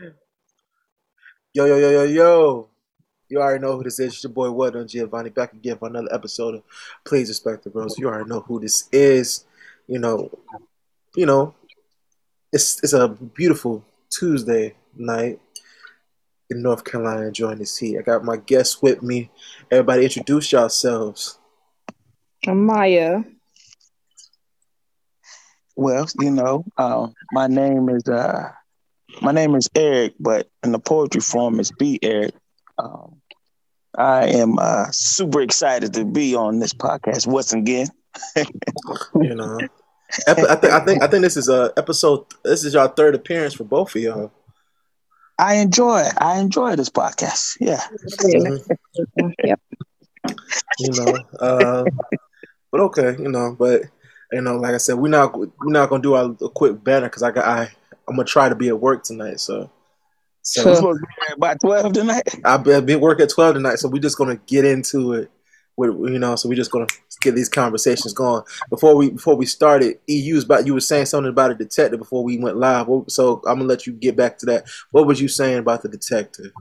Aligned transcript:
Yo, 0.00 1.66
yo, 1.66 1.76
yo, 1.76 1.90
yo, 1.90 2.04
yo. 2.04 2.68
You 3.28 3.40
already 3.40 3.60
know 3.60 3.76
who 3.76 3.84
this 3.84 3.98
is. 3.98 4.14
It's 4.14 4.24
your 4.24 4.32
boy, 4.32 4.50
What 4.50 4.74
on 4.74 4.88
Giovanni, 4.88 5.30
back 5.30 5.52
again 5.52 5.76
for 5.76 5.88
another 5.88 6.08
episode 6.12 6.54
of 6.54 6.62
Please 7.04 7.28
Respect 7.28 7.64
the 7.64 7.70
Bros. 7.70 7.98
You 7.98 8.08
already 8.08 8.28
know 8.28 8.40
who 8.40 8.58
this 8.58 8.88
is. 8.90 9.44
You 9.86 9.98
know, 9.98 10.30
you 11.14 11.26
know, 11.26 11.54
it's 12.52 12.82
it's 12.82 12.94
a 12.94 13.08
beautiful 13.08 13.84
Tuesday 14.10 14.74
night 14.96 15.40
in 16.48 16.62
North 16.62 16.84
Carolina 16.84 17.26
enjoying 17.26 17.58
this 17.58 17.76
heat. 17.76 17.98
I 17.98 18.02
got 18.02 18.24
my 18.24 18.36
guests 18.36 18.80
with 18.80 19.02
me. 19.02 19.30
Everybody 19.70 20.04
introduce 20.04 20.52
yourselves. 20.52 21.38
I'm 22.46 22.66
Myia. 22.66 23.24
Well, 25.76 26.06
you 26.18 26.30
know, 26.30 26.64
uh, 26.78 27.08
my 27.32 27.46
name 27.46 27.90
is 27.90 28.06
uh, 28.08 28.52
my 29.20 29.32
name 29.32 29.54
is 29.54 29.68
Eric, 29.74 30.14
but 30.18 30.48
in 30.62 30.72
the 30.72 30.78
poetry 30.78 31.20
form, 31.20 31.60
it's 31.60 31.70
B 31.72 31.98
Eric. 32.02 32.34
Um, 32.78 33.20
I 33.96 34.28
am 34.28 34.58
uh, 34.58 34.86
super 34.90 35.42
excited 35.42 35.94
to 35.94 36.04
be 36.04 36.34
on 36.34 36.58
this 36.58 36.72
podcast 36.72 37.26
once 37.26 37.52
again. 37.52 37.88
You 39.14 39.34
know, 39.34 39.58
Ep- 40.26 40.38
I 40.38 40.54
think 40.56 40.72
I 40.72 40.80
think 40.80 41.02
I 41.02 41.06
think 41.06 41.22
this 41.22 41.36
is 41.36 41.48
a 41.48 41.72
episode. 41.76 42.26
This 42.44 42.64
is 42.64 42.74
your 42.74 42.88
third 42.88 43.14
appearance 43.14 43.54
for 43.54 43.64
both 43.64 43.94
of 43.96 44.02
y'all. 44.02 44.32
I 45.38 45.54
enjoy 45.56 46.04
I 46.18 46.38
enjoy 46.38 46.76
this 46.76 46.90
podcast. 46.90 47.56
Yeah. 47.60 47.80
Yep. 49.44 49.60
You 50.78 50.90
know, 50.92 51.18
uh, 51.40 51.84
but 52.70 52.80
okay, 52.80 53.16
you 53.18 53.28
know, 53.28 53.56
but 53.58 53.82
you 54.30 54.40
know, 54.40 54.56
like 54.56 54.74
I 54.74 54.78
said, 54.78 54.96
we're 54.96 55.08
not 55.08 55.36
we're 55.38 55.48
not 55.60 55.88
gonna 55.88 56.02
do 56.02 56.14
a, 56.14 56.30
a 56.30 56.48
quick 56.50 56.82
banner 56.84 57.06
because 57.06 57.22
I 57.22 57.30
got 57.30 57.46
I 57.46 57.70
I'm 58.12 58.16
gonna 58.16 58.26
try 58.26 58.50
to 58.50 58.54
be 58.54 58.68
at 58.68 58.78
work 58.78 59.04
tonight. 59.04 59.40
So, 59.40 59.70
so 60.42 60.66
We're 60.66 60.76
supposed 60.76 61.00
to 61.00 61.06
be 61.06 61.40
by 61.40 61.54
twelve 61.54 61.94
tonight. 61.94 62.28
I've 62.44 62.62
been, 62.62 63.00
working 63.00 63.22
at 63.22 63.30
twelve 63.30 63.54
tonight. 63.54 63.76
So 63.76 63.88
we're 63.88 64.02
just 64.02 64.18
gonna 64.18 64.36
get 64.46 64.66
into 64.66 65.14
it. 65.14 65.30
With 65.78 66.12
you 66.12 66.18
know, 66.18 66.36
so 66.36 66.50
we're 66.50 66.56
just 66.56 66.70
gonna 66.70 66.88
get 67.22 67.34
these 67.34 67.48
conversations 67.48 68.12
going 68.12 68.42
before 68.68 68.94
we 68.94 69.12
before 69.12 69.34
we 69.34 69.46
started. 69.46 69.98
EU 70.06 70.34
was 70.34 70.44
about 70.44 70.66
you 70.66 70.74
were 70.74 70.80
saying 70.80 71.06
something 71.06 71.30
about 71.30 71.52
a 71.52 71.54
detective 71.54 71.98
before 71.98 72.22
we 72.22 72.38
went 72.38 72.58
live. 72.58 72.86
So 73.08 73.40
I'm 73.46 73.56
gonna 73.56 73.64
let 73.64 73.86
you 73.86 73.94
get 73.94 74.14
back 74.14 74.36
to 74.38 74.46
that. 74.46 74.68
What 74.90 75.06
was 75.06 75.18
you 75.18 75.28
saying 75.28 75.60
about 75.60 75.80
the 75.80 75.88
detective? 75.88 76.52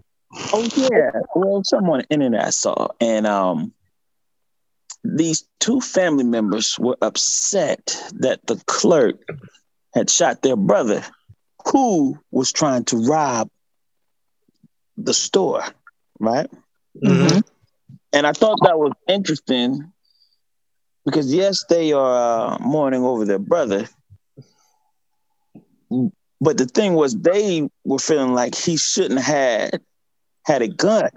Oh 0.54 0.66
yeah. 0.78 1.11
Well, 1.36 1.61
someone 1.66 2.00
on 2.00 2.06
the 2.08 2.14
internet 2.14 2.45
I 2.45 2.52
saw, 2.52 2.88
and 3.02 3.28
um, 3.28 3.73
these 5.04 5.44
two 5.59 5.81
family 5.81 6.23
members 6.23 6.80
were 6.80 6.95
upset 7.02 8.02
that 8.20 8.39
the 8.48 8.56
clerk 8.67 9.17
had 9.94 10.09
shot 10.09 10.42
their 10.42 10.56
brother, 10.56 11.04
who 11.67 12.17
was 12.31 12.52
trying 12.52 12.86
to 12.86 12.98
rob 12.98 13.50
the 14.98 15.14
store, 15.14 15.64
right? 16.20 16.50
Mhm. 17.04 17.44
And 18.14 18.28
I 18.28 18.34
thought 18.34 18.59
that 18.64 18.78
was 18.78 18.92
interesting 19.08 19.92
because 21.06 21.34
yes, 21.34 21.64
they 21.70 21.94
are 21.94 22.54
uh, 22.54 22.58
mourning 22.59 23.04
over 23.04 23.26
their 23.26 23.39
brother, 23.39 23.88
but 26.42 26.58
the 26.58 26.66
thing 26.66 26.94
was 26.94 27.16
they 27.16 27.70
were 27.86 28.00
feeling 28.00 28.34
like 28.34 28.56
he 28.56 28.78
shouldn't 28.78 29.22
have 29.22 29.72
had 29.72 29.82
had 30.45 30.62
a 30.62 30.67
gun, 30.67 31.09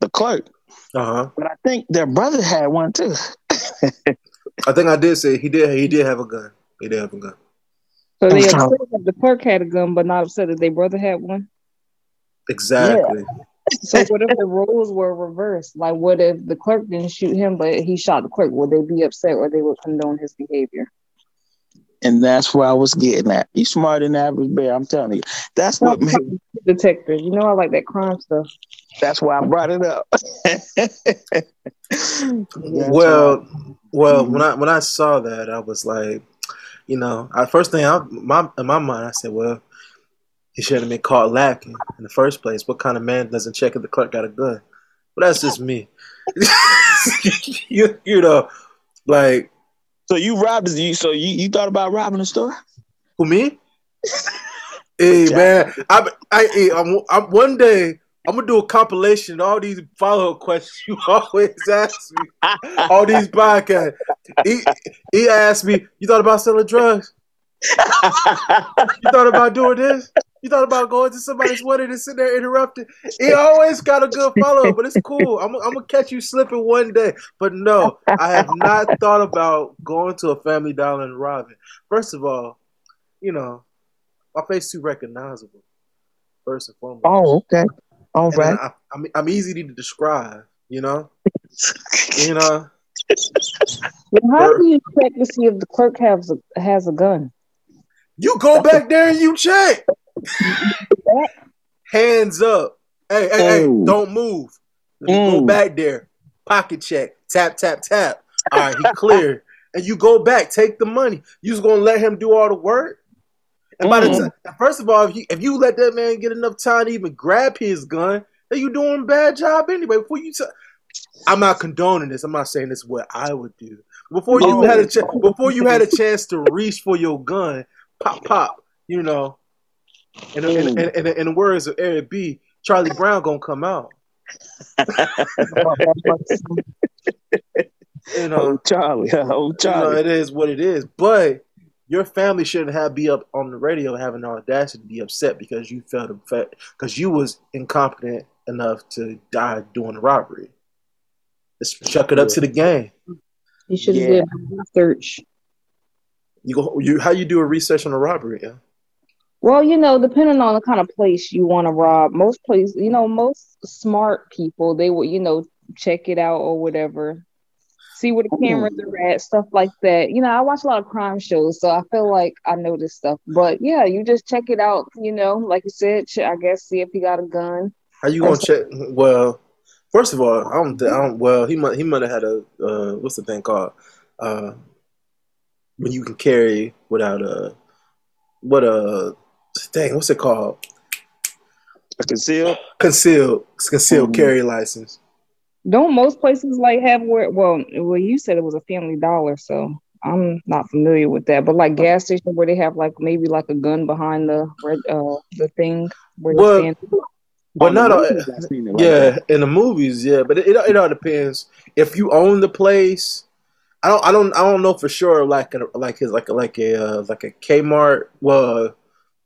the 0.00 0.08
clerk. 0.10 0.46
Uh 0.94 1.04
huh. 1.04 1.30
But 1.36 1.46
I 1.46 1.54
think 1.64 1.86
their 1.88 2.06
brother 2.06 2.42
had 2.42 2.66
one 2.68 2.92
too. 2.92 3.14
I 4.66 4.72
think 4.72 4.88
I 4.88 4.96
did 4.96 5.16
say 5.16 5.38
he 5.38 5.48
did. 5.48 5.76
He 5.78 5.88
did 5.88 6.04
have 6.06 6.20
a 6.20 6.24
gun. 6.26 6.50
He 6.80 6.88
did 6.88 6.98
have 6.98 7.12
a 7.12 7.18
gun. 7.18 7.34
So 8.20 8.30
they 8.30 8.48
I'm 8.48 8.60
upset 8.60 8.90
that 8.92 9.02
the 9.04 9.12
clerk 9.12 9.42
had 9.42 9.62
a 9.62 9.66
gun, 9.66 9.94
but 9.94 10.06
not 10.06 10.24
upset 10.24 10.48
that 10.48 10.58
their 10.58 10.70
brother 10.70 10.98
had 10.98 11.20
one. 11.20 11.48
Exactly. 12.48 13.24
So 13.82 14.04
what 14.04 14.22
if 14.22 14.36
the 14.36 14.46
roles 14.46 14.92
were 14.92 15.14
reversed? 15.14 15.76
Like, 15.76 15.94
what 15.94 16.20
if 16.20 16.44
the 16.46 16.56
clerk 16.56 16.88
didn't 16.88 17.10
shoot 17.10 17.36
him, 17.36 17.56
but 17.56 17.80
he 17.80 17.96
shot 17.96 18.22
the 18.22 18.28
clerk? 18.28 18.52
Would 18.52 18.70
they 18.70 18.80
be 18.82 19.02
upset, 19.02 19.34
or 19.34 19.50
they 19.50 19.60
would 19.60 19.76
condone 19.82 20.18
his 20.18 20.34
behavior? 20.34 20.90
And 22.02 22.22
that's 22.22 22.54
where 22.54 22.68
I 22.68 22.72
was 22.72 22.94
getting 22.94 23.32
at. 23.32 23.48
You 23.54 23.64
smarter 23.64 24.04
than 24.04 24.14
average 24.14 24.54
bear, 24.54 24.72
I'm 24.72 24.86
telling 24.86 25.14
you. 25.14 25.22
That's 25.56 25.80
what 25.80 26.00
made, 26.00 26.14
Detective, 26.66 27.20
you 27.20 27.30
know 27.30 27.46
I 27.46 27.52
like 27.52 27.72
that 27.72 27.86
crime 27.86 28.20
stuff. 28.20 28.48
that's 29.00 29.22
why 29.22 29.38
I 29.38 29.44
brought 29.44 29.70
it 29.70 29.84
up. 29.84 30.06
Well, 32.58 33.46
well, 33.92 34.24
mm-hmm. 34.24 34.32
when 34.32 34.42
I 34.42 34.54
when 34.54 34.68
I 34.68 34.80
saw 34.80 35.20
that, 35.20 35.48
I 35.48 35.60
was 35.60 35.86
like, 35.86 36.22
you 36.86 36.96
know, 36.96 37.28
I 37.34 37.46
first 37.46 37.70
thing 37.70 37.84
I 37.84 38.00
my 38.10 38.48
in 38.58 38.66
my 38.66 38.78
mind, 38.78 39.06
I 39.06 39.10
said, 39.12 39.32
well, 39.32 39.60
he 40.52 40.62
should 40.62 40.80
have 40.80 40.88
been 40.88 41.00
caught 41.00 41.32
lacking 41.32 41.74
in 41.98 42.04
the 42.04 42.10
first 42.10 42.42
place. 42.42 42.66
What 42.66 42.78
kind 42.78 42.96
of 42.96 43.02
man 43.02 43.28
doesn't 43.28 43.54
check 43.54 43.76
if 43.76 43.82
the 43.82 43.88
clerk 43.88 44.12
got 44.12 44.24
a 44.24 44.28
gun? 44.28 44.60
But 45.14 45.26
that's 45.26 45.40
just 45.40 45.60
me. 45.60 45.88
you 47.68 48.00
you 48.04 48.20
know, 48.20 48.48
like 49.06 49.50
so 50.08 50.16
you 50.16 50.40
robbed 50.40 50.68
you 50.70 50.94
so 50.94 51.10
you, 51.10 51.28
you 51.28 51.48
thought 51.48 51.68
about 51.68 51.92
robbing 51.92 52.18
the 52.18 52.26
store? 52.26 52.56
who 53.18 53.24
me? 53.26 53.58
hey 54.98 55.28
man, 55.30 55.72
I 55.90 56.08
I 56.30 56.70
I'm, 56.74 57.00
I'm 57.10 57.30
one 57.30 57.56
day. 57.56 58.00
I'm 58.28 58.34
gonna 58.34 58.46
do 58.46 58.58
a 58.58 58.66
compilation 58.66 59.40
of 59.40 59.46
all 59.46 59.60
these 59.60 59.80
follow 59.98 60.32
up 60.32 60.40
questions 60.40 60.82
you 60.88 60.96
always 61.08 61.54
ask 61.70 61.98
me. 62.12 62.28
all 62.90 63.06
these 63.06 63.28
podcasts. 63.28 63.94
He, 64.44 64.60
he 65.12 65.28
asked 65.28 65.64
me, 65.64 65.86
"You 65.98 66.08
thought 66.08 66.20
about 66.20 66.40
selling 66.40 66.66
drugs? 66.66 67.12
You 67.62 69.10
thought 69.10 69.26
about 69.26 69.54
doing 69.54 69.76
this? 69.78 70.10
You 70.42 70.50
thought 70.50 70.64
about 70.64 70.90
going 70.90 71.10
to 71.12 71.18
somebody's 71.18 71.64
wedding 71.64 71.90
and 71.90 72.00
sitting 72.00 72.18
there 72.18 72.36
interrupting?" 72.36 72.86
He 73.18 73.32
always 73.32 73.80
got 73.80 74.02
a 74.02 74.08
good 74.08 74.32
follow 74.40 74.68
up, 74.68 74.76
but 74.76 74.86
it's 74.86 74.96
cool. 75.04 75.38
I'm, 75.38 75.54
I'm 75.56 75.74
gonna 75.74 75.86
catch 75.86 76.12
you 76.12 76.20
slipping 76.20 76.64
one 76.64 76.92
day. 76.92 77.14
But 77.38 77.54
no, 77.54 77.98
I 78.18 78.32
have 78.32 78.48
not 78.56 78.88
thought 79.00 79.22
about 79.22 79.74
going 79.82 80.16
to 80.16 80.30
a 80.30 80.42
Family 80.42 80.72
Dollar 80.72 81.04
and 81.04 81.18
robbing. 81.18 81.56
First 81.88 82.14
of 82.14 82.24
all, 82.24 82.58
you 83.20 83.32
know, 83.32 83.64
my 84.34 84.42
face 84.48 84.70
too 84.70 84.80
recognizable. 84.80 85.62
First 86.44 86.68
and 86.68 86.76
foremost. 86.78 87.04
oh, 87.04 87.38
okay. 87.52 87.64
All 88.16 88.28
And 88.30 88.38
right. 88.38 88.58
I, 88.60 88.70
I'm, 88.94 89.06
I'm 89.14 89.28
easy 89.28 89.52
to 89.54 89.62
describe. 89.74 90.44
You 90.68 90.80
know, 90.80 91.10
you 92.18 92.34
know. 92.34 92.68
Well, 94.10 94.36
how 94.36 94.58
do 94.58 94.66
you 94.66 94.80
check 95.00 95.12
to 95.16 95.24
see 95.24 95.44
if 95.44 95.60
the 95.60 95.66
clerk 95.66 95.98
has 96.00 96.32
a 96.32 96.60
has 96.60 96.88
a 96.88 96.92
gun? 96.92 97.30
You 98.16 98.36
go 98.38 98.60
back 98.62 98.88
there 98.88 99.10
and 99.10 99.20
you 99.20 99.36
check. 99.36 99.84
Hands 101.92 102.42
up. 102.42 102.78
Hey, 103.08 103.28
hey, 103.28 103.38
hey, 103.38 103.64
Oh. 103.66 103.84
don't 103.84 104.10
move. 104.10 104.50
Let 105.00 105.12
me 105.12 105.24
go 105.24 105.42
Mm. 105.42 105.46
back 105.46 105.76
there. 105.76 106.08
Pocket 106.46 106.80
check. 106.80 107.12
Tap, 107.28 107.56
tap, 107.56 107.82
tap. 107.82 108.24
All 108.50 108.60
right, 108.60 108.76
he 108.76 108.84
clear. 108.94 109.44
and 109.74 109.84
you 109.84 109.94
go 109.96 110.20
back, 110.24 110.50
take 110.50 110.78
the 110.78 110.86
money. 110.86 111.22
You 111.42 111.52
just 111.52 111.62
gonna 111.62 111.76
let 111.76 112.00
him 112.00 112.16
do 112.18 112.32
all 112.34 112.48
the 112.48 112.54
work? 112.54 112.98
And 113.80 113.90
by 113.90 114.00
the 114.00 114.06
Mm. 114.08 114.18
time, 114.18 114.54
first 114.58 114.80
of 114.80 114.88
all, 114.88 115.04
if 115.06 115.14
you 115.16 115.24
if 115.30 115.42
you 115.42 115.58
let 115.58 115.76
that 115.76 115.94
man 115.94 116.18
get 116.18 116.32
enough 116.32 116.56
time 116.56 116.86
to 116.86 116.92
even 116.92 117.12
grab 117.14 117.58
his 117.58 117.84
gun, 117.84 118.24
then 118.50 118.60
you 118.60 118.72
doing 118.72 119.02
a 119.02 119.04
bad 119.04 119.36
job 119.36 119.68
anyway. 119.70 119.98
Before 119.98 120.18
you, 120.18 120.32
t- 120.32 120.44
I'm 121.26 121.40
not 121.40 121.60
condoning 121.60 122.08
this. 122.08 122.24
I'm 122.24 122.32
not 122.32 122.48
saying 122.48 122.68
this 122.70 122.78
is 122.78 122.84
what 122.86 123.06
I 123.12 123.34
would 123.34 123.56
do. 123.58 123.78
Before 124.10 124.40
you 124.40 124.48
No. 124.48 124.62
had 124.62 124.78
a 124.80 124.86
ch- 124.86 124.98
before 125.20 125.50
you 125.52 125.66
had 125.66 125.82
a 125.82 125.86
chance 125.86 126.26
to 126.26 126.38
reach 126.38 126.80
for 126.80 126.96
your 126.96 127.22
gun, 127.22 127.66
pop, 128.00 128.24
pop. 128.24 128.56
You 128.88 129.02
know, 129.02 129.36
in 130.34 130.42
the, 130.44 130.50
in, 130.58 130.68
in, 130.68 130.78
in, 130.94 131.04
the- 131.04 131.20
in 131.20 131.26
the 131.26 131.32
words 131.34 131.66
of 131.66 131.74
Eric 131.78 132.08
B, 132.08 132.40
Charlie 132.62 132.90
Brown 132.96 133.22
gonna 133.22 133.38
come 133.40 133.64
out. 133.64 133.90
You 138.16 138.28
know, 138.28 138.36
Oh, 138.38 138.56
Charlie. 138.66 139.10
Oh, 139.12 139.18
you 139.18 139.28
know, 139.28 139.52
Charlie. 139.58 140.00
it 140.00 140.06
is 140.06 140.30
what 140.30 140.48
it 140.48 140.60
is. 140.60 140.84
But 140.86 141.44
your 141.88 142.04
family 142.04 142.44
shouldn't 142.44 142.72
have 142.72 142.94
be 142.94 143.08
up 143.08 143.28
on 143.32 143.50
the 143.50 143.56
radio 143.56 143.96
having 143.96 144.22
the 144.22 144.28
audacity 144.28 144.82
to 144.82 144.88
be 144.88 145.00
upset 145.00 145.38
because 145.38 145.70
you 145.70 145.82
felt 145.82 146.10
upset 146.10 146.54
because 146.76 146.98
you 146.98 147.10
was 147.10 147.38
incompetent 147.52 148.26
enough 148.48 148.88
to 148.90 149.18
die 149.30 149.62
doing 149.74 149.94
the 149.94 150.00
robbery. 150.00 150.50
Just 151.62 151.82
chuck 151.84 152.12
it 152.12 152.18
up 152.18 152.28
to 152.28 152.40
the 152.40 152.48
game. 152.48 152.90
You 153.68 153.76
should 153.76 153.96
have 153.96 154.04
Yeah. 154.10 154.20
did 154.20 154.28
research. 154.50 155.20
You 156.42 156.54
go. 156.54 156.78
You 156.78 157.00
how 157.00 157.10
you 157.10 157.24
do 157.24 157.40
a 157.40 157.44
research 157.44 157.86
on 157.86 157.92
a 157.92 157.98
robbery? 157.98 158.40
Yeah. 158.42 158.54
Well, 159.40 159.62
you 159.62 159.76
know, 159.76 159.98
depending 160.00 160.40
on 160.40 160.54
the 160.54 160.60
kind 160.60 160.80
of 160.80 160.88
place 160.96 161.32
you 161.32 161.46
want 161.46 161.66
to 161.66 161.72
rob, 161.72 162.12
most 162.12 162.42
places, 162.44 162.76
you 162.76 162.90
know, 162.90 163.06
most 163.06 163.58
smart 163.64 164.30
people, 164.30 164.74
they 164.74 164.90
will, 164.90 165.04
you 165.04 165.20
know, 165.20 165.44
check 165.76 166.08
it 166.08 166.18
out 166.18 166.40
or 166.40 166.60
whatever, 166.60 167.25
see 167.96 168.12
where 168.12 168.24
the 168.24 168.36
cameras 168.42 168.74
are 168.78 169.08
at, 169.08 169.20
stuff 169.20 169.46
like 169.52 169.70
that. 169.82 170.10
You 170.10 170.20
know, 170.20 170.30
I 170.30 170.40
watch 170.42 170.64
a 170.64 170.66
lot 170.66 170.78
of 170.78 170.86
crime 170.86 171.18
shows, 171.18 171.60
so 171.60 171.70
I 171.70 171.82
feel 171.90 172.10
like 172.10 172.34
I 172.44 172.54
know 172.54 172.76
this 172.76 172.94
stuff. 172.94 173.18
But 173.26 173.60
yeah, 173.60 173.84
you 173.84 174.04
just 174.04 174.26
check 174.26 174.44
it 174.48 174.60
out, 174.60 174.86
you 174.96 175.12
know, 175.12 175.36
like 175.38 175.64
you 175.64 175.70
said, 175.70 176.06
ch- 176.06 176.18
I 176.18 176.36
guess 176.36 176.64
see 176.64 176.80
if 176.80 176.90
he 176.92 177.00
got 177.00 177.18
a 177.18 177.22
gun. 177.26 177.72
How 178.02 178.08
you 178.08 178.20
gonna 178.20 178.36
check? 178.36 178.66
Well, 178.70 179.40
first 179.90 180.12
of 180.12 180.20
all, 180.20 180.46
I 180.46 180.54
don't. 180.54 180.80
I 180.82 180.90
don't 180.90 181.18
well, 181.18 181.46
he 181.46 181.56
might. 181.56 181.76
He 181.76 181.82
might 181.82 182.02
have 182.02 182.10
had 182.10 182.24
a. 182.24 182.44
Uh, 182.62 182.92
what's 182.96 183.16
the 183.16 183.22
thing 183.22 183.40
called? 183.42 183.72
Uh, 184.18 184.52
when 185.78 185.92
you 185.92 186.04
can 186.04 186.14
carry 186.14 186.74
without 186.88 187.22
a. 187.22 187.54
What 188.40 188.64
a. 188.64 189.16
Dang, 189.72 189.94
what's 189.94 190.10
it 190.10 190.18
called? 190.18 190.58
A 191.98 192.04
concealed? 192.04 192.58
Concealed. 192.78 193.46
Concealed 193.70 194.10
Mhm. 194.10 194.14
carry 194.14 194.42
license. 194.42 194.98
Don't 195.68 195.94
most 195.94 196.20
places 196.20 196.58
like 196.58 196.80
have 196.82 197.02
where? 197.02 197.30
Well, 197.30 197.64
well, 197.74 197.98
you 197.98 198.18
said 198.18 198.36
it 198.36 198.44
was 198.44 198.54
a 198.54 198.60
Family 198.62 198.96
Dollar, 198.96 199.36
so 199.36 199.74
I'm 200.04 200.40
not 200.46 200.70
familiar 200.70 201.08
with 201.08 201.26
that. 201.26 201.44
But 201.44 201.56
like 201.56 201.74
gas 201.74 202.04
station 202.04 202.34
where 202.34 202.46
they 202.46 202.56
have 202.56 202.76
like 202.76 202.92
maybe 202.98 203.26
like 203.26 203.46
a 203.48 203.54
gun 203.54 203.86
behind 203.86 204.28
the 204.28 204.48
red- 204.62 204.78
uh 204.88 205.16
the 205.32 205.48
thing 205.56 205.90
where 206.18 206.34
you 206.34 206.40
Well, 206.40 206.60
stand. 206.60 206.76
But 207.56 207.72
not 207.72 207.90
all, 207.90 208.02
movies, 208.02 208.28
I've 208.36 208.44
seen 208.44 208.68
it 208.68 208.72
like 208.74 208.82
yeah, 208.82 209.10
that. 209.10 209.24
in 209.28 209.40
the 209.40 209.46
movies, 209.46 210.04
yeah. 210.04 210.22
But 210.22 210.38
it, 210.38 210.46
it, 210.48 210.56
it 210.56 210.76
all 210.76 210.88
depends. 210.88 211.46
If 211.74 211.96
you 211.96 212.12
own 212.12 212.40
the 212.40 212.50
place, 212.50 213.24
I 213.82 213.88
don't 213.88 214.04
I 214.04 214.12
don't 214.12 214.36
I 214.36 214.42
don't 214.42 214.62
know 214.62 214.74
for 214.74 214.88
sure 214.88 215.24
like 215.24 215.54
a, 215.54 215.60
like 215.74 215.98
his 215.98 216.10
like 216.10 216.28
a, 216.28 216.34
like 216.34 216.58
a 216.58 216.74
uh, 216.74 217.04
like 217.08 217.24
a 217.24 217.30
Kmart, 217.30 218.08
well, 218.20 218.76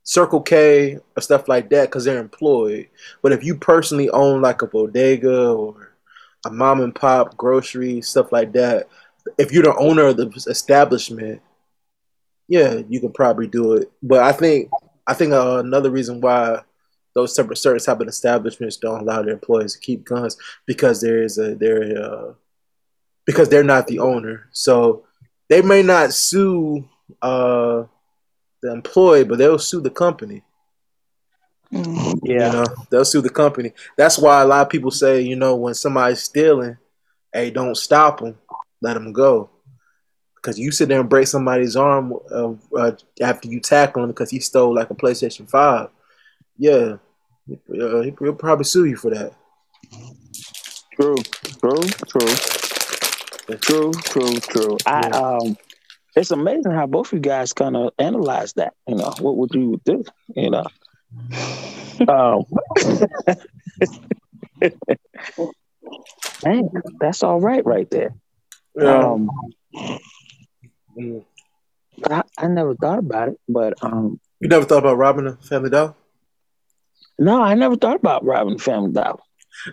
Circle 0.03 0.41
K 0.41 0.97
or 1.15 1.21
stuff 1.21 1.47
like 1.47 1.69
that 1.69 1.89
because 1.89 2.05
they're 2.05 2.19
employed. 2.19 2.87
But 3.21 3.33
if 3.33 3.43
you 3.43 3.55
personally 3.55 4.09
own 4.09 4.41
like 4.41 4.61
a 4.61 4.67
bodega 4.67 5.51
or 5.51 5.90
a 6.45 6.49
mom 6.49 6.81
and 6.81 6.95
pop 6.95 7.37
grocery 7.37 8.01
stuff 8.01 8.31
like 8.31 8.53
that, 8.53 8.87
if 9.37 9.51
you're 9.51 9.63
the 9.63 9.75
owner 9.75 10.07
of 10.07 10.17
the 10.17 10.27
establishment, 10.47 11.41
yeah, 12.47 12.81
you 12.89 12.99
can 12.99 13.11
probably 13.11 13.47
do 13.47 13.73
it. 13.73 13.91
But 14.01 14.23
I 14.23 14.31
think 14.31 14.69
I 15.07 15.13
think 15.13 15.33
uh, 15.33 15.61
another 15.63 15.89
reason 15.89 16.21
why 16.21 16.61
those 17.13 17.35
separate 17.35 17.57
certain 17.57 17.83
type 17.83 17.99
of 17.99 18.07
establishments 18.07 18.77
don't 18.77 19.01
allow 19.01 19.21
their 19.21 19.33
employees 19.33 19.73
to 19.73 19.79
keep 19.79 20.05
guns 20.05 20.37
because 20.65 21.01
there 21.01 21.21
is 21.21 21.37
a 21.37 21.55
there 21.55 22.03
uh, 22.03 22.33
because 23.25 23.49
they're 23.49 23.63
not 23.63 23.87
the 23.87 23.99
owner. 23.99 24.47
So 24.51 25.05
they 25.49 25.61
may 25.61 25.83
not 25.83 26.13
sue 26.13 26.87
uh, 27.21 27.83
the 28.61 28.71
employee, 28.71 29.23
but 29.23 29.37
they'll 29.37 29.59
sue 29.59 29.81
the 29.81 29.89
company. 29.89 30.43
Mm. 31.73 32.19
Yeah. 32.23 32.47
You 32.47 32.53
know, 32.53 32.65
they'll 32.89 33.05
sue 33.05 33.21
the 33.21 33.29
company. 33.29 33.73
That's 33.97 34.17
why 34.17 34.41
a 34.41 34.45
lot 34.45 34.61
of 34.63 34.69
people 34.69 34.91
say, 34.91 35.21
you 35.21 35.35
know, 35.35 35.55
when 35.55 35.73
somebody's 35.73 36.21
stealing, 36.23 36.77
hey, 37.33 37.49
don't 37.51 37.75
stop 37.75 38.19
them, 38.19 38.37
let 38.81 38.95
them 38.95 39.13
go. 39.13 39.49
Because 40.35 40.57
you 40.59 40.71
sit 40.71 40.89
there 40.89 40.99
and 40.99 41.09
break 41.09 41.27
somebody's 41.27 41.75
arm 41.75 42.13
uh, 42.31 42.53
uh, 42.75 42.91
after 43.21 43.47
you 43.47 43.59
tackle 43.59 44.03
him 44.03 44.09
because 44.09 44.31
he 44.31 44.39
stole 44.39 44.73
like 44.73 44.89
a 44.89 44.95
PlayStation 44.95 45.49
Five. 45.49 45.89
Yeah, 46.57 46.97
uh, 47.49 48.01
he- 48.01 48.15
he'll 48.19 48.33
probably 48.33 48.65
sue 48.65 48.85
you 48.85 48.95
for 48.97 49.11
that. 49.11 49.33
True, 50.99 51.15
true, 51.15 51.79
true, 52.07 53.57
true, 53.57 53.91
true, 53.91 54.35
true. 54.39 54.77
I 54.85 55.07
Yeah. 55.07 55.17
um, 55.17 55.57
it's 56.15 56.31
amazing 56.31 56.71
how 56.71 56.87
both 56.87 57.07
of 57.07 57.13
you 57.13 57.19
guys 57.19 57.53
kind 57.53 57.77
of 57.77 57.91
analyze 57.97 58.53
that. 58.53 58.73
You 58.87 58.95
know, 58.95 59.13
what 59.19 59.37
would 59.37 59.53
you 59.53 59.79
do? 59.85 60.03
You 60.35 60.49
know, 60.49 60.65
um, 62.07 62.43
dang, 66.41 66.69
that's 66.99 67.23
all 67.23 67.39
right, 67.39 67.65
right 67.65 67.89
there. 67.89 68.13
Um, 68.79 69.29
Mm. 70.97 71.23
I, 72.09 72.23
I 72.37 72.47
never 72.47 72.75
thought 72.75 72.99
about 72.99 73.29
it, 73.29 73.39
but 73.47 73.73
um, 73.81 74.19
you 74.41 74.49
never 74.49 74.65
thought 74.65 74.79
about 74.79 74.97
robbing 74.97 75.25
a 75.27 75.37
family 75.37 75.69
dog? 75.69 75.95
no, 77.17 77.41
I 77.41 77.53
never 77.53 77.77
thought 77.77 77.95
about 77.95 78.25
robbing 78.25 78.57
Family 78.57 78.91
Dollar. 78.91 79.19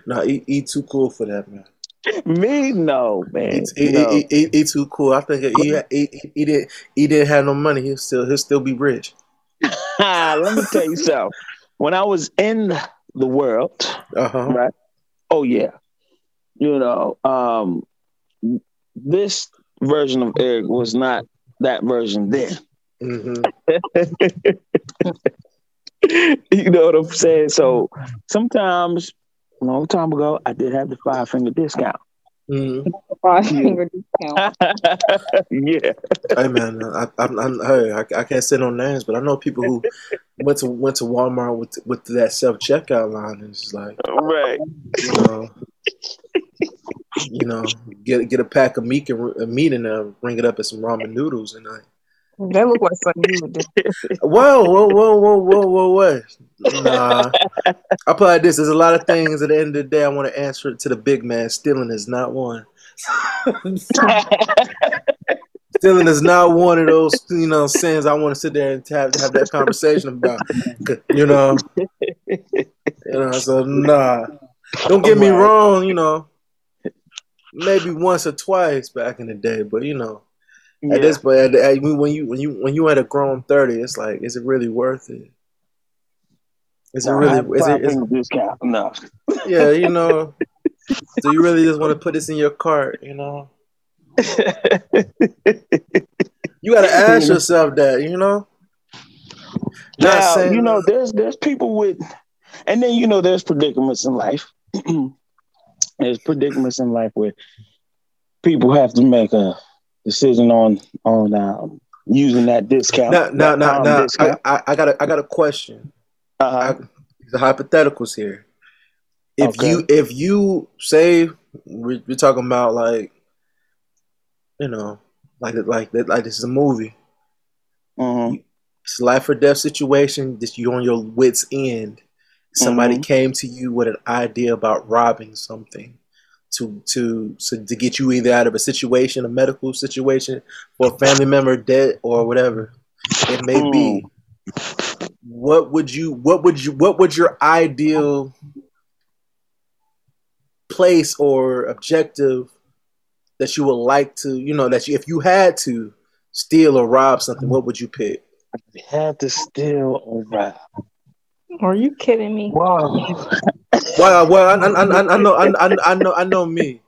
No, 0.05 0.21
he, 0.21 0.43
he 0.47 0.61
too 0.61 0.83
cool 0.83 1.09
for 1.09 1.25
that, 1.25 1.47
man. 1.49 1.65
Me, 2.25 2.71
no, 2.71 3.25
He, 3.33 3.33
man. 3.33 3.63
he, 3.75 3.91
no. 3.91 4.09
he, 4.09 4.27
he, 4.29 4.49
he 4.53 4.63
too 4.63 4.85
cool. 4.87 5.11
I 5.13 5.21
think 5.21 5.43
he, 5.43 5.77
he, 5.89 6.31
he 6.35 6.45
didn't 6.45 6.71
he 6.95 7.07
didn't 7.07 7.27
have 7.27 7.43
no 7.45 7.53
money. 7.53 7.81
He'll 7.81 7.97
still 7.97 8.25
he'll 8.25 8.37
still 8.37 8.61
be 8.61 8.73
rich. 8.73 9.13
Let 9.99 10.53
me 10.53 10.63
tell 10.71 10.85
you 10.85 10.95
something. 11.07 11.31
When 11.77 11.93
I 11.93 12.03
was 12.03 12.31
in 12.37 12.69
the 13.15 13.27
world, 13.27 13.85
Uh 14.15 14.29
huh. 14.29 14.49
right? 14.51 14.73
Oh 15.29 15.43
yeah, 15.43 15.71
you 16.55 16.79
know, 16.79 17.17
um, 17.23 17.83
this 18.95 19.49
version 19.81 20.23
of 20.23 20.33
Eric 20.39 20.65
was 20.67 20.95
not 20.95 21.25
that 21.61 21.83
version 21.83 22.29
then. 22.29 22.57
hmm 23.01 23.41
you 26.51 26.69
know 26.69 26.85
what 26.85 26.95
I'm 26.95 27.03
saying? 27.05 27.49
So 27.49 27.89
sometimes, 28.29 29.11
a 29.61 29.65
long 29.65 29.87
time 29.87 30.11
ago, 30.13 30.39
I 30.45 30.53
did 30.53 30.73
have 30.73 30.89
the 30.89 30.97
five 31.03 31.29
finger 31.29 31.51
discount. 31.51 31.97
Five 32.49 33.51
yeah, 33.51 33.91
Hey 36.35 36.47
man, 36.47 36.83
I, 36.83 37.07
I, 37.19 37.25
I, 37.25 37.67
hey, 37.67 37.91
I, 37.91 37.99
I 38.17 38.23
can't 38.23 38.43
say 38.43 38.57
no 38.57 38.71
names, 38.71 39.03
but 39.03 39.15
I 39.15 39.19
know 39.19 39.37
people 39.37 39.63
who 39.63 39.83
went 40.39 40.57
to 40.59 40.65
went 40.65 40.95
to 40.97 41.03
Walmart 41.03 41.57
with 41.57 41.77
with 41.85 42.05
that 42.05 42.33
self 42.33 42.57
checkout 42.57 43.13
line 43.13 43.41
and 43.41 43.49
it's 43.49 43.61
just 43.61 43.75
like 43.75 43.97
right. 44.07 44.59
you 44.97 45.11
know, 45.21 45.49
you 47.29 47.45
know, 47.45 47.65
get 48.03 48.27
get 48.29 48.39
a 48.39 48.45
pack 48.45 48.77
of 48.77 48.83
meat 48.83 49.09
and 49.09 49.41
uh, 49.41 49.45
meat 49.45 49.73
and 49.73 49.85
uh, 49.85 50.05
ring 50.21 50.39
it 50.39 50.45
up 50.45 50.59
as 50.59 50.69
some 50.69 50.79
ramen 50.79 51.13
noodles 51.13 51.53
and 51.53 51.67
like, 51.67 51.83
That 52.39 52.67
look 52.67 52.81
like 52.81 52.95
something 53.03 53.23
you 53.27 53.39
would 53.41 53.53
do. 53.53 53.61
whoa, 54.21 54.63
whoa, 54.63 54.87
whoa, 54.87 55.15
whoa, 55.17 55.37
whoa, 55.37 55.67
whoa, 55.67 55.89
whoa. 55.89 56.21
Nah, 56.81 57.29
I 58.07 58.13
put 58.13 58.21
like 58.21 58.41
this. 58.43 58.55
There's 58.55 58.69
a 58.69 58.73
lot 58.73 58.95
of 58.95 59.03
things 59.05 59.41
at 59.41 59.49
the 59.49 59.57
end 59.57 59.75
of 59.75 59.83
the 59.83 59.83
day 59.83 60.05
I 60.05 60.07
want 60.07 60.29
to 60.29 60.39
answer 60.39 60.73
to 60.73 60.89
the 60.89 60.95
big 60.95 61.25
man. 61.25 61.49
Stealing 61.49 61.91
is 61.91 62.07
not 62.07 62.31
one. 62.31 62.65
Stealing 65.77 66.07
is 66.07 66.21
not 66.21 66.53
one 66.53 66.79
of 66.79 66.87
those, 66.87 67.13
you 67.29 67.47
know, 67.47 67.67
sins 67.67 68.05
I 68.05 68.13
want 68.13 68.33
to 68.33 68.39
sit 68.39 68.53
there 68.53 68.71
and 68.71 68.87
have, 68.87 69.13
have 69.15 69.33
that 69.33 69.49
conversation 69.51 70.07
about. 70.07 70.39
You 71.13 71.25
know, 71.25 71.57
you 72.25 72.55
know. 73.05 73.31
So 73.33 73.65
nah, 73.65 74.27
don't 74.87 75.03
get 75.03 75.17
me 75.17 75.27
wrong. 75.27 75.83
You 75.83 75.93
know, 75.93 76.27
maybe 77.53 77.91
once 77.91 78.25
or 78.25 78.31
twice 78.31 78.87
back 78.87 79.19
in 79.19 79.27
the 79.27 79.33
day, 79.33 79.63
but 79.63 79.83
you 79.83 79.93
know, 79.93 80.21
at 80.83 81.01
this 81.01 81.17
point, 81.17 81.37
at, 81.37 81.55
at, 81.55 81.81
when 81.81 82.11
you 82.11 82.25
when 82.25 82.39
you 82.39 82.63
when 82.63 82.73
you 82.73 82.87
at 82.89 82.97
a 82.97 83.03
grown 83.03 83.43
thirty, 83.43 83.81
it's 83.81 83.97
like, 83.97 84.21
is 84.21 84.37
it 84.37 84.45
really 84.45 84.69
worth 84.69 85.09
it? 85.09 85.29
Is 86.93 87.05
it 87.05 87.11
really? 87.11 87.59
Is 87.59 87.67
it? 87.67 87.83
Is, 87.83 87.97
discount. 88.09 88.63
No. 88.63 88.93
yeah, 89.45 89.71
you 89.71 89.89
know. 89.89 90.33
Do 91.21 91.33
you 91.33 91.43
really 91.43 91.63
just 91.63 91.79
want 91.79 91.91
to 91.91 91.99
put 91.99 92.13
this 92.13 92.29
in 92.29 92.37
your 92.37 92.49
cart? 92.49 92.99
You 93.03 93.13
know, 93.13 93.49
you 94.17 94.23
got 96.73 96.81
to 96.81 96.91
ask 96.91 97.27
yourself 97.27 97.75
that. 97.75 98.01
You 98.01 98.17
know. 98.17 98.47
Now, 99.99 100.35
saying- 100.35 100.53
you 100.53 100.61
know, 100.61 100.81
there's 100.85 101.11
there's 101.11 101.35
people 101.35 101.75
with, 101.75 101.99
and 102.65 102.81
then 102.81 102.93
you 102.93 103.05
know, 103.05 103.21
there's 103.21 103.43
predicaments 103.43 104.05
in 104.05 104.13
life. 104.13 104.51
there's 105.99 106.19
predicaments 106.19 106.79
in 106.79 106.91
life 106.91 107.11
where 107.15 107.33
people 108.43 108.73
have 108.73 108.93
to 108.93 109.03
make 109.03 109.33
a 109.33 109.57
decision 110.05 110.51
on 110.51 110.79
on 111.03 111.33
um, 111.33 111.81
using 112.05 112.45
that 112.47 112.67
discount. 112.69 113.11
That 113.11 113.35
now, 113.35 113.55
now 113.55 114.05
I. 114.19 114.37
I, 114.45 114.61
I 114.67 114.75
got 114.75 114.89
a, 114.89 115.03
I 115.03 115.05
got 115.05 115.19
a 115.19 115.23
question. 115.23 115.91
Uh-huh. 116.39 116.75
The 117.31 117.37
hypotheticals 117.37 118.15
here. 118.15 118.45
If 119.37 119.49
Okay. 119.49 119.69
you, 119.69 119.85
if 119.87 120.11
you 120.11 120.67
say 120.79 121.29
we're, 121.65 122.01
we're 122.07 122.15
talking 122.17 122.45
about 122.45 122.73
like, 122.73 123.11
you 124.59 124.67
know, 124.67 124.99
like 125.39 125.55
like 125.65 125.93
like 125.93 126.23
this 126.23 126.37
is 126.37 126.43
a 126.43 126.47
movie. 126.47 126.95
Mhm. 127.99 128.43
It's 128.83 128.99
a 128.99 129.05
life 129.05 129.29
or 129.29 129.35
death 129.35 129.57
situation. 129.57 130.39
That 130.39 130.57
you're 130.57 130.73
on 130.73 130.83
your 130.83 131.03
wits 131.03 131.45
end. 131.51 132.01
Somebody 132.55 132.97
Mhm. 132.97 133.03
came 133.03 133.31
to 133.33 133.47
you 133.47 133.71
with 133.71 133.87
an 133.87 133.97
idea 134.07 134.53
about 134.53 134.89
robbing 134.89 135.35
something. 135.35 135.98
To, 136.57 136.81
to 136.87 137.35
so 137.37 137.63
to 137.63 137.75
get 137.75 137.99
you 137.99 138.11
either 138.11 138.33
out 138.33 138.47
of 138.47 138.55
a 138.55 138.59
situation, 138.59 139.23
a 139.23 139.29
medical 139.29 139.71
situation, 139.71 140.41
or 140.79 140.93
a 140.93 140.97
family 140.97 141.25
member 141.25 141.55
dead 141.55 141.99
or 142.01 142.25
whatever 142.25 142.73
it 143.29 143.45
may 143.45 143.69
be. 143.71 144.05
What 145.21 145.71
would 145.71 145.93
you 145.93 146.11
what 146.11 146.43
would 146.43 146.63
you 146.63 146.71
what 146.71 146.97
would 146.97 147.15
your 147.15 147.37
ideal 147.41 148.33
place 150.69 151.15
or 151.19 151.65
objective 151.65 152.49
that 153.39 153.57
you 153.57 153.63
would 153.63 153.73
like 153.73 154.15
to, 154.17 154.37
you 154.37 154.53
know, 154.53 154.69
that 154.69 154.87
you 154.87 154.95
if 154.95 155.07
you 155.07 155.19
had 155.19 155.57
to 155.57 155.93
steal 156.31 156.77
or 156.77 156.87
rob 156.87 157.21
something, 157.21 157.49
what 157.49 157.65
would 157.65 157.79
you 157.79 157.87
pick? 157.87 158.23
Had 158.87 159.19
to 159.19 159.29
steal 159.29 160.01
or 160.03 160.23
rob. 160.23 160.55
Are 161.61 161.75
you 161.75 161.95
kidding 161.95 162.35
me? 162.35 162.51
Wow. 162.53 163.29
Well, 163.97 164.27
well, 164.27 164.63
I, 164.63 164.67
I, 164.67 164.83
I, 164.83 165.13
I 165.15 165.17
know, 165.17 165.33
I, 165.33 165.47
I, 165.47 165.75
I 165.85 165.95
know, 165.95 166.13
I 166.13 166.23
know 166.23 166.45
me. 166.45 166.81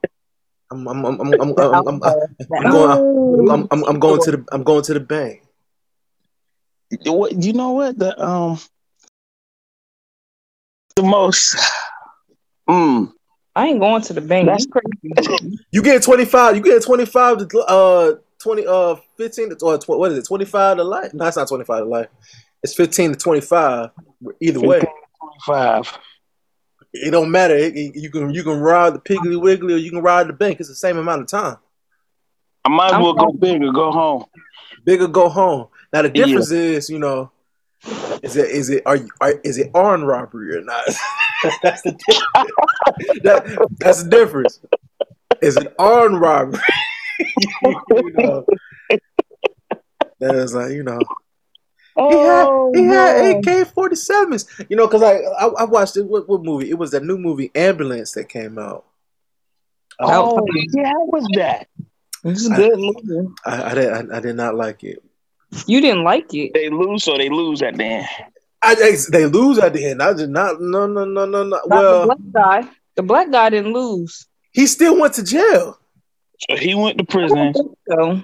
I'm, 0.70 0.88
I'm, 0.88 1.04
I'm, 1.04 1.20
I'm, 1.20 1.32
I'm, 1.40 1.58
I'm, 1.58 1.86
I'm, 1.88 2.02
I'm 2.02 2.70
going, 2.70 3.50
I'm, 3.50 3.68
I'm, 3.70 3.84
I'm 3.84 4.00
going 4.00 4.20
to 4.20 4.30
the, 4.32 4.44
I'm 4.52 4.62
going 4.62 4.82
to 4.84 4.94
the 4.94 5.00
bank. 5.00 5.42
What 7.04 7.32
you 7.42 7.52
know 7.54 7.70
what 7.72 7.98
the 7.98 8.18
um 8.22 8.58
the 10.96 11.02
most 11.02 11.56
mm, 12.68 13.10
I 13.56 13.66
ain't 13.68 13.80
going 13.80 14.02
to 14.02 14.12
the 14.12 14.20
bank. 14.20 14.46
That's- 14.46 14.66
You 15.02 15.16
crazy. 15.16 15.58
You 15.70 15.82
get 15.82 16.02
25, 16.02 16.56
you 16.56 16.62
get 16.62 16.82
25 16.82 17.48
to, 17.48 17.58
uh, 17.60 18.14
20, 18.42 18.66
uh, 18.66 18.96
15 19.16 19.50
to, 19.50 19.64
or 19.64 19.78
tw- 19.78 19.88
what 19.90 20.12
is 20.12 20.18
it, 20.18 20.26
25 20.26 20.76
to 20.78 20.84
life? 20.84 21.14
No, 21.14 21.26
it's 21.26 21.36
not 21.36 21.48
25 21.48 21.78
to 21.78 21.84
life. 21.84 22.08
It's 22.62 22.74
15 22.74 23.12
to 23.12 23.18
25, 23.18 23.90
either 24.40 24.60
way. 24.60 24.82
five. 25.46 25.90
It 26.92 27.10
don't 27.10 27.30
matter. 27.30 27.54
It- 27.56 27.74
it- 27.76 27.96
you 27.96 28.10
can 28.10 28.32
you 28.34 28.42
can 28.42 28.60
ride 28.60 28.94
the 28.94 28.98
Piggly 28.98 29.40
Wiggly 29.40 29.74
or 29.74 29.78
you 29.78 29.90
can 29.90 30.02
ride 30.02 30.28
the 30.28 30.32
bank. 30.32 30.60
It's 30.60 30.68
the 30.68 30.74
same 30.74 30.98
amount 30.98 31.22
of 31.22 31.28
time. 31.28 31.56
I 32.64 32.68
might 32.68 32.92
as 32.92 33.00
well 33.00 33.14
go 33.14 33.26
fine. 33.30 33.38
big 33.38 33.62
or 33.62 33.72
go 33.72 33.90
home. 33.90 34.24
Bigger 34.84 35.08
go 35.08 35.28
home. 35.28 35.68
Now 35.92 36.02
the 36.02 36.08
Yeah. 36.14 36.26
difference 36.26 36.50
is, 36.50 36.90
you 36.90 36.98
know, 36.98 37.30
is 38.22 38.36
it 38.36 38.50
is 38.50 38.70
it 38.70 38.82
are, 38.86 38.96
you, 38.96 39.08
are 39.20 39.32
is 39.42 39.58
it 39.58 39.70
armed 39.74 40.04
robbery 40.06 40.56
or 40.56 40.62
not? 40.62 40.84
that's 41.62 41.82
the 41.82 41.92
difference. 41.92 43.20
that, 43.24 43.68
that's 43.78 44.02
the 44.04 44.10
difference. 44.10 44.60
Is 45.40 45.56
it 45.56 45.74
armed 45.78 46.20
robbery? 46.20 46.60
you 47.64 48.12
know, 48.14 48.44
that 50.20 50.34
is 50.36 50.54
like 50.54 50.70
you 50.72 50.82
know. 50.82 51.00
He 51.96 52.02
had 52.02 52.46
Oh, 52.48 52.72
he 52.74 52.84
had. 52.84 53.46
AK 53.46 53.68
forty 53.74 53.96
sevens. 53.96 54.46
You 54.68 54.76
know, 54.76 54.86
because 54.86 55.02
I, 55.02 55.16
I 55.18 55.46
I 55.46 55.64
watched 55.64 55.96
it. 55.96 56.06
What, 56.06 56.28
what 56.28 56.42
movie? 56.42 56.70
It 56.70 56.78
was 56.78 56.90
that 56.92 57.04
new 57.04 57.18
movie 57.18 57.50
Ambulance 57.54 58.12
that 58.12 58.28
came 58.28 58.58
out. 58.58 58.84
Oh. 60.00 60.38
Oh, 60.40 60.46
yeah, 60.72 60.86
how 60.88 61.04
was 61.06 61.26
that? 61.34 61.68
It's 62.24 62.46
a 62.46 62.50
good 62.54 62.78
movie. 62.78 63.28
I 63.44 63.70
I 63.70 63.74
did 63.74 63.92
I, 63.92 64.16
I 64.16 64.20
did 64.20 64.36
not 64.36 64.54
like 64.54 64.82
it. 64.84 65.02
You 65.66 65.80
didn't 65.82 66.02
like 66.04 66.32
it. 66.32 66.54
They 66.54 66.70
lose, 66.70 67.04
so 67.04 67.18
they 67.18 67.28
lose 67.28 67.60
at 67.60 67.76
the 67.76 67.84
end. 67.84 68.06
I, 68.62 68.72
I 68.72 68.96
they 69.10 69.26
lose 69.26 69.58
at 69.58 69.74
the 69.74 69.84
end. 69.84 70.02
I 70.02 70.14
did 70.14 70.30
not. 70.30 70.60
No 70.60 70.86
no 70.86 71.04
no 71.04 71.26
no 71.26 71.42
no. 71.42 71.60
Not 71.66 71.68
Well, 71.68 72.00
the 72.08 72.16
black 72.32 72.62
guy. 72.64 72.70
The 72.94 73.02
black 73.02 73.30
guy 73.30 73.50
didn't 73.50 73.72
lose. 73.74 74.26
he 74.52 74.66
still 74.66 74.98
went 74.98 75.14
to 75.14 75.22
jail. 75.24 75.78
So 76.48 76.56
he 76.56 76.74
went 76.74 76.96
to 76.98 77.04
prison. 77.04 77.52
so. 77.88 78.22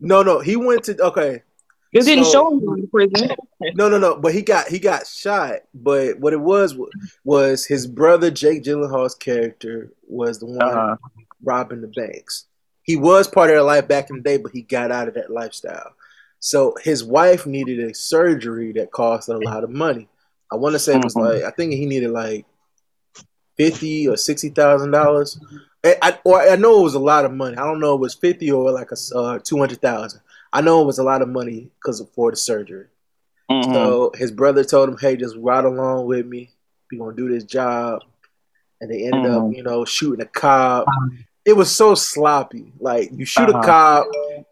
No 0.00 0.22
no, 0.22 0.40
he 0.40 0.56
went 0.56 0.84
to 0.84 1.00
okay. 1.04 1.42
It 1.92 2.04
didn't 2.04 2.26
show 2.26 2.50
him 2.52 2.64
going 2.64 2.82
to 2.82 2.88
prison. 2.88 3.30
No, 3.74 3.88
no, 3.88 3.98
no. 3.98 4.16
But 4.16 4.34
he 4.34 4.42
got 4.42 4.68
he 4.68 4.78
got 4.78 5.06
shot. 5.06 5.60
But 5.74 6.18
what 6.18 6.32
it 6.32 6.40
was 6.40 6.76
was 7.24 7.64
his 7.64 7.86
brother 7.86 8.30
Jake 8.30 8.62
Gyllenhaal's 8.64 9.14
character 9.14 9.92
was 10.06 10.38
the 10.38 10.46
one 10.46 10.62
Uh-huh. 10.62 10.96
robbing 11.42 11.80
the 11.80 11.88
banks. 11.88 12.46
He 12.82 12.96
was 12.96 13.28
part 13.28 13.50
of 13.50 13.54
their 13.54 13.62
life 13.62 13.88
back 13.88 14.10
in 14.10 14.16
the 14.16 14.22
day, 14.22 14.36
but 14.36 14.52
he 14.52 14.62
got 14.62 14.90
out 14.92 15.08
of 15.08 15.14
that 15.14 15.30
lifestyle. 15.30 15.92
So 16.38 16.74
his 16.82 17.02
wife 17.02 17.46
needed 17.46 17.80
a 17.80 17.94
surgery 17.94 18.72
that 18.72 18.92
cost 18.92 19.28
a 19.28 19.38
lot 19.38 19.64
of 19.64 19.70
money. 19.70 20.08
I 20.52 20.56
want 20.56 20.74
to 20.74 20.78
say 20.78 20.94
it 20.96 21.02
was 21.04 21.14
Mhm. 21.14 21.22
like 21.34 21.42
I 21.44 21.50
think 21.50 21.72
he 21.72 21.86
needed 21.86 22.10
like 22.10 22.44
fifty 23.56 24.06
or 24.08 24.16
sixty 24.16 24.50
thousand 24.50 24.90
dollars. 24.90 25.38
I, 25.84 25.96
I- 26.02 26.18
or 26.24 26.40
I 26.40 26.56
know 26.56 26.80
it 26.80 26.84
was 26.84 26.94
a 26.94 26.98
lot 27.00 27.24
of 27.24 27.32
money. 27.32 27.56
I 27.56 27.64
don't 27.64 27.80
know 27.80 27.94
if 27.94 27.98
it 27.98 28.00
was 28.02 28.14
fifty 28.14 28.50
or 28.50 28.70
like 28.70 28.90
a 28.92 29.16
uh, 29.16 29.38
two 29.42 29.58
hundred 29.58 29.80
thousand. 29.80 30.20
I 30.56 30.62
know 30.62 30.80
it 30.80 30.86
was 30.86 30.98
a 30.98 31.02
lot 31.02 31.20
of 31.20 31.28
money 31.28 31.68
because 31.78 32.00
of 32.00 32.08
for 32.10 32.30
the 32.30 32.36
surgery. 32.36 32.86
Mhm. 33.50 33.64
So 33.74 34.12
his 34.14 34.30
brother 34.32 34.64
told 34.64 34.88
him, 34.88 34.96
"Hey, 34.98 35.16
just 35.16 35.36
ride 35.36 35.64
along 35.66 36.06
with 36.06 36.24
me. 36.26 36.50
We 36.90 36.96
gonna 36.98 37.14
do 37.14 37.28
this 37.28 37.44
job." 37.44 38.02
And 38.80 38.90
they 38.90 39.04
ended 39.04 39.26
up, 39.30 39.42
Mhm. 39.42 39.56
you 39.56 39.62
know, 39.62 39.84
shooting 39.84 40.22
a 40.22 40.26
cop. 40.26 40.86
It 41.44 41.56
was 41.56 41.70
so 41.70 41.94
sloppy. 41.94 42.72
Like 42.80 43.10
you 43.12 43.24
shoot 43.24 43.48
Uh-huh. 43.50 43.60
a 43.60 43.64
cop, 43.64 44.06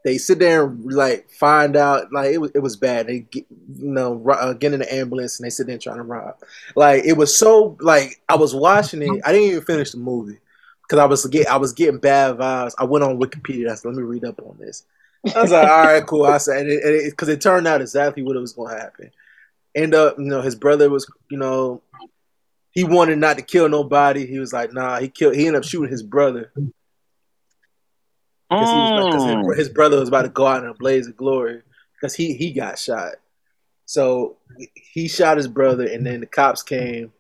they 0.05 0.17
sit 0.19 0.39
there 0.39 0.65
and 0.67 0.85
like 0.93 1.29
find 1.31 1.75
out. 1.75 2.13
Like 2.13 2.33
it 2.33 2.39
was, 2.39 2.51
it 2.55 2.61
was 2.61 2.77
bad. 2.77 3.07
They 3.09 3.21
get, 3.21 3.47
you 3.77 3.91
know, 3.91 4.23
uh, 4.31 4.53
get 4.53 4.73
in 4.75 4.81
the 4.81 4.95
ambulance 4.95 5.39
and 5.39 5.45
they 5.47 5.51
sit 5.51 5.67
there 5.67 5.79
trying 5.79 5.97
to 5.97 6.03
rob. 6.05 6.37
Like 6.77 7.05
it 7.05 7.17
was 7.17 7.35
so 7.35 7.77
like 7.81 8.21
I 8.29 8.37
was 8.37 8.55
watching 8.55 9.03
it. 9.03 9.11
I 9.25 9.33
didn't 9.33 9.49
even 9.49 9.65
finish 9.65 9.91
the 9.93 9.99
movie 9.99 10.39
because 10.83 10.99
I 11.01 11.07
was 11.07 11.27
get 11.27 11.49
I 11.49 11.57
was 11.57 11.73
getting 11.73 11.99
bad 11.99 12.37
vibes. 12.37 12.75
I 12.79 12.85
went 12.85 13.03
on 13.05 13.19
Wikipedia. 13.19 13.71
I 13.71 13.75
said, 13.75 13.89
"Let 13.89 13.97
me 13.97 14.03
read 14.05 14.25
up 14.25 14.39
on 14.41 14.57
this." 14.61 14.85
I 15.35 15.43
was 15.43 15.51
like, 15.53 15.69
all 15.69 15.83
right, 15.85 16.07
cool. 16.07 16.25
I 16.27 16.39
said, 16.39 16.67
because 16.67 16.85
it, 16.85 17.07
it, 17.07 17.17
'cause 17.17 17.29
it 17.29 17.41
turned 17.41 17.67
out 17.67 17.81
exactly 17.81 18.23
what 18.23 18.37
it 18.37 18.41
was 18.41 18.53
going 18.53 18.75
to 18.75 18.81
happen. 18.81 19.11
End 19.75 19.95
up, 19.95 20.19
you 20.19 20.25
know, 20.27 20.41
his 20.43 20.55
brother 20.55 20.91
was, 20.91 21.11
you 21.31 21.39
know, 21.39 21.83
he 22.73 22.85
wanted 22.85 23.19
not 23.19 23.37
to 23.39 23.43
kill 23.43 23.69
nobody. 23.69 24.27
He 24.27 24.39
was 24.39 24.53
like, 24.53 24.73
nah, 24.73 24.99
he 25.01 25.09
killed. 25.09 25.35
He 25.35 25.47
ended 25.47 25.61
up 25.63 25.65
shooting 25.69 25.91
his 25.91 26.03
brother 26.03 26.53
because 28.51 28.71
he 28.71 28.81
was, 28.81 28.91
'cause 28.91 29.25
Mm. 29.25 29.49
his, 29.49 29.57
his 29.59 29.69
brother 29.71 29.99
was 29.99 30.09
about 30.09 30.23
to 30.23 30.29
go 30.29 30.47
out 30.47 30.63
in 30.63 30.69
a 30.69 30.75
blaze 30.75 31.07
of 31.07 31.17
glory 31.17 31.63
because 31.95 32.15
he 32.15 32.35
he 32.35 32.53
got 32.53 32.79
shot. 32.79 33.15
So 33.87 34.37
he 34.75 35.09
shot 35.09 35.37
his 35.39 35.49
brother, 35.49 35.87
and 35.87 36.05
then 36.07 36.21
the 36.21 36.27
cops 36.27 36.63
came, 36.63 37.13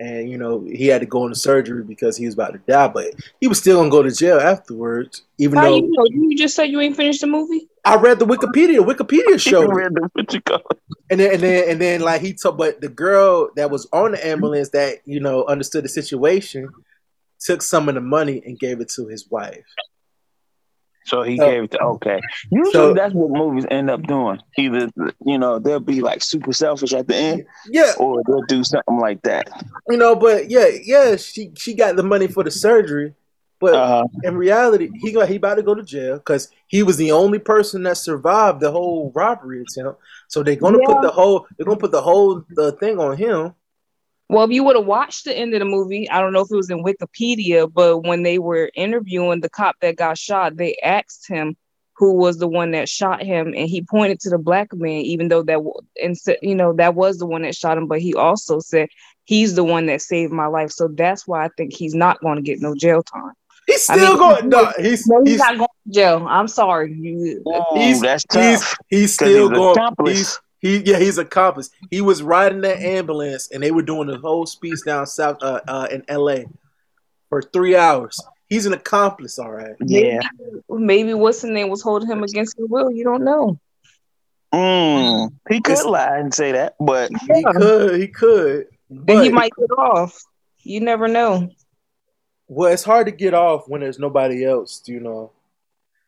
and 0.00 0.30
you 0.30 0.38
know 0.38 0.64
he 0.70 0.86
had 0.86 1.00
to 1.00 1.06
go 1.06 1.24
into 1.24 1.36
surgery 1.36 1.82
because 1.82 2.16
he 2.16 2.26
was 2.26 2.34
about 2.34 2.52
to 2.52 2.58
die. 2.58 2.88
But 2.88 3.14
he 3.40 3.48
was 3.48 3.58
still 3.58 3.78
gonna 3.78 3.90
go 3.90 4.02
to 4.02 4.10
jail 4.10 4.38
afterwards, 4.38 5.22
even 5.38 5.58
How 5.58 5.64
though 5.64 5.76
you 5.76 5.90
know? 5.90 6.04
You 6.10 6.36
just 6.36 6.54
said 6.54 6.64
you 6.64 6.80
ain't 6.80 6.96
finished 6.96 7.20
the 7.20 7.26
movie. 7.26 7.68
I 7.84 7.96
read 7.96 8.18
the 8.18 8.26
Wikipedia. 8.26 8.84
Wikipedia 8.84 9.32
He 9.32 9.38
showed 9.38 9.70
it. 9.70 9.74
read 9.74 9.94
the 9.94 10.08
what 10.12 10.32
you 10.32 10.40
call 10.40 10.58
it. 10.58 10.78
And 11.10 11.20
then 11.20 11.34
and 11.34 11.42
then 11.42 11.70
and 11.70 11.80
then 11.80 12.00
like 12.00 12.20
he 12.20 12.34
took 12.34 12.56
but 12.56 12.80
the 12.80 12.88
girl 12.88 13.50
that 13.56 13.70
was 13.70 13.88
on 13.92 14.12
the 14.12 14.26
ambulance 14.26 14.70
that, 14.70 14.98
you 15.04 15.20
know, 15.20 15.44
understood 15.46 15.84
the 15.84 15.88
situation 15.88 16.68
took 17.40 17.62
some 17.62 17.88
of 17.88 17.94
the 17.94 18.00
money 18.00 18.42
and 18.44 18.58
gave 18.58 18.80
it 18.80 18.88
to 18.90 19.06
his 19.06 19.28
wife. 19.30 19.64
So 21.08 21.22
he 21.22 21.36
So- 21.38 21.50
gave 21.50 21.62
it 21.64 21.70
to 21.72 21.82
okay. 21.82 22.20
Usually 22.50 22.72
So- 22.72 22.94
that's 22.94 23.14
what 23.14 23.30
movies 23.30 23.64
end 23.70 23.88
up 23.90 24.02
doing. 24.02 24.38
Either 24.58 24.88
you 25.24 25.38
know 25.38 25.58
they'll 25.58 25.80
be 25.80 26.00
like 26.00 26.22
super 26.22 26.52
selfish 26.52 26.92
at 26.92 27.08
the 27.08 27.16
end, 27.16 27.44
Yeah, 27.70 27.92
or 27.98 28.22
they'll 28.26 28.42
do 28.48 28.62
something 28.62 28.98
like 28.98 29.22
that. 29.22 29.48
you 29.88 29.96
know, 29.96 30.14
but 30.14 30.50
yeah, 30.50 30.68
yeah, 30.84 31.16
she 31.16 31.50
she 31.56 31.74
got 31.74 31.96
the 31.96 32.02
money 32.02 32.26
for 32.26 32.44
the 32.44 32.50
surgery, 32.50 33.14
but 33.60 33.74
Uh, 33.74 34.04
in 34.22 34.36
reality, 34.36 34.90
he 35.02 35.12
got 35.12 35.28
he 35.28 35.36
about 35.36 35.54
to 35.56 35.62
go 35.62 35.74
to 35.74 35.82
jail 35.82 36.16
because 36.18 36.48
he 36.66 36.82
was 36.82 36.96
the 36.98 37.10
only 37.12 37.38
person 37.38 37.82
that 37.84 37.96
survived 37.96 38.60
the 38.60 38.70
whole 38.70 39.10
robbery 39.14 39.62
attempt. 39.62 39.98
So 40.28 40.42
they're 40.42 40.56
gonna 40.56 40.78
Yeah. 40.80 40.86
put 40.94 41.02
the 41.02 41.10
whole 41.10 41.46
they're 41.56 41.64
gonna 41.64 41.78
put 41.80 41.92
the 41.92 42.02
whole 42.02 42.44
the 42.54 42.72
thing 42.72 42.98
on 42.98 43.16
him. 43.16 43.54
Well, 44.28 44.44
if 44.44 44.50
you 44.50 44.62
would 44.64 44.76
have 44.76 44.84
watched 44.84 45.24
the 45.24 45.36
end 45.36 45.54
of 45.54 45.60
the 45.60 45.64
movie, 45.64 46.08
I 46.10 46.20
don't 46.20 46.32
know 46.34 46.40
if 46.42 46.50
it 46.50 46.56
was 46.56 46.68
in 46.70 46.84
Wikipedia, 46.84 47.72
but 47.72 48.00
when 48.00 48.22
they 48.22 48.38
were 48.38 48.70
interviewing 48.74 49.40
the 49.40 49.48
cop 49.48 49.76
that 49.80 49.96
got 49.96 50.18
shot, 50.18 50.56
they 50.56 50.76
asked 50.84 51.26
him 51.28 51.56
who 51.96 52.12
was 52.12 52.38
the 52.38 52.46
one 52.46 52.70
that 52.72 52.88
shot 52.88 53.22
him, 53.22 53.48
and 53.56 53.68
he 53.68 53.82
pointed 53.82 54.20
to 54.20 54.30
the 54.30 54.38
black 54.38 54.72
man, 54.72 55.00
even 55.00 55.28
though 55.28 55.42
that 55.42 55.58
and 56.02 56.16
said, 56.16 56.36
you 56.42 56.54
know, 56.54 56.72
that 56.74 56.94
was 56.94 57.18
the 57.18 57.26
one 57.26 57.42
that 57.42 57.56
shot 57.56 57.76
him. 57.76 57.88
But 57.88 58.00
he 58.00 58.14
also 58.14 58.60
said 58.60 58.88
he's 59.24 59.54
the 59.56 59.64
one 59.64 59.86
that 59.86 60.00
saved 60.02 60.32
my 60.32 60.46
life, 60.46 60.70
so 60.70 60.88
that's 60.88 61.26
why 61.26 61.44
I 61.44 61.48
think 61.56 61.72
he's 61.72 61.94
not 61.94 62.20
going 62.20 62.36
to 62.36 62.42
get 62.42 62.60
no 62.60 62.74
jail 62.76 63.02
time. 63.02 63.32
He's 63.66 63.88
I 63.90 63.96
still 63.96 64.10
mean, 64.10 64.18
going 64.18 64.48
no, 64.48 64.72
he's 64.78 65.06
No, 65.08 65.20
he's, 65.24 65.30
he's 65.32 65.38
not 65.40 65.56
going 65.58 65.68
to 65.86 65.92
jail. 65.92 66.26
I'm 66.28 66.46
sorry. 66.48 66.92
You- 66.94 67.42
ooh, 67.48 67.64
he's 67.74 68.00
that's 68.00 68.24
he's 68.32 68.60
tough. 68.60 68.76
he's 68.88 69.16
'Cause 69.16 69.28
still 69.28 69.48
he's 69.48 69.58
going 69.58 69.70
accomplice. 69.76 70.18
he's 70.18 70.40
he 70.60 70.78
yeah 70.78 70.98
he's 70.98 71.18
an 71.18 71.26
accomplice. 71.26 71.70
He 71.90 72.00
was 72.00 72.22
riding 72.22 72.60
that 72.62 72.78
ambulance 72.78 73.50
and 73.50 73.62
they 73.62 73.70
were 73.70 73.82
doing 73.82 74.08
the 74.08 74.18
whole 74.18 74.46
speech 74.46 74.78
down 74.84 75.06
south 75.06 75.38
uh, 75.42 75.60
uh 75.68 75.88
in 75.90 76.04
LA 76.08 76.44
for 77.28 77.42
three 77.42 77.76
hours. 77.76 78.20
He's 78.48 78.66
an 78.66 78.72
accomplice, 78.72 79.38
all 79.38 79.50
right. 79.52 79.76
Yeah. 79.80 80.20
Maybe 80.70 81.12
what's 81.14 81.42
the 81.42 81.50
name 81.50 81.68
was 81.68 81.82
holding 81.82 82.08
him 82.08 82.22
against 82.24 82.56
his 82.56 82.66
will. 82.68 82.90
You 82.90 83.04
don't 83.04 83.22
know. 83.22 83.58
Mm, 84.54 85.30
he 85.50 85.60
could 85.60 85.72
It's- 85.72 85.84
lie 85.84 86.16
and 86.18 86.32
say 86.32 86.52
that, 86.52 86.74
but 86.80 87.10
He 87.30 87.44
could, 87.44 88.00
he 88.00 88.08
could. 88.08 88.66
And 88.88 89.04
But 89.04 89.22
he 89.22 89.28
might 89.28 89.52
get 89.58 89.70
off. 89.76 90.18
You 90.62 90.80
never 90.80 91.06
know. 91.08 91.50
well, 92.48 92.72
it's 92.72 92.82
hard 92.84 93.06
to 93.06 93.12
get 93.12 93.34
off 93.34 93.68
when 93.68 93.82
there's 93.82 93.98
nobody 93.98 94.44
else, 94.46 94.82
you 94.86 95.00
know. 95.00 95.32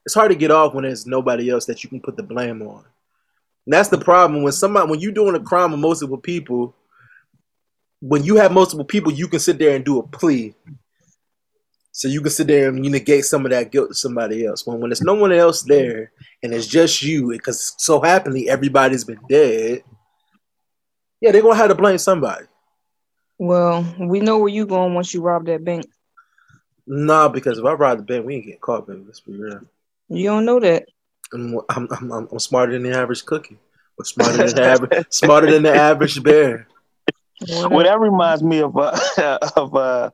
It's 0.06 0.14
hard 0.14 0.30
to 0.30 0.36
get 0.36 0.50
off 0.50 0.72
when 0.72 0.84
there's 0.84 1.06
nobody 1.06 1.50
else 1.50 1.66
that 1.66 1.84
you 1.84 1.90
can 1.90 2.00
put 2.00 2.16
the 2.16 2.22
blame 2.22 2.62
on. 2.62 2.84
And 3.66 3.74
that's 3.74 3.88
the 3.88 3.98
problem 3.98 4.42
when 4.42 4.52
somebody 4.52 4.90
when 4.90 5.00
you're 5.00 5.12
doing 5.12 5.34
a 5.34 5.40
crime 5.40 5.70
with 5.70 5.80
multiple 5.80 6.18
people, 6.18 6.74
when 8.00 8.24
you 8.24 8.36
have 8.36 8.52
multiple 8.52 8.84
people, 8.84 9.12
you 9.12 9.28
can 9.28 9.40
sit 9.40 9.58
there 9.58 9.76
and 9.76 9.84
do 9.84 9.98
a 9.98 10.02
plea. 10.02 10.54
So 11.92 12.08
you 12.08 12.20
can 12.20 12.30
sit 12.30 12.46
there 12.46 12.68
and 12.68 12.84
you 12.84 12.90
negate 12.90 13.24
some 13.24 13.44
of 13.44 13.50
that 13.50 13.72
guilt 13.72 13.88
to 13.88 13.94
somebody 13.94 14.46
else. 14.46 14.66
When 14.66 14.80
when 14.80 14.90
there's 14.90 15.02
no 15.02 15.14
one 15.14 15.32
else 15.32 15.62
there 15.62 16.12
and 16.42 16.54
it's 16.54 16.66
just 16.66 17.02
you, 17.02 17.30
because 17.32 17.74
so 17.78 18.00
happily 18.00 18.48
everybody's 18.48 19.04
been 19.04 19.20
dead. 19.28 19.82
Yeah, 21.20 21.32
they're 21.32 21.42
gonna 21.42 21.56
have 21.56 21.68
to 21.68 21.74
blame 21.74 21.98
somebody. 21.98 22.46
Well, 23.38 23.84
we 23.98 24.20
know 24.20 24.38
where 24.38 24.48
you 24.48 24.66
going 24.66 24.94
once 24.94 25.12
you 25.12 25.22
rob 25.22 25.46
that 25.46 25.64
bank. 25.64 25.86
Nah, 26.86 27.28
because 27.28 27.58
if 27.58 27.64
I 27.64 27.72
rob 27.72 27.98
the 27.98 28.04
bank, 28.04 28.26
we 28.26 28.36
ain't 28.36 28.46
get 28.46 28.60
caught, 28.60 28.86
baby. 28.86 29.02
Let's 29.06 29.20
be 29.20 29.32
real. 29.32 29.60
You 30.08 30.24
don't 30.24 30.44
know 30.44 30.60
that. 30.60 30.86
I'm, 31.32 31.60
I'm, 31.68 31.88
I'm, 31.90 32.28
I'm 32.30 32.38
smarter 32.38 32.72
than 32.72 32.82
the 32.82 32.96
average 32.96 33.24
cookie. 33.24 33.58
But 33.96 34.06
smarter 34.06 34.38
than 34.38 34.54
the 34.56 34.62
average, 34.62 35.06
smarter 35.10 35.50
than 35.50 35.62
the 35.62 35.74
average 35.74 36.22
bear. 36.22 36.66
well, 37.48 37.84
that 37.84 38.00
reminds 38.00 38.42
me 38.42 38.60
of 38.60 38.76
uh, 38.76 38.98
of 39.56 39.74
uh, 39.74 40.10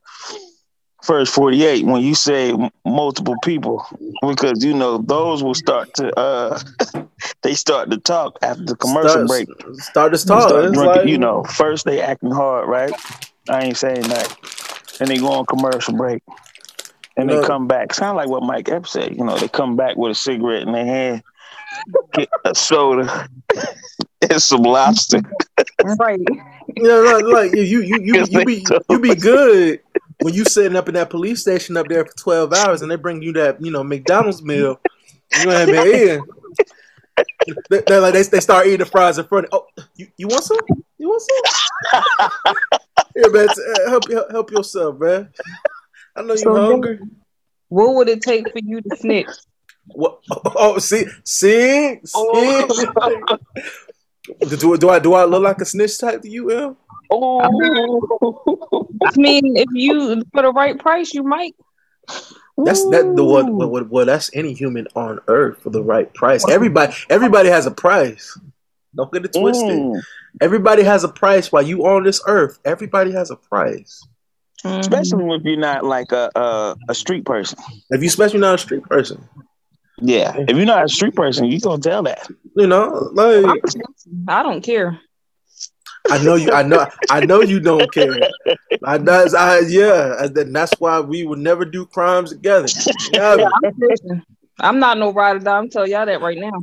first 1.03 1.33
forty 1.33 1.63
eight 1.63 1.85
when 1.85 2.01
you 2.01 2.15
say 2.15 2.51
m- 2.51 2.69
multiple 2.85 3.37
people 3.43 3.85
because 4.27 4.63
you 4.63 4.73
know 4.73 4.97
those 4.97 5.41
will 5.41 5.53
start 5.53 5.93
to 5.95 6.13
uh, 6.19 6.59
they 7.43 7.53
start 7.53 7.89
to 7.91 7.97
talk 7.97 8.37
after 8.41 8.63
the 8.63 8.75
commercial 8.75 9.25
start, 9.25 9.27
break. 9.27 9.47
Start 9.79 10.13
to 10.13 10.25
talk. 10.25 10.49
start 10.49 10.73
drinking, 10.73 10.85
like, 10.85 11.07
you 11.07 11.17
know, 11.17 11.43
first 11.43 11.85
they 11.85 12.01
acting 12.01 12.31
hard, 12.31 12.67
right? 12.67 12.93
I 13.49 13.63
ain't 13.63 13.77
saying 13.77 14.01
that. 14.09 14.35
And 14.99 15.09
they 15.09 15.17
go 15.17 15.29
on 15.29 15.45
commercial 15.45 15.95
break. 15.95 16.21
And 17.17 17.29
they 17.29 17.41
come 17.41 17.67
back. 17.67 17.93
Sound 17.93 18.15
like 18.15 18.29
what 18.29 18.43
Mike 18.43 18.69
Epps 18.69 18.91
said. 18.91 19.17
You 19.17 19.23
know, 19.23 19.37
they 19.37 19.47
come 19.47 19.75
back 19.75 19.97
with 19.97 20.11
a 20.11 20.15
cigarette 20.15 20.63
in 20.63 20.71
their 20.71 20.85
hand, 20.85 21.23
get 22.13 22.29
a 22.45 22.53
soda, 22.53 23.27
and 24.29 24.41
some 24.41 24.61
lobster. 24.61 25.21
right. 25.99 26.19
Yeah, 26.75 26.93
like, 26.93 27.25
like 27.25 27.55
you, 27.55 27.61
you, 27.61 27.81
you, 27.81 27.97
you, 28.01 28.25
you 28.29 28.45
be 28.45 28.65
you 28.89 28.99
be 28.99 29.15
good 29.15 29.81
when 30.21 30.33
you 30.33 30.45
sitting 30.45 30.75
up 30.75 30.87
in 30.87 30.93
that 30.93 31.09
police 31.09 31.41
station 31.41 31.75
up 31.75 31.87
there 31.87 32.05
for 32.05 32.15
twelve 32.15 32.53
hours, 32.53 32.83
and 32.83 32.91
they 32.91 32.95
bring 32.95 33.23
you 33.23 33.33
that 33.33 33.63
you 33.63 33.71
know 33.71 33.83
McDonald's 33.83 34.43
meal. 34.43 34.79
You 35.41 35.51
ain't 35.51 35.71
been 35.71 35.87
eating. 35.87 36.23
They, 37.69 37.81
they, 37.87 37.97
like, 37.97 38.13
they, 38.13 38.21
they 38.23 38.39
start 38.39 38.67
eating 38.67 38.79
the 38.79 38.85
fries 38.85 39.17
in 39.17 39.25
front. 39.25 39.47
Of, 39.51 39.63
oh, 39.77 39.83
you, 39.95 40.07
you 40.17 40.27
want 40.27 40.43
some? 40.43 40.57
You 40.99 41.09
want 41.09 41.23
some? 41.93 42.29
Here, 43.15 43.31
man, 43.31 43.47
uh, 43.49 43.89
help 43.89 44.03
help 44.31 44.51
yourself, 44.51 44.99
man. 44.99 45.29
I 46.17 46.21
know 46.23 46.33
you 46.33 46.39
So 46.39 46.55
hungry. 46.55 46.99
What 47.69 47.95
would 47.95 48.09
it 48.09 48.21
take 48.21 48.51
for 48.51 48.59
you 48.59 48.81
to 48.81 48.97
snitch? 48.97 49.27
What? 49.87 50.19
Oh, 50.59 50.79
see, 50.79 51.05
see, 51.23 51.99
see. 52.03 52.11
Oh. 52.15 53.37
do, 54.49 54.77
do 54.77 54.89
I 54.89 54.99
do 54.99 55.13
I 55.13 55.25
look 55.25 55.43
like 55.43 55.61
a 55.61 55.65
snitch 55.65 55.99
type 55.99 56.21
to 56.23 56.29
you, 56.29 56.51
L? 56.51 56.77
Oh, 57.11 57.39
I 59.05 59.11
mean, 59.15 59.55
if 59.55 59.67
you 59.71 60.23
for 60.33 60.41
the 60.41 60.51
right 60.51 60.77
price, 60.77 61.13
you 61.13 61.23
might. 61.23 61.55
That's 62.57 62.83
that 62.89 63.13
the 63.15 63.23
what, 63.23 63.49
what, 63.49 63.69
what, 63.69 63.89
what 63.89 64.05
that's 64.07 64.31
any 64.33 64.53
human 64.53 64.87
on 64.95 65.19
earth 65.27 65.61
for 65.61 65.69
the 65.69 65.83
right 65.83 66.11
price. 66.13 66.47
Everybody 66.49 66.93
everybody 67.09 67.49
has 67.49 67.65
a 67.67 67.71
price. 67.71 68.37
Don't 68.95 69.11
get 69.13 69.25
it 69.25 69.33
twisted. 69.33 69.69
Mm. 69.69 70.01
Everybody 70.41 70.83
has 70.83 71.03
a 71.03 71.09
price 71.09 71.51
while 71.51 71.61
you 71.61 71.85
on 71.85 72.03
this 72.03 72.21
earth. 72.25 72.57
Everybody 72.65 73.11
has 73.11 73.29
a 73.29 73.35
price. 73.35 74.05
Mhm. 74.63 74.79
Especially 74.79 75.35
if 75.35 75.43
you're 75.43 75.57
not 75.57 75.85
like 75.85 76.11
a, 76.11 76.31
a 76.35 76.75
a 76.89 76.95
street 76.95 77.25
person. 77.25 77.59
If 77.89 78.01
you 78.01 78.07
especially 78.07 78.39
not 78.39 78.55
a 78.55 78.57
street 78.57 78.83
person. 78.83 79.23
Yeah, 79.99 80.35
if 80.37 80.55
you're 80.55 80.65
not 80.65 80.85
a 80.85 80.89
street 80.89 81.15
person, 81.15 81.45
you 81.45 81.59
gonna 81.59 81.81
tell 81.81 82.03
that. 82.03 82.27
You 82.55 82.67
know, 82.67 83.09
like 83.13 83.61
I 84.27 84.43
don't 84.43 84.61
care. 84.61 84.99
I 86.09 86.23
know 86.23 86.35
you 86.35 86.51
I 86.51 86.63
know 86.63 86.85
I 87.09 87.25
know 87.25 87.41
you 87.41 87.59
don't 87.59 87.91
care. 87.91 88.29
I 88.83 88.97
that's 88.97 89.33
I 89.33 89.59
yeah, 89.59 90.23
and 90.23 90.35
then 90.35 90.53
that's 90.53 90.73
why 90.79 90.99
we 90.99 91.25
would 91.25 91.39
never 91.39 91.65
do 91.65 91.85
crimes 91.85 92.31
together. 92.31 92.67
Yeah, 93.11 93.49
I'm. 93.63 94.23
I'm 94.59 94.79
not 94.79 94.97
no 94.97 95.11
ride 95.13 95.35
or 95.35 95.39
die. 95.39 95.57
I'm 95.57 95.69
telling 95.69 95.91
y'all 95.91 96.05
that 96.05 96.21
right 96.21 96.37
now. 96.37 96.61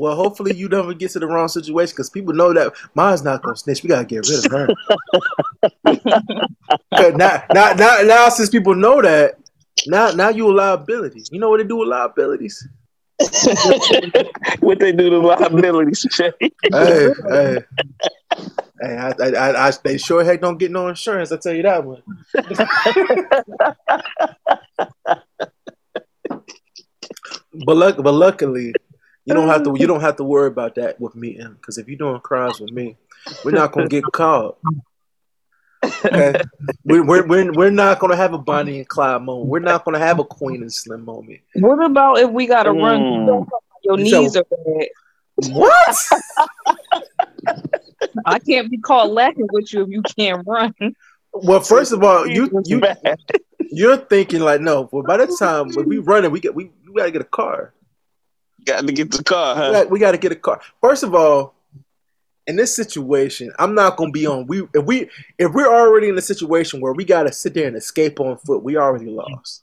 Well, 0.00 0.16
hopefully 0.16 0.54
you 0.54 0.68
never 0.68 0.94
get 0.94 1.10
to 1.12 1.18
the 1.18 1.26
wrong 1.26 1.48
situation 1.48 1.92
because 1.92 2.10
people 2.10 2.34
know 2.34 2.52
that 2.52 2.72
mine's 2.94 3.22
not 3.22 3.42
gonna 3.42 3.56
snitch. 3.56 3.82
We 3.82 3.88
gotta 3.88 4.04
get 4.04 4.28
rid 4.28 4.44
of 4.44 4.50
her. 4.52 4.68
now, 7.16 7.44
now, 7.52 7.72
now, 7.74 8.02
now, 8.02 8.28
since 8.28 8.50
people 8.50 8.74
know 8.74 9.00
that, 9.02 9.38
now, 9.86 10.10
now 10.12 10.28
you 10.30 10.48
a 10.48 10.52
liability. 10.52 11.22
You 11.30 11.40
know 11.40 11.50
what 11.50 11.58
they 11.58 11.64
do 11.64 11.76
with 11.76 11.88
liabilities? 11.88 12.66
what 14.60 14.80
they 14.80 14.90
do 14.92 15.08
to 15.10 15.18
liabilities, 15.18 16.04
hey, 16.16 16.32
hey, 16.40 17.10
hey! 17.30 17.58
I, 18.82 18.86
I, 18.88 19.28
I, 19.28 19.68
I, 19.68 19.72
they 19.84 19.98
sure 19.98 20.24
heck 20.24 20.40
don't 20.40 20.58
get 20.58 20.72
no 20.72 20.88
insurance. 20.88 21.30
I 21.30 21.36
tell 21.36 21.54
you 21.54 21.62
that 21.62 21.84
one. 21.84 22.02
but 27.64 27.76
luck, 27.76 27.96
but 27.98 28.14
luckily, 28.14 28.74
you 29.24 29.34
don't 29.34 29.48
have 29.48 29.62
to. 29.64 29.74
You 29.78 29.86
don't 29.86 30.00
have 30.00 30.16
to 30.16 30.24
worry 30.24 30.48
about 30.48 30.74
that 30.76 31.00
with 31.00 31.14
me, 31.14 31.38
because 31.60 31.78
if 31.78 31.88
you're 31.88 31.96
doing 31.98 32.20
crimes 32.20 32.60
with 32.60 32.70
me, 32.72 32.96
we're 33.44 33.52
not 33.52 33.72
gonna 33.72 33.88
get 33.88 34.04
caught. 34.12 34.58
Okay, 36.04 36.40
we're, 36.84 37.04
we're, 37.04 37.26
we're, 37.26 37.52
we're 37.52 37.70
not 37.70 37.98
gonna 37.98 38.16
have 38.16 38.32
a 38.34 38.38
Bonnie 38.38 38.78
and 38.78 38.88
Clyde 38.88 39.22
moment. 39.22 39.48
We're 39.48 39.58
not 39.60 39.84
gonna 39.84 39.98
have 39.98 40.18
a 40.18 40.24
Queen 40.24 40.62
and 40.62 40.72
Slim 40.72 41.04
moment. 41.04 41.40
What 41.54 41.82
about 41.84 42.18
if 42.18 42.30
we 42.30 42.46
gotta 42.46 42.72
run? 42.72 43.00
Mm. 43.00 43.48
Your 43.84 43.98
You 43.98 44.04
knees 44.04 44.32
said- 44.32 44.44
are 44.50 44.78
bad. 44.78 44.88
What? 45.52 45.96
I 48.26 48.38
can't 48.38 48.70
be 48.70 48.78
caught 48.78 49.10
laughing 49.10 49.48
with 49.52 49.72
you 49.72 49.82
if 49.82 49.88
you 49.88 50.02
can't 50.02 50.46
run. 50.46 50.74
Well, 51.32 51.60
first 51.60 51.92
of 51.92 52.02
all, 52.04 52.26
you 52.26 52.62
you 52.64 52.80
you're 53.70 53.96
thinking 53.96 54.40
like, 54.40 54.60
no. 54.60 54.88
Well, 54.92 55.02
by 55.02 55.16
the 55.16 55.36
time 55.38 55.70
when 55.74 55.88
we 55.88 55.98
running, 55.98 56.30
we 56.30 56.38
get 56.40 56.54
we, 56.54 56.70
we 56.86 56.94
gotta 56.94 57.10
get 57.10 57.22
a 57.22 57.24
car. 57.24 57.74
Got 58.64 58.86
to 58.86 58.92
get 58.92 59.10
the 59.10 59.22
car, 59.22 59.54
We 59.56 59.72
got, 59.72 59.90
we 59.90 59.98
got 59.98 60.12
to 60.12 60.18
get 60.18 60.32
a 60.32 60.36
car. 60.36 60.60
First 60.80 61.02
of 61.02 61.14
all, 61.14 61.54
in 62.46 62.56
this 62.56 62.74
situation, 62.76 63.50
I'm 63.58 63.74
not 63.74 63.96
gonna 63.96 64.10
be 64.12 64.26
on. 64.26 64.46
We 64.46 64.68
if 64.74 64.84
we 64.84 65.08
if 65.38 65.52
we're 65.54 65.72
already 65.74 66.08
in 66.10 66.18
a 66.18 66.20
situation 66.20 66.78
where 66.80 66.92
we 66.92 67.04
gotta 67.04 67.32
sit 67.32 67.54
there 67.54 67.66
and 67.66 67.74
escape 67.76 68.20
on 68.20 68.36
foot, 68.36 68.62
we 68.62 68.76
already 68.76 69.06
lost. 69.06 69.62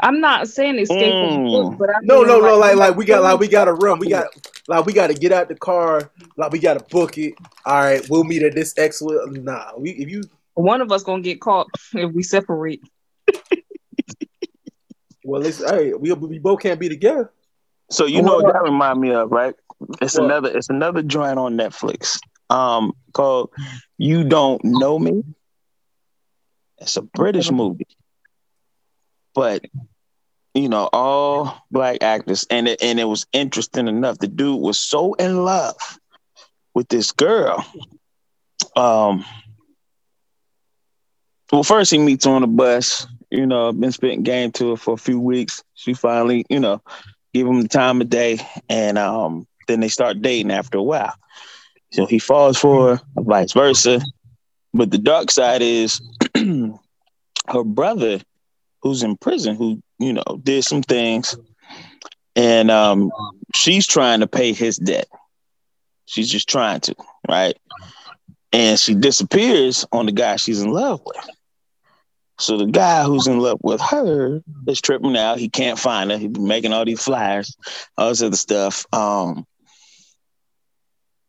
I'm 0.00 0.20
not 0.20 0.48
saying 0.48 0.78
escape 0.80 1.14
from 1.14 1.28
Mm. 1.30 1.50
foot, 1.70 1.78
but 1.78 1.90
I 1.90 1.92
No, 2.02 2.18
mean, 2.18 2.26
no, 2.28 2.40
no. 2.40 2.58
Like 2.58 2.74
like 2.76 2.96
we 2.96 3.04
got 3.04 3.22
like 3.22 3.38
we 3.38 3.46
gotta 3.46 3.72
run. 3.72 4.00
We 4.00 4.08
got 4.08 4.26
like 4.66 4.84
we 4.84 4.92
gotta 4.92 5.14
get 5.14 5.30
out 5.30 5.48
the 5.48 5.54
car. 5.54 6.10
Like 6.36 6.50
we 6.50 6.58
gotta 6.58 6.84
book 6.90 7.18
it. 7.18 7.34
All 7.64 7.80
right, 7.80 8.04
we'll 8.10 8.24
meet 8.24 8.42
at 8.42 8.54
this 8.56 8.76
X. 8.76 9.00
Nah, 9.02 9.70
we 9.78 9.90
if 9.92 10.10
you 10.10 10.22
one 10.54 10.80
of 10.80 10.90
us 10.90 11.04
gonna 11.04 11.22
get 11.22 11.40
caught 11.40 11.68
if 11.94 12.12
we 12.12 12.24
separate. 12.24 12.82
well, 15.24 15.46
it's, 15.46 15.64
hey, 15.70 15.92
we 15.94 16.12
we 16.12 16.38
both 16.40 16.60
can't 16.60 16.80
be 16.80 16.88
together. 16.88 17.30
So 17.90 18.06
you 18.06 18.22
know 18.22 18.36
what 18.36 18.52
that 18.52 18.62
remind 18.62 19.00
me 19.00 19.12
of, 19.12 19.30
right? 19.30 19.54
It's 20.00 20.16
What? 20.16 20.24
another 20.24 20.56
it's 20.56 20.68
another 20.70 21.02
joint 21.02 21.38
on 21.38 21.56
Netflix. 21.56 22.18
Um 22.50 22.92
called 23.12 23.50
You 23.98 24.24
Don't 24.24 24.62
Know 24.64 24.98
Me. 24.98 25.22
It's 26.78 26.96
a 26.96 27.02
British 27.02 27.50
movie. 27.50 27.86
But 29.34 29.64
you 30.54 30.68
know, 30.68 30.88
all 30.92 31.56
black 31.70 32.02
actors 32.02 32.46
and 32.50 32.68
it 32.68 32.82
and 32.82 32.98
it 32.98 33.04
was 33.04 33.26
interesting 33.32 33.88
enough. 33.88 34.18
The 34.18 34.28
dude 34.28 34.60
was 34.60 34.78
so 34.78 35.14
in 35.14 35.44
love 35.44 35.76
with 36.74 36.88
this 36.88 37.12
girl. 37.12 37.64
Um 38.76 39.24
well, 41.52 41.62
first 41.62 41.90
he 41.90 41.98
meets 41.98 42.24
her 42.24 42.32
on 42.32 42.42
the 42.42 42.48
bus. 42.48 43.06
You 43.30 43.46
know, 43.46 43.72
been 43.72 43.92
spitting 43.92 44.22
game 44.22 44.52
to 44.52 44.70
her 44.70 44.76
for 44.76 44.94
a 44.94 44.98
few 44.98 45.20
weeks. 45.20 45.62
She 45.74 45.94
finally, 45.94 46.44
you 46.48 46.60
know, 46.60 46.80
give 47.36 47.46
him 47.46 47.60
the 47.60 47.68
time 47.68 48.00
of 48.00 48.08
day, 48.08 48.38
and 48.68 48.96
um, 48.96 49.46
then 49.68 49.80
they 49.80 49.88
start 49.88 50.22
dating 50.22 50.50
after 50.50 50.78
a 50.78 50.82
while. 50.82 51.14
So 51.92 52.06
he 52.06 52.18
falls 52.18 52.58
for 52.58 52.96
her, 52.96 53.02
vice 53.16 53.52
versa. 53.52 54.00
But 54.72 54.90
the 54.90 54.98
dark 54.98 55.30
side 55.30 55.62
is 55.62 56.00
her 56.34 57.64
brother, 57.64 58.20
who's 58.82 59.02
in 59.02 59.16
prison, 59.16 59.54
who 59.56 59.82
you 59.98 60.14
know 60.14 60.40
did 60.42 60.64
some 60.64 60.82
things, 60.82 61.36
and 62.34 62.70
um, 62.70 63.10
she's 63.54 63.86
trying 63.86 64.20
to 64.20 64.26
pay 64.26 64.52
his 64.52 64.78
debt. 64.78 65.06
She's 66.06 66.30
just 66.30 66.48
trying 66.48 66.80
to, 66.80 66.94
right? 67.28 67.56
And 68.52 68.78
she 68.78 68.94
disappears 68.94 69.84
on 69.92 70.06
the 70.06 70.12
guy 70.12 70.36
she's 70.36 70.62
in 70.62 70.70
love 70.70 71.02
with. 71.04 71.35
So 72.38 72.58
the 72.58 72.66
guy 72.66 73.04
who's 73.04 73.26
in 73.26 73.38
love 73.38 73.58
with 73.62 73.80
her 73.80 74.42
is 74.66 74.80
tripping 74.80 75.16
out. 75.16 75.38
He 75.38 75.48
can't 75.48 75.78
find 75.78 76.10
her. 76.10 76.18
He's 76.18 76.38
making 76.38 76.72
all 76.72 76.84
these 76.84 77.02
flyers, 77.02 77.56
all 77.96 78.10
this 78.10 78.22
other 78.22 78.36
stuff. 78.36 78.86
Um, 78.92 79.46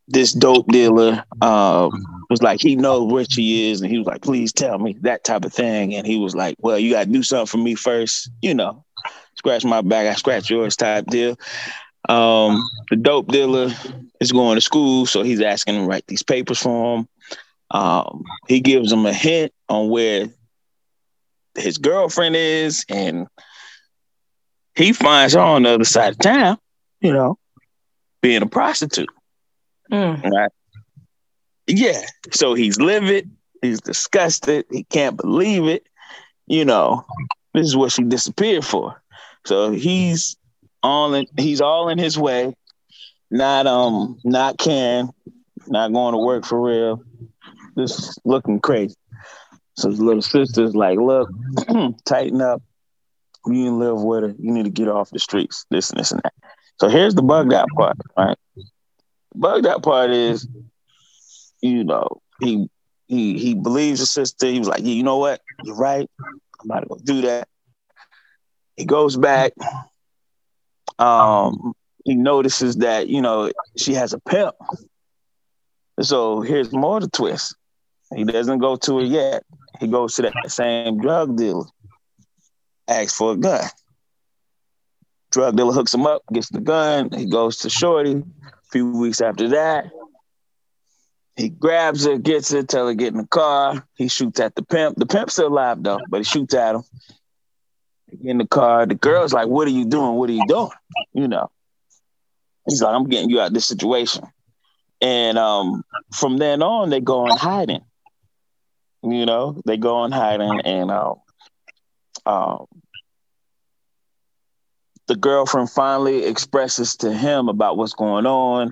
this 0.07 0.33
dope 0.33 0.67
dealer 0.67 1.23
um, 1.41 1.91
was 2.29 2.41
like, 2.41 2.61
he 2.61 2.75
knows 2.75 3.11
where 3.11 3.25
she 3.25 3.69
is, 3.69 3.81
and 3.81 3.91
he 3.91 3.97
was 3.97 4.07
like, 4.07 4.21
please 4.21 4.53
tell 4.53 4.79
me 4.79 4.97
that 5.01 5.23
type 5.23 5.45
of 5.45 5.53
thing. 5.53 5.95
And 5.95 6.07
he 6.07 6.17
was 6.17 6.35
like, 6.35 6.55
well, 6.59 6.79
you 6.79 6.91
got 6.91 7.05
to 7.05 7.11
do 7.11 7.23
something 7.23 7.47
for 7.47 7.57
me 7.57 7.75
first, 7.75 8.29
you 8.41 8.53
know, 8.53 8.83
scratch 9.35 9.65
my 9.65 9.81
back, 9.81 10.07
I 10.07 10.13
scratch 10.13 10.49
yours 10.49 10.75
type 10.75 11.05
deal. 11.07 11.37
Um, 12.09 12.63
the 12.89 12.95
dope 12.95 13.27
dealer 13.27 13.69
is 14.21 14.31
going 14.31 14.55
to 14.55 14.61
school, 14.61 15.05
so 15.05 15.23
he's 15.23 15.41
asking 15.41 15.75
him 15.75 15.81
to 15.83 15.87
write 15.87 16.07
these 16.07 16.23
papers 16.23 16.59
for 16.59 16.97
him. 16.99 17.07
Um, 17.71 18.23
he 18.47 18.61
gives 18.61 18.91
him 18.91 19.05
a 19.05 19.13
hint 19.13 19.51
on 19.67 19.89
where 19.89 20.29
his 21.57 21.77
girlfriend 21.77 22.35
is, 22.35 22.85
and 22.89 23.27
he 24.75 24.93
finds 24.93 25.33
her 25.33 25.39
on 25.39 25.63
the 25.63 25.69
other 25.69 25.83
side 25.83 26.13
of 26.13 26.19
town, 26.19 26.57
you 27.01 27.11
know, 27.11 27.37
being 28.21 28.41
a 28.41 28.47
prostitute. 28.47 29.09
Mm. 29.91 30.23
Right. 30.23 30.51
Yeah. 31.67 32.01
So 32.31 32.53
he's 32.53 32.79
livid. 32.79 33.29
He's 33.61 33.81
disgusted. 33.81 34.65
He 34.71 34.83
can't 34.83 35.17
believe 35.17 35.65
it. 35.65 35.87
You 36.45 36.63
know, 36.63 37.05
this 37.53 37.65
is 37.65 37.75
what 37.75 37.91
she 37.91 38.03
disappeared 38.03 38.63
for. 38.63 39.01
So 39.45 39.71
he's 39.71 40.37
all 40.83 41.13
in 41.13 41.25
he's 41.37 41.61
all 41.61 41.89
in 41.89 41.97
his 41.97 42.17
way, 42.17 42.53
not 43.31 43.67
um 43.67 44.19
not 44.23 44.57
caring, 44.57 45.09
not 45.67 45.91
going 45.91 46.13
to 46.13 46.19
work 46.19 46.45
for 46.45 46.61
real, 46.61 47.03
just 47.77 48.19
looking 48.23 48.59
crazy. 48.59 48.95
So 49.77 49.89
his 49.89 50.01
little 50.01 50.21
sister's 50.21 50.75
like, 50.75 50.99
look, 50.99 51.29
tighten 52.05 52.41
up. 52.41 52.61
You 53.47 53.65
to 53.65 53.71
live 53.75 54.01
with 54.01 54.23
her. 54.23 54.35
You 54.39 54.51
need 54.53 54.65
to 54.65 54.69
get 54.71 54.89
off 54.89 55.11
the 55.11 55.19
streets, 55.19 55.65
this 55.71 55.91
and 55.91 55.99
this 55.99 56.11
and 56.11 56.21
that. 56.23 56.33
So 56.79 56.89
here's 56.89 57.15
the 57.15 57.23
bugged 57.23 57.53
out 57.53 57.67
part, 57.77 57.97
right? 58.17 58.37
bugged 59.35 59.67
out 59.67 59.83
part 59.83 60.11
is, 60.11 60.47
you 61.61 61.83
know, 61.83 62.21
he 62.41 62.69
he 63.07 63.37
he 63.39 63.55
believes 63.55 63.99
his 63.99 64.11
sister. 64.11 64.47
He 64.47 64.59
was 64.59 64.67
like, 64.67 64.81
yeah, 64.81 64.93
you 64.93 65.03
know 65.03 65.17
what? 65.17 65.41
You're 65.63 65.75
right. 65.75 66.09
I'm 66.61 66.69
about 66.71 66.81
to 66.81 66.87
go 66.87 66.97
do 67.03 67.21
that. 67.21 67.47
He 68.77 68.85
goes 68.85 69.17
back. 69.17 69.53
Um, 70.99 71.73
he 72.05 72.15
notices 72.15 72.77
that 72.77 73.07
you 73.09 73.21
know 73.21 73.51
she 73.77 73.93
has 73.93 74.13
a 74.13 74.19
pimp 74.19 74.55
So 76.01 76.41
here's 76.41 76.73
more 76.73 76.99
the 76.99 77.07
twist. 77.09 77.55
He 78.15 78.23
doesn't 78.23 78.59
go 78.59 78.75
to 78.77 78.99
it 78.99 79.07
yet. 79.07 79.43
He 79.79 79.87
goes 79.87 80.15
to 80.15 80.23
that 80.23 80.33
same 80.51 80.99
drug 80.99 81.37
dealer, 81.37 81.65
asks 82.87 83.13
for 83.13 83.33
a 83.33 83.37
gun. 83.37 83.65
Drug 85.31 85.55
dealer 85.55 85.73
hooks 85.73 85.93
him 85.93 86.07
up, 86.07 86.23
gets 86.31 86.49
the 86.49 86.61
gun. 86.61 87.11
He 87.11 87.25
goes 87.25 87.57
to 87.57 87.69
Shorty. 87.69 88.13
A 88.13 88.69
few 88.71 88.91
weeks 88.91 89.21
after 89.21 89.49
that, 89.49 89.91
he 91.37 91.49
grabs 91.49 92.05
her, 92.05 92.17
gets 92.17 92.51
her, 92.51 92.63
tell 92.63 92.87
her 92.87 92.93
get 92.93 93.13
in 93.13 93.19
the 93.19 93.27
car. 93.27 93.85
He 93.95 94.07
shoots 94.07 94.39
at 94.39 94.55
the 94.55 94.63
pimp. 94.63 94.97
The 94.97 95.05
pimp's 95.05 95.33
still 95.33 95.47
alive 95.47 95.83
though, 95.83 95.99
but 96.09 96.17
he 96.17 96.23
shoots 96.23 96.53
at 96.53 96.75
him. 96.75 96.83
In 98.23 98.37
the 98.39 98.47
car, 98.47 98.85
the 98.85 98.95
girl's 98.95 99.33
like, 99.33 99.47
"What 99.47 99.67
are 99.67 99.71
you 99.71 99.85
doing? 99.85 100.15
What 100.15 100.29
are 100.29 100.33
you 100.33 100.47
doing?" 100.47 100.71
You 101.13 101.27
know. 101.27 101.51
He's 102.67 102.81
like, 102.81 102.95
"I'm 102.95 103.07
getting 103.07 103.29
you 103.29 103.39
out 103.39 103.47
of 103.47 103.53
this 103.53 103.65
situation." 103.65 104.25
And 105.01 105.37
um, 105.37 105.83
from 106.15 106.37
then 106.37 106.63
on, 106.63 106.89
they 106.89 107.01
go 107.01 107.27
on 107.27 107.37
hiding. 107.37 107.83
You 109.03 109.25
know, 109.25 109.61
they 109.65 109.77
go 109.77 109.97
on 109.97 110.11
hiding, 110.11 110.61
and 110.65 110.91
um, 110.91 111.15
um, 112.25 112.65
the 115.07 115.15
girlfriend 115.15 115.69
finally 115.69 116.25
expresses 116.25 116.97
to 116.97 117.13
him 117.13 117.47
about 117.49 117.77
what's 117.77 117.93
going 117.93 118.25
on. 118.25 118.71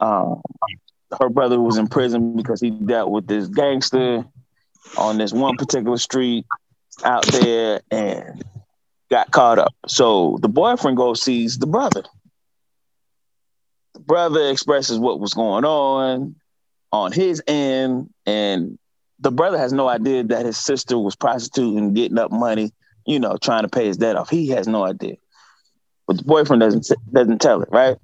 Um, 0.00 0.40
her 1.20 1.28
brother 1.28 1.60
was 1.60 1.76
in 1.76 1.88
prison 1.88 2.36
because 2.36 2.60
he 2.60 2.70
dealt 2.70 3.10
with 3.10 3.26
this 3.26 3.48
gangster 3.48 4.24
on 4.96 5.18
this 5.18 5.32
one 5.32 5.56
particular 5.56 5.98
street 5.98 6.46
out 7.04 7.26
there 7.26 7.80
and 7.90 8.42
got 9.10 9.30
caught 9.30 9.58
up. 9.58 9.74
So 9.86 10.38
the 10.40 10.48
boyfriend 10.48 10.96
goes 10.96 11.22
sees 11.22 11.58
the 11.58 11.66
brother. 11.66 12.04
The 13.94 14.00
brother 14.00 14.48
expresses 14.48 14.98
what 14.98 15.20
was 15.20 15.34
going 15.34 15.64
on 15.64 16.36
on 16.92 17.12
his 17.12 17.42
end, 17.46 18.10
and 18.26 18.78
the 19.20 19.30
brother 19.30 19.58
has 19.58 19.72
no 19.72 19.88
idea 19.88 20.24
that 20.24 20.46
his 20.46 20.56
sister 20.56 20.98
was 20.98 21.14
prostituting, 21.14 21.92
getting 21.92 22.18
up 22.18 22.32
money, 22.32 22.72
you 23.06 23.20
know, 23.20 23.36
trying 23.36 23.62
to 23.62 23.68
pay 23.68 23.86
his 23.86 23.96
debt 23.96 24.16
off. 24.16 24.30
He 24.30 24.48
has 24.48 24.66
no 24.66 24.84
idea, 24.84 25.16
but 26.06 26.18
the 26.18 26.24
boyfriend 26.24 26.60
doesn't 26.60 26.90
doesn't 27.12 27.40
tell 27.40 27.62
it. 27.62 27.68
Right? 27.70 27.96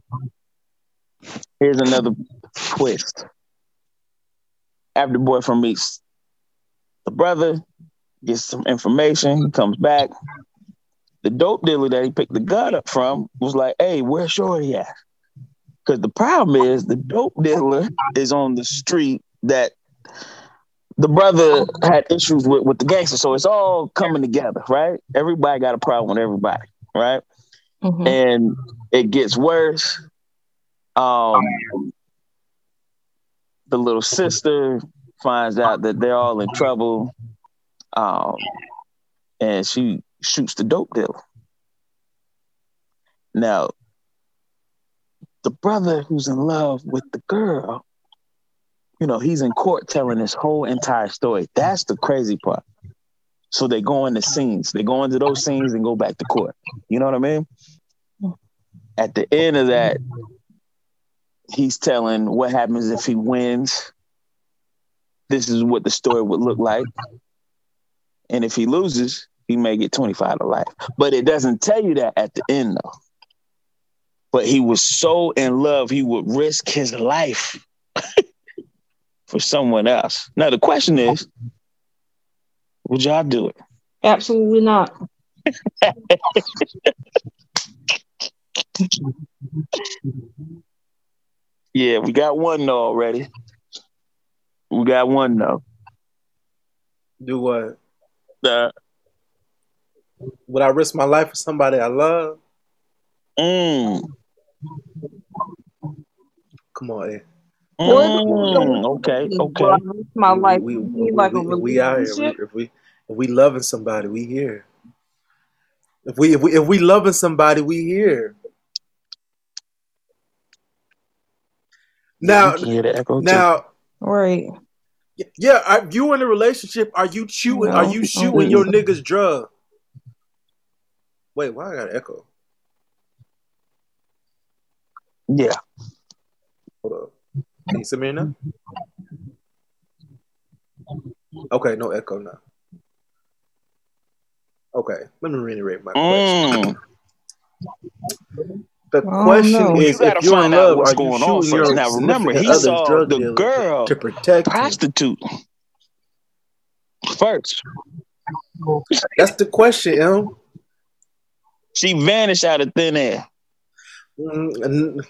Here's 1.59 1.81
another 1.81 2.11
twist. 2.55 3.25
After 4.95 5.15
the 5.15 5.19
boyfriend 5.19 5.63
meets 5.63 6.01
the 7.05 7.11
brother, 7.11 7.61
gets 8.25 8.45
some 8.45 8.65
information, 8.67 9.51
comes 9.53 9.77
back. 9.77 10.11
The 11.23 11.31
dope 11.31 11.65
dealer 11.65 11.89
that 11.89 12.05
he 12.05 12.11
picked 12.11 12.33
the 12.33 12.41
gun 12.41 12.75
up 12.75 12.89
from 12.89 13.29
was 13.41 13.55
like, 13.55 13.75
"Hey, 13.79 14.03
where's 14.03 14.33
Shorty 14.33 14.75
at?" 14.75 14.95
Because 15.85 16.01
the 16.01 16.09
problem 16.09 16.63
is 16.63 16.85
the 16.85 16.97
dope 16.97 17.35
dealer 17.43 17.89
is 18.17 18.33
on 18.33 18.55
the 18.55 18.65
street 18.65 19.23
that 19.45 19.73
the 20.99 21.09
brother 21.09 21.67
had 21.83 22.07
issues 22.11 22.47
with 22.49 22.63
with 22.63 22.79
the 22.79 22.85
gangster. 22.85 23.17
So 23.17 23.35
it's 23.35 23.45
all 23.45 23.89
coming 23.89 24.23
together, 24.23 24.63
right? 24.69 24.99
Everybody 25.15 25.61
got 25.61 25.75
a 25.75 25.79
problem 25.79 26.11
with 26.11 26.19
everybody, 26.19 26.69
right? 26.95 27.23
Mm-hmm. 27.83 28.07
And 28.07 28.57
it 28.93 29.11
gets 29.11 29.37
worse. 29.37 30.01
Um, 30.95 31.45
the 33.69 33.79
little 33.79 34.03
sister 34.03 34.81
finds 35.23 35.59
out 35.59 35.83
that 35.83 36.01
they're 36.01 36.17
all 36.17 36.41
in 36.41 36.49
trouble, 36.55 37.15
um, 37.95 38.37
and 39.41 39.67
she 39.67 40.03
shoots 40.23 40.55
the 40.55 40.65
dope 40.65 40.95
dealer. 40.95 41.21
Now, 43.35 43.71
the 45.43 45.51
brother 45.51 46.03
who's 46.03 46.27
in 46.27 46.39
love 46.39 46.85
with 46.85 47.05
the 47.13 47.23
girl 47.29 47.86
you 49.01 49.07
know, 49.07 49.19
he's 49.19 49.43
in 49.43 49.53
court 49.53 49.89
telling 49.89 50.19
this 50.19 50.35
whole 50.35 50.65
entire 50.65 51.09
story. 51.09 51.49
That's 51.55 51.85
the 51.85 51.97
crazy 51.97 52.37
part. 52.37 52.65
So 53.51 53.69
they 53.69 53.81
go 53.81 54.07
into 54.07 54.23
scenes. 54.23 54.73
They 54.73 54.83
go 54.83 55.05
into 55.05 55.19
those 55.19 55.45
scenes 55.45 55.73
and 55.73 55.85
go 55.85 55.97
back 55.97 56.17
to 56.19 56.25
court. 56.25 56.55
You 56.89 56.99
know 56.99 57.07
what 57.07 57.15
I 57.15 57.19
mean? 57.19 57.47
At 58.99 59.15
the 59.15 59.33
end 59.33 59.57
of 59.57 59.69
that, 59.69 59.99
he's 61.53 61.79
telling 61.79 62.27
what 62.27 62.51
happens 62.51 62.91
if 62.91 63.05
he 63.05 63.15
wins. 63.15 63.93
This 65.29 65.49
is 65.49 65.63
what 65.63 65.85
the 65.85 65.91
story 65.91 66.23
would 66.23 66.41
look 66.41 66.59
like. 66.59 66.87
And 68.31 68.45
if 68.45 68.55
he 68.55 68.67
loses, 68.67 69.29
he 69.47 69.57
may 69.57 69.77
get 69.77 69.93
25 69.93 70.39
to 70.39 70.47
life. 70.47 70.67
But 70.97 71.15
it 71.15 71.25
doesn't 71.25 71.61
tell 71.61 71.83
you 71.83 71.95
that 71.97 72.15
at 72.17 72.35
the 72.35 72.43
end, 72.49 72.77
though. 72.83 72.93
But 74.33 74.47
he 74.47 74.61
was 74.61 74.83
so 74.83 75.31
in 75.31 75.61
love, 75.61 75.91
he 75.91 76.03
would 76.03 76.25
risk 76.27 76.69
his 76.69 76.93
life 76.93 77.65
for 79.27 79.41
someone 79.41 79.87
else. 79.87 80.31
Now 80.37 80.51
the 80.51 80.59
question 80.59 80.99
is, 80.99 81.27
would 82.89 83.05
y'all 83.05 83.25
do 83.25 83.49
it? 83.49 83.57
Absolutely 84.03 84.61
not. 84.61 84.95
yeah, 91.75 91.99
we 91.99 92.13
got 92.13 92.39
one 92.39 92.67
no 92.67 92.77
already. 92.79 93.29
We 94.71 94.85
got 94.85 95.09
one 95.09 95.37
though. 95.37 95.63
Do 97.25 97.41
what? 97.41 97.79
Uh, 98.45 98.71
Would 100.47 100.63
I 100.63 100.69
risk 100.69 100.95
my 100.95 101.05
life 101.05 101.31
for 101.31 101.35
somebody 101.35 101.79
I 101.79 101.87
love? 101.87 102.39
Mm. 103.39 104.03
Come 106.75 106.91
on, 106.91 107.11
Ed. 107.11 107.25
Mm, 107.79 108.85
okay, 108.97 109.29
okay. 109.39 109.65
My 110.15 110.33
life, 110.33 110.63
we, 110.63 110.79
we, 110.79 111.03
we, 111.03 111.13
like 111.13 111.33
we, 111.33 111.41
a 111.41 111.57
we 111.57 111.81
out 111.81 111.99
here. 111.99 112.15
We, 112.17 112.27
if 112.45 112.55
we 112.55 112.71
if 113.09 113.17
we 113.17 113.27
loving 113.27 113.63
somebody, 113.63 114.09
we 114.09 114.25
here. 114.25 114.65
If 116.05 116.17
we 116.17 116.35
if 116.35 116.41
we 116.41 116.53
if 116.53 116.67
we 116.67 116.79
loving 116.79 117.13
somebody, 117.13 117.61
we 117.61 117.85
here. 117.85 118.35
Now, 122.19 122.55
now, 123.21 123.67
right? 124.01 124.49
Yeah, 125.37 125.61
are 125.67 125.87
you 125.91 126.15
in 126.15 126.23
a 126.23 126.27
relationship? 126.27 126.91
Are 126.95 127.07
you 127.07 127.27
chewing? 127.27 127.71
No, 127.71 127.77
are 127.77 127.85
you 127.85 128.07
shooting 128.07 128.51
your 128.51 128.65
niggas 128.65 129.03
drug? 129.03 129.49
Wait, 131.35 131.51
why 131.51 131.73
I 131.73 131.77
got 131.77 131.91
an 131.91 131.97
echo? 131.97 132.25
Yeah. 135.29 135.53
Hold 136.83 136.95
up. 136.95 137.16
Can 137.69 137.79
you 137.81 137.85
see 137.85 137.97
me 137.97 138.13
now? 138.13 138.35
Okay, 141.53 141.77
no 141.77 141.91
echo 141.91 142.19
now. 142.19 142.39
Okay, 144.75 144.99
let 145.21 145.33
me 145.33 145.39
reiterate 145.39 145.85
my 145.85 145.93
question. 145.93 146.77
Mm. 146.77 146.77
The 148.93 149.03
question 149.03 149.77
is, 149.79 150.01
you 150.01 150.07
if 150.07 150.25
you're 150.25 150.45
in 150.45 150.53
love, 150.53 150.79
are 150.79 150.95
you 150.95 151.19
shooting 151.19 151.55
your 151.57 151.75
now? 151.75 151.91
Remember, 151.91 152.33
he 152.33 152.53
saw 152.55 153.05
the 153.05 153.33
girl 153.35 153.87
to 153.87 153.97
protect 153.97 154.49
prostitute 154.49 155.19
you. 155.21 155.39
first. 157.17 157.63
That's 159.19 159.35
the 159.37 159.47
question, 159.47 160.01
M. 160.01 160.37
She 161.77 161.93
vanished 161.95 162.45
out 162.45 162.61
of 162.61 162.73
thin 162.75 162.97
air. 162.97 163.27
Mm, 164.19 165.05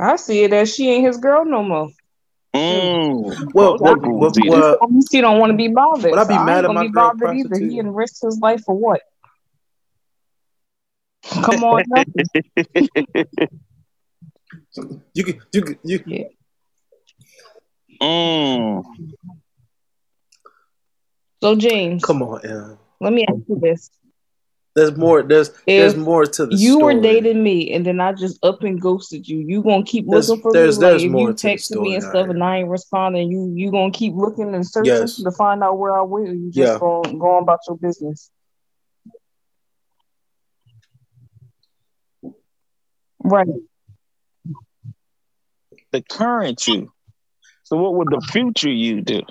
I 0.00 0.16
see 0.16 0.44
it 0.44 0.52
as 0.52 0.74
she 0.74 0.90
ain't 0.90 1.06
his 1.06 1.18
girl 1.18 1.44
no 1.44 1.62
more. 1.62 1.90
Mm. 2.54 3.52
Well, 3.54 3.78
well, 3.78 3.96
well, 4.00 4.32
well, 4.34 4.90
he 5.10 5.20
don't 5.20 5.38
want 5.38 5.50
to 5.50 5.56
be 5.56 5.68
bothered. 5.68 6.10
Would 6.10 6.18
I 6.18 6.24
be 6.24 6.34
so 6.34 6.44
mad 6.44 6.64
I 6.64 6.68
at 6.68 6.74
my 6.74 6.82
be 6.82 6.88
bothered 6.88 7.36
either. 7.36 7.56
He 7.56 7.76
can 7.76 7.92
risk 7.92 8.22
his 8.22 8.38
life 8.40 8.62
for 8.64 8.74
what? 8.74 9.02
Come 11.44 11.62
on. 11.64 11.84
you 15.14 15.24
can, 15.24 15.40
you 15.52 15.62
can, 15.62 15.78
you. 15.84 16.02
Yeah. 16.06 16.24
Mm. 18.02 18.82
So 21.42 21.54
James, 21.56 22.02
come 22.02 22.22
on, 22.22 22.44
Em. 22.44 22.78
Let 23.00 23.12
me 23.12 23.26
ask 23.28 23.38
you 23.48 23.58
this: 23.60 23.90
there's 24.76 24.96
more. 24.96 25.22
There's 25.22 25.48
if 25.48 25.64
there's 25.66 25.96
more 25.96 26.26
to 26.26 26.46
the. 26.46 26.56
You 26.56 26.76
story. 26.76 26.94
were 26.94 27.00
dating 27.00 27.42
me, 27.42 27.72
and 27.72 27.84
then 27.84 28.00
I 28.00 28.12
just 28.12 28.38
up 28.44 28.62
and 28.62 28.80
ghosted 28.80 29.26
you. 29.26 29.38
You 29.38 29.62
gonna 29.62 29.84
keep 29.84 30.06
there's, 30.08 30.28
looking 30.28 30.42
for 30.42 30.52
there's, 30.52 30.78
me? 30.78 30.86
There's 30.86 31.02
like, 31.02 31.10
more 31.10 31.30
if 31.30 31.42
you 31.42 31.50
texted 31.50 31.82
me 31.82 31.94
and 31.94 32.04
stuff, 32.04 32.28
and 32.28 32.42
I 32.42 32.58
ain't 32.58 32.68
responding, 32.68 33.30
you 33.30 33.52
you 33.54 33.72
gonna 33.72 33.90
keep 33.90 34.14
looking 34.14 34.54
and 34.54 34.66
searching 34.66 34.94
yes. 34.94 35.16
to 35.16 35.30
find 35.32 35.64
out 35.64 35.78
where 35.78 35.98
I 35.98 36.02
went? 36.02 36.28
You 36.28 36.52
just 36.52 36.56
yeah. 36.56 36.78
going 36.78 37.18
go 37.18 37.36
on 37.36 37.42
about 37.42 37.60
your 37.66 37.78
business. 37.78 38.30
Right. 43.22 43.46
The 45.90 46.02
current 46.02 46.66
you. 46.68 46.92
So 47.64 47.76
what 47.76 47.94
would 47.94 48.08
the 48.08 48.20
future 48.30 48.70
you 48.70 49.00
do? 49.02 49.22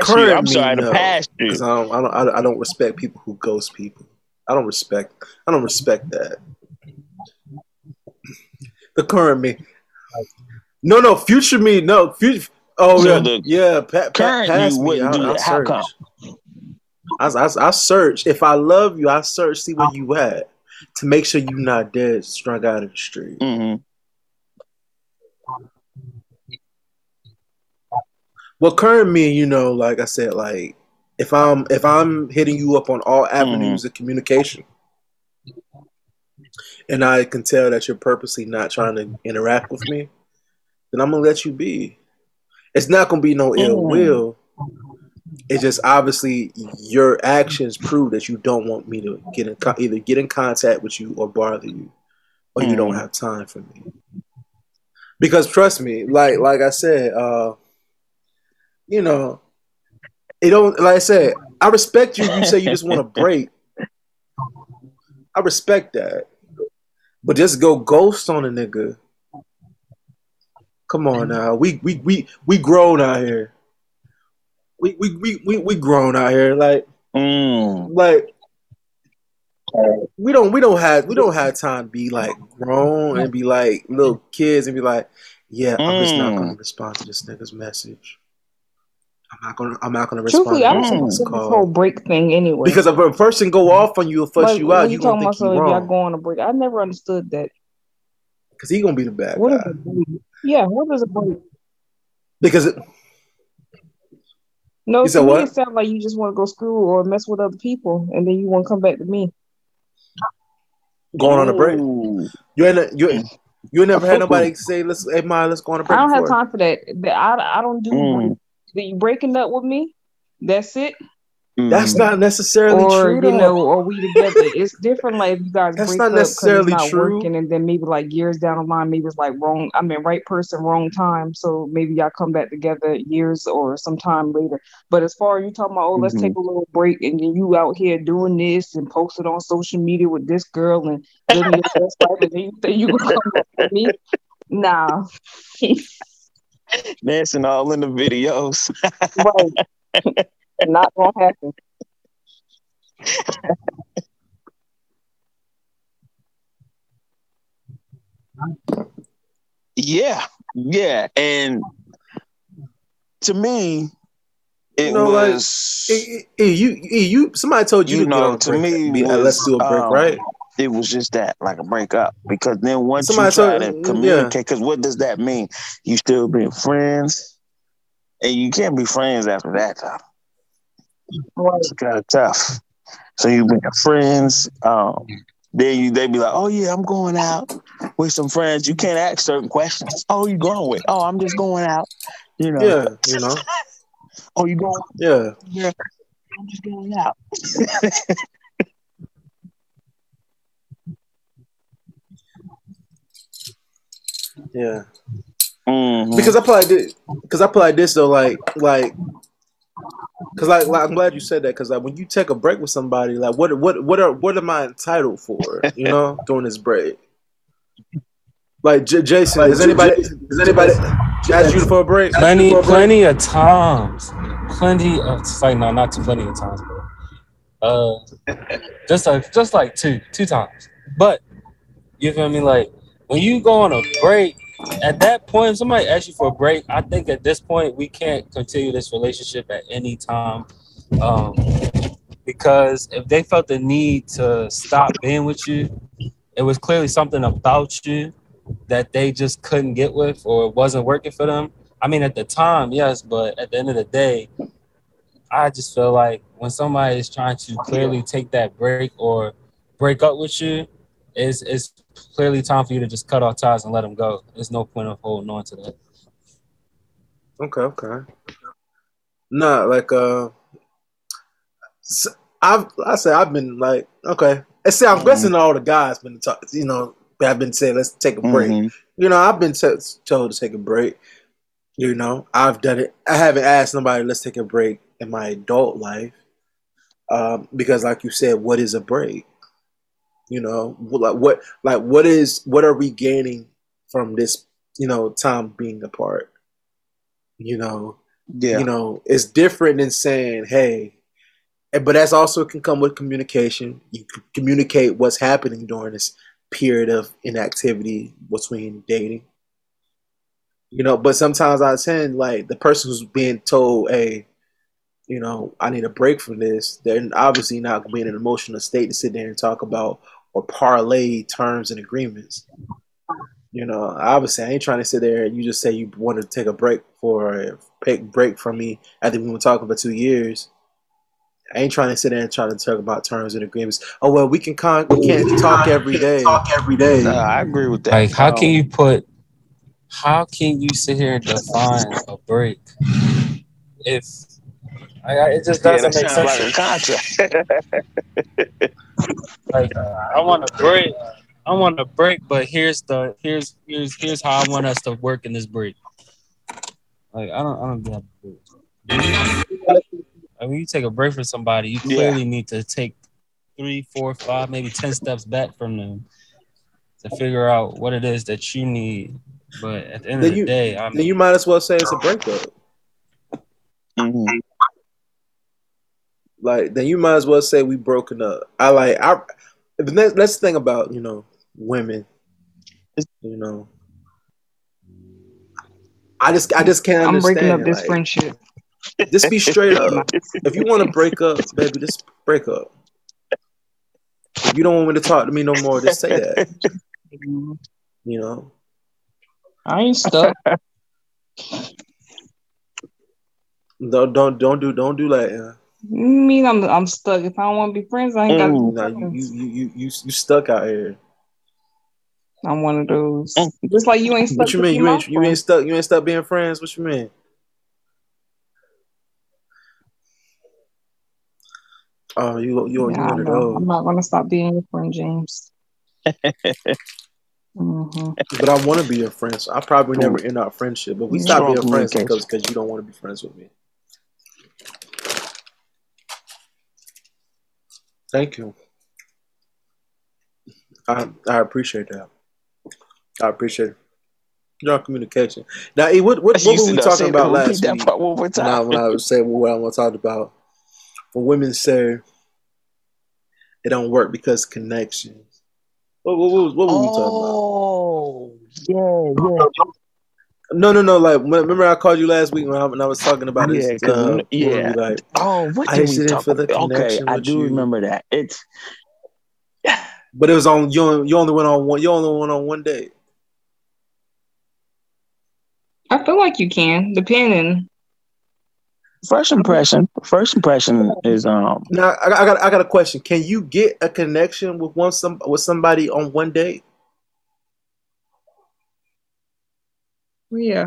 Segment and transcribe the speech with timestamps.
[0.00, 1.52] Current I'm sorry, no, the past you.
[1.52, 4.06] I don't, I don't, I don't respect people who ghost people.
[4.48, 5.12] I don't respect.
[5.46, 6.38] I don't respect that.
[8.94, 9.58] The current me.
[10.82, 12.50] No, no, future me, no, future.
[12.78, 13.80] Oh So yeah, yeah.
[13.80, 15.40] Pa, pa, current past you me, wouldn't I, do I that.
[15.40, 15.84] How come?
[17.20, 18.26] I, I, I search.
[18.26, 19.58] If I love you, I search.
[19.58, 20.50] See where you at
[20.96, 23.38] to make sure you not dead, strung out in the street.
[23.40, 23.76] hmm
[28.58, 30.76] Well, current me, you know, like I said, like
[31.18, 34.64] if I'm if I'm hitting you up on all avenues of communication,
[36.88, 40.08] and I can tell that you're purposely not trying to interact with me,
[40.92, 41.98] then I'm gonna let you be.
[42.74, 43.88] It's not gonna be no ill Mm.
[43.90, 44.36] will.
[45.48, 49.74] It's just obviously your actions prove that you don't want me to get in co-
[49.78, 51.90] either get in contact with you or bother you,
[52.54, 53.00] or you don't Mm.
[53.00, 53.82] have time for me.
[55.20, 57.54] Because trust me, like like I said, uh,
[58.88, 59.40] you know,
[60.40, 61.34] it don't like I said.
[61.60, 62.24] I respect you.
[62.24, 63.50] You say you just want to break.
[65.34, 66.26] I respect that,
[67.24, 68.96] but just go ghost on a nigga.
[70.88, 73.52] Come on now, we we we we grown out here.
[74.78, 76.54] We we we we, we grown out here.
[76.54, 77.94] Like Mm.
[77.94, 78.28] like
[80.18, 83.42] we don't we don't have we don't have time to be like grown and be
[83.42, 85.08] like little kids and be like,
[85.48, 86.36] yeah, I'm just not Mm.
[86.38, 88.18] gonna respond to this nigga's message.
[89.32, 91.66] I'm not gonna I'm not gonna respond Truthfully, to I don't this support this whole
[91.66, 92.70] break thing anyway.
[92.70, 94.98] Because if a person go off on you or fuss like, you out, you you
[94.98, 95.86] gonna talking about think you so y'all wrong.
[95.88, 97.50] go on a break, I never understood that.
[98.50, 99.70] Because he gonna be the bad What is guy.
[99.70, 100.06] a break?
[100.44, 101.38] Yeah, what is a break?
[102.40, 102.76] Because it,
[104.86, 105.42] No, You to said me what?
[105.42, 108.26] it sounds like you just want to go screw or mess with other people, and
[108.26, 109.32] then you want to come back to me.
[111.18, 111.78] going on a break.
[111.78, 113.26] You ain't you ain't
[113.72, 114.20] you never had Ooh.
[114.20, 115.98] nobody say let's hey Myia, let's go on a break.
[115.98, 116.78] I don't have time for that.
[117.00, 118.38] That- I, I don't do Mm.
[118.76, 118.96] Break.
[119.00, 120.24] That you breaking up with me?
[120.40, 120.94] That's it.
[121.68, 121.96] That's Mhm.
[121.96, 123.20] not necessarily or true.
[123.22, 124.36] you know, are we together?
[124.40, 125.18] It's different.
[125.18, 127.26] Like if you guys That's break not up because it's necessarily not true.
[127.26, 129.70] working, and then maybe like years down the line, maybe it's like wrong.
[129.74, 131.34] I mean, right person, wrong time.
[131.34, 134.60] So maybe y'all come back together years or sometime later.
[134.90, 136.34] But as far as you talking about, oh, let's Mhm.
[136.34, 139.40] take a little break, and then you out here doing this and post it on
[139.40, 142.88] social media with this girl and living your best life, and then you think you
[142.88, 143.98] gonna come back to me?
[144.50, 145.04] Nah,
[147.04, 148.70] Dancing all in the videos.
[149.16, 150.26] right.
[150.66, 151.52] Not gonna happen.
[159.76, 160.24] Yeah,
[160.54, 161.62] yeah, and
[163.22, 163.90] to me,
[164.76, 168.04] it You know, like, was E- E- E, you E, you somebody told you, you
[168.04, 168.62] to get know on a to break.
[168.62, 170.18] me Be like, let's do a break, um, right?
[170.58, 173.78] It was just that, like a breakup, because then once Somebody you try told- to
[173.78, 173.84] yeah.
[173.84, 175.48] communicate, because what does that mean?
[175.84, 177.36] You still being friends,
[178.22, 180.00] and you can't be friends after that time.
[181.08, 182.60] It's kind of tough.
[183.18, 185.06] So you being friends, um,
[185.52, 187.54] then you they be like, oh yeah, I'm going out
[187.96, 188.66] with some friends.
[188.68, 190.04] You can't ask certain questions.
[190.08, 190.82] Oh, you going with?
[190.88, 191.88] Oh, I'm just going out.
[192.38, 192.66] You know.
[192.66, 193.34] Yeah, you know,
[194.36, 194.82] Oh, you going?
[194.96, 195.30] yeah.
[195.48, 195.70] Yeah.
[196.38, 197.16] I'm just going out.
[204.56, 204.84] Yeah,
[205.68, 206.16] Mhm.
[206.16, 206.94] because I probably did.
[207.22, 208.94] Because I probably this though, like, like,
[210.34, 211.48] because like, like, I'm glad you said that.
[211.48, 214.38] Because like, when you take a break with somebody, like, what, what, what are, what
[214.38, 215.62] am I entitled for?
[215.76, 216.98] You know, during this break.
[218.62, 220.72] Like, J- Jason, Like, is anybody, J- is anybody
[221.32, 222.12] ask you for a break?
[222.14, 222.74] Plenty, you for a break?
[222.74, 224.10] plenty of times,
[224.56, 226.60] plenty of it's like no, not too plenty of times,
[227.60, 227.98] but uh,
[228.88, 230.68] just like just like two, two times.
[230.96, 231.20] But
[231.98, 232.40] you feel me?
[232.40, 232.72] Like
[233.06, 234.36] when you go on a break,
[234.82, 236.64] at that point, if somebody asks you for a break.
[236.68, 240.46] I think at this point we can't continue this relationship at any time,
[241.00, 241.34] um,
[242.24, 245.80] because if they felt the need to stop being with you,
[246.36, 248.12] it was clearly something about you
[248.68, 251.52] that they just couldn't get with or it wasn't working for them.
[251.80, 254.28] I mean, at the time, yes, but at the end of the day,
[255.30, 259.32] I just feel like when somebody is trying to clearly take that break or
[259.78, 260.66] break up with you,
[261.16, 261.72] it's, it's
[262.14, 264.22] clearly time for you to just cut off ties and let them go.
[264.34, 265.76] There's no point of holding on to that.
[267.42, 268.12] Okay, okay.
[269.30, 270.28] Nah, like uh,
[271.82, 272.06] s-
[272.40, 274.42] I've I say I've been like okay.
[274.66, 275.06] I say I'm Mhm.
[275.06, 278.50] guessing all the guys been talk, you know I've been saying let's take a break.
[278.50, 278.72] Mhm.
[278.96, 279.74] You know I've been t-
[280.04, 280.98] told to take a break.
[281.76, 282.94] You know I've done it.
[283.08, 286.12] I haven't asked nobody let's take a break in my adult life
[287.10, 289.26] um, because, like you said, what is a break?
[290.28, 293.48] You know, like what like what is what are we gaining
[293.88, 294.46] from this?
[294.78, 296.32] You know, time being apart.
[297.38, 297.96] You know,
[298.34, 298.58] Yeah.
[298.58, 300.94] you know it's different than saying hey
[301.72, 306.12] and- but that's also can come with communication you communicate what's happening during this
[306.50, 309.22] period of inactivity between dating
[310.70, 314.26] You know, but sometimes I tend like the person who's being told, "Hey,
[315.06, 318.08] you know, I need a break from this." They're obviously not going to be in
[318.08, 320.00] an emotional state to sit there and talk about
[320.36, 322.46] or parlay terms and agreements.
[323.52, 326.20] You know, obviously, I ain't trying to sit there and you just say you want
[326.20, 329.94] to take a break for a break from me after we've been talking for two
[329.94, 330.50] years.
[331.54, 333.82] I ain't trying to sit there and try to talk about terms and agreements.
[334.02, 336.22] Oh well, we can con- we can't talk every day.
[336.22, 337.02] Talk every day.
[337.02, 337.92] No, I agree with that.
[337.92, 339.08] Like, how can you um, put?
[339.90, 342.60] How can you sit here and define a break
[343.86, 344.04] if
[345.04, 346.26] I, it just doesn't yeah, make sense?
[346.26, 347.18] Like a contract.
[349.52, 350.94] like, uh, I want to break.
[351.46, 354.92] I want to break, but here's the here's here's here's how I want us to
[354.92, 355.76] work in this break.
[357.12, 358.40] Like I don't I don't get it.
[360.38, 362.28] I mean, you take a break from somebody, you clearly yeah.
[362.28, 362.96] need to take
[363.56, 366.04] three, four, five, maybe ten steps back from them
[367.02, 369.18] to figure out what it is that you need.
[369.62, 371.46] But at the end then of the you, day, I mean, then you might as
[371.46, 372.52] well say it's a breakup.
[373.98, 374.38] Mm-hmm.
[376.40, 378.50] Like then you might as well say we broken up.
[378.58, 379.20] I like I.
[379.78, 381.24] That's, that's the thing about you know
[381.56, 382.06] women.
[383.20, 383.68] You know,
[386.20, 387.06] I just I just can't.
[387.06, 388.38] I'm breaking up this like, friendship.
[389.10, 390.08] Just be straight up.
[390.12, 392.72] if you want to break up, baby, just break up.
[394.44, 396.48] If you don't want me to talk to me no more, just say that.
[398.08, 398.52] You know.
[399.64, 400.32] I ain't stuck.
[403.80, 405.30] Don't don't don't do don't do that.
[405.30, 405.52] Yeah.
[405.82, 407.22] Mean I'm I'm stuck.
[407.22, 409.34] If I don't want to be friends, I ain't got to be friends.
[409.34, 410.96] You, you you you you stuck out here.
[412.44, 413.34] I'm one of those.
[413.70, 414.38] Just like you ain't stuck.
[414.38, 414.76] What you mean?
[414.76, 415.66] You ain't you ain't stuck.
[415.66, 416.60] You ain't stuck being friends.
[416.60, 417.10] What you mean?
[422.16, 423.56] Oh, you you yeah, you one of those.
[423.56, 425.52] I'm not gonna stop being your friend, James.
[426.06, 428.12] mm-hmm.
[428.38, 429.40] But I want to be your friend.
[429.40, 430.98] So I probably never end our friendship.
[430.98, 433.50] But we stop being friends because because you don't want to be friends with me.
[438.10, 438.54] Thank you.
[440.88, 442.08] I I appreciate that.
[443.20, 443.74] I appreciate.
[444.62, 445.44] Your communication.
[445.76, 447.84] Now, e, what what, what were we talking about last week?
[447.84, 448.46] Part one more time.
[448.46, 450.32] Now, when I was saying what I want to talk about,
[451.12, 451.98] when women say
[453.64, 455.42] it don't work because connections.
[456.02, 457.34] What, what, what, what were we talking about?
[457.34, 458.38] Oh,
[458.68, 459.66] yeah, yeah.
[460.52, 460.98] No, no, no.
[460.98, 463.60] Like, remember I called you last week when I, when I was talking about yeah,
[463.60, 463.82] this.
[463.82, 464.72] Uh, yeah.
[464.76, 466.50] Like, oh, what did we talk about?
[466.50, 467.44] Okay, I do you.
[467.44, 468.04] remember that.
[468.10, 468.44] It's.
[470.18, 471.04] But it was on you.
[471.04, 471.82] You only went on one.
[471.82, 472.88] You only went on one day.
[475.90, 477.68] I feel like you can, depending.
[479.06, 479.88] First impression.
[480.02, 481.62] First impression is um.
[481.70, 483.00] Now I, I got I got a question.
[483.00, 486.62] Can you get a connection with one some with somebody on one day?
[490.30, 490.64] Yeah.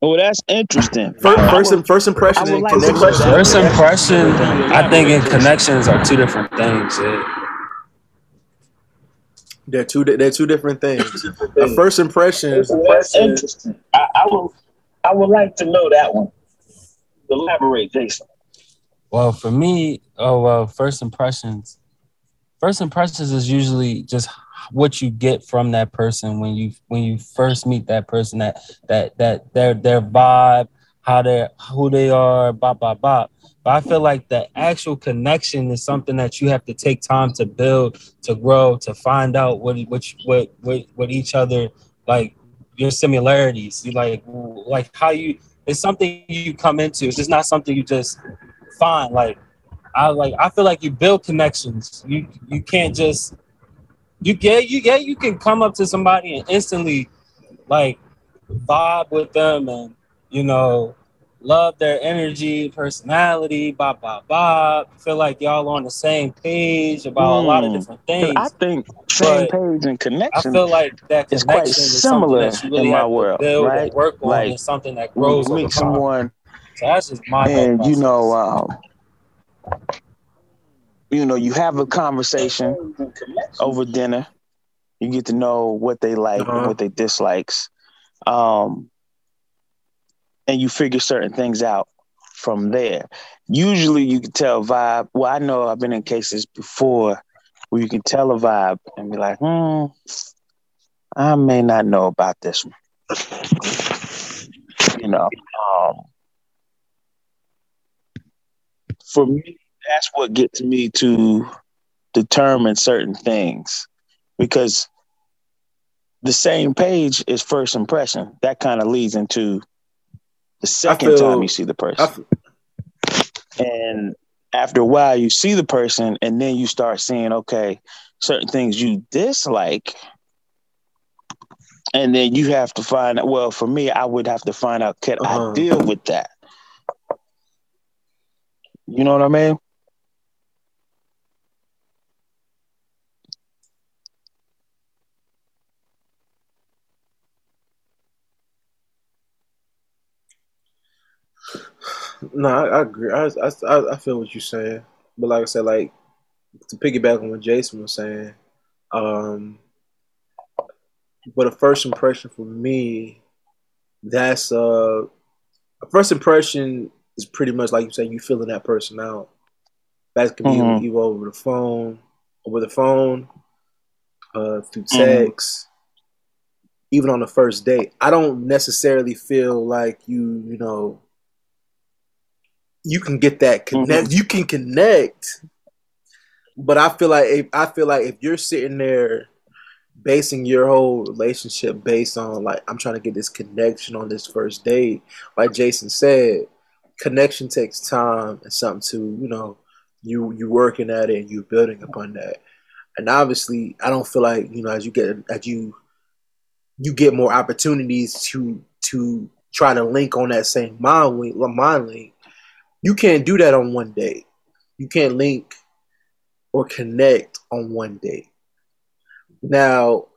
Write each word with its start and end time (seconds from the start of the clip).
Well, 0.00 0.16
that's 0.16 0.40
interesting. 0.48 1.14
First, 1.14 1.50
first, 1.72 1.86
first 1.86 2.08
impression 2.08 2.48
and 2.48 2.62
like 2.62 2.74
First 2.74 3.54
impression, 3.54 4.32
I 4.70 4.88
think, 4.90 5.08
and 5.08 5.24
connections 5.24 5.88
are 5.88 6.04
two 6.04 6.16
different 6.16 6.54
things. 6.56 6.98
Yeah. 6.98 7.44
They're 9.66 9.84
two. 9.84 10.04
They're 10.04 10.30
two 10.30 10.46
different 10.46 10.80
things. 10.80 11.24
A 11.56 11.74
first 11.74 11.98
impression. 11.98 12.62
That's 12.86 13.14
interesting. 13.16 13.76
I, 13.94 14.06
I 14.14 14.26
will. 14.26 14.54
I 15.02 15.14
would 15.14 15.30
like 15.30 15.56
to 15.56 15.64
know 15.64 15.88
that 15.88 16.14
one. 16.14 16.30
Elaborate, 17.30 17.90
Jason. 17.92 18.26
Well, 19.10 19.32
for 19.32 19.50
me, 19.50 20.02
oh 20.18 20.42
well, 20.42 20.66
first 20.66 21.00
impressions. 21.00 21.78
First 22.60 22.80
impressions 22.80 23.32
is 23.32 23.50
usually 23.50 24.02
just 24.02 24.28
what 24.70 25.00
you 25.02 25.10
get 25.10 25.44
from 25.44 25.72
that 25.72 25.92
person 25.92 26.40
when 26.40 26.54
you 26.54 26.72
when 26.88 27.02
you 27.02 27.18
first 27.18 27.66
meet 27.66 27.86
that 27.86 28.08
person. 28.08 28.38
That 28.38 28.60
that 28.88 29.18
that 29.18 29.52
their 29.54 29.74
their 29.74 30.00
vibe, 30.00 30.68
how 31.02 31.22
they 31.22 31.48
who 31.72 31.90
they 31.90 32.10
are, 32.10 32.52
bop 32.52 32.80
bop 32.80 33.00
bop. 33.00 33.30
But 33.62 33.70
I 33.76 33.80
feel 33.80 34.00
like 34.00 34.28
the 34.28 34.46
actual 34.56 34.96
connection 34.96 35.70
is 35.70 35.82
something 35.82 36.16
that 36.16 36.40
you 36.40 36.50
have 36.50 36.64
to 36.66 36.74
take 36.74 37.00
time 37.00 37.32
to 37.34 37.46
build, 37.46 37.98
to 38.22 38.34
grow, 38.34 38.76
to 38.78 38.94
find 38.94 39.36
out 39.36 39.60
what 39.60 39.78
what 39.88 40.04
what 40.24 40.52
what, 40.60 40.86
what 40.94 41.10
each 41.10 41.34
other 41.34 41.68
like 42.06 42.36
your 42.76 42.90
similarities. 42.90 43.84
You 43.84 43.92
like 43.92 44.22
like 44.26 44.90
how 44.94 45.10
you 45.10 45.38
it's 45.66 45.80
something 45.80 46.24
you 46.28 46.54
come 46.54 46.80
into. 46.80 47.06
It's 47.06 47.16
just 47.16 47.30
not 47.30 47.46
something 47.46 47.74
you 47.74 47.82
just 47.82 48.18
find. 48.78 49.12
Like 49.12 49.38
I 49.94 50.08
like 50.08 50.34
I 50.38 50.50
feel 50.50 50.64
like 50.64 50.82
you 50.82 50.90
build 50.90 51.24
connections. 51.24 52.04
You 52.06 52.28
you 52.48 52.62
can't 52.62 52.94
just 52.94 53.34
you 54.24 54.32
get 54.32 54.68
you 54.68 54.80
get 54.80 55.04
you 55.04 55.14
can 55.14 55.38
come 55.38 55.62
up 55.62 55.74
to 55.74 55.86
somebody 55.86 56.38
and 56.38 56.48
instantly 56.48 57.08
like 57.68 57.98
vibe 58.66 59.10
with 59.10 59.32
them 59.32 59.68
and 59.68 59.94
you 60.30 60.42
know 60.42 60.94
love 61.44 61.76
their 61.78 62.00
energy, 62.00 62.70
personality, 62.70 63.72
blah 63.72 63.92
blah 63.92 64.22
blah. 64.22 64.84
Feel 64.98 65.16
like 65.16 65.42
y'all 65.42 65.68
on 65.68 65.84
the 65.84 65.90
same 65.90 66.32
page 66.32 67.04
about 67.04 67.42
mm. 67.42 67.44
a 67.44 67.46
lot 67.46 67.64
of 67.64 67.70
hmm. 67.70 67.78
different 67.78 68.06
things. 68.06 68.32
I 68.34 68.48
think 68.48 68.86
same 69.10 69.48
page 69.48 69.84
and 69.84 70.00
connection. 70.00 70.50
I 70.50 70.54
feel 70.54 70.68
like 70.68 71.06
that 71.08 71.28
connection 71.28 71.36
is 71.36 71.44
quite 71.44 71.68
similar 71.68 72.46
is 72.46 72.64
really 72.64 72.86
in 72.86 72.90
my 72.90 73.06
world, 73.06 73.40
right? 73.42 73.92
work 73.92 74.16
on 74.22 74.30
like, 74.30 74.58
something 74.58 74.94
that 74.94 75.12
grows. 75.12 75.50
Meet 75.50 75.70
someone, 75.70 76.32
so 76.76 76.86
that's 76.86 77.10
just 77.10 77.22
my 77.28 77.46
and 77.46 77.84
you 77.84 77.96
know, 77.96 78.32
um, 78.32 78.68
you 81.10 81.26
know, 81.26 81.34
you 81.34 81.52
have 81.52 81.78
a 81.78 81.86
conversation 81.86 82.94
over 83.60 83.84
dinner. 83.84 84.26
You 85.00 85.10
get 85.10 85.26
to 85.26 85.34
know 85.34 85.68
what 85.68 86.00
they 86.00 86.14
like 86.14 86.42
uh-huh. 86.42 86.58
and 86.58 86.66
what 86.66 86.78
they 86.78 86.88
dislikes. 86.88 87.68
Um, 88.26 88.90
and 90.46 90.60
you 90.60 90.68
figure 90.68 91.00
certain 91.00 91.32
things 91.32 91.62
out 91.62 91.88
from 92.34 92.70
there. 92.70 93.08
Usually 93.48 94.04
you 94.04 94.20
can 94.20 94.32
tell 94.32 94.64
vibe. 94.64 95.08
Well, 95.14 95.32
I 95.32 95.38
know 95.38 95.68
I've 95.68 95.78
been 95.78 95.92
in 95.92 96.02
cases 96.02 96.46
before 96.46 97.22
where 97.70 97.82
you 97.82 97.88
can 97.88 98.02
tell 98.02 98.30
a 98.32 98.38
vibe 98.38 98.78
and 98.96 99.10
be 99.10 99.18
like, 99.18 99.38
hmm, 99.38 99.86
I 101.16 101.34
may 101.36 101.62
not 101.62 101.86
know 101.86 102.06
about 102.06 102.40
this 102.40 102.64
one. 102.64 102.74
You 105.00 105.08
know, 105.08 105.28
um, 105.78 105.96
for 109.04 109.26
me, 109.26 109.58
that's 109.88 110.10
what 110.14 110.32
gets 110.32 110.60
me 110.62 110.88
to 110.90 111.46
determine 112.12 112.76
certain 112.76 113.14
things 113.14 113.86
because 114.38 114.88
the 116.22 116.32
same 116.32 116.74
page 116.74 117.22
is 117.26 117.42
first 117.42 117.74
impression. 117.74 118.36
That 118.42 118.60
kind 118.60 118.80
of 118.80 118.86
leads 118.88 119.14
into 119.14 119.60
the 120.60 120.66
second 120.66 121.10
feel- 121.10 121.18
time 121.18 121.42
you 121.42 121.48
see 121.48 121.64
the 121.64 121.74
person. 121.74 122.24
And 123.58 124.14
after 124.52 124.80
a 124.80 124.86
while 124.86 125.16
you 125.16 125.30
see 125.30 125.54
the 125.54 125.64
person 125.64 126.16
and 126.22 126.40
then 126.40 126.56
you 126.56 126.66
start 126.66 127.00
seeing 127.00 127.32
okay 127.32 127.80
certain 128.20 128.48
things 128.48 128.80
you 128.80 129.04
dislike 129.10 129.94
and 131.92 132.14
then 132.14 132.34
you 132.34 132.50
have 132.52 132.72
to 132.74 132.82
find 132.82 133.18
out 133.18 133.26
well 133.28 133.50
for 133.50 133.66
me 133.66 133.90
i 133.90 134.04
would 134.04 134.28
have 134.28 134.40
to 134.42 134.52
find 134.52 134.80
out 134.82 135.00
can 135.00 135.18
Uh-huh. 135.20 135.50
i 135.50 135.54
deal 135.54 135.84
with 135.84 136.04
that 136.04 136.30
you 138.86 139.02
know 139.04 139.12
what 139.18 139.22
i 139.22 139.28
mean 139.28 139.58
No, 152.32 152.48
I, 152.48 152.78
I 152.78 152.80
agree. 152.82 153.12
I, 153.12 153.26
I, 153.26 153.92
I 153.92 153.96
feel 153.96 154.18
what 154.18 154.34
you're 154.34 154.40
saying, 154.40 154.84
but 155.18 155.26
like 155.28 155.42
I 155.42 155.44
said, 155.46 155.64
like 155.64 155.92
to 156.68 156.76
piggyback 156.76 157.20
on 157.20 157.30
what 157.30 157.40
Jason 157.40 157.82
was 157.82 157.92
saying, 157.92 158.34
um, 158.92 159.58
but 161.34 161.46
a 161.46 161.50
first 161.50 161.84
impression 161.84 162.30
for 162.30 162.44
me, 162.44 163.20
that's 164.02 164.52
uh, 164.52 165.02
a 165.82 165.86
first 165.90 166.12
impression 166.12 166.90
is 167.16 167.24
pretty 167.24 167.52
much 167.52 167.72
like 167.72 167.84
you 167.84 167.90
say, 167.90 168.04
you 168.04 168.18
feeling 168.20 168.48
that 168.48 168.64
person 168.64 169.00
out. 169.00 169.28
That 170.14 170.36
can 170.36 170.46
be 170.46 170.52
Mhm. 170.58 170.82
either 170.84 170.98
over 170.98 171.24
the 171.26 171.32
phone, 171.32 171.98
over 172.46 172.60
the 172.60 172.68
phone, 172.68 173.28
uh, 174.34 174.60
through 174.60 174.84
Mhm. 174.84 175.26
text, 175.26 175.68
even 176.90 177.10
on 177.10 177.20
the 177.20 177.26
first 177.26 177.64
date. 177.64 177.92
I 178.00 178.10
don't 178.10 178.46
necessarily 178.46 179.14
feel 179.14 179.66
like 179.66 180.00
you, 180.06 180.42
you 180.46 180.56
know, 180.58 181.00
you 182.84 183.00
can 183.00 183.18
get 183.18 183.40
that 183.40 183.66
mm-hmm. 183.66 183.84
connect. 183.84 184.12
You 184.12 184.24
can 184.24 184.44
connect, 184.44 185.44
but 186.56 186.78
I 186.78 186.90
feel 186.90 187.08
like 187.08 187.26
if 187.26 187.46
I 187.52 187.66
feel 187.66 187.86
like 187.86 188.06
if 188.06 188.16
you're 188.20 188.36
sitting 188.36 188.78
there 188.78 189.28
basing 190.00 190.44
your 190.44 190.66
whole 190.68 191.04
relationship 191.04 191.82
based 191.82 192.18
on 192.18 192.44
like 192.44 192.62
I'm 192.68 192.78
trying 192.78 192.94
to 192.94 193.00
get 193.00 193.14
this 193.14 193.28
connection 193.30 193.96
on 193.96 194.08
this 194.08 194.26
first 194.26 194.64
date, 194.64 195.02
like 195.36 195.52
Jason 195.52 195.88
said, 195.88 196.46
connection 197.00 197.48
takes 197.48 197.80
time 197.80 198.40
and 198.42 198.52
something 198.52 198.82
to 198.90 199.18
you 199.20 199.28
know 199.28 199.56
you 200.02 200.32
you 200.32 200.50
working 200.50 200.90
at 200.90 201.10
it 201.10 201.20
and 201.20 201.30
you 201.30 201.42
building 201.42 201.82
upon 201.82 202.12
that. 202.14 202.36
And 202.96 203.08
obviously, 203.08 203.76
I 203.82 203.90
don't 203.90 204.06
feel 204.06 204.22
like 204.22 204.50
you 204.52 204.62
know 204.62 204.70
as 204.70 204.84
you 204.84 204.92
get 204.92 205.16
as 205.30 205.46
you 205.46 205.74
you 206.78 206.92
get 206.92 207.14
more 207.14 207.32
opportunities 207.32 208.20
to 208.24 208.62
to 208.90 209.30
try 209.52 209.72
to 209.72 209.84
link 209.84 210.16
on 210.16 210.30
that 210.30 210.46
same 210.46 210.76
mind 210.78 211.18
link, 211.18 211.36
mind 211.36 211.86
link. 211.86 212.13
You 212.84 212.94
can't 212.94 213.24
do 213.24 213.38
that 213.38 213.54
on 213.54 213.72
one 213.72 213.92
day. 213.92 214.26
You 214.76 214.88
can't 214.88 215.16
link 215.16 215.54
or 216.52 216.66
connect 216.66 217.38
on 217.50 217.70
one 217.70 217.96
day. 217.96 218.30
Now, 219.42 220.08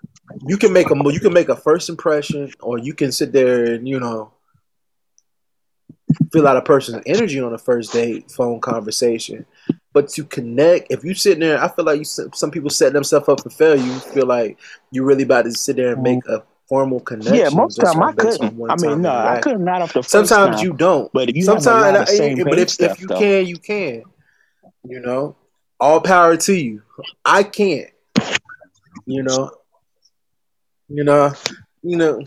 you 0.46 0.58
can 0.58 0.74
make 0.74 0.92
a 0.92 0.96
you 1.14 1.22
can 1.22 1.32
make 1.32 1.48
a 1.48 1.56
first 1.56 1.88
impression, 1.88 2.52
or 2.60 2.78
you 2.78 2.94
can 2.94 3.14
sit 3.14 3.32
there 3.32 3.64
and 3.76 3.88
you 3.88 4.02
know 4.02 4.34
feel 6.34 6.46
out 6.46 6.58
a 6.58 6.62
person's 6.62 7.02
energy 7.06 7.40
on 7.40 7.54
a 7.54 7.58
first 7.58 7.94
date 7.94 8.30
phone 8.32 8.60
conversation. 8.60 9.46
But 9.94 10.10
to 10.10 10.26
connect, 10.26 10.92
if 10.92 11.06
you 11.06 11.14
sitting 11.14 11.40
there, 11.40 11.64
I 11.64 11.70
feel 11.70 11.86
like 11.86 12.00
you 12.00 12.04
some 12.04 12.52
people 12.52 12.70
set 12.70 12.92
themselves 12.92 13.30
up 13.30 13.42
for 13.44 13.50
failure. 13.50 13.82
You 13.82 14.00
feel 14.00 14.26
like 14.26 14.60
you're 14.92 15.06
really 15.06 15.24
about 15.24 15.46
to 15.46 15.54
sit 15.54 15.78
there 15.78 15.94
and 15.94 16.04
make 16.04 16.20
mm-hmm. 16.26 16.34
a 16.34 16.44
formal 16.68 17.00
connection. 17.00 17.36
yeah 17.36 17.50
most 17.50 17.76
time 17.78 18.02
i 18.02 18.08
on- 18.08 18.16
based 18.16 18.42
on 18.42 18.50
couldn't 18.58 18.72
i 18.72 18.76
mean 18.88 19.02
no 19.02 19.10
i 19.12 19.40
couldn't 19.40 19.64
not 19.64 19.82
off 19.82 19.94
the 19.94 20.04
Sometimes 20.04 20.58
time. 20.58 20.66
you 20.66 20.74
don't. 20.74 21.12
but 21.14 21.30
if 21.30 21.36
you 21.36 21.44
Sometimes, 21.44 21.66
lot 21.68 21.96
of 21.96 22.02
I- 22.02 22.06
same 22.06 22.44
but 22.44 22.60
if, 22.60 22.70
stuff, 22.70 22.92
if 22.92 23.02
you 23.02 23.08
though. 23.08 23.20
can, 23.20 23.46
you 23.46 23.58
can. 23.58 24.04
You 24.84 25.00
know, 25.02 25.36
all 25.80 26.00
power 26.02 26.38
to 26.38 26.54
you. 26.54 26.82
I 27.26 27.44
can't. 27.44 27.90
You 29.06 29.24
know, 29.24 29.52
you 30.90 31.04
know, 31.04 31.34
you 31.84 31.98
know, 31.98 32.22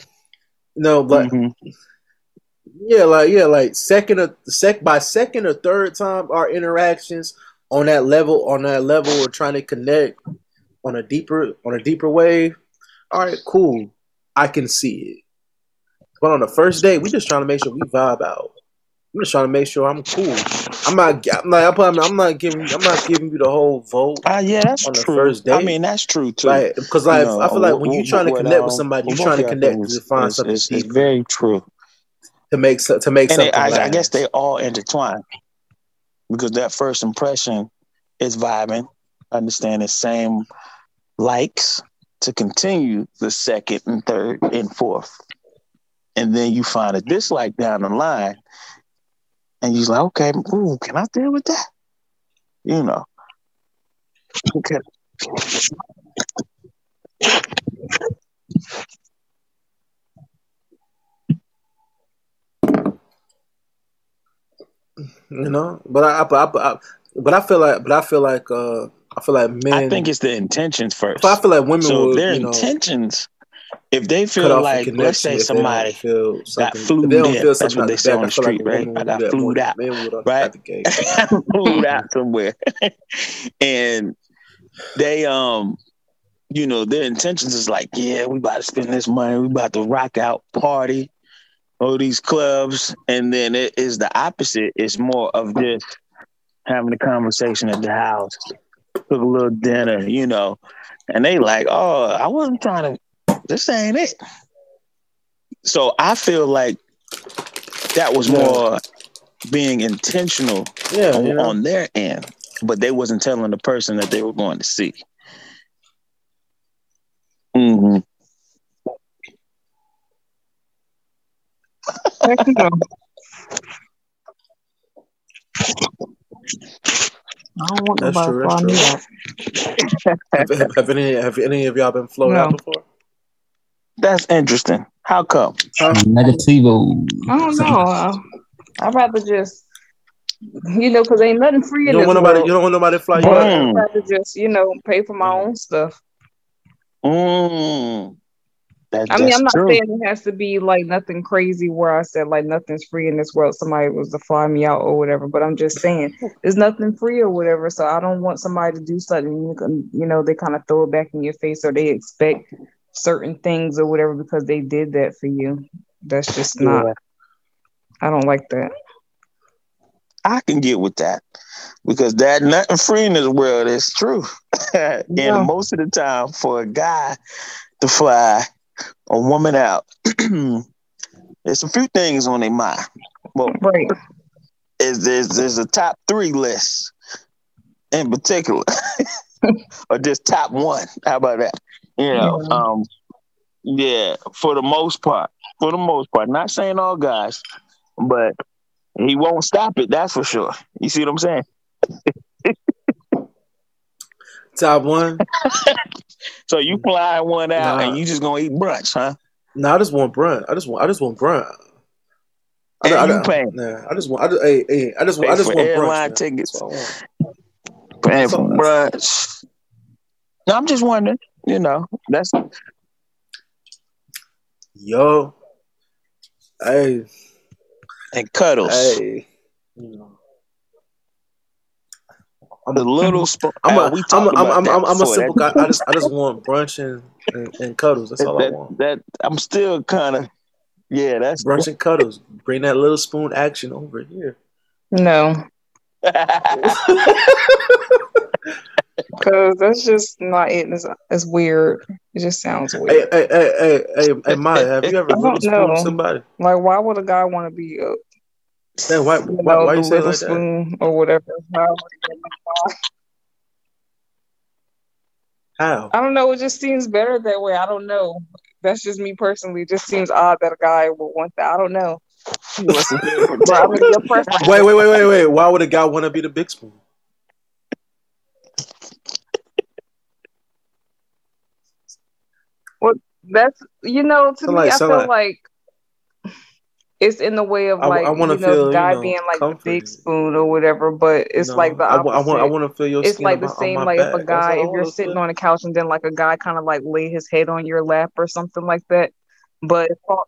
no, 0.76 1.02
but 1.04 1.30
Mhm. 1.30 1.52
yeah, 2.80 3.04
like 3.04 3.30
yeah, 3.30 3.44
like 3.46 3.74
second 3.74 4.20
or 4.20 4.36
sec 4.46 4.82
by 4.84 4.98
second 4.98 5.46
or 5.46 5.54
third 5.54 5.94
time 5.94 6.30
our 6.30 6.50
interactions 6.50 7.34
on 7.70 7.86
that 7.86 8.04
level, 8.04 8.48
on 8.48 8.62
that 8.62 8.84
level, 8.84 9.12
we're 9.20 9.26
trying 9.28 9.54
to 9.54 9.62
connect 9.62 10.18
on 10.84 10.96
a 10.96 11.02
deeper, 11.02 11.52
on 11.64 11.74
a 11.74 11.82
deeper 11.82 12.08
way. 12.08 12.54
All 13.10 13.20
right, 13.26 13.38
cool. 13.46 13.90
I 14.36 14.46
can 14.48 14.68
see 14.68 14.96
it. 14.96 15.24
But 16.20 16.32
on 16.32 16.40
the 16.40 16.48
first 16.48 16.82
day, 16.82 16.98
we 16.98 17.10
just 17.10 17.28
trying 17.28 17.42
to 17.42 17.46
make 17.46 17.62
sure 17.64 17.72
we 17.72 17.80
vibe 17.80 18.20
out. 18.22 18.52
I'm 19.14 19.22
just 19.22 19.32
trying 19.32 19.44
to 19.44 19.48
make 19.48 19.66
sure 19.66 19.88
I'm 19.88 20.02
cool. 20.04 20.36
I'm 20.86 20.94
not. 20.94 21.26
I'm 21.42 21.50
not. 21.50 21.78
I'm 21.98 22.16
not, 22.16 22.38
giving. 22.38 22.60
I'm 22.60 22.80
not 22.80 23.04
giving 23.08 23.30
you 23.32 23.38
the 23.38 23.50
whole 23.50 23.80
vote. 23.80 24.18
Ah, 24.24 24.38
yeah, 24.38 24.60
that's 24.62 24.86
on 24.86 24.92
the 24.92 25.02
true. 25.02 25.16
first 25.16 25.48
I 25.48 25.62
mean, 25.62 25.82
that's 25.82 26.06
true 26.06 26.30
too. 26.30 26.46
Like, 26.46 26.76
because 26.76 27.06
like 27.06 27.22
You 27.22 27.26
know, 27.32 27.40
I 27.40 27.48
feel 27.48 27.58
like 27.58 27.78
when 27.78 27.92
you 27.92 28.00
what- 28.00 28.08
trying 28.08 28.26
to 28.26 28.32
connect 28.34 28.62
with 28.64 28.74
somebody, 28.74 29.08
you're 29.08 29.16
trying 29.16 29.38
to 29.42 29.48
connect 29.48 29.90
to 29.90 30.00
find 30.02 30.28
is- 30.28 30.36
something 30.36 30.52
is 30.54 30.68
deeper 30.68 30.92
very 30.92 31.24
true. 31.24 31.64
to 32.52 32.56
make 32.58 32.78
to 32.84 33.10
make 33.10 33.30
And 33.30 33.40
they, 33.40 33.50
something. 33.50 33.54
I, 33.80 33.84
I 33.86 33.88
guess 33.88 34.10
they 34.10 34.26
all 34.26 34.58
intertwine 34.58 35.22
because 36.30 36.52
that 36.52 36.70
first 36.72 37.02
impression 37.02 37.68
is 38.20 38.36
vibing, 38.36 38.86
understanding 39.32 39.88
same 39.88 40.44
likes 41.18 41.82
to 42.20 42.32
continue 42.32 43.06
the 43.18 43.30
second 43.30 43.80
and 43.86 44.04
third 44.04 44.40
and 44.42 44.74
fourth. 44.74 45.20
And 46.16 46.34
then 46.34 46.52
you 46.52 46.62
find 46.62 46.96
a 46.96 47.00
dislike 47.00 47.56
down 47.56 47.82
the 47.82 47.88
line, 47.88 48.36
and 49.62 49.74
you're 49.74 49.86
like, 49.86 50.00
okay, 50.00 50.32
ooh, 50.52 50.78
can 50.80 50.96
I 50.96 51.04
deal 51.12 51.32
with 51.32 51.44
that? 51.44 51.66
You 52.64 52.82
know. 52.82 53.04
Okay. 54.56 54.78
you 65.30 65.50
know. 65.50 65.80
But 65.86 66.04
I, 66.04 66.22
I, 66.22 66.44
I, 66.44 66.72
I, 66.72 66.78
but 67.16 67.34
I 67.34 67.40
feel 67.40 67.58
like, 67.58 67.82
but 67.82 67.92
I 67.92 68.00
feel 68.02 68.20
like, 68.20 68.50
uh, 68.50 68.88
I 69.16 69.20
feel 69.22 69.34
like 69.34 69.50
men. 69.50 69.72
I 69.72 69.88
think 69.88 70.08
it's 70.08 70.20
the 70.20 70.34
intentions 70.34 70.94
first. 70.94 71.22
But 71.22 71.38
I 71.38 71.40
feel 71.40 71.50
like 71.50 71.62
women 71.62 71.82
so 71.82 72.06
will, 72.06 72.16
their 72.16 72.34
you 72.34 72.40
know, 72.40 72.48
intentions, 72.48 73.28
if 73.90 74.06
they 74.06 74.26
feel 74.26 74.60
like, 74.62 74.86
the 74.86 74.92
let's 74.92 75.18
say 75.18 75.34
if 75.34 75.48
they 75.48 75.54
don't 75.54 75.56
somebody 75.56 75.92
feel 75.92 76.38
got 76.38 76.48
something. 76.48 76.80
if 76.80 76.86
flued 76.86 77.10
they 77.10 77.16
don't 77.16 77.34
in. 77.34 77.42
feel 77.42 77.54
That's 77.54 77.76
what 77.76 77.88
they 77.88 77.96
say 77.96 78.12
on 78.12 78.22
the 78.22 78.30
feel 78.30 78.44
like 78.44 78.54
street, 78.54 78.66
right? 78.66 78.88
I 78.96 79.04
got 79.04 79.18
do 79.18 79.30
that 79.30 79.36
more 79.36 79.52
flued 79.52 79.58
out, 79.58 79.76
would 79.76 80.14
out 80.14 80.26
right? 80.26 81.44
flued 81.52 81.86
out 81.86 82.12
somewhere, 82.12 82.54
and 83.60 84.14
they 84.96 85.26
um, 85.26 85.76
you 86.50 86.66
know, 86.66 86.84
their 86.84 87.04
intentions 87.04 87.54
is 87.54 87.68
like, 87.68 87.90
yeah, 87.94 88.26
we 88.26 88.38
about 88.38 88.56
to 88.56 88.62
spend 88.62 88.88
this 88.88 89.08
money, 89.08 89.38
we 89.38 89.46
about 89.46 89.72
to 89.74 89.82
rock 89.82 90.18
out, 90.18 90.42
party, 90.52 91.10
all 91.78 91.96
these 91.96 92.20
clubs, 92.20 92.94
and 93.08 93.32
then 93.32 93.54
it 93.54 93.74
is 93.76 93.98
the 93.98 94.18
opposite. 94.18 94.72
It's 94.74 94.98
more 94.98 95.30
of 95.30 95.54
just 95.56 95.86
having 96.66 96.92
a 96.92 96.98
conversation 96.98 97.68
at 97.68 97.80
the 97.82 97.90
house, 97.90 98.36
cook 98.94 99.10
a 99.10 99.14
little 99.16 99.50
dinner, 99.50 100.06
you 100.06 100.26
know, 100.26 100.58
and 101.08 101.24
they 101.24 101.38
like, 101.38 101.66
oh, 101.68 102.04
I 102.04 102.28
wasn't 102.28 102.60
trying 102.62 102.94
to. 102.94 103.00
This 103.48 103.68
ain't 103.68 103.96
it. 103.96 104.14
So 105.64 105.94
I 105.98 106.14
feel 106.14 106.46
like 106.46 106.78
that 107.94 108.14
was 108.14 108.28
Yeah. 108.28 108.38
more 108.38 108.78
being 109.48 109.80
intentional 109.80 110.74
Yeah, 110.90 111.14
on, 111.14 111.26
you 111.26 111.34
know. 111.34 111.44
on 111.44 111.62
their 111.62 111.88
end, 111.94 112.26
but 112.62 112.80
they 112.80 112.90
wasn't 112.90 113.22
telling 113.22 113.50
the 113.50 113.58
person 113.58 113.96
that 113.96 114.10
they 114.10 114.22
were 114.22 114.32
going 114.32 114.58
to 114.58 114.64
see. 114.64 114.92
hmm 117.54 117.98
Heck 122.24 122.38
no. 122.46 122.68
I 127.62 127.66
don't 127.66 127.88
want 127.88 128.00
That's 128.00 128.16
nobody 128.16 128.32
true, 128.32 128.42
that's 128.42 128.54
flying 128.54 128.66
me 128.66 128.74
true. 128.74 130.06
out. 130.06 130.18
have, 130.32 130.50
have, 130.58 130.70
have 130.76 130.90
any 130.90 131.12
have 131.12 131.38
any 131.38 131.66
of 131.66 131.76
y'all 131.76 131.92
been 131.92 132.08
flown 132.08 132.36
out 132.36 132.56
before? 132.56 132.84
That's 133.98 134.26
interesting. 134.30 134.86
How 135.02 135.24
come? 135.24 135.54
Negativo. 135.54 137.06
I 137.28 137.38
don't 137.38 137.56
know. 137.56 137.64
I, 137.64 138.12
I'd 138.80 138.94
rather 138.94 139.20
just, 139.20 139.66
you 140.40 140.90
know, 140.90 141.02
because 141.02 141.20
ain't 141.20 141.40
nothing 141.40 141.62
free 141.62 141.84
You 141.84 141.90
in 141.90 141.92
don't 141.94 142.00
this 142.02 142.06
want 142.06 142.16
nobody. 142.18 142.38
world. 142.38 142.46
You 142.48 142.52
don't 142.54 142.62
want 142.62 142.72
nobody 142.72 142.98
to 142.98 143.04
fly 143.04 143.18
you 143.18 143.24
But 143.24 143.36
out. 143.36 143.46
Mm. 143.46 143.68
I'd 143.68 143.74
rather 143.74 144.00
just, 144.08 144.36
you 144.36 144.48
know, 144.48 144.72
pay 144.86 145.02
for 145.02 145.14
my 145.14 145.30
own 145.30 145.54
stuff. 145.56 146.00
Mm. 147.04 148.16
That, 148.92 149.06
I 149.10 149.18
mean, 149.18 149.32
I'm 149.32 149.44
not 149.44 149.52
true. 149.52 149.68
saying 149.68 150.00
it 150.02 150.08
has 150.08 150.22
to 150.22 150.32
be 150.32 150.58
like 150.58 150.84
nothing 150.84 151.22
crazy 151.22 151.70
where 151.70 151.96
I 151.96 152.02
said 152.02 152.26
like 152.26 152.44
nothing's 152.44 152.84
free 152.84 153.06
in 153.06 153.16
this 153.16 153.32
world. 153.32 153.54
Somebody 153.54 153.88
was 153.90 154.10
to 154.10 154.18
fly 154.18 154.48
me 154.48 154.64
out 154.64 154.80
or 154.80 154.98
whatever. 154.98 155.28
But 155.28 155.44
I'm 155.44 155.56
just 155.56 155.78
saying 155.78 156.18
there's 156.42 156.56
nothing 156.56 156.96
free 156.96 157.20
or 157.20 157.30
whatever. 157.30 157.70
So 157.70 157.86
I 157.86 158.00
don't 158.00 158.20
want 158.20 158.40
somebody 158.40 158.78
to 158.78 158.84
do 158.84 158.98
something. 158.98 159.32
You, 159.32 159.54
can, 159.56 159.88
you 159.92 160.06
know, 160.06 160.24
they 160.24 160.34
kind 160.34 160.56
of 160.56 160.62
throw 160.66 160.84
it 160.84 160.90
back 160.90 161.10
in 161.14 161.22
your 161.22 161.34
face 161.34 161.64
or 161.64 161.72
they 161.72 161.88
expect 161.88 162.52
certain 162.92 163.38
things 163.38 163.78
or 163.78 163.86
whatever 163.86 164.14
because 164.14 164.44
they 164.46 164.60
did 164.60 164.94
that 164.94 165.14
for 165.20 165.26
you. 165.26 165.64
That's 166.02 166.34
just 166.34 166.60
not. 166.60 166.86
Yeah. 166.86 166.92
I 168.00 168.10
don't 168.10 168.26
like 168.26 168.48
that. 168.50 168.72
I 170.24 170.40
can 170.40 170.60
get 170.60 170.80
with 170.80 170.96
that 170.96 171.22
because 171.86 172.14
that 172.16 172.42
nothing 172.42 172.76
free 172.76 173.04
in 173.04 173.12
this 173.12 173.28
world 173.28 173.68
is 173.68 173.92
true. 173.92 174.24
Yeah. 174.72 175.02
and 175.16 175.46
most 175.46 175.72
of 175.72 175.78
the 175.80 175.86
time, 175.86 176.28
for 176.28 176.60
a 176.60 176.66
guy 176.66 177.16
to 177.80 177.88
fly 177.88 178.44
a 179.10 179.20
woman 179.20 179.54
out, 179.54 179.84
there's 181.44 181.62
a 181.62 181.68
few 181.68 181.86
things 181.88 182.26
on 182.26 182.40
their 182.40 182.50
mind. 182.50 182.80
Well, 183.34 183.52
Right. 183.60 183.88
is 184.80 185.04
there's 185.04 185.28
there's 185.28 185.58
a 185.58 185.66
top 185.66 185.98
three 186.08 186.32
list 186.32 186.92
in 187.92 188.10
particular, 188.10 188.64
or 189.90 189.98
just 189.98 190.24
top 190.24 190.52
one. 190.52 190.86
How 191.04 191.16
about 191.16 191.40
that? 191.40 191.54
You 191.98 192.14
know, 192.14 192.40
Yeah. 192.48 192.56
um, 192.56 192.84
yeah, 193.62 194.16
for 194.34 194.54
the 194.54 194.62
most 194.62 195.02
part, 195.02 195.30
for 195.58 195.70
the 195.70 195.76
most 195.78 196.10
part. 196.12 196.28
Not 196.28 196.50
saying 196.50 196.78
all 196.78 196.96
guys, 196.96 197.42
but 197.98 198.34
he 198.98 199.16
won't 199.16 199.44
stop 199.44 199.78
it. 199.78 199.90
That's 199.90 200.14
for 200.14 200.24
sure. 200.24 200.52
You 200.80 200.88
see 200.88 201.00
what 201.04 201.10
I'm 201.10 201.18
saying? 201.18 201.42
Top 204.56 204.82
one. 204.82 205.18
So 206.48 206.58
you 206.58 206.78
mm. 206.78 206.82
fly 206.82 207.20
one 207.20 207.52
out 207.52 207.78
Nah. 207.78 207.88
and 207.88 207.98
you 207.98 208.04
just 208.04 208.22
gonna 208.22 208.42
eat 208.42 208.52
brunch, 208.52 208.94
huh? 208.94 209.14
No, 209.54 209.74
I 209.74 209.78
just 209.78 209.92
want 209.92 210.14
brunch. 210.14 210.44
I 210.48 210.54
just 210.54 210.68
want. 210.68 210.84
I 210.84 210.86
just 210.86 211.00
want 211.00 211.18
brunch. 211.18 211.50
I, 212.82 212.88
And 212.88 212.94
I, 212.94 213.06
you 213.06 213.20
I, 213.20 213.22
paying. 213.26 213.50
Nah, 213.54 213.84
I 213.90 213.94
just 213.94 214.08
want. 214.08 214.22
I 214.22 214.28
just. 214.28 214.42
Hey, 214.42 214.64
hey, 214.68 214.94
I 214.98 215.04
just 215.04 215.18
want. 215.18 215.30
I 215.30 215.36
just 215.36 215.48
want 215.54 215.60
airline 215.60 216.10
brunch. 216.10 216.16
tickets. 216.16 216.62
Paying 218.02 218.28
for 218.28 218.38
brunch. 218.38 219.44
No, 220.46 220.54
I'm 220.54 220.66
just 220.66 220.84
wondering. 220.84 221.18
You 221.46 221.58
know, 221.58 221.86
that's 222.08 222.30
Yo. 224.74 225.34
Hey. 226.62 227.04
and 228.14 228.32
cuddles. 228.32 228.70
Hey. 228.72 229.26
You 229.76 229.96
know. 229.96 230.19
I'm 232.66 232.74
The 232.74 232.82
a, 232.82 232.84
little 232.84 233.26
sp- 233.26 233.56
I'm 233.64 233.78
a, 233.78 233.80
uh, 233.82 233.90
we 233.90 234.02
I'm 234.12 234.26
a, 234.26 234.30
I'm, 234.30 234.36
I'm, 234.46 234.68
I'm, 234.68 234.84
I'm 234.84 235.00
a 235.00 235.06
simple 235.06 235.34
guy. 235.34 235.52
I 235.56 235.66
just 235.66 235.82
I 235.88 235.92
just 235.92 236.10
want 236.12 236.44
brunch 236.44 236.78
and, 236.78 237.02
and, 237.34 237.54
and 237.60 237.78
cuddles. 237.78 238.10
That's 238.10 238.22
all 238.22 238.42
I 238.42 238.50
want. 238.50 238.78
that 238.78 239.02
I'm 239.22 239.38
still 239.38 239.82
kind 239.82 240.16
of 240.16 240.28
yeah. 240.88 241.18
That's 241.18 241.44
Brunch 241.44 241.68
and 241.68 241.78
cuddles. 241.78 242.18
Bring 242.44 242.62
that 242.62 242.76
little 242.76 242.96
spoon 242.98 243.32
action 243.32 243.72
over 243.72 244.00
here. 244.02 244.36
No. 244.90 245.46
Because 249.18 249.56
that's 249.58 249.84
just 249.84 250.20
not 250.20 250.50
it. 250.50 250.68
It's, 250.68 250.86
it's 251.10 251.26
weird. 251.26 251.84
It 252.14 252.20
just 252.20 252.40
sounds 252.42 252.74
weird. 252.74 253.08
hey, 253.12 253.26
hey, 253.30 253.48
hey, 253.58 253.84
hey, 253.96 254.06
hey, 254.26 254.34
Myia, 254.34 254.66
have 254.66 254.84
you 254.84 254.98
ever 254.98 255.12
I 255.12 255.16
little 255.16 255.38
don't 255.38 255.68
know. 255.68 255.82
somebody? 255.82 256.22
Like, 256.38 256.60
why 256.60 256.78
would 256.78 256.98
a 256.98 257.02
guy 257.02 257.24
want 257.24 257.50
to 257.50 257.54
be 257.54 257.78
Man, 258.88 259.04
why, 259.04 259.18
you 259.18 259.24
why, 259.24 259.56
why 259.64 259.74
you 259.74 259.84
say 259.84 259.96
like 259.96 260.04
that? 260.04 260.14
spoon 260.14 260.76
or 260.80 260.96
whatever? 260.96 261.24
However 261.54 261.74
you 262.08 262.20
want. 262.46 262.74
How? 265.58 265.90
I 265.92 266.00
don't 266.00 266.14
know. 266.14 266.32
It 266.32 266.38
just 266.38 266.60
seems 266.60 266.86
better 266.88 267.18
that 267.18 267.42
way. 267.42 267.54
I 267.54 267.66
don't 267.66 267.86
know. 267.86 268.20
That's 268.62 268.82
just 268.82 268.98
me 268.98 269.14
personally. 269.14 269.62
It 269.62 269.68
just 269.68 269.86
seems 269.86 270.10
odd 270.10 270.38
that 270.40 270.52
a 270.52 270.56
guy 270.60 270.88
would 270.88 270.96
want 270.98 271.32
that. 271.36 271.52
I 271.52 271.56
don't 271.58 271.72
know. 271.72 272.00
He 272.56 272.62
wants 272.64 272.88
to 272.90 272.98
feel 272.98 273.26
But 273.38 273.50
I 273.52 273.66
mean, 273.66 273.68
protected. 273.68 273.80
your 273.80 274.00
preference. 274.06 274.48
Wait, 274.48 274.62
wait, 274.62 274.74
wait, 274.74 274.86
wait, 274.90 275.06
wait. 275.06 275.26
Why 275.26 275.48
would 275.48 275.62
a 275.62 275.66
guy 275.66 275.84
want 275.84 276.04
to 276.04 276.10
be 276.10 276.20
the 276.20 276.28
big 276.28 276.50
spoon? 276.50 276.72
Well, 282.80 282.94
that's 283.30 283.60
you 283.82 284.02
know, 284.02 284.32
to 284.32 284.36
Sound 284.44 284.52
me, 284.52 284.54
like- 284.62 284.72
I 284.72 284.76
sound 284.76 284.90
feel 284.90 284.98
like- 285.00 285.08
like 285.08 285.38
it's 287.00 287.20
in 287.20 287.34
the 287.34 287.42
way 287.42 287.68
of 287.68 287.78
like 287.80 288.04
I 288.06 288.10
wanna 288.10 288.34
you 288.34 288.40
know, 288.40 288.46
feel, 288.46 288.60
the 288.64 288.66
you 288.66 288.72
guy 288.72 288.92
know, 288.94 289.00
being 289.00 289.20
like 289.26 289.38
the 289.40 289.46
comforted. 289.48 289.64
big 289.64 289.88
spoon 289.88 290.34
or 290.34 290.44
whatever. 290.44 290.90
But 290.92 291.28
it's 291.30 291.48
You 291.48 291.54
know, 291.54 291.58
like 291.58 291.78
the 291.78 291.84
I, 291.84 291.96
opposite. 291.96 292.04
wa- 292.04 292.12
I 292.12 292.20
want. 292.26 292.40
I 292.40 292.44
want 292.44 292.70
to 292.70 292.76
feel 292.76 292.86
your 292.88 293.00
it's 293.02 293.14
skin 293.14 293.24
like 293.24 293.40
the 293.40 293.46
my- 293.46 293.52
same 293.54 293.74
my 293.76 293.84
like 293.84 294.00
if 294.00 294.14
a 294.14 294.24
guy 294.24 294.56
if 294.56 294.68
you're 294.72 294.84
sitting 294.84 295.12
feel. 295.14 295.22
on 295.22 295.30
a 295.30 295.34
couch 295.34 295.64
and 295.64 295.74
then 295.74 295.88
like 295.88 296.04
a 296.04 296.10
guy 296.12 296.36
kind 296.36 296.58
of 296.58 296.64
like 296.64 296.82
lay 296.84 297.08
his 297.08 297.28
head 297.30 297.48
on 297.48 297.64
your 297.64 297.82
lap 297.82 298.12
or 298.18 298.26
something 298.28 298.64
like 298.64 298.82
that. 298.88 299.12
But 299.62 299.90
it's 299.90 300.00
all- 300.08 300.26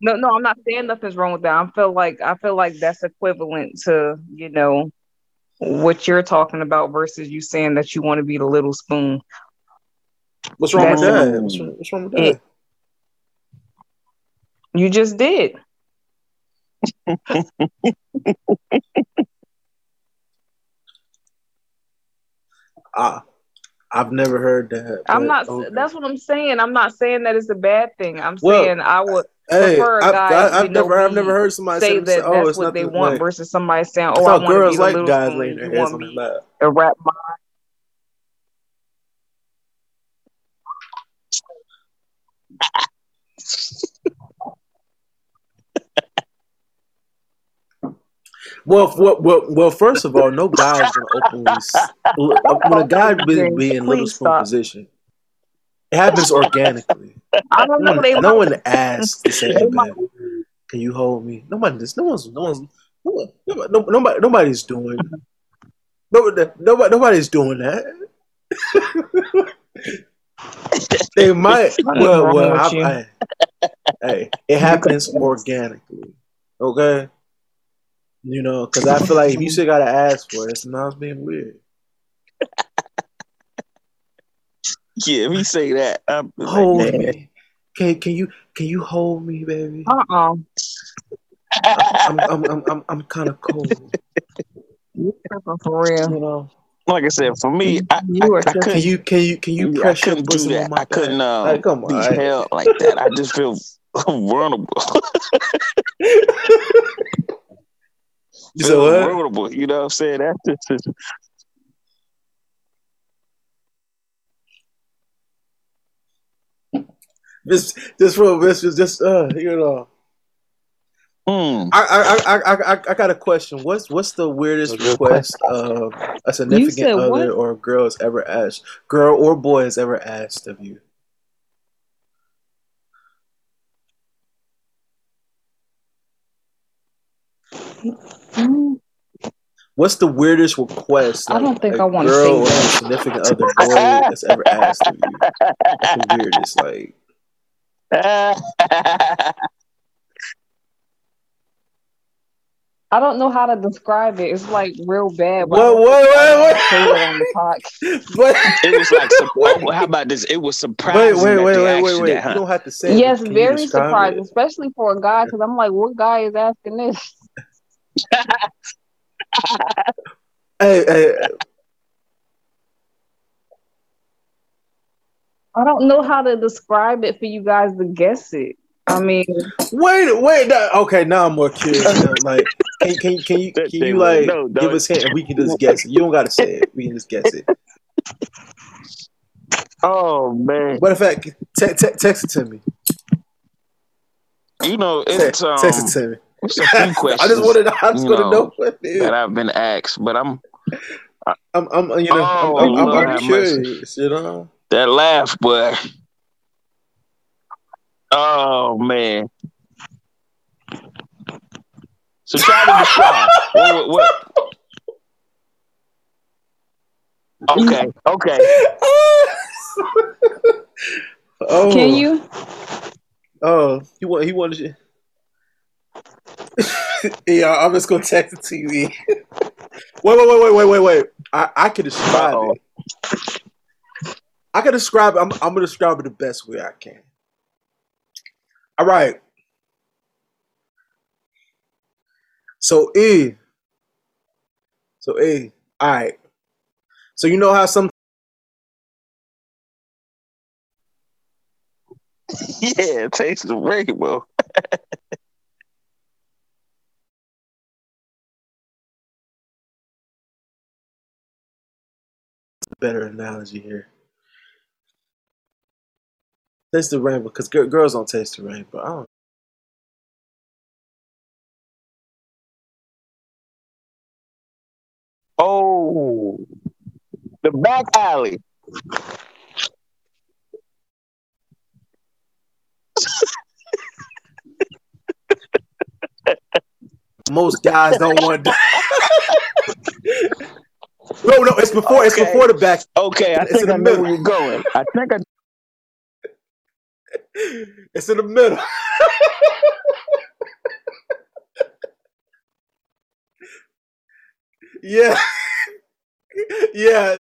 no, 0.00 0.14
no, 0.16 0.34
I'm 0.34 0.42
not 0.42 0.58
saying 0.66 0.86
nothing's 0.86 1.16
wrong 1.16 1.32
with 1.32 1.42
that. 1.42 1.54
I 1.54 1.70
feel 1.74 1.92
like 1.92 2.20
I 2.22 2.34
feel 2.36 2.54
like 2.56 2.74
that's 2.78 3.02
equivalent 3.02 3.78
to 3.84 4.18
you 4.34 4.48
know 4.48 4.90
what 5.58 6.06
you're 6.08 6.22
talking 6.22 6.60
about 6.62 6.92
versus 6.92 7.28
you 7.28 7.40
saying 7.40 7.74
that 7.74 7.94
you 7.94 8.02
want 8.02 8.18
to 8.18 8.24
be 8.24 8.36
the 8.38 8.44
little 8.46 8.72
spoon. 8.74 9.20
What's 10.58 10.72
wrong 10.74 10.90
with 10.92 11.00
that? 11.00 11.42
What's 11.42 11.58
wrong, 11.58 11.74
what's 11.76 11.92
wrong 11.92 12.04
with 12.04 12.14
It- 12.14 12.32
that? 12.34 12.40
You 14.80 14.90
just 14.90 15.16
did. 15.16 15.56
I, 17.06 17.16
ah, 22.96 23.22
I've 23.92 24.12
never 24.12 24.38
heard 24.38 24.70
that. 24.70 25.04
I'm 25.08 25.26
not. 25.26 25.48
okay. 25.48 25.70
That's 25.72 25.94
what 25.94 26.04
I'm 26.04 26.16
saying. 26.16 26.58
I'm 26.60 26.72
not 26.72 26.92
saying 26.94 27.22
that 27.24 27.36
it's 27.36 27.50
a 27.50 27.54
bad 27.54 27.96
thing. 27.98 28.20
I'm 28.20 28.36
Well, 28.40 28.64
saying 28.64 28.80
I 28.80 29.00
would 29.00 29.26
Hey, 29.48 29.76
prefer 29.76 30.00
a 30.00 30.04
I've, 30.04 30.12
guy, 30.12 30.30
I, 30.32 30.60
I've 30.60 30.70
never, 30.72 30.98
I've 30.98 31.12
never 31.12 31.32
heard 31.32 31.52
somebody 31.52 31.80
say 31.80 32.04
say, 32.04 32.16
that 32.16 32.26
oh, 32.26 32.32
that's 32.32 32.48
it's 32.50 32.58
what 32.58 32.74
they 32.74 32.84
want 32.84 33.12
like- 33.12 33.20
versus 33.20 33.50
somebody 33.50 33.84
saying, 33.84 34.08
"Oh, 34.08 34.12
I 34.14 34.18
thought 34.18 34.42
want 34.42 34.42
to 34.42 34.48
be 34.48 34.54
girls 34.54 34.78
like 34.78 34.94
little 34.94 35.08
guys 35.08 35.34
laying 35.34 35.56
their 35.56 35.72
You 35.72 35.78
want 35.78 35.94
on 35.94 36.00
their 36.00 36.08
me 36.10 36.16
lap. 36.16 36.46
to 36.60 36.70
wrap 36.70 36.94
my 37.04 37.12
Well, 48.66 48.92
well, 48.98 49.20
well, 49.20 49.46
well, 49.48 49.70
first 49.70 50.04
of 50.04 50.16
all, 50.16 50.30
no 50.32 50.48
guy's 50.62 50.90
gonna 50.90 51.06
openly. 51.14 51.44
Uh, 52.04 52.58
when 52.68 52.82
a 52.82 52.86
guy 52.86 53.14
be, 53.14 53.48
be 53.50 53.76
in 53.76 53.86
little 53.86 54.08
spoon 54.08 54.26
stop. 54.26 54.40
position, 54.42 54.88
it 55.92 55.96
happens 55.96 56.32
organically. 56.32 57.14
I 57.52 57.66
don't 57.66 57.84
No. 57.84 58.02
They 58.02 58.14
one, 58.14 58.22
no 58.22 58.34
one 58.34 58.60
asks 58.66 59.22
to 59.22 59.30
say, 59.30 59.52
"Hey, 59.52 59.66
baby, 59.70 60.08
can 60.68 60.80
you 60.80 60.92
hold 60.92 61.24
me?" 61.24 61.44
Nobody, 61.48 61.84
no 61.96 62.02
one's, 62.02 62.28
no 62.28 62.42
one's, 62.42 62.60
no 63.04 63.12
one, 63.12 63.28
nobody, 63.46 63.72
nobody, 63.92 64.20
nobody's 64.20 64.64
doing. 64.64 64.98
Nobody, 66.10 66.50
nobody, 66.58 66.90
nobody's 66.90 67.28
doing 67.28 67.58
that. 67.58 67.84
they 71.16 71.32
might. 71.32 71.72
Well, 71.84 72.34
well, 72.34 72.52
I. 72.56 73.06
I, 73.62 73.68
hey, 74.02 74.30
it 74.48 74.58
happens 74.58 75.08
organically. 75.14 76.14
Okay. 76.60 77.08
You 78.28 78.42
know, 78.42 78.66
because 78.66 78.88
I 78.88 78.98
feel 78.98 79.14
like 79.14 79.32
if 79.34 79.40
you 79.40 79.48
still 79.48 79.66
gotta 79.66 79.84
ask 79.88 80.28
for 80.32 80.48
it, 80.48 80.58
so 80.58 80.68
now 80.68 80.88
it's 80.88 80.96
being 80.96 81.24
weird. 81.24 81.60
Yeah, 85.06 85.28
me 85.28 85.44
say 85.44 85.74
that, 85.74 86.02
I'm 86.08 86.32
Hold 86.40 86.78
man. 86.78 86.98
me. 86.98 87.30
Can 87.76 88.00
can 88.00 88.12
you 88.12 88.28
can 88.56 88.66
you 88.66 88.82
hold 88.82 89.24
me, 89.24 89.44
baby? 89.44 89.84
Uh-uh. 89.86 90.34
I'm 91.62 92.18
I'm 92.18 92.44
I'm 92.44 92.64
I'm, 92.68 92.84
I'm 92.88 93.02
kind 93.02 93.28
of 93.28 93.40
cold. 93.40 93.94
For 95.62 95.82
real. 95.84 96.10
You 96.12 96.20
know. 96.20 96.50
Like 96.88 97.04
I 97.04 97.08
said, 97.08 97.32
for 97.40 97.50
me, 97.50 97.80
I, 97.90 98.00
You 98.08 98.34
are 98.34 98.38
I, 98.38 98.50
I. 98.50 98.52
Can 98.54 98.62
couldn't. 98.62 98.84
you 98.84 98.98
can 98.98 99.20
you 99.20 99.36
can 99.36 99.54
you 99.54 99.70
yeah, 99.72 99.78
I 99.78 99.82
press 99.82 100.04
your 100.04 100.16
couldn't 100.16 100.30
do 100.30 100.36
bosom 100.36 100.52
on 100.52 100.58
that. 100.62 100.70
my 100.70 100.76
I 100.78 100.84
couldn't 100.86 101.18
back? 101.18 101.26
um, 101.28 101.44
Like, 101.46 101.62
come 101.62 101.84
on, 101.84 101.88
be 101.88 101.94
hey. 102.16 102.24
held 102.24 102.48
like 102.50 102.66
that. 102.80 102.98
I 103.00 103.08
just 103.10 103.34
feel 103.36 103.56
vulnerable. 103.96 104.66
You 108.56 108.64
said 108.64 108.78
what? 108.78 109.00
vulnerable. 109.02 109.52
You 109.52 109.66
know 109.66 109.76
what 109.76 109.82
I'm 109.84 109.90
saying? 109.90 110.20
That's 110.20 110.66
just, 110.66 110.88
Just 117.46 117.78
just 118.00 118.16
for 118.16 118.40
this 118.40 118.64
is 118.64 118.74
just 118.74 119.02
uh 119.02 119.28
you 119.36 119.56
know. 119.56 119.88
mm, 121.28 121.68
I 121.70 121.84
I, 121.84 122.34
I 122.34 122.54
I 122.54 122.72
I 122.72 122.80
I 122.88 122.94
got 122.94 123.10
a 123.10 123.14
question. 123.14 123.62
What's 123.62 123.90
what's 123.90 124.12
the 124.12 124.28
weirdest 124.28 124.80
request 124.80 125.36
uh, 125.46 125.90
a 126.24 126.32
significant 126.32 126.98
other 126.98 127.10
what? 127.10 127.30
or 127.30 127.50
a 127.50 127.56
girl 127.56 127.84
has 127.84 127.98
ever 128.00 128.26
asked, 128.26 128.64
girl 128.88 129.22
or 129.22 129.36
boy 129.36 129.64
has 129.64 129.76
ever 129.76 130.02
asked 130.02 130.46
of 130.48 130.64
you? 130.64 130.80
What's 139.74 139.96
the 139.96 140.06
weirdest 140.06 140.56
request? 140.56 141.30
I 141.30 141.38
don't 141.38 141.60
think 141.60 141.76
a 141.76 141.82
I 141.82 141.84
wanna 141.84 142.08
girl 142.08 142.46
say 142.46 142.52
or 142.52 142.56
a 142.56 142.60
that. 142.62 142.78
significant 142.78 143.26
other 143.26 143.46
boy 143.58 143.76
has 144.08 144.24
ever 144.24 144.42
asked 144.48 144.86
of 144.86 144.96
you. 144.96 145.10
What's 145.20 146.06
the 146.06 146.16
weirdest? 146.18 146.62
Like 146.62 146.94
I 152.92 153.00
don't 153.00 153.18
know 153.18 153.30
how 153.30 153.46
to 153.52 153.60
describe 153.60 154.20
it. 154.20 154.30
It's 154.32 154.48
like 154.48 154.72
real 154.86 155.10
bad. 155.10 155.48
but 155.48 155.58
Whoa, 155.58 155.74
whoa, 155.74 155.84
whoa, 155.84 156.52
say 156.70 156.84
it 156.84 157.08
on 157.08 157.18
the 157.18 157.26
podcast. 157.34 158.06
But 158.16 158.36
It 158.62 158.78
was 158.78 158.90
like, 158.92 159.10
sur- 159.12 159.28
oh, 159.36 159.70
how 159.72 159.84
about 159.84 160.08
this? 160.08 160.22
It 160.24 160.36
was 160.36 160.56
surprising. 160.56 161.16
wait, 161.22 161.34
that 161.34 161.44
wait, 161.44 161.56
wait, 161.58 161.82
wait, 161.82 161.90
you 161.96 162.02
wait. 162.02 162.14
that, 162.14 162.22
huh? 162.22 162.28
You 162.30 162.34
don't 162.36 162.46
have 162.48 162.62
to 162.64 162.70
say. 162.70 162.96
Yes, 162.96 163.22
Can 163.22 163.34
very 163.34 163.56
describe 163.56 163.88
surprised, 163.88 164.16
it? 164.18 164.20
especially 164.20 164.70
for 164.76 164.96
a 164.96 165.00
guy, 165.00 165.24
because 165.24 165.40
I'm 165.40 165.56
like, 165.56 165.72
what 165.72 165.96
guy 165.96 166.20
is 166.20 166.34
asking 166.36 166.76
this? 166.76 167.12
Hey, 170.58 170.84
hey, 170.88 171.14
I 175.54 175.64
don't 175.64 175.86
know 175.88 176.02
how 176.02 176.22
to 176.22 176.36
describe 176.36 177.04
it 177.04 177.18
for 177.18 177.24
you 177.26 177.42
guys 177.42 177.76
to 177.76 177.84
guess 177.84 178.32
it. 178.32 178.56
I 178.86 179.00
mean, 179.00 179.24
wait, 179.72 180.22
wait. 180.22 180.48
no, 180.48 180.70
okay, 180.76 181.04
now 181.04 181.26
I'm 181.26 181.34
more 181.34 181.50
curious. 181.50 181.84
now. 181.84 182.14
Like, 182.22 182.46
can, 182.82 182.96
can, 182.98 183.18
can 183.18 183.40
you 183.40 183.52
That 183.52 183.70
can 183.70 183.80
you 183.80 183.98
like 183.98 184.26
know, 184.26 184.48
give 184.48 184.72
us 184.72 184.86
hint 184.86 185.04
and 185.04 185.14
we 185.14 185.24
can 185.24 185.36
just 185.36 185.58
guess 185.58 185.84
it? 185.84 185.90
You 185.90 185.98
don't 185.98 186.12
gotta 186.12 186.30
say 186.30 186.56
it. 186.56 186.70
We 186.74 186.84
can 186.84 186.94
just 186.94 187.08
guess 187.08 187.34
it. 187.34 187.46
Oh 189.82 190.32
man, 190.32 190.78
But 190.80 190.92
in 190.92 190.96
fact, 190.96 191.24
te- 191.58 191.74
te- 191.74 191.96
text 191.98 192.24
it 192.24 192.30
to 192.30 192.44
me. 192.44 192.60
you 194.62 194.76
know 194.76 195.04
Te- 195.04 195.14
it's 195.14 195.42
um, 195.42 195.56
text 195.58 195.80
it 195.96 196.00
to 196.00 196.08
me. 196.08 196.16
It's 196.46 196.58
a 196.58 196.66
few 196.66 196.94
questions 196.94 197.22
I 197.22 197.28
just 197.34 197.42
wanted. 197.44 197.66
I 197.66 197.92
just 197.92 198.04
you 198.04 198.10
want 198.10 198.18
to 198.18 198.24
know, 198.24 198.30
know 198.30 198.52
what 198.56 198.78
it 198.82 198.88
is. 198.88 199.02
that 199.02 199.14
I've 199.14 199.34
been 199.34 199.50
asked, 199.50 200.02
but 200.02 200.16
I'm 200.16 200.40
I'm, 201.54 201.68
I'm, 201.72 201.90
you 202.00 202.06
know, 202.10 202.20
Oh, 202.24 202.56
I'm, 202.58 202.76
I'm, 202.76 202.86
Lord 202.86 203.04
I'm, 203.04 203.10
have 203.10 203.20
curious. 203.20 203.96
You 203.96 204.08
know. 204.10 204.48
that 204.70 204.88
laugh, 204.88 205.38
boy. 205.38 205.72
Oh 208.12 208.78
man. 208.78 209.28
So 212.24 212.38
try 212.38 212.64
to 212.64 212.78
describe. 212.78 213.28
what, 213.54 213.88
what, 213.88 213.88
what- 213.88 214.52
Okay, 217.48 217.86
okay. 218.08 218.38
oh, 221.42 221.70
can 221.72 221.94
you? 221.94 222.28
Oh, 223.42 223.80
he 224.00 224.06
want. 224.06 224.24
He 224.24 224.32
wanted 224.32 224.58
you. 224.58 224.74
yeah, 227.26 227.56
I'm 227.56 227.72
just 227.74 227.88
gonna 227.88 228.02
text 228.02 228.36
the 228.36 228.42
TV. 228.42 228.92
Wait, 229.08 229.22
wait, 230.02 230.28
wait, 230.28 230.42
wait, 230.42 230.54
wait, 230.54 230.64
wait, 230.66 230.78
wait. 230.78 231.04
I, 231.32 231.50
I 231.56 231.68
can 231.68 231.84
describe 231.84 232.34
Uh-oh. 232.34 232.52
it. 232.52 232.62
I 234.54 234.62
can 234.62 234.72
describe 234.72 235.16
it. 235.16 235.18
I'm, 235.18 235.32
I'm 235.34 235.54
gonna 235.54 235.60
describe 235.60 236.00
it 236.00 236.04
the 236.04 236.10
best 236.10 236.48
way 236.48 236.60
I 236.60 236.72
can. 236.80 237.02
All 238.78 238.86
right. 238.86 239.20
So 242.58 242.90
E. 242.96 243.34
So 244.98 245.20
E. 245.20 245.52
All 245.80 245.90
right. 245.90 246.18
So 247.14 247.26
you 247.26 247.36
know 247.36 247.52
how 247.52 247.66
some 247.66 247.90
Yeah, 252.60 253.08
taste 253.08 253.46
the 253.46 253.56
rainbow. 253.56 254.26
Better 262.80 263.06
analogy 263.06 263.60
here. 263.60 263.88
Taste 266.74 266.90
the 266.90 267.00
rainbow, 267.00 267.28
because 267.28 267.48
girls 267.48 267.92
don't 267.94 268.08
taste 268.08 268.36
the 268.36 268.42
rainbow. 268.42 268.80
I 268.80 268.88
don't. 268.88 269.06
Oh, 275.38 276.46
the 277.42 277.52
back 277.52 277.84
alley. 277.94 278.38
Most 287.30 287.62
guys 287.62 287.98
don't 287.98 288.20
want. 288.22 288.44
to. 288.44 288.54
no, 291.24 291.36
no, 291.42 291.54
it's 291.58 291.72
before. 291.72 292.04
It's 292.04 292.18
before 292.18 292.48
the 292.48 292.54
back. 292.54 292.80
Okay, 292.96 293.36
I 293.36 293.46
It's 293.48 293.52
think 293.52 293.64
in 293.64 293.68
the 293.68 293.74
I 293.74 293.78
know 293.78 293.96
middle. 293.96 294.02
where 294.02 294.10
you're 294.10 294.22
going. 294.22 294.64
I 294.74 294.84
think 294.94 295.12
I 295.12 295.18
It's 297.94 298.08
in 298.08 298.18
the 298.18 298.22
middle. 298.24 298.58
yeah, 304.82 305.18
yeah. 306.74 307.16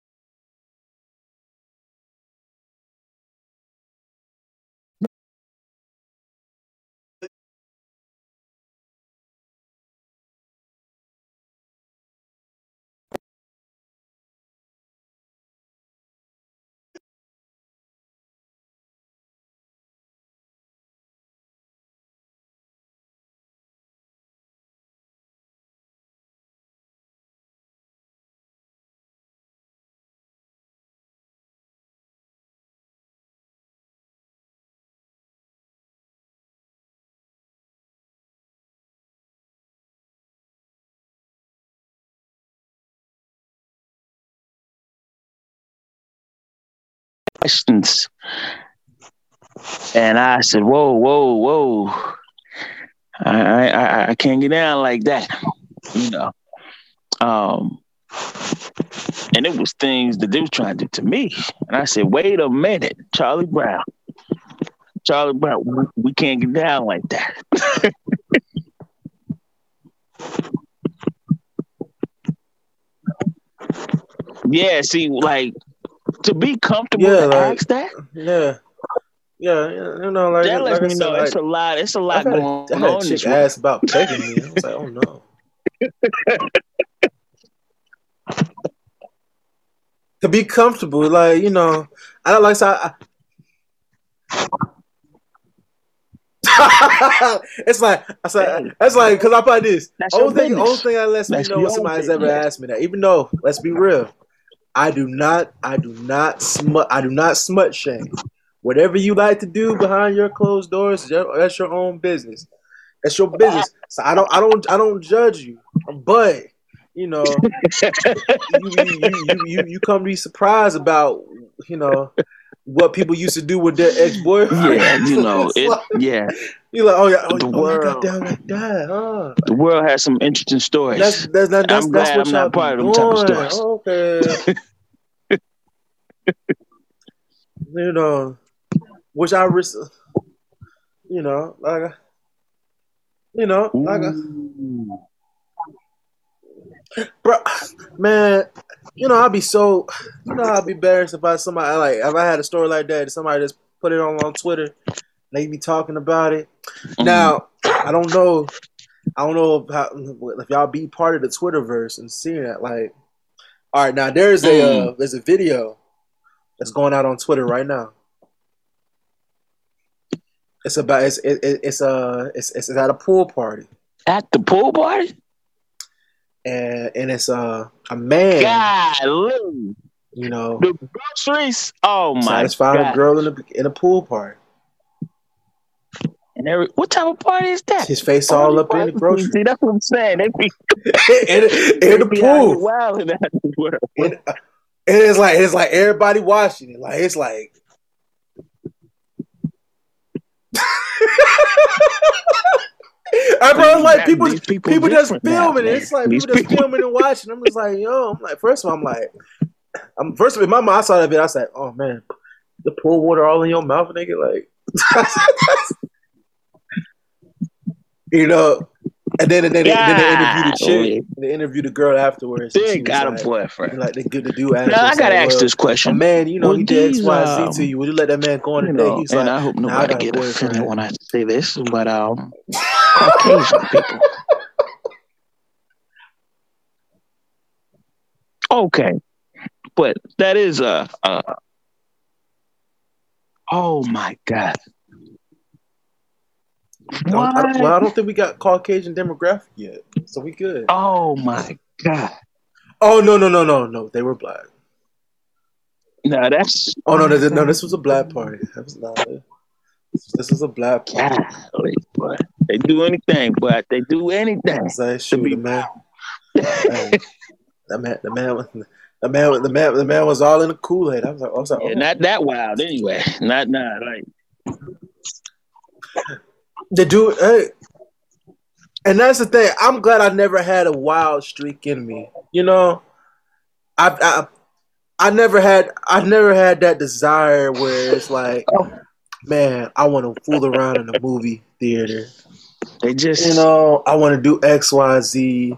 Questions. 47.44 48.08
And 49.94 50.18
I 50.18 50.40
said, 50.42 50.64
"Whoa, 50.64 50.94
whoa, 50.94 51.34
whoa! 51.36 51.88
I, 53.20 53.70
I, 53.70 54.08
I- 54.12 54.16
can't 54.16 54.40
get 54.40 54.50
down 54.52 54.82
like 54.82 55.04
that, 55.04 55.28
you 55.94 56.10
know." 56.10 56.32
Um, 57.20 57.80
and 59.36 59.46
it 59.46 59.58
was 59.58 59.74
things 59.74 60.18
that 60.20 60.32
they 60.32 60.40
was 60.40 60.50
trying 60.52 60.78
to 60.78 60.86
do 60.86 60.90
to 60.94 61.02
me, 61.04 61.36
and 61.68 61.76
I 61.76 61.84
said, 61.84 62.06
"Wait 62.06 62.40
a 62.40 62.50
minute, 62.50 62.96
Charlie 63.14 63.46
Brown, 63.46 63.84
Charlie 65.04 65.34
Brown, 65.34 65.90
we 65.98 66.14
can't 66.14 66.40
get 66.40 66.54
down 66.54 66.86
like 66.86 67.04
that." 67.10 67.94
yeah, 74.50 74.82
see, 74.82 75.10
like 75.10 75.54
to 76.24 76.34
be 76.36 76.58
comfortable 76.58 77.06
Yeah, 77.06 77.22
to 77.22 77.28
like- 77.28 77.58
ask 77.58 77.68
that. 77.68 77.92
Yeah, 78.14 78.58
yeah, 79.40 79.70
you 80.04 80.12
know, 80.12 80.30
like, 80.32 80.46
that 80.46 80.62
like 80.64 80.82
lets 80.82 80.84
I 80.84 80.88
me 80.88 80.96
know 80.96 81.12
like, 81.12 81.24
it's 81.28 81.36
a 81.36 81.42
lot. 81.42 81.78
It's 81.78 81.96
a 81.96 82.00
lot 82.00 82.18
had 82.24 82.28
a, 82.28 82.32
going 82.32 82.68
I 82.74 82.78
had 82.78 82.90
on. 82.90 83.02
chick 83.02 83.10
this 83.10 83.26
world. 83.26 83.38
ask 83.38 83.58
about 83.58 83.82
pegging 83.88 84.22
me. 84.22 84.42
I 84.42 84.52
was 84.52 84.64
like, 84.64 84.76
oh 84.76 84.88
no. 84.88 85.24
to 90.22 90.30
be 90.30 90.44
comfortable, 90.46 91.10
like 91.10 91.42
you 91.44 91.50
know, 91.50 91.88
I 92.26 92.32
don't 92.32 92.44
like. 92.44 92.56
So 92.56 92.68
I, 92.68 92.94
I- 92.94 92.94
it's 97.68 97.82
like 97.82 98.06
I 98.24 98.28
said. 98.28 98.76
That's 98.80 98.96
like 98.96 99.20
because 99.20 99.34
I 99.34 99.42
put 99.42 99.64
this. 99.64 99.90
That's 99.98 100.14
Only 100.14 100.36
thing, 100.36 100.54
only 100.56 100.78
thing 100.78 100.96
lets 101.10 101.28
That's 101.30 101.50
me 101.50 101.56
know 101.56 101.62
when 101.64 101.72
somebody's 101.72 102.10
ever 102.10 102.30
asked 102.30 102.60
me 102.60 102.68
that. 102.68 102.82
Even 102.82 103.02
though, 103.02 103.30
let's 103.42 103.60
be 103.60 103.72
real, 103.72 104.14
I 104.76 104.92
do 104.92 105.08
not. 105.08 105.54
I 105.64 105.78
do 105.78 105.94
not 105.94 106.42
smut. 106.42 106.88
I 106.90 107.02
do 107.02 107.10
not 107.10 107.38
smut 107.38 107.76
shame. 107.76 108.12
Whatever 108.62 108.98
you 108.98 109.14
like 109.14 109.40
to 109.42 109.46
do 109.46 109.78
behind 109.78 110.16
your 110.16 110.30
closed 110.30 110.72
doors, 110.72 111.08
that's 111.08 111.60
your 111.60 111.72
own 111.72 112.00
business. 112.00 112.48
That's 113.04 113.18
your 113.18 113.30
business. 113.30 113.70
So 113.90 114.04
I 114.04 114.16
don't. 114.16 114.34
I 114.34 114.40
don't. 114.40 114.72
I 114.72 114.78
don't 114.78 115.02
judge 115.02 115.40
you. 115.40 115.60
But 115.94 116.46
you 116.96 117.08
know, 117.08 117.26
you, 117.84 118.72
you, 118.78 119.44
you, 119.46 119.64
you, 119.68 119.80
come 119.80 120.00
to 120.00 120.06
be 120.06 120.16
surprised 120.16 120.76
about 120.76 121.24
you 121.68 121.78
know 121.78 122.12
what 122.66 122.94
people 122.94 123.16
used 123.16 123.34
to 123.34 123.42
do 123.42 123.60
with 123.60 123.78
their 123.78 123.92
ex 123.98 124.18
boyfriend. 124.22 124.80
Yeah, 124.80 125.06
you 125.06 125.22
know 125.22 125.52
it. 125.56 125.82
Yeah, 126.00 126.30
You're 126.74 126.86
like, 126.86 126.96
oh 126.98 127.08
yeah, 127.08 127.28
oh, 127.30 127.38
The 127.38 127.52
oh, 127.54 127.66
I 127.68 127.78
got 127.84 128.02
down 128.02 128.22
like 128.22 128.48
that, 128.48 128.90
huh? 128.90 129.36
the 129.46 129.54
world 129.54 129.88
has 129.88 130.02
some 130.02 130.18
interesting 130.22 130.60
stories. 130.60 131.00
That's 131.00 131.28
that's 131.28 131.52
not 131.52 131.68
that's, 131.68 131.86
I'm 131.86 131.92
that's 131.92 132.10
glad 132.10 132.18
what 132.18 132.28
I'm 132.28 132.34
not 132.34 132.52
part 132.52 132.80
of 132.80 132.86
them 132.86 132.94
type 132.96 133.14
of 133.14 133.52
stories. 133.52 133.60
Okay. 133.60 134.56
you 137.76 137.92
know, 137.92 138.40
which 139.14 139.34
I 139.34 139.44
risk. 139.44 139.78
You 141.08 141.22
know, 141.22 141.56
like, 141.60 141.94
you 143.36 143.46
know, 143.46 143.70
like, 143.72 144.02
uh, 144.02 144.14
Ooh. 144.14 145.00
bro, 147.22 147.38
man, 148.00 148.46
you 148.96 149.08
know 149.08 149.18
I'd 149.18 149.32
be 149.32 149.42
so, 149.42 149.88
you 150.26 150.34
know 150.34 150.44
I'd 150.44 150.66
be 150.66 150.72
embarrassed 150.72 151.14
if 151.14 151.24
I 151.24 151.36
somebody 151.36 151.78
like 151.78 151.98
if 151.98 152.16
I 152.16 152.26
had 152.26 152.40
a 152.40 152.44
story 152.44 152.68
like 152.68 152.88
that, 152.88 153.12
somebody 153.12 153.44
just 153.44 153.60
put 153.80 153.92
it 153.92 154.00
on 154.00 154.16
on 154.24 154.34
Twitter, 154.34 154.74
they 155.34 155.48
be 155.48 155.58
talking 155.58 155.98
about 155.98 156.32
it. 156.34 156.48
Mm-hmm. 156.86 157.04
Now 157.04 157.48
I 157.66 157.92
don't 157.92 158.14
know, 158.14 158.48
I 159.18 159.26
don't 159.26 159.36
know 159.36 159.66
if, 159.68 159.74
how, 159.74 159.90
if 160.42 160.50
y'all 160.50 160.68
be 160.68 160.88
part 160.88 161.16
of 161.16 161.22
the 161.22 161.28
Twitterverse 161.28 161.98
and 162.00 162.10
seeing 162.12 162.44
that. 162.44 162.62
Like, 162.62 162.94
all 163.74 163.84
right, 163.86 163.94
now 163.96 164.10
there's 164.12 164.44
a 164.46 164.48
Mm. 164.50 164.88
uh, 164.90 164.96
there's 164.98 165.14
a 165.14 165.22
video 165.22 165.78
that's 166.60 166.72
going 166.72 166.94
out 166.94 167.06
on 167.06 167.18
Twitter 167.18 167.46
right 167.46 167.66
now. 167.66 167.92
It's 170.66 170.78
about 170.78 171.04
it's 171.04 171.18
it, 171.20 171.44
it- 171.44 171.60
it's 171.64 171.82
uh 171.82 172.30
it's 172.36 172.52
it's 172.56 172.70
at 172.70 172.90
a 172.90 172.94
pool 172.94 173.26
party 173.26 173.68
At 174.08 174.32
the 174.32 174.40
pool 174.40 174.72
party? 174.72 175.18
and 176.46 176.92
and 176.96 177.12
it's 177.12 177.28
uh 177.30 177.68
a 177.90 177.96
man 177.96 178.44
Golly. 178.44 179.76
you 180.14 180.30
know 180.30 180.60
The 180.62 180.74
groceries. 180.94 181.74
Oh 181.84 182.16
my 182.16 182.22
satisfying 182.22 182.86
a 182.86 182.94
girl 182.96 183.20
in 183.20 183.28
a 183.28 183.36
in 183.60 183.66
a 183.66 183.70
pool 183.72 184.04
party. 184.04 184.38
And 186.36 186.48
every, 186.48 186.68
what 186.76 186.90
type 186.90 187.06
of 187.06 187.20
party 187.20 187.50
is 187.50 187.62
that? 187.64 187.88
His 187.88 188.02
face 188.02 188.32
all 188.32 188.58
up 188.60 188.74
in 188.74 188.88
the 188.88 188.92
grocery 188.92 189.30
See, 189.34 189.44
that's 189.44 189.62
what 189.62 189.70
I'm 189.74 189.82
saying. 189.82 190.18
They 190.18 190.30
be, 190.30 190.52
in, 191.30 191.44
in 191.94 192.00
the 192.00 192.08
they 192.12 192.20
be 192.20 192.26
out 192.26 192.48
here 192.48 192.56
pool. 192.56 192.68
out 192.70 192.98
this 192.98 193.54
world. 193.56 193.78
And, 193.98 194.20
uh, 194.26 194.34
and 194.86 194.98
it's 194.98 195.18
like 195.18 195.38
it's 195.38 195.54
like 195.54 195.70
everybody 195.70 196.20
watching 196.20 196.72
it. 196.72 196.80
Like 196.80 197.00
it's 197.00 197.16
like 197.16 197.54
I 203.42 203.54
bro, 203.54 203.76
it's 203.76 203.84
like 203.84 204.06
people 204.06 204.28
These 204.28 204.40
people, 204.42 204.90
just 204.90 204.90
different 204.90 205.24
now, 205.24 205.54
filming 205.54 205.68
it. 205.68 205.76
It's 205.76 205.92
like 205.92 206.10
These 206.10 206.26
people 206.26 206.42
just 206.42 206.58
filming 206.58 206.84
and 206.84 206.94
watching. 206.94 207.32
I'm 207.32 207.44
just 207.46 207.56
like, 207.56 207.78
yo, 207.78 208.12
I'm 208.12 208.22
like, 208.22 208.40
first 208.40 208.66
of 208.66 208.72
all, 208.72 208.78
I'm 208.78 208.84
like, 208.84 209.12
I'm 209.98 210.16
first 210.16 210.36
of 210.36 210.42
all, 210.42 210.46
in 210.46 210.50
my 210.50 210.62
mind, 210.62 210.80
I 210.80 210.82
saw 210.82 211.00
that 211.00 211.10
video. 211.10 211.24
I 211.24 211.28
said, 211.28 211.48
oh 211.56 211.72
man, 211.74 212.02
the 212.64 212.72
pool 212.72 213.02
water 213.02 213.26
all 213.26 213.44
in 213.44 213.50
your 213.50 213.62
mouth, 213.62 213.90
nigga. 213.90 214.20
Like, 214.20 214.50
you 218.14 218.28
know. 218.28 218.70
And 219.20 219.30
then, 219.30 219.46
and 219.46 219.54
then, 219.54 219.68
and 219.68 219.76
then 219.78 219.98
they 219.98 220.14
interviewed 220.14 220.54
the 220.54 220.58
chick. 220.58 221.06
And 221.16 221.24
they 221.24 221.34
interviewed 221.34 221.66
the 221.66 221.70
girl 221.70 222.00
afterwards. 222.00 222.54
They 222.56 222.80
got 222.80 223.08
like, 223.08 223.22
a 223.22 223.24
boyfriend. 223.24 223.78
like 223.78 223.94
they 223.94 224.02
good 224.02 224.24
to 224.24 224.32
do. 224.32 224.50
Now 224.50 224.64
I 224.64 224.96
gotta 224.96 225.04
like, 225.04 225.14
ask 225.14 225.30
well, 225.30 225.40
this 225.40 225.54
question. 225.54 226.00
man, 226.00 226.28
you 226.28 226.40
know, 226.40 226.48
Well, 226.48 226.58
he 226.58 226.64
did 226.64 226.96
X, 226.96 227.04
Y, 227.04 227.26
Z 227.26 227.42
um, 227.44 227.54
to 227.54 227.64
you. 227.66 227.78
Would 227.78 227.90
you 227.90 227.94
let 227.94 228.08
that 228.08 228.26
man 228.26 228.40
go 228.40 228.56
on 228.56 228.64
a 228.64 228.68
You 228.68 228.74
know, 228.74 228.98
He's 228.98 229.12
and 229.12 229.28
like, 229.28 229.30
I 229.30 229.40
hope 229.40 229.56
"Nah, 229.56 229.68
I 229.68 229.72
nobody 229.72 229.94
got 229.94 230.02
a 230.02 230.06
get 230.06 230.16
offended 230.16 230.66
when 230.66 230.80
I 230.80 230.90
say 231.02 231.26
this, 231.26 231.58
but 231.58 231.88
um, 231.88 232.34
Caucasian 232.98 233.60
people. 233.72 234.00
Okay, 238.52 238.94
but 239.76 239.98
that 240.18 240.38
is 240.38 240.60
a. 240.60 240.90
Uh, 241.04 241.36
oh 243.52 243.84
my 243.86 244.18
god! 244.26 244.56
I 247.06 247.10
don't- 247.10 247.36
I 247.58 247.62
well, 247.62 247.74
I 247.74 247.80
don't 247.80 247.94
think 247.96 248.08
we 248.08 248.14
got 248.14 248.40
Caucasian 248.40 248.94
demographic 248.96 249.48
yet, 249.56 249.82
so 250.06 250.22
we 250.22 250.32
good. 250.32 250.66
Oh 250.70 251.16
my 251.16 251.58
god! 251.84 252.12
Oh 252.82 253.00
no, 253.00 253.18
no, 253.18 253.30
no, 253.30 253.44
no, 253.44 253.66
no. 253.68 253.90
They 253.90 254.02
were 254.02 254.16
black. 254.16 254.46
No, 256.06 256.30
that's 256.30 256.74
Oh 256.86 256.98
no, 256.98 257.08
this, 257.08 257.32
no, 257.32 257.46
this 257.46 257.64
was 257.64 257.72
a 257.74 257.78
black 257.78 258.10
party. 258.10 258.40
That 258.56 258.64
was 258.66 258.78
not. 258.78 258.98
This 260.16 260.32
was 260.32 260.42
a 260.42 260.48
black 260.48 260.86
party. 260.88 261.24
golly, 261.56 261.74
boy. 261.94 262.16
They 262.48 262.58
do 262.58 262.84
anything, 262.84 263.34
but 263.40 263.66
they 263.70 263.82
do 263.82 264.10
anything. 264.10 264.70
Like, 264.78 265.00
shoot, 265.02 265.24
be 265.24 265.36
the 265.36 265.38
man, 265.38 265.66
man, 266.36 266.92
the 267.70 267.80
man, 267.80 267.98
the 268.04 268.12
man, 268.14 268.36
was- 268.36 268.48
the 269.02 269.10
man, 269.10 269.42
the 269.44 269.50
man, 269.50 269.74
the 269.76 269.86
man 269.86 270.06
was 270.06 270.22
all 270.22 270.42
in 270.42 270.50
the 270.50 270.56
Kool 270.56 270.94
Aid. 270.94 271.06
I 271.06 271.12
was 271.12 271.22
like, 271.22 271.32
oh, 271.32 271.38
I 271.38 271.40
was 271.40 271.52
like, 271.52 271.60
Yeah, 271.64 271.70
oh. 271.72 271.80
not 271.80 272.00
that 272.00 272.24
wild, 272.24 272.60
anyway. 272.62 273.02
Not 273.22 273.50
not 273.50 273.82
like 273.82 274.06
The 276.72 276.86
dude, 276.86 277.18
hey, 277.20 277.50
and 278.86 279.00
that's 279.00 279.20
the 279.20 279.26
thing. 279.26 279.50
I'm 279.62 279.82
glad 279.82 280.02
I 280.02 280.10
never 280.14 280.42
had 280.42 280.68
a 280.68 280.72
wild 280.72 281.24
streak 281.24 281.68
in 281.68 281.86
me. 281.86 282.10
You 282.32 282.44
know, 282.44 282.82
I, 283.78 283.98
I, 284.02 284.28
I 285.00 285.10
never 285.12 285.40
had, 285.40 285.72
I 285.88 286.04
never 286.04 286.34
had 286.34 286.62
that 286.62 286.80
desire 286.80 287.52
where 287.52 287.96
it's 287.96 288.10
like, 288.10 288.46
man, 289.24 289.72
I 289.76 289.88
want 289.88 290.16
to 290.16 290.22
fool 290.24 290.46
around 290.46 290.78
in 290.78 290.86
the 290.86 291.00
movie 291.00 291.44
theater. 291.60 292.08
they 292.82 292.94
just 292.94 293.26
You 293.26 293.36
know, 293.36 293.84
I 293.86 293.96
want 293.96 294.16
to 294.16 294.22
do 294.22 294.40
X, 294.48 294.72
Y, 294.74 295.02
Z. 295.02 295.58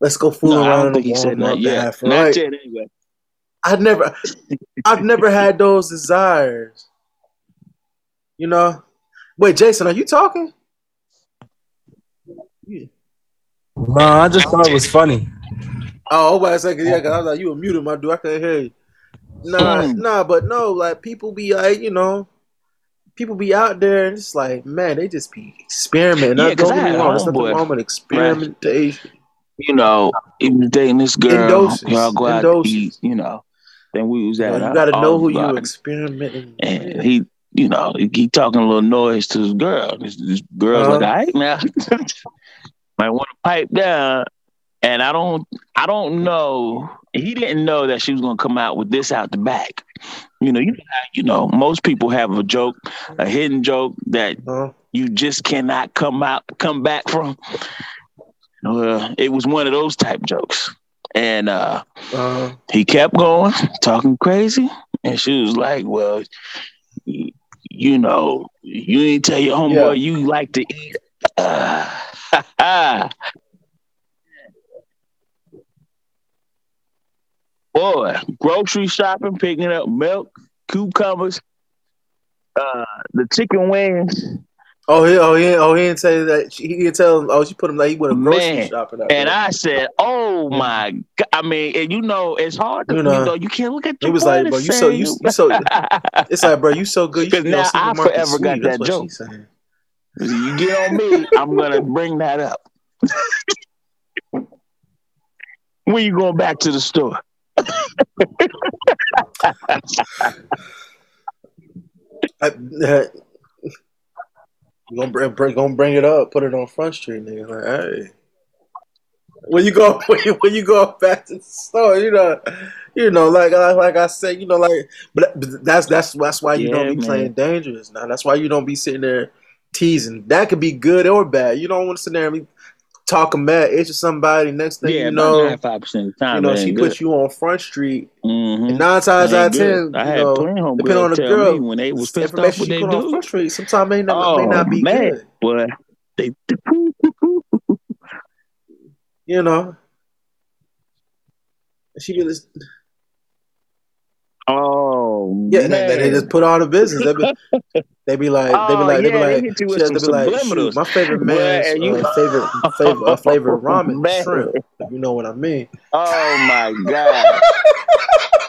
Let's 0.00 0.16
go 0.16 0.30
fool 0.30 0.50
No, 0.50 0.62
I 0.62 0.68
around 0.68 0.86
in 0.88 0.92
the 1.02 1.12
Walmart 1.12 1.38
not 1.38 1.58
yet. 1.58 2.02
Not 2.02 2.10
Like, 2.10 2.36
yet, 2.36 2.46
anyway. 2.46 2.86
I've 3.64 3.80
never, 3.80 4.14
I've 4.84 5.02
never 5.02 5.30
had 5.30 5.58
those 5.58 5.88
desires. 5.88 6.86
You 8.38 8.48
know, 8.48 8.82
wait, 9.36 9.56
Jason, 9.56 9.86
are 9.86 9.92
you 9.92 10.04
talking? 10.04 10.52
No, 13.76 14.00
I 14.04 14.28
just 14.28 14.48
thought 14.48 14.66
it 14.68 14.72
was 14.72 14.86
funny. 14.86 15.28
Oh, 16.10 16.38
wait 16.38 16.54
a 16.54 16.58
second, 16.58 16.86
yeah, 16.86 16.96
because 16.96 17.12
I 17.12 17.18
was 17.18 17.26
like, 17.26 17.40
you 17.40 17.50
were 17.50 17.56
muted, 17.56 17.82
my 17.84 17.96
dude. 17.96 18.12
I 18.12 18.16
couldn't 18.16 18.40
hear 18.42 18.58
you. 18.60 18.70
Nah, 19.44 19.82
Mm. 19.82 19.96
nah, 19.96 20.24
but 20.24 20.44
no, 20.44 20.72
like 20.72 21.02
people 21.02 21.32
be 21.32 21.54
like, 21.54 21.80
you 21.80 21.90
know, 21.90 22.26
people 23.16 23.34
be 23.34 23.54
out 23.54 23.80
there 23.80 24.06
and 24.06 24.16
it's 24.16 24.34
like, 24.34 24.64
man, 24.64 24.96
they 24.96 25.08
just 25.08 25.30
be 25.32 25.54
experimenting. 25.60 26.38
Yeah, 26.38 26.48
Not 26.48 26.56
'cause 26.56 26.68
don't 26.70 26.78
I 26.78 26.82
get 26.84 26.92
me 26.92 26.98
wrong, 26.98 27.08
there's 27.10 27.26
nothing 27.26 27.40
homeboy, 27.40 27.54
wrong 27.54 27.68
with 27.68 27.78
experimentation. 27.80 29.10
You 29.58 29.74
know, 29.74 30.12
he 30.38 30.50
was 30.50 30.68
dating 30.70 30.98
this 30.98 31.16
girl. 31.16 31.42
Indulgence, 31.44 31.82
Y'all 31.82 32.12
go 32.12 32.26
out 32.26 32.42
to 32.42 32.62
eat. 32.66 32.98
You 33.02 33.14
know, 33.14 33.44
then 33.94 34.08
we 34.08 34.28
was 34.28 34.38
You, 34.38 34.44
at. 34.46 34.60
know, 34.60 34.68
you 34.68 34.74
got 34.74 34.84
to 34.86 34.90
know 34.92 35.18
who 35.18 35.28
you 35.28 35.34
Garden, 35.36 35.58
experimenting. 35.58 36.54
And 36.60 36.84
with. 36.96 37.04
he, 37.04 37.24
you 37.56 37.68
know, 37.68 37.92
he, 37.96 38.10
he 38.12 38.28
talking 38.28 38.60
a 38.62 38.66
little 38.66 38.82
noise 38.82 39.26
to 39.28 39.40
his 39.40 39.54
girl. 39.54 39.96
This, 39.98 40.16
this 40.16 40.42
girl's 40.58 40.88
Uh-huh. 40.88 40.98
like, 40.98 41.00
all 41.02 41.14
right 41.14 41.34
now, 41.34 41.58
might 42.98 43.10
want 43.10 43.28
to 43.30 43.36
pipe 43.44 43.68
down. 43.72 44.24
And 44.82 45.02
I 45.02 45.12
don't, 45.12 45.46
I 45.74 45.86
don't 45.86 46.24
know. 46.24 46.90
He 47.12 47.34
didn't 47.34 47.64
know 47.64 47.86
that 47.88 48.02
she 48.02 48.12
was 48.12 48.20
gonna 48.20 48.36
come 48.36 48.58
out 48.58 48.76
with 48.76 48.90
this 48.90 49.10
out 49.12 49.30
the 49.30 49.38
back. 49.38 49.84
You 50.40 50.52
know, 50.52 50.60
you 50.60 50.72
know, 50.72 50.78
you 51.14 51.22
know, 51.22 51.48
most 51.48 51.82
people 51.82 52.10
have 52.10 52.30
a 52.38 52.42
joke, 52.42 52.76
a 53.18 53.28
hidden 53.28 53.62
joke 53.62 53.94
that 54.08 54.38
Huh? 54.46 54.72
you 54.92 55.08
just 55.08 55.44
cannot 55.44 55.94
come 55.94 56.22
out, 56.22 56.44
come 56.58 56.82
back 56.82 57.08
from. 57.08 57.36
Well, 58.62 59.14
it 59.18 59.32
was 59.32 59.46
one 59.46 59.66
of 59.66 59.72
those 59.72 59.96
type 59.96 60.22
jokes, 60.24 60.74
and 61.14 61.48
uh, 61.48 61.82
Uh, 62.12 62.50
he 62.72 62.84
kept 62.84 63.14
going, 63.16 63.52
talking 63.82 64.16
crazy, 64.18 64.68
and 65.04 65.18
she 65.20 65.42
was 65.42 65.56
like, 65.56 65.84
"Well, 65.86 66.22
you, 67.04 67.32
you 67.70 67.98
know, 67.98 68.48
you 68.62 69.00
ain't 69.00 69.24
tell 69.24 69.38
your 69.38 69.56
homeboy 69.56 69.96
Yeah. 69.96 70.02
you 70.02 70.26
like 70.26 70.52
to 70.52 70.62
eat." 70.62 70.96
Uh, 71.36 71.88
Boy, 77.74 78.16
grocery 78.40 78.86
shopping, 78.86 79.36
picking 79.36 79.66
up 79.66 79.88
milk, 79.88 80.30
cucumbers, 80.68 81.40
uh, 82.58 82.84
the 83.12 83.26
chicken 83.32 83.68
wings, 83.68 84.24
oh, 84.88 85.04
he, 85.04 85.16
oh, 85.18 85.34
he, 85.34 85.46
oh, 85.54 85.74
he 85.74 85.82
didn't 85.84 85.98
say 85.98 86.22
that. 86.24 86.52
She, 86.52 86.68
he 86.68 86.76
didn't 86.78 86.96
tell 86.96 87.20
him. 87.20 87.28
Oh, 87.30 87.44
she 87.44 87.54
put 87.54 87.70
him 87.70 87.76
like 87.76 87.90
he 87.90 87.96
went 87.96 88.14
grocery 88.22 88.56
Man, 88.56 88.68
shopping. 88.68 89.00
And 89.00 89.10
there. 89.10 89.28
I 89.28 89.50
said, 89.50 89.88
"Oh 89.98 90.48
my 90.50 90.92
god!" 91.16 91.26
I 91.32 91.42
mean, 91.42 91.76
and 91.76 91.92
you 91.92 92.02
know, 92.02 92.36
it's 92.36 92.56
hard 92.56 92.88
to 92.88 92.94
You 92.94 92.98
you 92.98 93.04
know, 93.04 93.24
know, 93.24 93.34
you 93.34 93.48
can't 93.48 93.72
look 93.72 93.86
at 93.86 93.96
he 94.00 94.10
was 94.10 94.24
like, 94.24 94.48
bro, 94.48 94.58
you 94.58 94.72
so 94.72 94.88
you, 94.88 95.16
you 95.20 95.30
so. 95.30 95.50
It's 96.30 96.42
like, 96.42 96.60
bro, 96.60 96.70
you 96.70 96.84
so 96.84 97.08
good. 97.08 97.26
You 97.26 97.30
'Cause 97.30 97.38
should 97.38 97.44
be 97.44 97.54
on 97.54 97.62
now 97.62 97.70
I 97.74 97.94
forever 97.94 98.38
got. 98.38 98.62
That's 98.62 98.78
that 98.78 98.86
joke. 98.86 99.10
you 100.20 100.56
get 100.56 100.90
on 100.90 100.96
me, 100.96 101.26
I'm 101.36 101.56
gonna 101.56 101.82
bring 101.82 102.18
that 102.18 102.40
up. 102.40 102.60
when 105.84 106.04
you 106.04 106.16
going 106.16 106.36
back 106.36 106.58
to 106.60 106.72
the 106.72 106.80
store? 106.80 107.20
I, 112.40 112.48
uh, 112.84 113.04
gonna 114.94 115.10
bring, 115.30 115.54
gonna 115.54 115.74
bring 115.74 115.94
it 115.94 116.04
up, 116.04 116.30
put 116.32 116.42
it 116.42 116.54
on 116.54 116.66
Front 116.66 116.94
Street, 116.94 117.24
nigga. 117.24 117.48
Like, 117.48 117.64
hey, 117.64 118.12
when 119.48 119.64
you 119.64 119.72
go, 119.72 120.00
when 120.06 120.20
you, 120.24 120.34
when 120.40 120.54
you 120.54 120.64
go 120.64 120.96
back 121.00 121.26
to 121.26 121.36
the 121.36 121.42
store, 121.42 121.98
you 121.98 122.10
know, 122.10 122.40
you 122.94 123.10
know, 123.10 123.28
like 123.28 123.52
like, 123.52 123.76
like 123.76 123.96
I 123.96 124.06
said, 124.06 124.40
you 124.40 124.46
know, 124.46 124.56
like, 124.56 124.90
but 125.14 125.38
but 125.38 125.64
that's 125.64 125.86
that's 125.86 126.12
that's 126.12 126.42
why 126.42 126.54
you 126.54 126.68
Yeah, 126.68 126.70
don't 126.70 126.88
be 126.88 126.96
man. 126.96 127.04
playing 127.04 127.32
dangerous. 127.34 127.90
Now 127.92 128.06
that's 128.06 128.24
why 128.24 128.34
you 128.34 128.48
don't 128.48 128.64
be 128.66 128.74
sitting 128.76 129.00
there 129.02 129.32
teasing. 129.72 130.24
That 130.26 130.48
could 130.48 130.60
be 130.60 130.72
good 130.72 131.06
or 131.06 131.24
bad. 131.24 131.58
You 131.58 131.68
don't 131.68 131.86
want 131.86 131.98
to 131.98 132.02
sit 132.02 132.12
there 132.12 132.26
and 132.28 132.40
be 132.40 132.46
talking 133.06 133.44
mad, 133.44 133.72
itch 133.72 133.88
at 133.88 133.94
somebody. 133.94 134.50
Next 134.50 134.80
thing 134.80 134.92
yeah, 134.94 135.04
you 135.06 135.10
know, 135.12 135.56
five 135.58 135.80
percent 135.80 136.08
of 136.08 136.14
the 136.14 136.24
time, 136.24 136.36
you 136.36 136.40
know, 136.42 136.56
she 136.56 136.68
ain't 136.70 136.78
puts 136.78 137.00
you 137.00 137.12
on 137.12 137.30
Front 137.30 137.60
Street, 137.60 138.10
good. 138.22 138.28
Mhm. 138.28 138.68
and 138.70 138.78
nine 138.78 139.00
times 139.00 139.32
out 139.32 139.46
of 139.46 139.52
ten, 139.52 139.94
I 139.94 140.02
you 140.04 140.10
had 140.10 140.18
know, 140.18 140.34
plenty 140.34 140.60
of 140.60 140.76
depending 140.78 141.04
on 141.04 141.10
the 141.10 141.16
girl, 141.16 141.60
when 141.60 141.78
they 141.78 141.92
was 141.92 142.10
pissed 142.10 142.34
off 142.38 142.58
what 142.58 142.68
they 142.68 142.80
put 142.80 142.94
on 142.94 143.02
do. 143.02 143.10
Front 143.10 143.24
Street 143.24 143.48
sometimes 143.50 143.88
may 143.88 144.02
not 144.02 144.36
may 144.36 144.44
Oh 144.44 144.50
not 144.50 144.68
be 144.70 144.82
man, 144.82 145.10
good. 145.12 145.26
boy, 145.40 145.66
they 146.16 146.30
You 149.26 149.42
know, 149.42 149.76
She 151.98 152.12
be 152.12 152.22
this. 152.24 152.46
Oh, 154.48 155.48
Yeah, 155.50 155.60
and 155.62 155.72
then 155.72 155.88
they 155.98 156.10
just 156.10 156.28
put 156.28 156.42
on 156.44 156.60
the 156.60 156.68
business. 156.68 157.02
They 157.04 157.12
be, 157.12 157.82
they 158.06 158.16
be 158.16 158.30
like, 158.30 158.52
they 158.68 158.76
be 158.76 158.82
Oh, 158.82 158.86
like, 158.86 159.02
they 159.02 159.10
be 159.10 159.10
they 159.18 159.34
like, 159.34 159.42
hit 159.44 159.60
you 159.60 159.66
with 159.68 159.78
yeah, 159.80 159.86
some 159.86 159.94
they 159.94 160.00
be 160.00 160.06
like, 160.06 160.44
shoot, 160.46 160.74
my 160.76 160.84
favorite 160.84 161.22
man's 161.22 161.66
and 161.66 161.82
you- 161.84 161.96
uh, 161.96 162.14
favorite 162.14 162.48
favorite 162.78 163.08
uh, 163.08 163.16
favorite 163.16 163.62
ramen 163.64 164.00
Man. 164.00 164.22
shrimp. 164.22 164.54
You 164.90 164.98
know 165.00 165.12
what 165.14 165.26
I 165.26 165.32
mean. 165.32 165.68
Oh 165.92 166.46
my 166.48 166.72
God. 166.90 167.40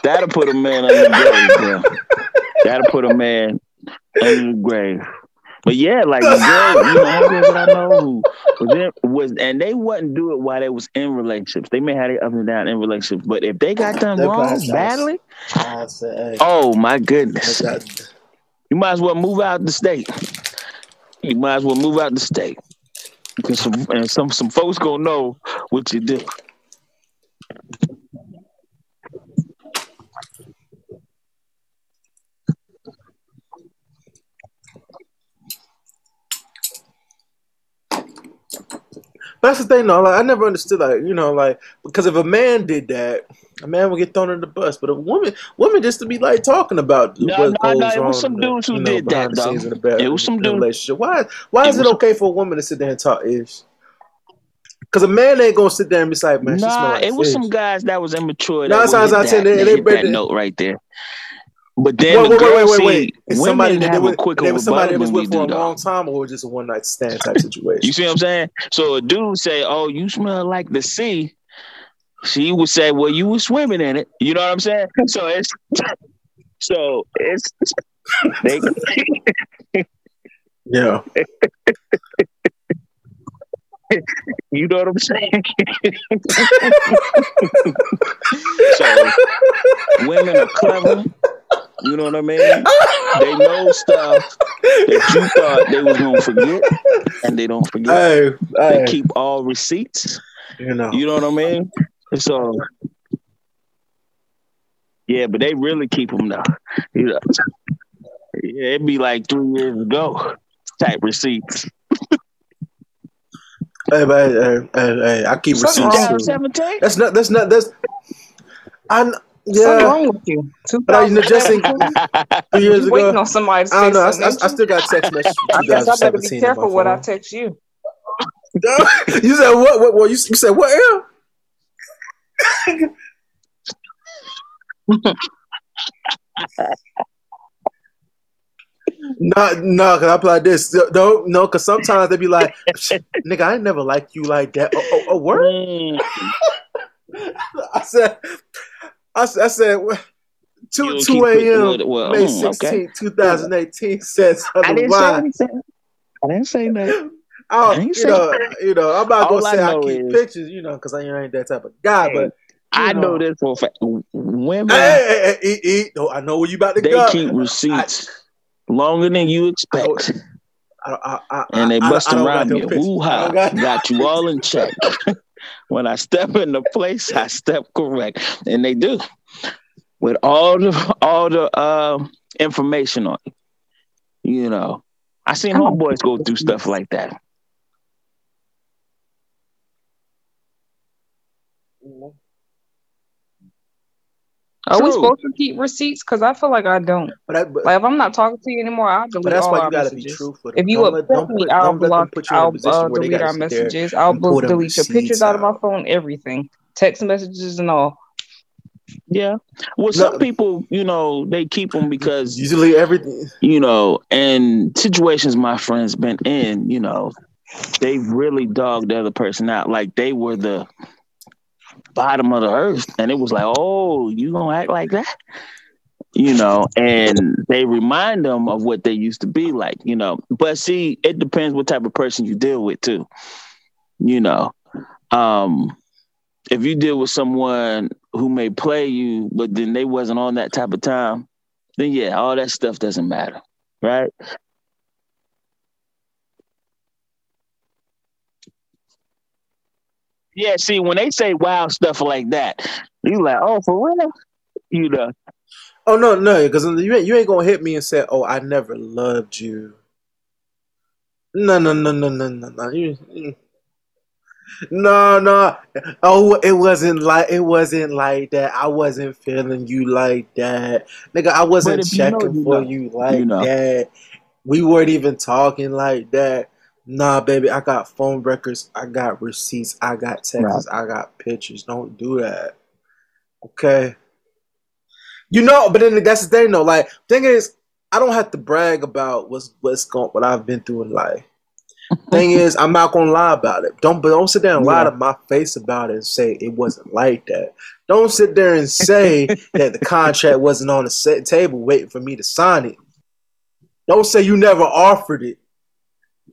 That'll 0.04 0.28
put 0.28 0.48
a 0.48 0.54
man 0.54 0.84
under 0.84 1.00
the 1.02 1.08
grave, 1.10 1.56
bro. 1.58 1.82
That'll 2.64 2.90
put 2.90 3.04
a 3.04 3.14
man 3.14 3.60
under 4.22 4.52
the 4.52 4.58
grave. 4.62 5.00
But 5.68 5.76
yeah, 5.76 6.02
like 6.04 6.22
the 6.22 6.28
girl, 6.30 6.88
you 6.88 6.94
know, 6.94 7.28
girls 7.28 7.46
that 7.48 7.68
I 7.68 7.72
know 7.74 8.00
who 8.00 8.22
was, 8.64 8.74
in, 8.74 8.90
was 9.10 9.32
and 9.38 9.60
they 9.60 9.74
wouldn't 9.74 10.14
do 10.14 10.32
it 10.32 10.38
while 10.40 10.60
they 10.60 10.70
was 10.70 10.88
in 10.94 11.10
relationships. 11.12 11.68
They 11.68 11.80
may 11.80 11.94
have 11.94 12.10
it 12.10 12.22
up 12.22 12.32
and 12.32 12.46
down 12.46 12.68
in 12.68 12.78
relationships, 12.78 13.26
but 13.26 13.44
if 13.44 13.58
they 13.58 13.74
got 13.74 14.00
done 14.00 14.16
wrong 14.30 14.48
badly, 14.72 15.20
oh 16.40 16.74
my 16.74 16.98
goodness, 16.98 17.60
you 18.70 18.78
might 18.78 18.92
as 18.92 19.02
well 19.02 19.14
move 19.14 19.40
out 19.40 19.62
the 19.66 19.72
state. 19.72 20.08
You 21.22 21.36
might 21.36 21.56
as 21.56 21.64
well 21.66 21.76
move 21.76 21.98
out 21.98 22.14
the 22.14 22.20
state 22.20 22.58
because 23.36 23.60
some 23.60 23.74
and 23.90 24.10
some 24.10 24.30
some 24.30 24.48
folks 24.48 24.78
gonna 24.78 25.04
know 25.04 25.36
what 25.68 25.92
you 25.92 26.00
do. 26.00 26.20
But 39.40 39.48
that's 39.48 39.60
the 39.64 39.66
thing, 39.72 39.86
though. 39.86 40.02
Like, 40.02 40.18
I 40.18 40.22
never 40.22 40.46
understood, 40.46 40.80
like 40.80 41.02
you 41.02 41.14
know, 41.14 41.32
like 41.32 41.60
because 41.84 42.06
if 42.06 42.14
a 42.16 42.24
man 42.24 42.66
did 42.66 42.88
that, 42.88 43.26
a 43.62 43.66
man 43.66 43.90
would 43.90 43.98
get 43.98 44.12
thrown 44.14 44.30
in 44.30 44.40
the 44.40 44.46
bus. 44.46 44.76
But 44.76 44.90
a 44.90 44.94
woman, 44.94 45.32
women 45.56 45.80
just 45.82 46.00
to 46.00 46.06
be 46.06 46.18
like 46.18 46.42
talking 46.42 46.78
about 46.78 47.18
No, 47.20 47.34
what 47.38 47.56
no, 47.62 47.72
goes 47.74 47.78
no, 47.96 48.02
it 48.02 48.04
was 48.06 48.20
some 48.20 48.36
dudes 48.36 48.66
who 48.66 48.74
you 48.74 48.80
know, 48.80 48.92
did 48.92 49.08
that, 49.10 49.30
though. 49.34 49.50
in 49.50 50.00
It 50.00 50.08
was 50.08 50.24
some 50.24 50.38
dudes- 50.42 50.54
relationship. 50.54 50.98
Why? 50.98 51.24
Why 51.50 51.66
It 51.66 51.70
is 51.70 51.78
it 51.78 51.86
okay 51.86 52.14
for 52.14 52.26
a 52.26 52.32
woman 52.32 52.56
to 52.56 52.62
sit 52.62 52.78
there 52.80 52.90
and 52.90 52.98
talk 52.98 53.24
ish? 53.24 53.62
Because 54.80 55.02
a 55.02 55.08
man 55.08 55.40
ain't 55.40 55.54
gonna 55.54 55.70
sit 55.70 55.90
there 55.90 56.00
and 56.02 56.10
be 56.10 56.16
like, 56.22 56.42
man, 56.42 56.56
Nah, 56.56 56.92
like 56.94 57.02
it 57.04 57.14
was 57.14 57.28
fish. 57.28 57.32
some 57.34 57.50
guys 57.50 57.84
that 57.84 58.00
was 58.00 58.14
immature. 58.14 58.66
Nine 58.68 58.70
That 58.86 58.90
times 58.90 59.10
would 59.10 59.18
out 59.18 59.24
of 59.26 59.30
ten, 59.30 59.44
that, 59.44 59.56
they- 59.56 59.64
they, 59.64 59.74
they 59.76 59.80
that 59.96 60.02
the- 60.04 60.10
note 60.10 60.32
right 60.32 60.56
there. 60.56 60.78
But 61.80 61.96
then 61.96 62.22
Wait, 62.22 62.38
the 62.38 62.44
wait, 62.44 62.56
wait, 62.56 62.78
wait, 62.78 62.86
wait. 62.86 63.16
It's 63.28 63.40
women 63.40 63.50
somebody 63.52 63.76
that 63.76 63.94
have 63.94 64.02
was, 64.02 64.14
a 64.14 64.16
quicker 64.16 64.52
was 64.52 64.64
somebody 64.64 64.94
that 64.94 64.98
was 64.98 65.12
with 65.12 65.30
for 65.30 65.42
a 65.42 65.46
long 65.46 65.76
time, 65.76 66.08
or 66.08 66.26
just 66.26 66.42
a 66.42 66.48
one 66.48 66.66
night 66.66 66.84
stand 66.84 67.20
type 67.20 67.38
situation. 67.38 67.82
You 67.84 67.92
see 67.92 68.02
what 68.02 68.12
I'm 68.12 68.16
saying? 68.16 68.50
So 68.72 68.96
a 68.96 69.00
dude 69.00 69.38
say, 69.38 69.62
"Oh, 69.62 69.86
you 69.86 70.08
smell 70.08 70.44
like 70.44 70.68
the 70.70 70.82
sea." 70.82 71.36
She 72.24 72.50
would 72.50 72.68
say, 72.68 72.90
"Well, 72.90 73.10
you 73.10 73.28
were 73.28 73.38
swimming 73.38 73.80
in 73.80 73.96
it." 73.96 74.08
You 74.20 74.34
know 74.34 74.40
what 74.40 74.50
I'm 74.50 74.58
saying? 74.58 74.88
So 75.06 75.28
it's 75.28 75.52
so 76.58 77.06
it's 77.14 77.44
they 78.42 78.60
yeah, 80.64 81.02
You 84.50 84.66
know 84.68 84.76
what 84.78 84.88
I'm 84.88 84.98
saying? 84.98 85.42
so 88.76 89.10
women 90.06 90.36
are 90.36 90.46
clever. 90.54 91.04
You 91.84 91.96
know 91.96 92.04
what 92.04 92.16
I 92.16 92.20
mean? 92.22 92.38
They 93.20 93.34
know 93.36 93.70
stuff 93.70 94.36
that 94.62 95.10
you 95.14 95.28
thought 95.28 95.70
they 95.70 95.82
was 95.82 95.96
gonna 95.96 96.20
forget, 96.20 96.62
and 97.24 97.38
they 97.38 97.46
don't 97.46 97.70
forget. 97.70 97.94
hey, 97.94 98.30
They 98.78 98.84
keep 98.86 99.06
all 99.14 99.44
receipts. 99.44 100.20
you 100.58 100.74
know, 100.74 100.90
You 100.92 101.06
know 101.06 101.14
what 101.14 101.24
I 101.24 101.30
mean? 101.30 101.70
So, 102.16 102.52
yeah, 105.06 105.26
but 105.28 105.40
they 105.40 105.54
really 105.54 105.88
keep 105.88 106.10
them 106.10 106.28
now. 106.28 106.42
You 106.94 107.02
know, 107.04 107.18
yeah, 108.42 108.74
it'd 108.74 108.86
be 108.86 108.98
like 108.98 109.28
three 109.28 109.46
years 109.60 109.80
ago 109.80 110.34
type 110.80 110.98
receipts. 111.02 111.68
Hey, 113.90 114.06
hey, 114.06 114.68
hey, 114.74 114.96
hey, 114.96 115.24
I 115.26 115.36
keep 115.38 115.56
receipts 115.56 115.78
wrong 115.78 116.12
with. 116.14 116.22
Seventeen. 116.22 116.78
That's 116.80 116.96
not. 116.96 117.14
That's 117.14 117.30
not. 117.30 117.48
That's. 117.50 117.70
I. 118.90 119.02
kn- 119.04 119.14
Something 119.54 119.64
Yeah, 119.64 119.82
wrong 119.84 120.08
with 120.08 120.22
you. 120.26 120.50
but 120.84 120.94
I, 120.94 121.04
you 121.06 121.14
know, 121.14 121.22
just 121.22 121.48
in 121.48 121.62
2017, 121.62 122.62
years 122.62 122.84
you 122.84 122.92
waiting 122.92 123.08
ago. 123.10 123.20
on 123.20 123.26
somebody 123.26 123.66
to 123.68 123.74
I 123.74 123.80
don't 123.80 123.92
know. 123.94 124.00
I, 124.00 124.10
I. 124.10 124.28
I 124.42 124.46
still 124.48 124.66
got 124.66 124.84
text 124.84 125.10
messages 125.10 125.48
I 125.54 125.62
guess 125.62 125.88
I 125.88 125.96
better 125.96 126.18
be 126.18 126.28
careful 126.40 126.70
what 126.70 126.86
I 126.86 126.98
text 126.98 127.32
you. 127.32 127.58
you 129.22 129.36
said 129.36 129.52
what? 129.54 129.80
What? 129.80 129.94
What? 129.94 130.10
You, 130.10 130.16
you 130.16 130.36
said 130.36 130.50
what? 130.50 130.70
L? 132.68 132.94
No, 139.18 139.52
no, 139.62 139.96
because 139.96 140.08
I 140.10 140.16
play 140.18 140.32
like 140.34 140.44
this. 140.44 140.74
No, 140.74 141.24
no, 141.26 141.46
because 141.46 141.64
sometimes 141.64 142.10
they 142.10 142.16
be 142.16 142.26
like, 142.28 142.54
"Nigga, 143.26 143.40
I 143.42 143.56
never 143.58 143.82
liked 143.82 144.14
you 144.14 144.22
like 144.24 144.52
that." 144.54 144.72
Oh, 144.74 144.82
oh, 144.92 145.04
oh 145.08 145.18
word. 145.18 145.40
Mm, 145.40 146.00
I 147.74 147.82
said, 147.82 148.18
I, 149.14 149.24
said- 149.24 149.44
I 149.44 149.48
said, 149.48 149.74
what? 149.76 150.04
two 150.70 150.84
You'll 150.84 151.00
two 151.04 151.24
a.m. 151.24 151.60
well, 151.62 151.88
well, 151.88 152.10
May 152.12 152.24
mm, 152.24 152.44
okay. 152.44 152.88
16, 152.88 152.92
2018 152.96 154.00
says 154.02 154.44
I 154.54 154.74
didn't 154.74 154.90
say 154.92 154.96
otherwise. 155.04 155.18
anything. 155.40 155.60
I 156.22 156.26
didn't 156.28 156.46
say 156.46 156.68
that. 156.68 157.10
I 157.50 157.56
I 157.56 157.74
don't, 157.76 157.86
you 157.86 157.94
say 157.94 158.08
know, 158.10 158.38
you 158.60 158.74
know, 158.74 158.92
I'm 158.92 159.08
not 159.08 159.30
All 159.30 159.40
gonna 159.40 159.46
I 159.46 159.56
say 159.56 159.62
I, 159.62 159.72
know 159.72 159.80
keep 159.82 160.00
is- 160.06 160.12
pictures, 160.12 160.50
you 160.50 160.60
know, 160.60 160.74
because 160.74 160.92
I 160.92 161.00
ain't 161.00 161.32
that 161.32 161.48
type 161.48 161.64
of 161.64 161.72
guy. 161.82 162.12
But 162.12 162.36
I 162.72 162.92
know. 162.92 163.00
know 163.00 163.18
this 163.18 163.38
for 163.40 163.52
a 163.52 163.56
fact. 163.56 163.78
Women, 163.80 164.68
hey, 164.76 165.06
hey, 165.08 165.38
hey, 165.40 165.60
hey, 165.64 165.82
hey, 165.84 165.92
oh, 165.96 166.10
I 166.10 166.20
know 166.20 166.38
where 166.38 166.50
you 166.50 166.56
about 166.56 166.74
to 166.76 166.82
they 166.82 166.90
go. 166.90 167.08
keep 167.10 167.30
receipts 167.32 168.10
longer 168.68 169.08
than 169.10 169.28
you 169.28 169.48
expect. 169.48 170.12
I, 170.84 170.92
I, 170.92 171.20
I, 171.30 171.44
and 171.54 171.70
they 171.70 171.80
I- 171.80 171.86
I- 171.86 171.90
bust 171.90 172.08
I 172.10 172.14
don't 172.14 172.24
got 172.24 172.36
around 172.36 172.48
no 172.50 172.56
you. 172.56 172.62
pictures. 172.68 172.86
Woo 172.86 173.00
I 173.00 173.06
ha! 173.06 173.28
got- 173.32 173.56
Got 173.56 173.90
you 173.90 174.06
all 174.06 174.28
in 174.28 174.40
check. 174.40 174.72
when 175.68 175.86
I 175.86 175.96
step 175.96 176.34
in 176.36 176.52
the 176.52 176.62
place, 176.72 177.12
I 177.12 177.26
step 177.28 177.64
correct, 177.74 178.18
and 178.46 178.64
they 178.64 178.74
do 178.74 178.98
with 180.00 180.16
all 180.22 180.58
the 180.58 180.96
all 181.02 181.28
the 181.30 181.50
uh, 181.56 182.06
information 182.40 183.06
on 183.06 183.18
it. 183.26 183.34
You 184.22 184.50
know, 184.50 184.84
I 185.26 185.34
seen 185.34 185.56
Oh. 185.56 185.60
homeboys 185.70 185.98
go 186.02 186.16
through 186.18 186.36
stuff 186.36 186.66
like 186.66 186.88
that. 186.90 187.20
Are 194.68 194.82
we 194.82 194.92
supposed 194.92 195.20
to 195.22 195.32
keep 195.36 195.58
receipts? 195.58 196.02
Because 196.02 196.22
I 196.22 196.34
feel 196.34 196.50
like 196.50 196.66
I 196.66 196.78
don't. 196.78 197.12
But, 197.26 197.36
I, 197.36 197.44
but, 197.44 197.64
Like 197.64 197.78
if 197.78 197.84
I'm 197.84 197.96
not 197.96 198.14
talking 198.14 198.38
to 198.38 198.50
you 198.52 198.60
anymore, 198.60 198.88
I'll 198.88 199.08
delete 199.08 199.24
but 199.24 199.30
that's 199.30 199.46
all 199.46 199.52
why 199.52 199.58
our 199.60 199.64
you 199.66 199.70
gotta 199.70 199.90
be 199.90 199.96
messages. 199.96 200.16
truthful. 200.16 200.52
If 200.56 200.66
you 200.66 200.78
don't 200.78 200.92
let, 200.92 201.08
don't 201.08 201.22
upset 201.24 201.36
me, 201.36 201.44
put, 201.44 201.52
I'll 201.52 201.62
don't 201.64 201.74
let 201.74 201.80
them 201.80 201.88
block. 201.88 202.12
put 202.12 202.30
you 202.30 202.36
in 202.36 202.42
a 202.42 202.68
I'll 202.68 202.84
uh, 202.84 202.88
delete 202.88 203.20
our 203.22 203.32
messages. 203.32 203.94
I'll 203.94 204.10
and 204.10 204.20
pull 204.20 204.32
bl- 204.32 204.40
them 204.40 204.48
delete 204.50 204.76
your 204.76 204.84
pictures 204.84 205.02
receipts 205.02 205.22
out 205.22 205.34
of 205.34 205.40
my 205.40 205.52
phone. 205.60 205.86
Everything, 205.86 206.50
text 206.74 207.02
messages 207.02 207.58
and 207.58 207.70
all. 207.70 207.98
Yeah. 209.08 209.36
Well, 209.76 209.92
some 209.92 210.18
people, 210.18 210.64
you 210.70 210.84
know, 210.84 211.26
they 211.26 211.44
keep 211.44 211.72
them 211.72 211.88
because 211.90 212.38
Usually 212.38 212.74
everything. 212.76 213.28
you 213.40 213.60
know, 213.60 214.00
and 214.10 214.76
situations 214.78 215.36
my 215.36 215.58
friends 215.58 215.94
been 215.94 216.18
in, 216.24 216.70
you 216.70 216.80
know, 216.80 217.12
they 217.80 217.98
really 217.98 218.46
dogged 218.46 218.88
the 218.88 218.98
other 218.98 219.10
person 219.10 219.48
out 219.50 219.68
like 219.68 219.94
they 219.94 220.12
were 220.12 220.36
the 220.36 220.66
bottom 221.98 222.32
of 222.32 222.42
the 222.42 222.50
earth, 222.50 222.86
and 222.98 223.10
it 223.10 223.18
was 223.18 223.32
like, 223.32 223.44
oh, 223.44 224.08
you 224.08 224.32
gonna 224.32 224.56
act 224.56 224.70
like 224.70 224.92
that, 224.92 225.16
you 226.14 226.34
know, 226.34 226.66
and 226.76 227.34
they 227.48 227.64
remind 227.64 228.24
them 228.24 228.48
of 228.48 228.62
what 228.62 228.84
they 228.84 228.92
used 228.92 229.22
to 229.22 229.26
be 229.26 229.50
like, 229.50 229.78
you 229.82 229.96
know. 229.96 230.20
But 230.30 230.58
see, 230.58 230.98
it 231.02 231.18
depends 231.18 231.54
what 231.54 231.66
type 231.66 231.84
of 231.84 231.94
person 231.94 232.24
you 232.24 232.36
deal 232.36 232.62
with 232.62 232.80
too, 232.80 233.08
you 233.98 234.20
know. 234.20 234.52
Um, 235.10 235.76
if 236.50 236.64
you 236.64 236.76
deal 236.76 236.98
with 236.98 237.10
someone 237.10 237.90
who 238.12 238.28
may 238.28 238.50
play 238.50 238.86
you, 238.86 239.28
but 239.32 239.52
then 239.52 239.72
they 239.72 239.84
wasn't 239.84 240.20
on 240.20 240.36
that 240.36 240.52
type 240.52 240.72
of 240.72 240.80
time, 240.80 241.26
then 241.76 241.92
yeah, 241.92 242.16
all 242.16 242.36
that 242.36 242.50
stuff 242.50 242.78
doesn't 242.78 243.08
matter, 243.08 243.40
right? 243.82 244.12
Yeah, 250.38 250.54
see, 250.56 250.78
when 250.78 250.96
they 250.96 251.10
say 251.10 251.34
wild 251.34 251.72
stuff 251.72 252.00
like 252.00 252.30
that, 252.30 252.64
you 253.02 253.24
like, 253.24 253.38
oh, 253.42 253.60
for 253.60 253.88
real? 253.88 254.12
You 254.70 254.88
know, 254.88 255.10
Oh 255.84 255.96
no, 255.96 256.14
no, 256.14 256.46
because 256.46 256.64
you 256.64 256.94
ain't, 256.94 257.06
you 257.06 257.16
ain't 257.16 257.26
gonna 257.26 257.44
hit 257.44 257.60
me 257.60 257.74
and 257.74 257.82
say, 257.82 258.04
"Oh, 258.08 258.24
I 258.24 258.38
never 258.38 258.76
loved 258.76 259.40
you." 259.40 259.74
No, 261.34 261.58
no, 261.58 261.72
no, 261.72 261.90
no, 261.90 262.08
no, 262.08 262.28
no, 262.28 262.48
no. 262.50 262.68
You, 262.70 262.96
you- 263.10 263.34
no, 264.70 265.18
no. 265.18 265.56
Oh, 266.04 266.34
it 266.34 266.52
wasn't 266.52 267.02
like 267.02 267.30
it 267.30 267.40
wasn't 267.40 267.92
like 267.92 268.30
that. 268.30 268.54
I 268.54 268.68
wasn't 268.68 269.16
feeling 269.16 269.66
you 269.66 269.88
like 269.90 270.32
that, 270.34 270.86
nigga. 271.14 271.28
I 271.28 271.42
wasn't 271.42 271.80
if 271.80 271.92
you 271.92 272.10
know, 272.10 272.20
checking 272.20 272.34
you 272.36 272.44
for 272.44 272.62
know. 272.62 272.68
you 272.68 272.90
like 272.90 273.26
that. 273.26 273.88
We 274.44 274.62
weren't 274.62 274.90
even 274.90 275.16
talking 275.16 275.72
like 275.72 276.12
that. 276.12 276.48
Nah, 276.90 277.20
baby, 277.20 277.50
I 277.50 277.60
got 277.60 277.86
phone 277.86 278.22
records. 278.22 278.70
I 278.74 278.86
got 278.86 279.20
receipts. 279.20 279.76
I 279.82 279.94
got 279.94 280.24
texts. 280.24 280.66
I 280.72 280.86
got 280.86 281.18
pictures. 281.18 281.62
Don't 281.62 281.98
do 281.98 282.18
that. 282.20 282.56
Okay. 283.44 283.94
You 285.28 285.42
know, 285.42 285.68
but 285.68 285.82
then 285.82 286.02
that's 286.02 286.26
the 286.26 286.28
thing 286.30 286.50
though. 286.50 286.62
Like, 286.62 286.88
thing 287.06 287.24
is, 287.24 287.56
I 287.92 287.98
don't 287.98 288.14
have 288.14 288.30
to 288.30 288.38
brag 288.38 288.84
about 288.84 289.28
what's 289.28 289.52
what's 289.60 289.84
going 289.84 290.08
what 290.12 290.24
I've 290.24 290.46
been 290.46 290.60
through 290.60 290.84
in 290.84 290.90
life. 290.90 291.22
thing 292.10 292.30
is, 292.30 292.56
I'm 292.56 292.72
not 292.72 292.92
gonna 292.92 293.10
lie 293.10 293.34
about 293.34 293.64
it. 293.64 293.78
Don't 293.82 294.00
but 294.00 294.08
don't 294.08 294.28
sit 294.28 294.40
there 294.40 294.56
and 294.56 294.64
lie 294.64 294.84
to 294.84 294.90
my 294.90 295.14
face 295.28 295.56
about 295.56 295.90
it 295.90 295.96
and 295.96 296.06
say 296.06 296.38
it 296.40 296.54
wasn't 296.54 296.94
like 296.94 297.26
that. 297.26 297.52
Don't 297.86 298.10
sit 298.10 298.34
there 298.34 298.54
and 298.54 298.68
say 298.68 299.26
that 299.52 299.74
the 299.74 299.78
contract 299.84 300.40
wasn't 300.40 300.70
on 300.70 300.84
the 300.84 300.90
set 300.90 301.26
table 301.26 301.58
waiting 301.58 301.90
for 301.90 302.00
me 302.00 302.16
to 302.16 302.24
sign 302.24 302.64
it. 302.64 302.76
Don't 303.86 304.06
say 304.06 304.22
you 304.22 304.38
never 304.38 304.62
offered 304.62 305.22
it. 305.22 305.38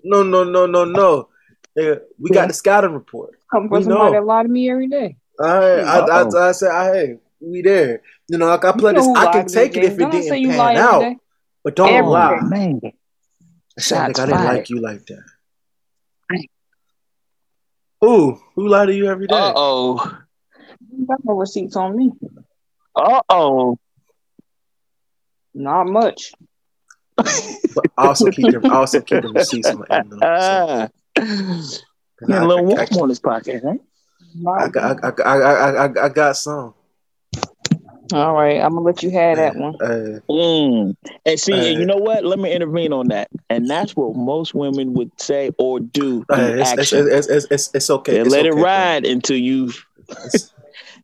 No, 0.03 0.23
no, 0.23 0.43
no, 0.43 0.65
no, 0.65 0.85
no. 0.85 1.29
Yeah, 1.75 1.95
we 2.19 2.29
got 2.29 2.41
Yeah. 2.41 2.47
the 2.47 2.53
scouting 2.53 2.93
report. 2.93 3.39
Come 3.51 3.69
for 3.69 3.77
We 3.79 3.83
somebody 3.83 4.05
know. 4.05 4.11
that 4.19 4.25
lie 4.25 4.43
to 4.43 4.49
me 4.49 4.69
every 4.69 4.87
day. 4.87 5.17
I, 5.39 5.45
I, 5.45 5.99
I, 5.99 6.21
Uh-oh. 6.21 6.37
I, 6.39 6.51
said, 6.53 6.71
I, 6.71 6.93
hey, 6.93 7.19
we 7.41 7.61
there. 7.61 8.01
You 8.29 8.37
know, 8.37 8.47
like 8.47 8.63
I 8.63 8.69
You 8.69 8.73
play 8.75 8.93
know 8.93 9.13
this. 9.13 9.17
I 9.17 9.31
can 9.31 9.47
take 9.47 9.75
it 9.77 9.83
if 9.83 9.93
it 9.93 9.97
Don't 9.97 10.11
didn't 10.11 10.41
you 10.41 10.49
pan 10.49 10.77
out, 10.77 11.15
but 11.63 11.75
don't 11.75 11.89
Every 11.89 12.09
lie. 12.09 12.39
day. 12.39 12.45
man. 12.45 12.79
I 12.85 13.81
said, 13.81 13.97
Shots 14.07 14.19
nigga, 14.19 14.23
I 14.23 14.25
didn't 14.27 14.39
fired. 14.39 14.55
like 14.57 14.69
you 14.69 14.79
like 14.81 15.05
that. 15.07 15.23
Who? 18.01 18.39
Who 18.55 18.67
lied 18.67 18.87
to 18.87 18.93
you 18.95 19.07
every 19.07 19.27
day? 19.27 19.35
Uh 19.35 19.53
oh. 19.55 20.17
You 20.91 21.05
got 21.05 21.19
no 21.25 21.33
receipts 21.33 21.75
on 21.75 21.95
me. 21.97 22.11
Uh 22.95 23.21
oh. 23.29 23.77
Not 25.53 25.85
much. 25.87 26.33
But 27.17 27.85
I 27.97 28.07
also 28.07 28.29
keep 28.31 28.51
them. 28.51 28.65
I 28.65 28.75
also 28.75 29.01
keep 29.01 29.21
them 29.21 29.33
receipts 29.33 29.69
on 29.69 29.79
my 29.79 29.85
envelope. 29.97 30.21
So, 30.21 30.89
and 32.21 32.29
Got 32.29 32.31
I, 32.31 32.43
a 32.43 32.47
little 32.47 32.59
I, 32.59 32.85
warm 32.85 33.03
on 33.03 33.09
his 33.09 33.19
pocket, 33.19 33.63
huh? 33.65 33.75
Not 34.35 34.61
I, 34.61 34.67
got, 34.69 35.03
I, 35.03 35.23
I, 35.23 35.37
I, 35.37 35.85
I, 35.85 36.05
I 36.05 36.09
got 36.09 36.37
some. 36.37 36.73
All 38.13 38.33
right, 38.33 38.61
I'm 38.61 38.73
gonna 38.73 38.81
let 38.81 39.01
you 39.01 39.09
have 39.11 39.37
that 39.37 39.55
one. 39.55 39.75
Uh, 39.81 40.19
Mm. 40.29 40.95
And 41.25 41.39
see, 41.39 41.53
and 41.53 41.77
Uh, 41.77 41.79
you 41.79 41.85
know 41.85 41.97
what? 41.97 42.23
Let 42.23 42.37
me 42.37 42.53
intervene 42.53 42.93
on 42.93 43.07
that. 43.07 43.29
And 43.49 43.67
that's 43.69 43.95
what 43.95 44.15
most 44.15 44.53
women 44.53 44.93
would 44.93 45.11
say 45.19 45.51
or 45.57 45.79
do 45.79 46.23
uh, 46.31 46.35
in 46.35 46.59
it's, 46.59 46.71
it's, 46.71 46.81
action. 46.81 47.07
it's, 47.11 47.27
it's, 47.27 47.47
it's, 47.49 47.71
it's 47.73 47.89
okay. 47.89 48.19
It's 48.19 48.29
let 48.29 48.45
it 48.45 48.51
okay, 48.53 48.61
ride 48.61 49.05
until 49.05 49.37
you 49.37 49.71
It's, 50.07 50.53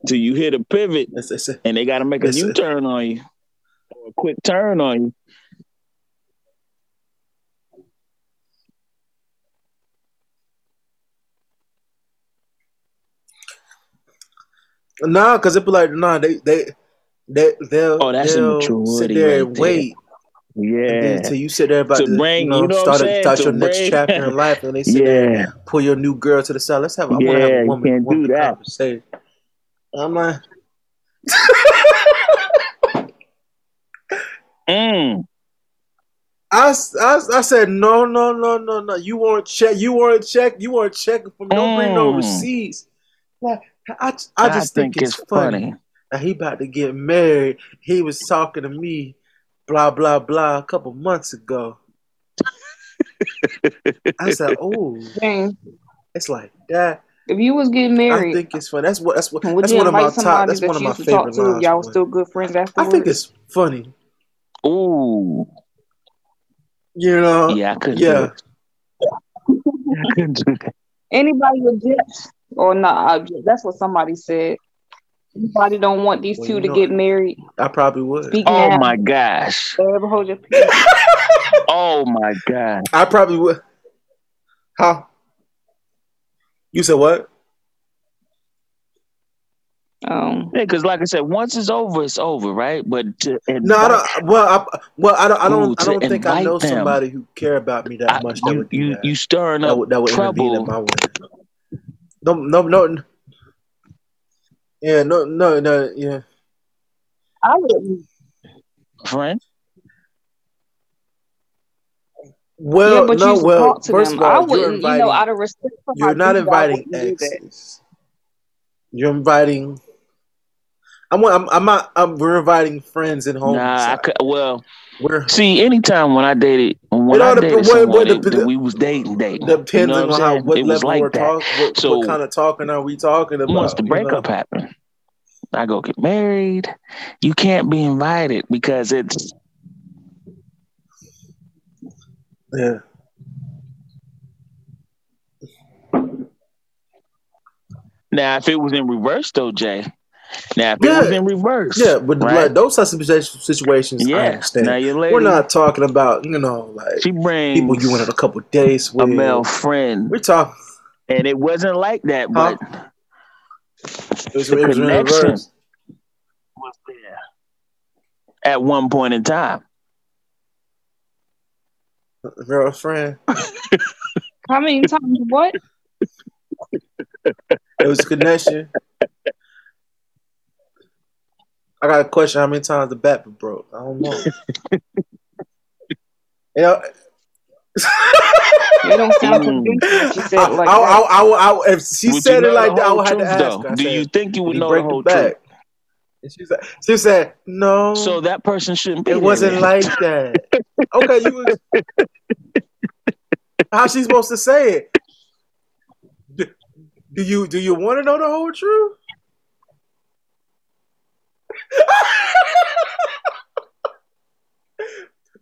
till 0.06 0.18
you 0.18 0.36
hit 0.36 0.54
a 0.54 0.64
pivot 0.64 1.10
it's, 1.14 1.32
it's, 1.32 1.50
and 1.66 1.76
they 1.76 1.86
gotta 1.86 2.06
make 2.06 2.24
a 2.24 2.28
It's- 2.28 2.38
U 2.44 2.54
turn 2.54 2.86
on 2.86 3.06
you. 3.08 3.22
Or 3.90 4.10
a 4.10 4.14
quick 4.14 4.36
turn 4.44 4.80
on 4.80 5.02
you. 5.02 5.14
Nah, 15.04 15.38
because 15.38 15.56
it 15.56 15.66
be 15.66 15.72
like, 15.72 15.92
nah, 15.92 16.18
they, 16.20 16.36
they, 16.46 16.66
they, 17.28 17.54
they'll, 17.70 17.98
Oh, 18.02 18.12
that's 18.12 18.34
they'll 18.36 18.86
sit 18.86 19.14
there 19.14 19.42
and 19.44 19.56
there. 19.56 19.62
wait. 19.62 19.96
Yeah. 20.54 21.16
until 21.16 21.36
you 21.36 21.48
sit 21.48 21.70
there 21.70 21.80
about 21.80 21.98
To 22.00 22.06
to, 22.08 22.18
bring- 22.18 22.44
you 22.44 22.50
know, 22.50 22.62
you 22.64 22.68
know 22.68 22.82
start, 22.84 23.02
a- 23.02 23.22
start 23.22 23.40
your 23.40 23.54
next 23.54 23.88
chapter 23.90 24.26
in 24.26 24.36
life, 24.46 24.64
and 24.64 24.76
they 24.76 24.84
sit 24.84 25.06
there 25.06 25.32
Yeah. 25.32 25.40
and 25.44 25.66
pull 25.66 25.80
your 25.82 25.96
new 25.96 26.14
girl 26.16 26.44
to 26.44 26.52
the 26.54 26.60
side. 26.60 26.80
Let's 26.80 26.98
have. 26.98 27.10
I 27.10 27.14
want 27.14 27.26
to 27.28 27.32
have 27.40 27.50
Yeah, 27.50 27.56
a 27.60 27.62
you 27.62 27.68
woman. 27.68 27.92
can't 27.94 28.04
woman 28.04 28.22
do 28.24 28.28
that. 28.34 28.56
Conversation. 28.56 29.04
I'm 29.94 30.14
like, 30.14 30.36
Mm. 34.70 35.26
I, 36.54 36.74
I, 37.02 37.20
I 37.34 37.42
said 37.42 37.70
no, 37.70 38.06
no, 38.06 38.34
no, 38.34 38.58
no, 38.58 38.82
no. 38.82 38.96
You 38.96 39.18
weren't 39.18 39.46
check. 39.46 39.78
You 39.78 39.94
weren't 39.94 40.26
check. 40.26 40.56
You 40.60 40.72
weren't 40.74 40.94
checking 40.94 41.32
for 41.38 41.46
me. 41.48 41.56
Don't 41.56 41.78
bring 41.78 41.94
no 41.94 42.12
Mm. 42.14 42.18
receipts. 42.18 42.88
Like, 43.42 43.62
I, 43.90 44.16
I 44.38 44.50
just 44.50 44.76
think, 44.76 44.98
it's 44.98 45.16
funny. 45.16 45.74
Now 46.12 46.18
he 46.20 46.32
about 46.32 46.60
to 46.60 46.68
get 46.68 46.94
married. 46.94 47.58
He 47.80 48.02
was 48.02 48.20
talking 48.20 48.64
to 48.64 48.70
me, 48.70 49.16
blah 49.68 49.92
blah 49.92 50.20
blah, 50.20 50.58
a 50.58 50.64
couple 50.64 50.94
months 50.94 51.34
ago. 51.34 51.78
I 54.20 54.32
said, 54.32 54.58
"Oh, 54.62 54.98
James, 55.20 55.56
it's 56.14 56.30
like 56.30 56.52
that." 56.70 57.04
if 57.28 57.40
you 57.40 57.54
was 57.54 57.70
getting 57.70 57.96
married, 57.96 58.32
I 58.32 58.34
think 58.34 58.54
it's 58.54 58.70
funny. 58.70 58.88
That's 58.88 59.00
what. 59.00 59.16
That's 59.16 59.32
what. 59.32 59.44
That's 59.44 59.74
one 59.74 59.88
of 59.88 59.94
my 59.94 60.10
top. 60.10 60.48
That's 60.48 60.60
that 60.60 60.68
one 60.68 60.76
of 60.76 60.82
my 60.82 60.90
used 60.90 61.04
to 61.04 61.06
talk 61.06 61.26
favorite 61.26 61.36
to 61.36 61.52
lines. 61.52 61.64
y'all 61.64 61.78
was 61.78 61.90
still 61.90 62.06
good 62.06 62.28
friends 62.30 62.56
I 62.56 62.86
think 62.86 63.08
it's 63.08 63.32
funny. 63.48 63.94
Ooh. 64.66 65.48
You 66.94 67.22
know. 67.22 67.50
Yeah, 67.50 67.74
I 67.74 67.76
couldn't 67.76 68.00
yeah. 68.00 68.14
do 68.14 68.24
it. 68.24 68.44
I 69.98 70.14
couldn't 70.16 70.46
do 70.46 70.56
that. 70.62 70.76
Anybody 71.12 71.62
object 71.68 72.32
or 72.56 72.76
not 72.76 73.12
object? 73.20 73.42
That's 73.46 73.64
what 73.64 73.76
somebody 73.76 74.16
said. 74.16 74.58
Anybody 75.36 75.78
don't 75.78 76.04
want 76.04 76.22
these 76.22 76.38
Well, 76.38 76.48
two 76.48 76.60
to 76.62 76.68
know- 76.68 76.76
get 76.76 76.92
married? 76.92 77.38
I 77.58 77.68
probably 77.70 78.02
would. 78.04 78.26
Speak 78.26 78.46
Oh 78.48 78.70
now. 78.70 78.78
my 78.78 78.98
gosh. 78.98 79.70
Forever 79.76 80.08
hold 80.08 80.28
your 80.28 80.38
peace. 80.38 80.66
Oh 81.68 82.06
my 82.06 82.34
god. 82.48 82.84
I 82.94 83.06
probably 83.06 83.38
would. 83.38 83.62
How? 84.78 85.08
You 86.72 86.84
said 86.84 86.96
what? 86.96 87.30
Um, 90.08 90.52
Yeah, 90.54 90.62
because 90.64 90.84
like 90.84 91.02
I 91.02 91.04
said, 91.06 91.22
once 91.22 91.56
it's 91.56 91.70
over, 91.70 92.04
it's 92.04 92.18
over, 92.18 92.52
right? 92.52 92.84
But 92.90 93.20
to 93.22 93.40
No, 93.50 93.76
I 93.78 93.88
don't. 93.88 94.26
Well, 94.26 94.48
I, 94.72 94.78
well, 94.98 95.16
I 95.18 95.28
don't. 95.28 95.42
I 95.42 95.50
don't. 95.50 95.82
I 95.82 95.86
don't 95.86 96.00
think 96.02 96.26
I 96.26 96.40
invite 96.40 96.44
know 96.46 96.58
them. 96.58 96.70
somebody 96.70 97.10
who 97.10 97.26
care 97.36 97.56
about 97.58 97.88
me 97.88 97.98
that 97.98 98.12
I- 98.12 98.22
much. 98.22 98.42
that 98.42 98.52
you 98.52 98.58
would 98.60 98.70
do 98.70 98.78
you 98.78 98.90
that. 98.96 99.06
you 99.06 99.16
stirring 99.16 99.62
that 99.62 99.72
up 99.72 99.78
would 99.78 99.90
that 99.90 100.02
would 100.02 100.12
intervene 100.12 100.56
in 100.56 100.66
trouble. 100.66 100.88
My 102.24 102.32
way. 102.32 102.38
No, 102.44 102.62
no, 102.62 102.86
no. 102.88 103.04
Yeah, 104.82 105.04
no, 105.04 105.26
no, 105.26 105.60
no. 105.60 105.92
Yeah, 105.96 106.22
I 107.44 107.56
wouldn't. 107.58 108.06
friend. 109.06 109.42
well, 112.58 113.02
yeah, 113.02 113.08
but 113.08 113.20
no, 113.20 113.36
you 113.36 113.44
well. 113.44 113.74
talk 113.74 113.84
to 113.84 113.92
First 113.92 114.12
them. 114.12 114.20
of 114.20 114.24
all, 114.24 114.32
I 114.32 114.40
you're 114.48 114.48
wouldn't. 114.48 114.76
inviting. 114.76 115.00
You 115.00 115.06
know, 115.06 115.12
out 115.12 115.30
of 115.30 115.38
respect 115.38 115.76
for 115.86 115.94
my 115.98 116.08
you're 116.08 116.16
not 116.16 116.36
inviting 116.36 116.86
that. 116.92 117.08
exes. 117.08 117.82
You're 118.92 119.12
inviting. 119.12 119.80
I'm. 121.12 121.24
I'm. 121.26 121.50
I'm 121.50 121.66
not. 121.66 121.92
I'm, 121.96 122.16
we're 122.18 122.40
inviting 122.40 122.80
friends 122.82 123.28
and 123.28 123.38
homies. 123.38 123.56
Nah, 123.56 123.94
I 123.94 123.98
could, 123.98 124.16
well, 124.24 124.64
we're 125.02 125.28
see, 125.28 125.62
anytime 125.62 126.16
when 126.16 126.24
I 126.26 126.34
dated, 126.34 126.80
when 126.90 127.22
I 127.22 127.36
dated 127.36 127.54
what- 127.58 127.66
someone, 127.66 127.90
what 127.90 128.08
it- 128.10 128.22
dep- 128.22 128.46
we 128.46 128.56
was 128.58 128.74
dating, 128.76 129.18
dating. 129.18 129.48
depends 129.48 129.74
you 129.76 129.88
know 129.88 130.04
on 130.04 130.10
what 130.10 130.22
how 130.22 130.40
what 130.42 130.58
it 130.58 130.62
was 130.66 130.84
level 130.84 130.88
like 130.90 131.02
we're 131.02 131.10
that. 131.10 131.20
talking. 131.20 131.66
What, 131.66 131.78
So- 131.78 131.98
what 131.98 132.08
kind 132.08 132.22
of 132.24 132.32
talking 132.32 132.70
are 132.70 132.82
we 132.82 132.96
talking 132.96 133.42
about? 133.42 133.54
Once 133.54 133.74
the 133.74 133.84
you 133.84 133.90
know? 133.90 134.04
breakup 134.04 134.28
happened, 134.28 134.74
I 135.54 135.66
go 135.66 135.82
get 135.82 136.00
married. 136.00 136.74
You 137.22 137.34
can't 137.34 137.70
be 137.70 137.84
invited 137.84 138.46
because 138.50 138.92
it's 138.92 139.34
Yeah. 142.54 142.80
now 148.12 148.38
if 148.38 148.48
it 148.50 148.60
was 148.60 148.74
in 148.74 148.88
reverse 148.88 149.32
though, 149.32 149.52
Jay. 149.52 149.86
Now 150.58 150.74
if 150.74 150.80
it 150.80 150.86
Yeah. 150.86 151.00
was 151.02 151.12
in 151.12 151.26
reverse, 151.26 151.78
Yeah, 151.84 152.00
but 152.00 152.22
right? 152.24 152.44
like, 152.44 152.54
those 152.54 152.76
types 152.76 152.94
of 152.94 153.00
situa- 153.00 153.42
situations, 153.42 154.06
I 154.06 154.10
yeah. 154.10 154.18
understand. 154.18 154.66
Now 154.68 154.76
your 154.76 155.00
lady, 155.00 155.14
We're 155.14 155.20
not 155.22 155.50
talking 155.50 155.84
about 155.84 156.26
you 156.26 156.38
know 156.40 156.72
like 156.74 157.02
she 157.02 157.12
brings 157.12 157.60
people 157.60 157.82
you 157.82 157.90
went 157.92 158.04
on 158.04 158.10
a 158.10 158.14
couple 158.14 158.42
days 158.52 158.94
with. 158.94 159.04
a 159.04 159.08
male 159.08 159.44
friend, 159.44 160.10
We're 160.10 160.20
talking. 160.20 160.54
and 161.10 161.26
it 161.28 161.38
wasn't 161.38 161.76
like 161.78 162.02
that, 162.04 162.28
Huh? 162.34 162.56
but 162.60 162.92
It 163.84 164.36
was, 164.36 164.48
The 164.48 164.58
it 164.62 164.68
was 164.68 164.78
connection. 164.78 165.32
was 166.58 166.76
there 166.88 167.18
at 168.46 168.62
one 168.64 168.90
point 168.90 169.14
in 169.14 169.24
time. 169.24 169.64
Girlfriend. 172.46 173.18
How 174.48 174.60
many 174.60 174.82
times? 174.82 175.20
What? 175.30 175.56
It 177.24 177.88
was 177.88 178.00
a 178.00 178.06
connection. 178.06 178.70
I 181.82 181.88
got 181.88 182.02
a 182.02 182.10
question. 182.10 182.40
How 182.40 182.48
many 182.48 182.62
times 182.62 182.90
the 182.90 182.96
bat 182.96 183.24
been 183.24 183.34
broke? 183.34 183.68
I 183.74 183.80
don't 183.80 184.02
know. 184.02 184.24
you 186.56 186.62
know, 186.62 186.82
They 188.84 188.98
don't 188.98 189.14
sound 189.22 189.44
Mm. 189.44 190.14
She 190.14 190.22
said 190.22 190.52
it 190.52 190.54
like 190.54 190.68
I, 190.68 190.80
that. 190.80 191.08
I, 191.10 191.24
I, 191.24 191.52
I, 191.52 191.74
if 191.74 191.82
she 191.86 192.12
Would 192.12 192.24
said 192.24 192.44
it 192.44 192.54
like 192.54 192.76
that, 192.76 192.86
I 192.86 192.94
would 192.94 193.08
have 193.08 193.18
to 193.18 193.26
ask 193.26 193.40
though? 193.40 193.70
her. 193.70 193.76
Do 193.76 193.84
said, 193.84 193.94
you 193.94 194.06
think 194.06 194.36
you 194.36 194.44
would 194.44 194.54
he 194.56 194.60
know 194.60 194.74
the 194.74 194.82
whole 194.82 195.04
the 195.04 195.12
truth? 195.12 195.36
And 196.24 196.32
she 196.32 196.46
said, 196.46 196.60
she 196.86 196.98
said, 196.98 197.34
no. 197.46 197.96
So 197.96 198.22
that 198.22 198.44
person 198.44 198.76
shouldn't 198.76 199.06
be. 199.06 199.12
it 199.12 199.16
there 199.16 199.24
wasn't 199.24 199.54
then. 199.54 199.62
like 199.62 199.84
that. 200.00 200.46
Okay, 200.94 201.20
you 201.20 201.34
was. 201.34 201.58
How 203.72 203.88
she 203.88 204.04
supposed 204.04 204.30
to 204.30 204.38
say 204.38 204.74
it? 204.74 204.98
Do, 206.36 206.46
do 207.14 207.24
you 207.24 207.48
do 207.48 207.60
you 207.60 207.74
want 207.74 208.00
to 208.00 208.04
know 208.04 208.18
the 208.18 208.26
whole 208.26 208.52
truth? 208.52 208.98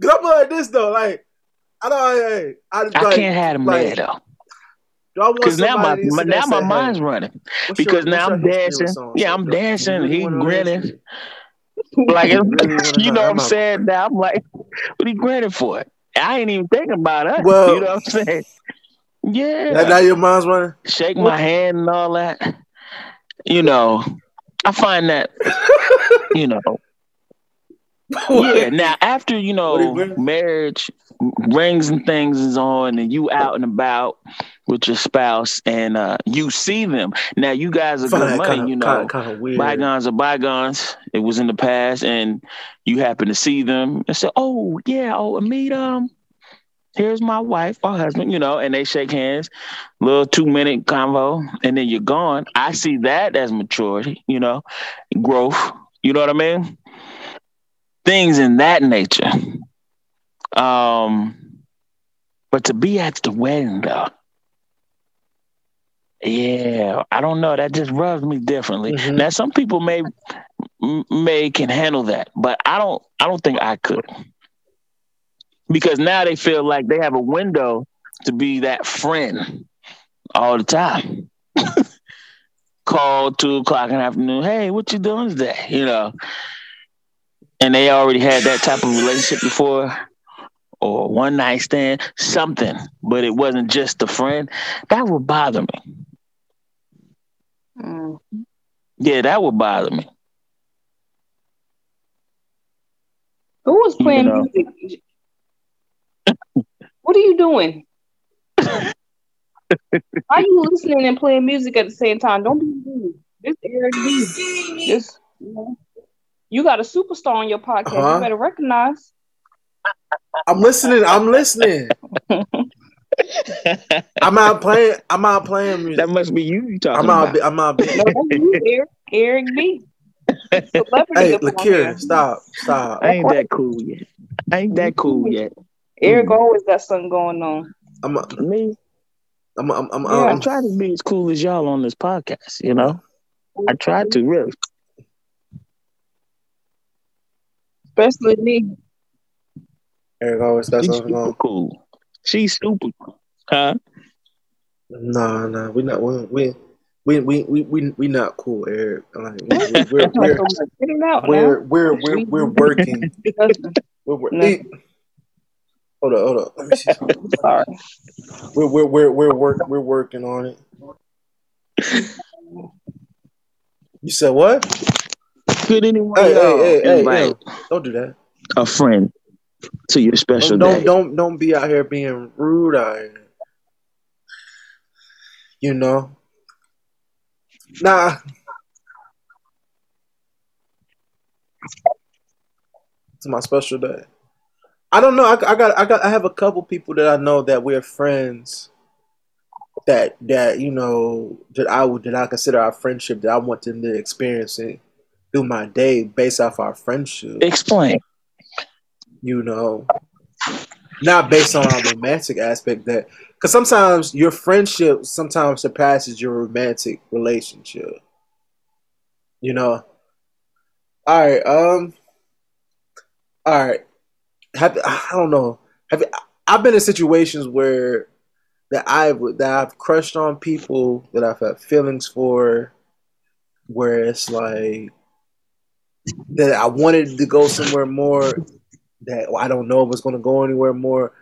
Cause 0.01 0.11
I'm 0.17 0.23
like 0.23 0.49
this 0.49 0.69
though, 0.69 0.91
like 0.91 1.25
I 1.81 1.89
don't, 1.89 1.99
I, 1.99 2.53
I, 2.71 2.81
I 2.95 3.01
like, 3.03 3.15
can't 3.15 3.35
have 3.35 3.53
them 3.53 3.65
like, 3.65 3.87
there 3.87 3.95
though. 4.07 4.19
Do 5.15 5.21
I 5.21 5.25
want 5.25 5.37
Because 5.41 5.59
now 5.59 5.75
my, 5.77 5.95
my 5.95 6.23
now 6.23 6.45
my 6.45 6.61
mind's 6.61 6.99
hey, 6.99 7.03
running. 7.05 7.41
Because 7.75 8.05
your- 8.05 8.15
now 8.15 8.29
I'm 8.29 8.41
dancing. 8.41 8.87
with 8.87 8.97
Yeah, 9.15 9.33
I'm? 9.33 9.49
Dancing. 9.49 10.07
He 10.07 10.25
grinning. 10.25 10.99
Like 11.97 12.31
You 12.31 12.43
know? 12.43 12.51
what 12.51 13.17
I'm 13.17 13.31
I'm 13.31 13.39
saying? 13.39 13.85
Now 13.85 14.05
I'm 14.05 14.13
like, 14.13 14.43
what 14.51 15.07
he 15.07 15.13
grinning 15.13 15.49
for? 15.49 15.83
I 16.15 16.39
ain't 16.39 16.49
even 16.49 16.67
thinking 16.67 16.91
about 16.91 17.27
us. 17.27 17.41
Well- 17.43 17.75
you 17.75 17.81
know 17.81 17.95
what 17.95 18.15
I'm 18.15 18.25
saying? 18.25 18.43
Yeah. 19.23 19.71
Now, 19.71 19.87
now 19.87 19.97
your 19.97 20.15
mind's 20.15 20.45
running. 20.45 20.73
Shake 20.85 21.17
my 21.17 21.37
hand 21.37 21.79
and 21.79 21.89
all 21.89 22.13
that. 22.13 22.39
You 23.45 23.63
know, 23.63 24.03
I 24.65 24.71
find 24.71 25.09
that, 25.09 25.31
you 26.35 26.47
know, 26.47 26.61
yeah. 28.29 28.69
Now 28.69 28.95
after 29.01 29.37
you 29.37 29.53
What 29.55 29.77
do 29.77 29.83
you 29.83 30.05
know 30.05 30.15
marriage 30.17 30.89
rings 31.49 31.89
and 31.89 32.05
things 32.05 32.39
is 32.39 32.57
on, 32.57 32.97
and 32.97 33.11
you 33.11 33.29
out 33.31 33.55
and 33.55 33.63
about 33.63 34.17
with 34.67 34.87
your 34.87 34.97
spouse, 34.97 35.61
and 35.65 35.95
uh 35.97 36.17
you 36.25 36.49
see 36.49 36.85
them. 36.85 37.13
Now 37.37 37.51
you 37.51 37.69
guys 37.69 38.03
are 38.03 38.09
good 38.09 38.37
money, 38.37 38.49
kind 38.49 38.61
of 38.61 38.69
you 38.69 38.75
know. 38.75 38.85
kind 38.85 39.01
of 39.03 39.07
kind 39.09 39.31
of 39.31 39.39
weird. 39.39 39.57
Bygones 39.57 40.07
are 40.07 40.11
bygones. 40.11 40.97
It 41.13 41.19
was 41.19 41.39
in 41.39 41.47
the 41.47 41.53
past, 41.53 42.03
and 42.03 42.43
you 42.85 42.99
happen 42.99 43.27
to 43.27 43.35
see 43.35 43.63
them 43.63 44.03
and 44.07 44.17
say, 44.17 44.29
"Oh 44.35 44.79
yeah, 44.85 45.15
oh 45.15 45.39
meet 45.41 45.71
um, 45.71 46.09
here's 46.95 47.21
my 47.21 47.39
wife 47.39 47.79
or 47.83 47.97
husband," 47.97 48.31
you 48.31 48.39
know, 48.39 48.59
and 48.59 48.73
they 48.73 48.83
shake 48.83 49.11
hands, 49.11 49.49
little 49.99 50.25
two 50.25 50.45
minute 50.45 50.85
convo, 50.85 51.45
and 51.63 51.77
then 51.77 51.87
you're 51.87 52.01
gone. 52.01 52.45
I 52.55 52.71
see 52.73 52.97
that 52.99 53.35
as 53.35 53.51
maturity, 53.51 54.23
you 54.27 54.39
know, 54.39 54.63
growth. 55.21 55.71
You 56.03 56.13
know 56.13 56.21
what 56.21 56.29
I 56.29 56.33
mean? 56.33 56.77
Things 58.05 58.39
in 58.39 58.57
that 58.57 58.81
nature. 58.81 59.29
Um, 60.55 61.63
but 62.51 62.65
to 62.65 62.73
be 62.73 62.99
at 62.99 63.15
the 63.23 63.31
wedding 63.31 63.81
though. 63.81 64.07
Yeah, 66.23 67.03
I 67.11 67.21
don't 67.21 67.39
know. 67.39 67.55
That 67.55 67.71
just 67.71 67.91
rubs 67.91 68.23
me 68.23 68.39
differently. 68.39 68.91
Mhm. 68.93 69.15
Now, 69.15 69.29
some 69.29 69.51
people 69.51 69.79
may 69.79 70.03
may 71.09 71.49
can 71.49 71.69
handle 71.69 72.03
that, 72.03 72.29
but 72.35 72.59
I 72.65 72.77
don't. 72.77 73.01
I 73.19 73.27
don't 73.27 73.41
think 73.41 73.61
I 73.61 73.77
could 73.77 74.05
because 75.71 75.99
now 75.99 76.23
they 76.25 76.35
feel 76.35 76.63
like 76.65 76.87
they 76.87 76.97
have 76.99 77.13
a 77.15 77.19
window 77.21 77.85
to 78.25 78.31
be 78.33 78.61
that 78.61 78.85
friend 78.85 79.65
all 80.33 80.57
the 80.57 80.63
time. 80.63 81.29
Call 82.85 83.31
two 83.31 83.57
o'clock 83.57 83.89
in 83.91 83.97
the 83.97 84.01
afternoon. 84.01 84.43
Hey, 84.43 84.71
what 84.71 84.91
you 84.91 84.99
doing 84.99 85.29
today? 85.29 85.67
You 85.69 85.85
know, 85.85 86.13
and 87.59 87.73
they 87.73 87.89
already 87.89 88.19
had 88.19 88.43
that 88.45 88.61
type 88.61 88.83
of 88.83 88.89
relationship 88.95 89.41
before, 89.41 89.95
or 90.81 91.09
one 91.09 91.37
night 91.37 91.59
stand, 91.61 92.01
something. 92.17 92.75
But 93.01 93.23
it 93.23 93.35
wasn't 93.35 93.69
just 93.71 94.01
a 94.01 94.07
friend. 94.07 94.49
That 94.89 95.07
would 95.07 95.25
bother 95.27 95.61
me. 95.61 95.93
Mm. 97.77 98.17
Yeah, 98.97 99.21
that 99.21 99.41
would 99.41 99.57
bother 99.57 99.91
me. 99.91 100.07
Who 103.65 103.73
was 103.73 103.95
You 103.99 104.23
playing 104.23 104.23
know. 104.23 104.47
music? 104.53 105.01
What 107.09 107.15
are 107.15 107.21
you 107.21 107.37
doing? 107.37 107.87
Why 110.27 110.39
you 110.41 110.63
listening 110.69 111.07
and 111.07 111.17
playing 111.17 111.43
music 111.43 111.75
at 111.75 111.85
the 111.85 111.91
same 111.91 112.19
time? 112.19 112.43
Don't 112.43 112.59
be 112.59 112.67
rude. 112.85 113.15
This 113.41 113.55
Eric 113.65 113.93
B. 113.93 114.25
This 114.85 115.17
you, 115.39 115.53
know, 115.55 115.75
you 116.51 116.61
got 116.61 116.79
a 116.79 116.83
superstar 116.83 117.33
on 117.33 117.49
your 117.49 117.57
podcast. 117.57 117.97
Uh-huh. 117.97 118.13
You 118.13 118.21
better 118.21 118.35
recognize. 118.35 119.11
I'm 120.45 120.59
listening. 120.59 121.03
I'm 121.03 121.31
listening. 121.31 121.89
I'm 124.21 124.37
out 124.37 124.61
playing. 124.61 124.97
I'm 125.09 125.25
out 125.25 125.45
playing 125.45 125.85
music. 125.85 125.97
That 125.97 126.09
must 126.09 126.31
be 126.31 126.43
you 126.43 126.67
you 126.67 126.77
talking 126.77 126.99
I'm 126.99 127.09
out. 127.09 127.35
about. 127.35 127.43
I'm 127.43 127.59
out. 127.59 127.79
No, 127.79 127.85
that's 127.87 128.05
you, 128.29 128.61
Eric. 128.67 128.89
Eric 129.11 129.45
B. 129.55 129.81
Celebrity 130.53 131.13
Hey, 131.15 131.33
up 131.33 131.41
Lakira, 131.41 131.63
here. 131.63 131.97
stop, 131.97 132.43
stop. 132.53 132.99
I 133.01 133.13
ain't 133.13 133.29
that 133.29 133.49
cool 133.49 133.81
yet. 133.81 134.03
I 134.51 134.59
ain't 134.59 134.75
that 134.75 134.95
cool 134.95 135.27
yet. 135.27 135.53
Eric 136.01 136.27
hmm. 136.27 136.31
always 136.33 136.63
got 136.63 136.81
something 136.81 137.09
going 137.09 137.41
on. 137.41 137.73
I'm. 138.03 138.17
a- 138.17 138.41
Me, 138.41 138.75
I'm. 139.57 139.71
I'm. 139.71 139.89
I'm. 139.91 140.03
Yeah, 140.03 140.09
I 140.09 140.31
I'm 140.31 140.39
try 140.39 140.61
to 140.61 140.77
be 140.77 140.93
as 140.93 141.01
cool 141.01 141.29
as 141.29 141.41
y'all 141.43 141.67
on 141.67 141.81
this 141.81 141.95
podcast. 141.95 142.63
You 142.63 142.73
know, 142.73 143.01
I 143.67 143.73
try 143.73 144.05
to 144.05 144.23
really. 144.23 144.53
Especially 147.87 148.35
me. 148.37 148.77
Eric 150.21 150.41
always 150.41 150.69
got 150.69 150.83
She's 150.83 150.95
something 150.95 151.13
super 151.13 151.27
on. 151.27 151.33
cool. 151.33 151.87
She's 152.25 152.57
super 152.57 152.87
cool. 153.01 153.19
Huh? 153.49 153.75
No, 154.89 155.47
no, 155.47 155.71
we 155.71 155.83
not. 155.83 156.01
We 156.01 156.25
we 156.25 156.55
we 157.05 157.19
we 157.19 157.43
we 157.43 157.61
we, 157.61 157.89
we 157.91 158.07
not 158.07 158.37
cool, 158.37 158.67
Eric. 158.67 159.03
Like, 159.15 159.41
we, 159.41 159.47
we're 159.47 159.57
That's 159.73 159.91
why 159.91 160.07
we're 160.13 160.31
I'm 160.33 160.37
like, 160.37 160.69
Get 160.79 160.89
him 160.89 161.03
out 161.03 161.27
we're 161.27 161.59
we're 161.61 161.93
we're, 161.93 162.25
we're 162.25 162.45
working. 162.45 163.11
We're, 164.05 164.15
we're, 164.15 164.29
No. 164.31 164.41
Hey, 164.41 164.63
hold 166.01 166.13
up, 166.13 166.19
hold 166.19 166.37
up. 166.39 166.53
Let 166.57 166.67
me 166.67 166.75
see 166.75 166.93
something. 166.93 167.29
Sorry. 167.41 167.65
We're 168.55 168.67
we're 168.67 168.85
we're 168.85 169.11
we're 169.11 169.33
work 169.33 169.67
we're 169.67 169.79
working 169.79 170.23
on 170.23 170.45
it. 170.47 170.59
You 174.01 174.11
said 174.11 174.29
what? 174.29 174.63
Could 175.63 175.85
anyone 175.85 176.19
Hey, 176.19 176.33
y'all 176.33 176.57
hey, 176.57 176.81
hey, 176.83 177.03
hey, 177.03 177.33
Don't 177.69 177.83
do 177.83 177.91
that. 177.91 178.15
a 178.57 178.65
friend 178.65 179.11
to 179.89 180.01
your 180.01 180.15
special 180.15 180.57
Don't, 180.57 180.59
don't 180.59 180.79
day? 180.79 180.83
don't 180.85 181.15
don't 181.15 181.37
be 181.37 181.53
out 181.55 181.69
here 181.69 181.83
being 181.83 182.31
rude 182.35 182.75
out 182.75 182.97
here. 182.97 183.27
You 185.59 185.73
know. 185.73 186.15
Nah. 187.81 188.15
It's 193.17 193.27
my 193.27 193.41
special 193.41 193.77
day. 193.79 194.05
I 194.91 195.01
don't 195.01 195.15
know. 195.15 195.25
I, 195.25 195.33
I 195.33 195.55
got 195.55 195.77
I 195.77 195.85
got 195.85 196.03
I 196.03 196.09
have 196.09 196.25
a 196.25 196.29
couple 196.29 196.63
people 196.63 196.95
that 196.95 197.07
I 197.07 197.17
know 197.21 197.41
that 197.43 197.63
we're 197.63 197.81
friends. 197.81 198.69
That 199.87 200.17
that 200.21 200.59
you 200.59 200.71
know 200.71 201.37
that 201.55 201.67
I 201.67 201.85
would 201.85 202.03
that 202.03 202.15
I 202.15 202.27
consider 202.27 202.59
our 202.59 202.71
friendship 202.71 203.21
that 203.21 203.29
I 203.29 203.37
want 203.37 203.61
them 203.61 203.81
to 203.81 203.93
experience 203.93 204.59
it 204.59 204.79
through 205.31 205.45
my 205.45 205.67
day 205.67 206.03
based 206.03 206.39
off 206.39 206.59
our 206.59 206.75
friendship. 206.75 207.37
Explain. 207.41 207.99
you 209.21 209.43
know, 209.43 209.85
not 211.01 211.29
based 211.29 211.55
on 211.55 211.65
a 211.65 211.89
romantic 211.93 212.37
aspect 212.37 212.85
that 212.85 213.07
because 213.35 213.51
sometimes 213.51 214.13
your 214.13 214.31
friendship 214.31 215.05
sometimes 215.05 215.61
surpasses 215.61 216.19
your 216.19 216.33
romantic 216.33 217.01
relationship. 217.11 217.89
You 219.41 219.53
know. 219.53 219.85
All 221.07 221.19
right. 221.27 221.45
Um. 221.45 221.93
All 223.45 223.67
right. 223.67 223.85
Have 224.55 224.77
I 224.83 225.09
don't 225.11 225.29
know. 225.29 225.59
Have 225.91 226.03
I've 226.47 226.63
been 226.63 226.73
in 226.73 226.79
situations 226.79 227.47
where 227.47 228.07
that 228.71 228.83
I've 228.87 229.19
that 229.37 229.51
I've 229.51 229.77
crushed 229.77 230.15
on 230.15 230.37
people 230.37 231.07
that 231.13 231.23
I've 231.23 231.39
had 231.39 231.59
feelings 231.59 232.07
for, 232.07 232.73
where 233.67 234.03
it's 234.03 234.29
like 234.29 234.89
that 236.35 236.53
I 236.53 236.65
wanted 236.65 237.17
to 237.17 237.25
go 237.25 237.47
somewhere 237.47 237.85
more 237.85 238.31
that 239.01 239.33
I 239.37 239.47
don't 239.47 239.67
know 239.67 239.87
if 239.87 239.91
it's 239.91 240.01
going 240.01 240.15
to 240.15 240.21
go 240.21 240.43
anywhere 240.43 240.73
more, 240.73 241.13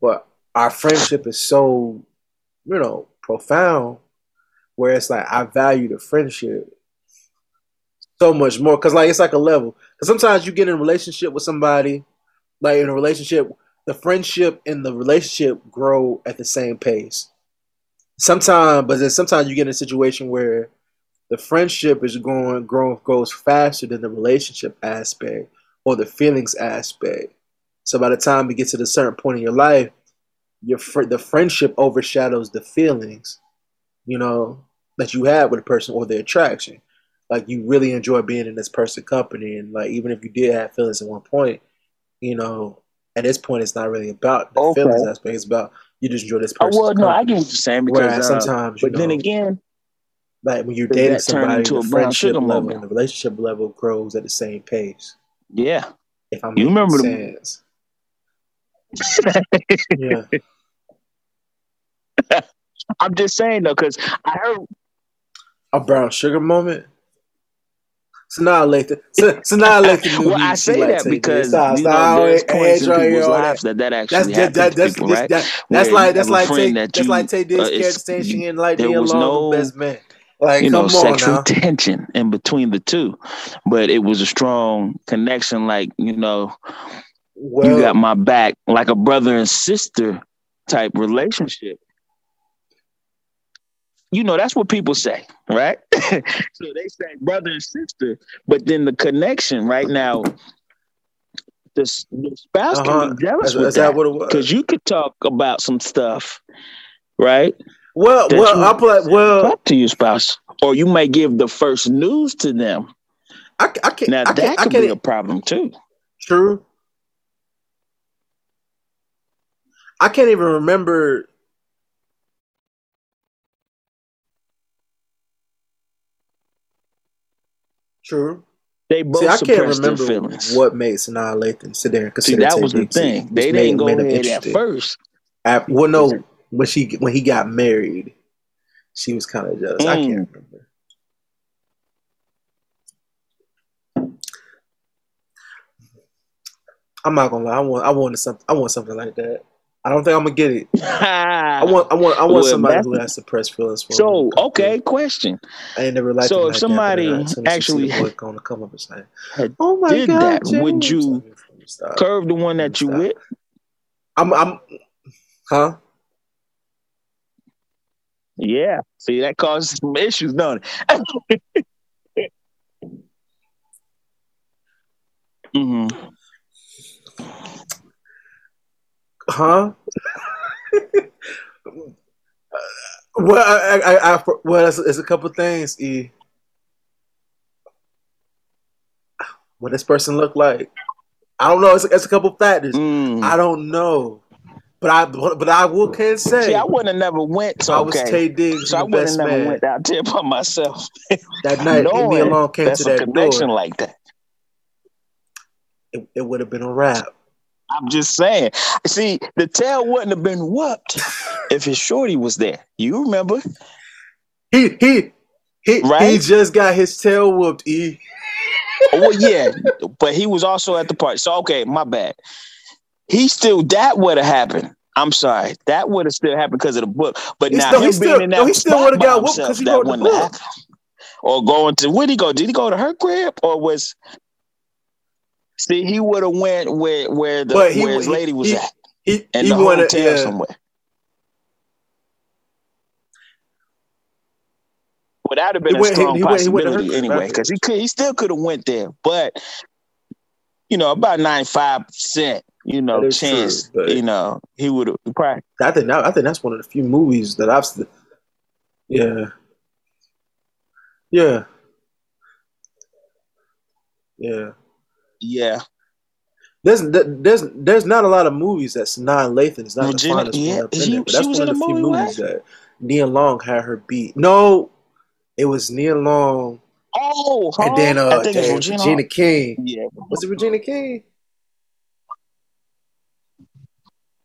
but 0.00 0.26
our 0.54 0.70
friendship 0.70 1.26
is 1.26 1.38
so, 1.38 2.02
you 2.64 2.78
know, 2.78 3.08
profound 3.22 3.98
where 4.76 4.94
it's 4.94 5.10
like 5.10 5.26
I 5.30 5.44
value 5.44 5.88
the 5.88 5.98
friendship 5.98 6.74
so 8.18 8.34
much 8.34 8.58
more 8.60 8.76
because 8.76 8.94
like 8.94 9.08
it's 9.08 9.18
like 9.18 9.32
a 9.32 9.38
level. 9.38 9.76
Because 9.96 10.08
sometimes 10.08 10.46
you 10.46 10.52
get 10.52 10.68
in 10.68 10.74
a 10.74 10.78
relationship 10.78 11.32
with 11.32 11.42
somebody, 11.42 12.04
like 12.60 12.78
in 12.78 12.88
a 12.88 12.94
relationship, 12.94 13.50
the 13.86 13.94
friendship 13.94 14.60
and 14.66 14.84
the 14.84 14.94
relationship 14.94 15.60
grow 15.70 16.22
at 16.26 16.36
the 16.36 16.44
same 16.44 16.78
pace. 16.78 17.28
Sometimes, 18.18 18.86
but 18.86 18.98
then 18.98 19.10
sometimes 19.10 19.48
you 19.48 19.54
get 19.54 19.62
in 19.62 19.68
a 19.68 19.74
situation 19.74 20.28
where 20.28 20.68
the 21.30 21.38
friendship 21.38 22.04
is 22.04 22.16
going 22.16 22.66
growing 22.66 23.00
goes 23.04 23.32
faster 23.32 23.86
than 23.86 24.02
the 24.02 24.10
relationship 24.10 24.76
aspect 24.82 25.50
or 25.84 25.96
the 25.96 26.04
feelings 26.04 26.54
aspect. 26.56 27.32
So 27.84 27.98
by 27.98 28.10
the 28.10 28.16
time 28.16 28.50
you 28.50 28.56
get 28.56 28.68
to 28.68 28.76
the 28.76 28.86
certain 28.86 29.14
point 29.14 29.38
in 29.38 29.42
your 29.42 29.52
life, 29.52 29.90
your 30.62 30.78
fr- 30.78 31.04
the 31.04 31.18
friendship 31.18 31.72
overshadows 31.78 32.50
the 32.50 32.60
feelings, 32.60 33.40
you 34.04 34.18
know, 34.18 34.64
that 34.98 35.14
you 35.14 35.24
have 35.24 35.50
with 35.50 35.60
a 35.60 35.64
person 35.64 35.94
or 35.94 36.04
the 36.04 36.18
attraction. 36.18 36.82
Like 37.30 37.48
you 37.48 37.66
really 37.66 37.92
enjoy 37.92 38.22
being 38.22 38.46
in 38.46 38.56
this 38.56 38.68
person's 38.68 39.06
company, 39.06 39.56
and 39.56 39.72
like 39.72 39.90
even 39.90 40.10
if 40.10 40.22
you 40.24 40.30
did 40.30 40.52
have 40.52 40.74
feelings 40.74 41.00
at 41.00 41.08
one 41.08 41.22
point, 41.22 41.62
you 42.20 42.34
know, 42.34 42.82
at 43.16 43.24
this 43.24 43.38
point 43.38 43.62
it's 43.62 43.74
not 43.74 43.90
really 43.90 44.10
about 44.10 44.54
the 44.54 44.60
Okay. 44.60 44.80
feelings 44.82 45.06
aspect. 45.06 45.34
It's 45.34 45.44
about 45.44 45.72
you 46.00 46.08
just 46.08 46.24
enjoy 46.24 46.38
this 46.38 46.54
Oh, 46.60 46.68
well, 46.70 46.94
no, 46.94 47.08
I 47.08 47.18
company. 47.24 47.34
get 47.34 47.34
what 47.40 47.52
you're 47.52 47.56
saying 47.56 47.84
Whereas 47.86 48.12
because, 48.16 48.30
uh, 48.30 48.40
sometimes, 48.40 48.82
you 48.82 48.90
but 48.90 48.98
then 48.98 49.10
again, 49.10 49.60
like 50.44 50.64
when 50.64 50.76
you're 50.76 50.86
dating 50.88 51.18
somebody, 51.18 51.64
the 51.64 51.76
a 51.76 51.82
friendship 51.82 52.34
level 52.34 52.46
moment? 52.46 52.74
and 52.74 52.82
the 52.84 52.88
relationship 52.88 53.38
level 53.38 53.68
grows 53.70 54.14
at 54.14 54.22
the 54.22 54.28
same 54.30 54.62
pace. 54.62 55.16
yeah, 55.52 55.84
If 56.30 56.44
I'm 56.44 56.56
You 56.56 56.66
remember 56.66 56.98
the- 56.98 57.38
sense. 57.42 57.62
yeah. 59.98 60.22
I'm 63.00 63.14
just 63.14 63.36
saying 63.36 63.62
though, 63.62 63.74
because 63.74 63.96
I 64.24 64.32
heard 64.42 64.58
A 65.72 65.80
brown 65.80 66.10
sugar 66.10 66.40
moment. 66.40 66.86
Sanaa 68.30 68.64
Lathan. 68.72 69.00
Sanaa 69.42 69.82
Lathan 69.84 70.18
knew 70.20 70.28
well, 70.28 70.38
he- 70.38 70.44
I 70.44 70.54
say 70.54 70.78
that 70.80 71.04
because 71.04 71.50
Diggs. 71.50 71.50
Stop, 71.50 71.78
you 71.78 71.84
know 71.84 72.26
there's 72.26 72.44
points 72.44 72.82
in 72.82 72.94
people's 72.94 73.26
that. 73.26 73.30
lives 73.30 73.62
that 73.62 73.78
that 73.78 73.92
actually 73.92 74.32
that, 74.32 74.34
happened 74.34 74.54
that, 74.54 74.76
that's 74.76 74.94
people, 74.94 75.08
right? 75.08 75.28
that, 75.28 75.62
that's 75.68 75.90
like 75.90 76.14
that's 76.14 76.28
like 76.28 76.48
Taye, 76.48 76.74
that 76.74 76.92
that's 76.92 77.08
like 77.08 77.26
Taye 77.26 77.48
Diggs' 77.48 77.60
uh, 77.60 77.70
character 77.70 78.24
she 78.24 78.38
didn't 78.38 78.56
like 78.58 78.78
there 78.78 79.00
was 79.00 79.12
no- 79.12 79.50
the 79.50 79.56
best 79.56 79.76
man. 79.76 79.98
Like, 80.42 80.62
you 80.64 80.70
know, 80.70 80.88
sexual 80.88 81.34
now. 81.34 81.42
tension 81.42 82.06
in 82.14 82.30
between 82.30 82.70
the 82.70 82.80
two, 82.80 83.18
but 83.66 83.90
it 83.90 83.98
was 83.98 84.22
a 84.22 84.26
strong 84.26 84.94
connection. 85.06 85.66
Like 85.66 85.90
you 85.98 86.16
know, 86.16 86.54
Well, 87.34 87.68
you 87.68 87.82
got 87.82 87.94
my 87.94 88.14
back, 88.14 88.54
like 88.66 88.88
a 88.88 88.94
brother 88.94 89.36
and 89.36 89.46
sister 89.46 90.22
type 90.66 90.92
relationship. 90.94 91.78
You 94.12 94.24
know, 94.24 94.36
that's 94.36 94.56
what 94.56 94.68
people 94.68 94.94
say, 94.94 95.24
right? 95.48 95.78
so 95.94 96.66
they 96.74 96.88
say 96.88 97.14
brother 97.20 97.50
and 97.50 97.62
sister, 97.62 98.18
but 98.48 98.66
then 98.66 98.84
the 98.84 98.92
connection 98.92 99.66
right 99.66 99.86
now, 99.86 100.24
the, 101.74 102.04
the 102.10 102.36
spouse 102.36 102.78
uh-huh. 102.78 103.08
can 103.08 103.16
be 103.16 103.24
jealous 103.24 103.50
Is, 103.50 103.54
with 103.54 103.68
is 103.68 103.74
that 103.76 103.82
that 103.82 103.94
what 103.94 104.06
it 104.06 104.18
because 104.18 104.50
you 104.50 104.64
could 104.64 104.84
talk 104.84 105.14
about 105.24 105.60
some 105.60 105.78
stuff, 105.78 106.42
right? 107.18 107.54
Well, 107.94 108.28
well, 108.30 108.64
I 108.64 108.78
play. 108.78 109.00
Well, 109.04 109.42
Talk 109.42 109.64
to 109.64 109.76
your 109.76 109.88
spouse, 109.88 110.38
or 110.62 110.74
you 110.74 110.86
may 110.86 111.08
give 111.08 111.38
the 111.38 111.48
first 111.48 111.88
news 111.88 112.34
to 112.36 112.52
them. 112.52 112.92
I, 113.58 113.66
I 113.84 113.90
can't. 113.90 114.10
Now 114.10 114.22
I 114.22 114.32
that 114.32 114.36
can't. 114.36 114.58
Could 114.58 114.72
can't. 114.72 114.84
be 114.84 114.90
a 114.90 114.96
problem 114.96 115.42
too. 115.42 115.72
True. 116.20 116.64
I 120.00 120.08
can't 120.08 120.28
even 120.28 120.46
remember. 120.46 121.28
True. 128.10 128.42
They 128.88 129.02
both 129.02 129.20
See, 129.22 129.28
I 129.28 129.36
can't 129.36 129.68
remember 129.76 130.04
feelings. 130.04 130.52
what 130.52 130.74
made 130.74 130.96
Sanaa 130.96 131.40
Lathan 131.40 131.76
sit 131.76 131.92
there 131.92 132.06
and 132.12 132.24
See, 132.24 132.34
that 132.34 132.60
was 132.60 132.72
the 132.72 132.86
thing. 132.86 133.28
They 133.32 133.52
made- 133.52 133.66
didn't 133.66 133.76
go 133.76 133.84
made 133.86 134.00
ahead 134.00 134.26
at 134.26 134.44
first. 134.52 134.98
At- 135.44 135.68
well, 135.68 135.88
no, 135.88 136.24
when 136.50 136.66
she 136.66 136.96
when 136.98 137.12
he 137.12 137.20
got 137.20 137.48
married, 137.48 138.14
she 138.92 139.12
was 139.12 139.26
kind 139.26 139.46
of 139.46 139.60
jealous. 139.60 139.86
I 139.86 139.96
Mm. 139.96 140.06
can't 140.08 140.28
remember. 140.32 140.68
I'm 147.04 147.14
not 147.14 147.30
gonna 147.30 147.44
lie. 147.44 147.56
I 147.56 147.60
want. 147.60 147.84
I 147.84 147.90
wanted 147.90 148.18
something. 148.18 148.44
I 148.48 148.52
want 148.52 148.70
something 148.72 148.96
like 148.96 149.14
that. 149.14 149.42
I 149.84 149.88
don't 149.90 150.04
think 150.04 150.14
I'm 150.14 150.24
gonna 150.24 150.34
get 150.34 150.50
it. 150.52 150.68
I 150.82 151.64
want. 151.64 151.90
I 151.90 151.94
want. 151.94 152.18
I 152.18 152.24
want 152.24 152.32
Well, 152.34 152.44
somebody 152.44 152.82
who 152.82 152.94
has 152.94 153.14
suppressed 153.14 153.54
feelings 153.54 153.82
for. 153.82 153.94
so 153.94 154.24
me. 154.24 154.30
okay, 154.36 154.78
question. 154.80 155.40
I 155.78 155.84
ain't 155.84 155.94
never 155.94 156.12
liked. 156.12 156.28
So 156.28 156.46
if 156.46 156.48
like 156.54 156.56
somebody 156.56 157.06
that, 157.06 157.14
uh, 157.14 157.20
as 157.22 157.32
soon 157.32 157.46
as 157.46 157.56
you 157.56 157.62
see 157.62 157.92
actually 157.92 158.10
gonna 158.16 158.40
come 158.40 158.62
up 158.62 158.70
and 158.72 158.80
say, 158.80 159.02
"Oh 159.58 159.78
my 159.78 159.88
did 159.90 160.08
God, 160.08 160.20
that, 160.20 160.60
would 160.62 160.88
you 160.88 161.22
Stop. 161.66 161.96
Curve 161.96 162.26
the 162.28 162.34
one 162.34 162.58
that 162.58 162.80
you 162.80 162.88
Stop. 162.88 162.98
with? 162.98 163.12
I'm. 164.16 164.34
I'm. 164.34 164.60
Huh? 165.48 165.76
Yeah. 168.36 168.80
See, 168.98 169.20
that 169.20 169.36
causes 169.36 169.78
some 169.80 169.96
issues, 169.96 170.34
don't 170.34 170.62
it? 170.88 171.42
hmm 175.54 175.88
Huh? 179.30 179.72
well, 183.16 183.44
I, 183.46 183.80
I, 183.84 183.94
I, 183.94 184.14
I 184.16 184.22
well, 184.44 184.66
it's, 184.66 184.78
it's 184.78 184.98
a 184.98 185.04
couple 185.04 185.28
things. 185.30 185.80
E. 185.80 186.10
What 189.58 189.72
this 189.72 189.84
person 189.84 190.16
look 190.16 190.34
like? 190.34 190.70
I 191.38 191.48
don't 191.48 191.60
know. 191.60 191.74
It's, 191.74 191.84
it's 191.84 192.04
a 192.04 192.08
couple 192.08 192.34
factors. 192.36 192.74
Mm. 192.74 193.22
I 193.22 193.36
don't 193.36 193.70
know, 193.70 194.22
but 194.80 194.90
I 194.90 195.04
but, 195.04 195.38
but 195.38 195.48
I 195.48 195.66
will 195.66 195.90
can 195.90 196.18
say 196.18 196.42
See, 196.46 196.54
I 196.54 196.64
wouldn't 196.64 196.88
have 196.88 196.96
never 196.96 197.22
went. 197.22 197.62
So 197.62 197.74
I 197.74 197.80
was 197.80 197.96
okay. 197.96 198.28
Taye 198.28 198.34
Diggs, 198.36 198.70
so 198.70 198.78
I 198.78 198.82
wouldn't 198.82 199.04
best 199.04 199.18
have 199.18 199.28
never 199.28 199.38
man. 199.38 199.48
went 199.48 199.64
out 199.64 199.84
there 199.84 200.02
by 200.02 200.22
myself. 200.22 200.88
That 201.44 201.64
night, 201.64 201.84
knowing 201.84 202.10
Nia 202.10 202.24
Long 202.24 202.50
came 202.52 202.66
That's 202.66 202.84
to 202.84 202.90
a 202.94 202.98
that 202.98 203.04
connection 203.04 203.48
door. 203.48 203.56
like 203.56 203.76
that. 203.78 203.96
It, 205.92 206.08
it 206.14 206.22
would 206.22 206.40
have 206.40 206.50
been 206.50 206.62
a 206.62 206.72
wrap. 206.72 207.06
I'm 207.70 207.88
just 207.88 208.16
saying. 208.16 208.50
See, 208.86 209.18
the 209.36 209.46
tail 209.46 209.86
wouldn't 209.86 210.10
have 210.10 210.22
been 210.22 210.40
whooped 210.50 210.98
if 211.50 211.64
his 211.64 211.78
shorty 211.78 212.16
was 212.16 212.36
there. 212.36 212.58
You 212.78 213.04
remember? 213.04 213.40
He 214.50 214.76
he 214.80 215.12
he 215.62 215.80
right? 215.82 216.10
he 216.10 216.18
just 216.18 216.52
got 216.52 216.74
his 216.74 216.96
tail 216.98 217.32
whooped. 217.32 217.66
E. 217.66 218.00
well, 218.92 219.12
yeah, 219.12 219.50
but 219.98 220.14
he 220.14 220.26
was 220.26 220.42
also 220.42 220.76
at 220.76 220.88
the 220.88 220.94
party. 220.94 221.18
So 221.18 221.34
okay, 221.38 221.64
my 221.64 221.84
bad. 221.84 222.14
He 223.08 223.28
still 223.28 223.62
that 223.64 223.98
would 223.98 224.16
have 224.18 224.26
happened. 224.26 224.74
I'm 224.96 225.12
sorry, 225.12 225.54
that 225.66 225.88
would 225.88 226.06
have 226.06 226.12
still 226.12 226.36
happened 226.36 226.58
because 226.58 226.76
of 226.76 226.80
the 226.82 226.86
book. 226.88 227.16
But 227.38 227.52
now 227.52 227.68
still- 227.68 227.82
him 227.82 227.92
still- 227.92 228.18
being 228.18 228.22
in 228.24 228.30
that 228.30 228.36
no, 228.38 228.46
he 228.46 228.54
still 228.54 228.82
would've 228.84 228.98
by 228.98 229.06
got 229.06 229.22
whooped 229.22 229.36
'cause 229.36 229.58
himself, 229.58 229.58
he 229.58 229.70
wrote 229.70 229.86
the 229.86 230.04
have 230.20 230.32
book. 230.32 230.40
Or 231.22 231.44
going 231.44 231.76
to 231.76 231.88
where 231.90 231.98
would 231.98 232.10
he 232.10 232.16
go? 232.16 232.32
Did 232.32 232.46
he 232.46 232.52
go 232.52 232.70
to 232.70 232.76
her 232.76 232.94
crib 232.94 233.34
or 233.42 233.60
was? 233.60 233.94
See, 235.60 235.84
he 235.84 236.00
would 236.00 236.22
have 236.22 236.32
went 236.34 236.72
where 236.74 237.10
where 237.10 237.44
the 237.44 237.52
But 237.52 237.72
he 237.72 237.82
where 237.84 237.94
his 237.94 238.06
he- 238.06 238.12
lady 238.12 238.32
was 238.32 238.48
he- 238.48 238.56
at 238.56 238.72
He 239.02 239.14
in 239.34 239.44
he 239.44 239.48
the 239.50 239.56
wanted 239.58 239.82
hotel 239.92 240.00
yeah. 240.16 240.16
somewhere. 240.16 240.56
Well, 245.24 245.36
that'd 245.36 245.56
have 245.56 245.62
been 245.62 245.76
He 245.76 245.80
a 245.90 245.94
strong 245.94 246.16
he 246.16 246.24
went- 246.24 246.40
he 246.40 246.48
possibility 246.48 246.94
anyway, 246.96 247.28
because 247.28 247.50
he 247.50 247.58
could 247.58 247.76
he 247.78 247.86
still 247.86 248.14
could 248.14 248.30
have 248.30 248.38
went 248.40 248.64
there, 248.64 248.88
but 249.04 249.38
you 250.70 250.78
know, 250.78 250.92
about 250.92 251.20
ninety 251.20 251.44
five 251.44 251.86
percent, 251.86 252.42
you 252.64 252.80
know, 252.80 253.10
chance, 253.10 253.68
true, 253.68 253.86
you 253.88 254.02
know, 254.02 254.40
he 254.56 254.70
would 254.70 254.88
have 254.88 254.96
probably. 255.14 255.42
I 255.60 255.70
think 255.72 255.88
that, 255.88 256.04
I 256.06 256.10
think 256.10 256.24
that's 256.24 256.42
one 256.42 256.54
of 256.54 256.62
the 256.62 256.68
few 256.68 256.84
movies 256.84 257.36
that 257.36 257.50
I've. 257.50 257.64
Yeah. 258.88 259.26
Yeah. 261.10 261.44
Yeah. 264.18 264.50
Yeah, 265.20 265.60
There's 266.64 266.82
there's 266.82 267.44
there's 267.54 267.84
not 267.86 268.04
a 268.04 268.08
lot 268.08 268.26
of 268.26 268.32
movies 268.32 268.74
that 268.74 268.84
Sanaa 268.84 269.28
Lathan 269.32 269.66
is 269.66 269.76
not 269.76 269.92
Regina- 269.92 270.14
the 270.24 270.32
finest 270.32 270.38
yeah, 270.38 270.54
one 270.56 270.64
up 270.64 270.72
in 270.74 270.80
she- 270.80 270.90
there, 270.92 271.02
but 271.04 271.12
that's 271.12 271.28
was 271.28 271.38
one 271.38 271.48
of 271.48 271.54
the 271.54 271.60
the 271.60 271.66
few 271.66 271.74
movie, 271.74 271.98
movies 271.98 272.16
that 272.16 272.42
Nia 272.80 273.06
Long 273.06 273.40
had 273.40 273.62
her 273.64 273.76
beat. 273.88 274.16
No, 274.16 274.70
it 275.36 275.44
was 275.44 275.70
Nia 275.70 275.94
Long 275.94 276.60
Oh, 276.94 277.52
and 277.60 277.76
then 277.76 277.98
uh, 277.98 278.08
I 278.08 278.22
think 278.24 278.36
it's 278.36 278.48
Regina. 278.52 278.78
Regina 278.78 279.04
King. 279.04 279.56
Yeah, 279.64 279.84
Was 280.10 280.24
it 280.24 280.28
Regina 280.30 280.58
King? 280.58 281.04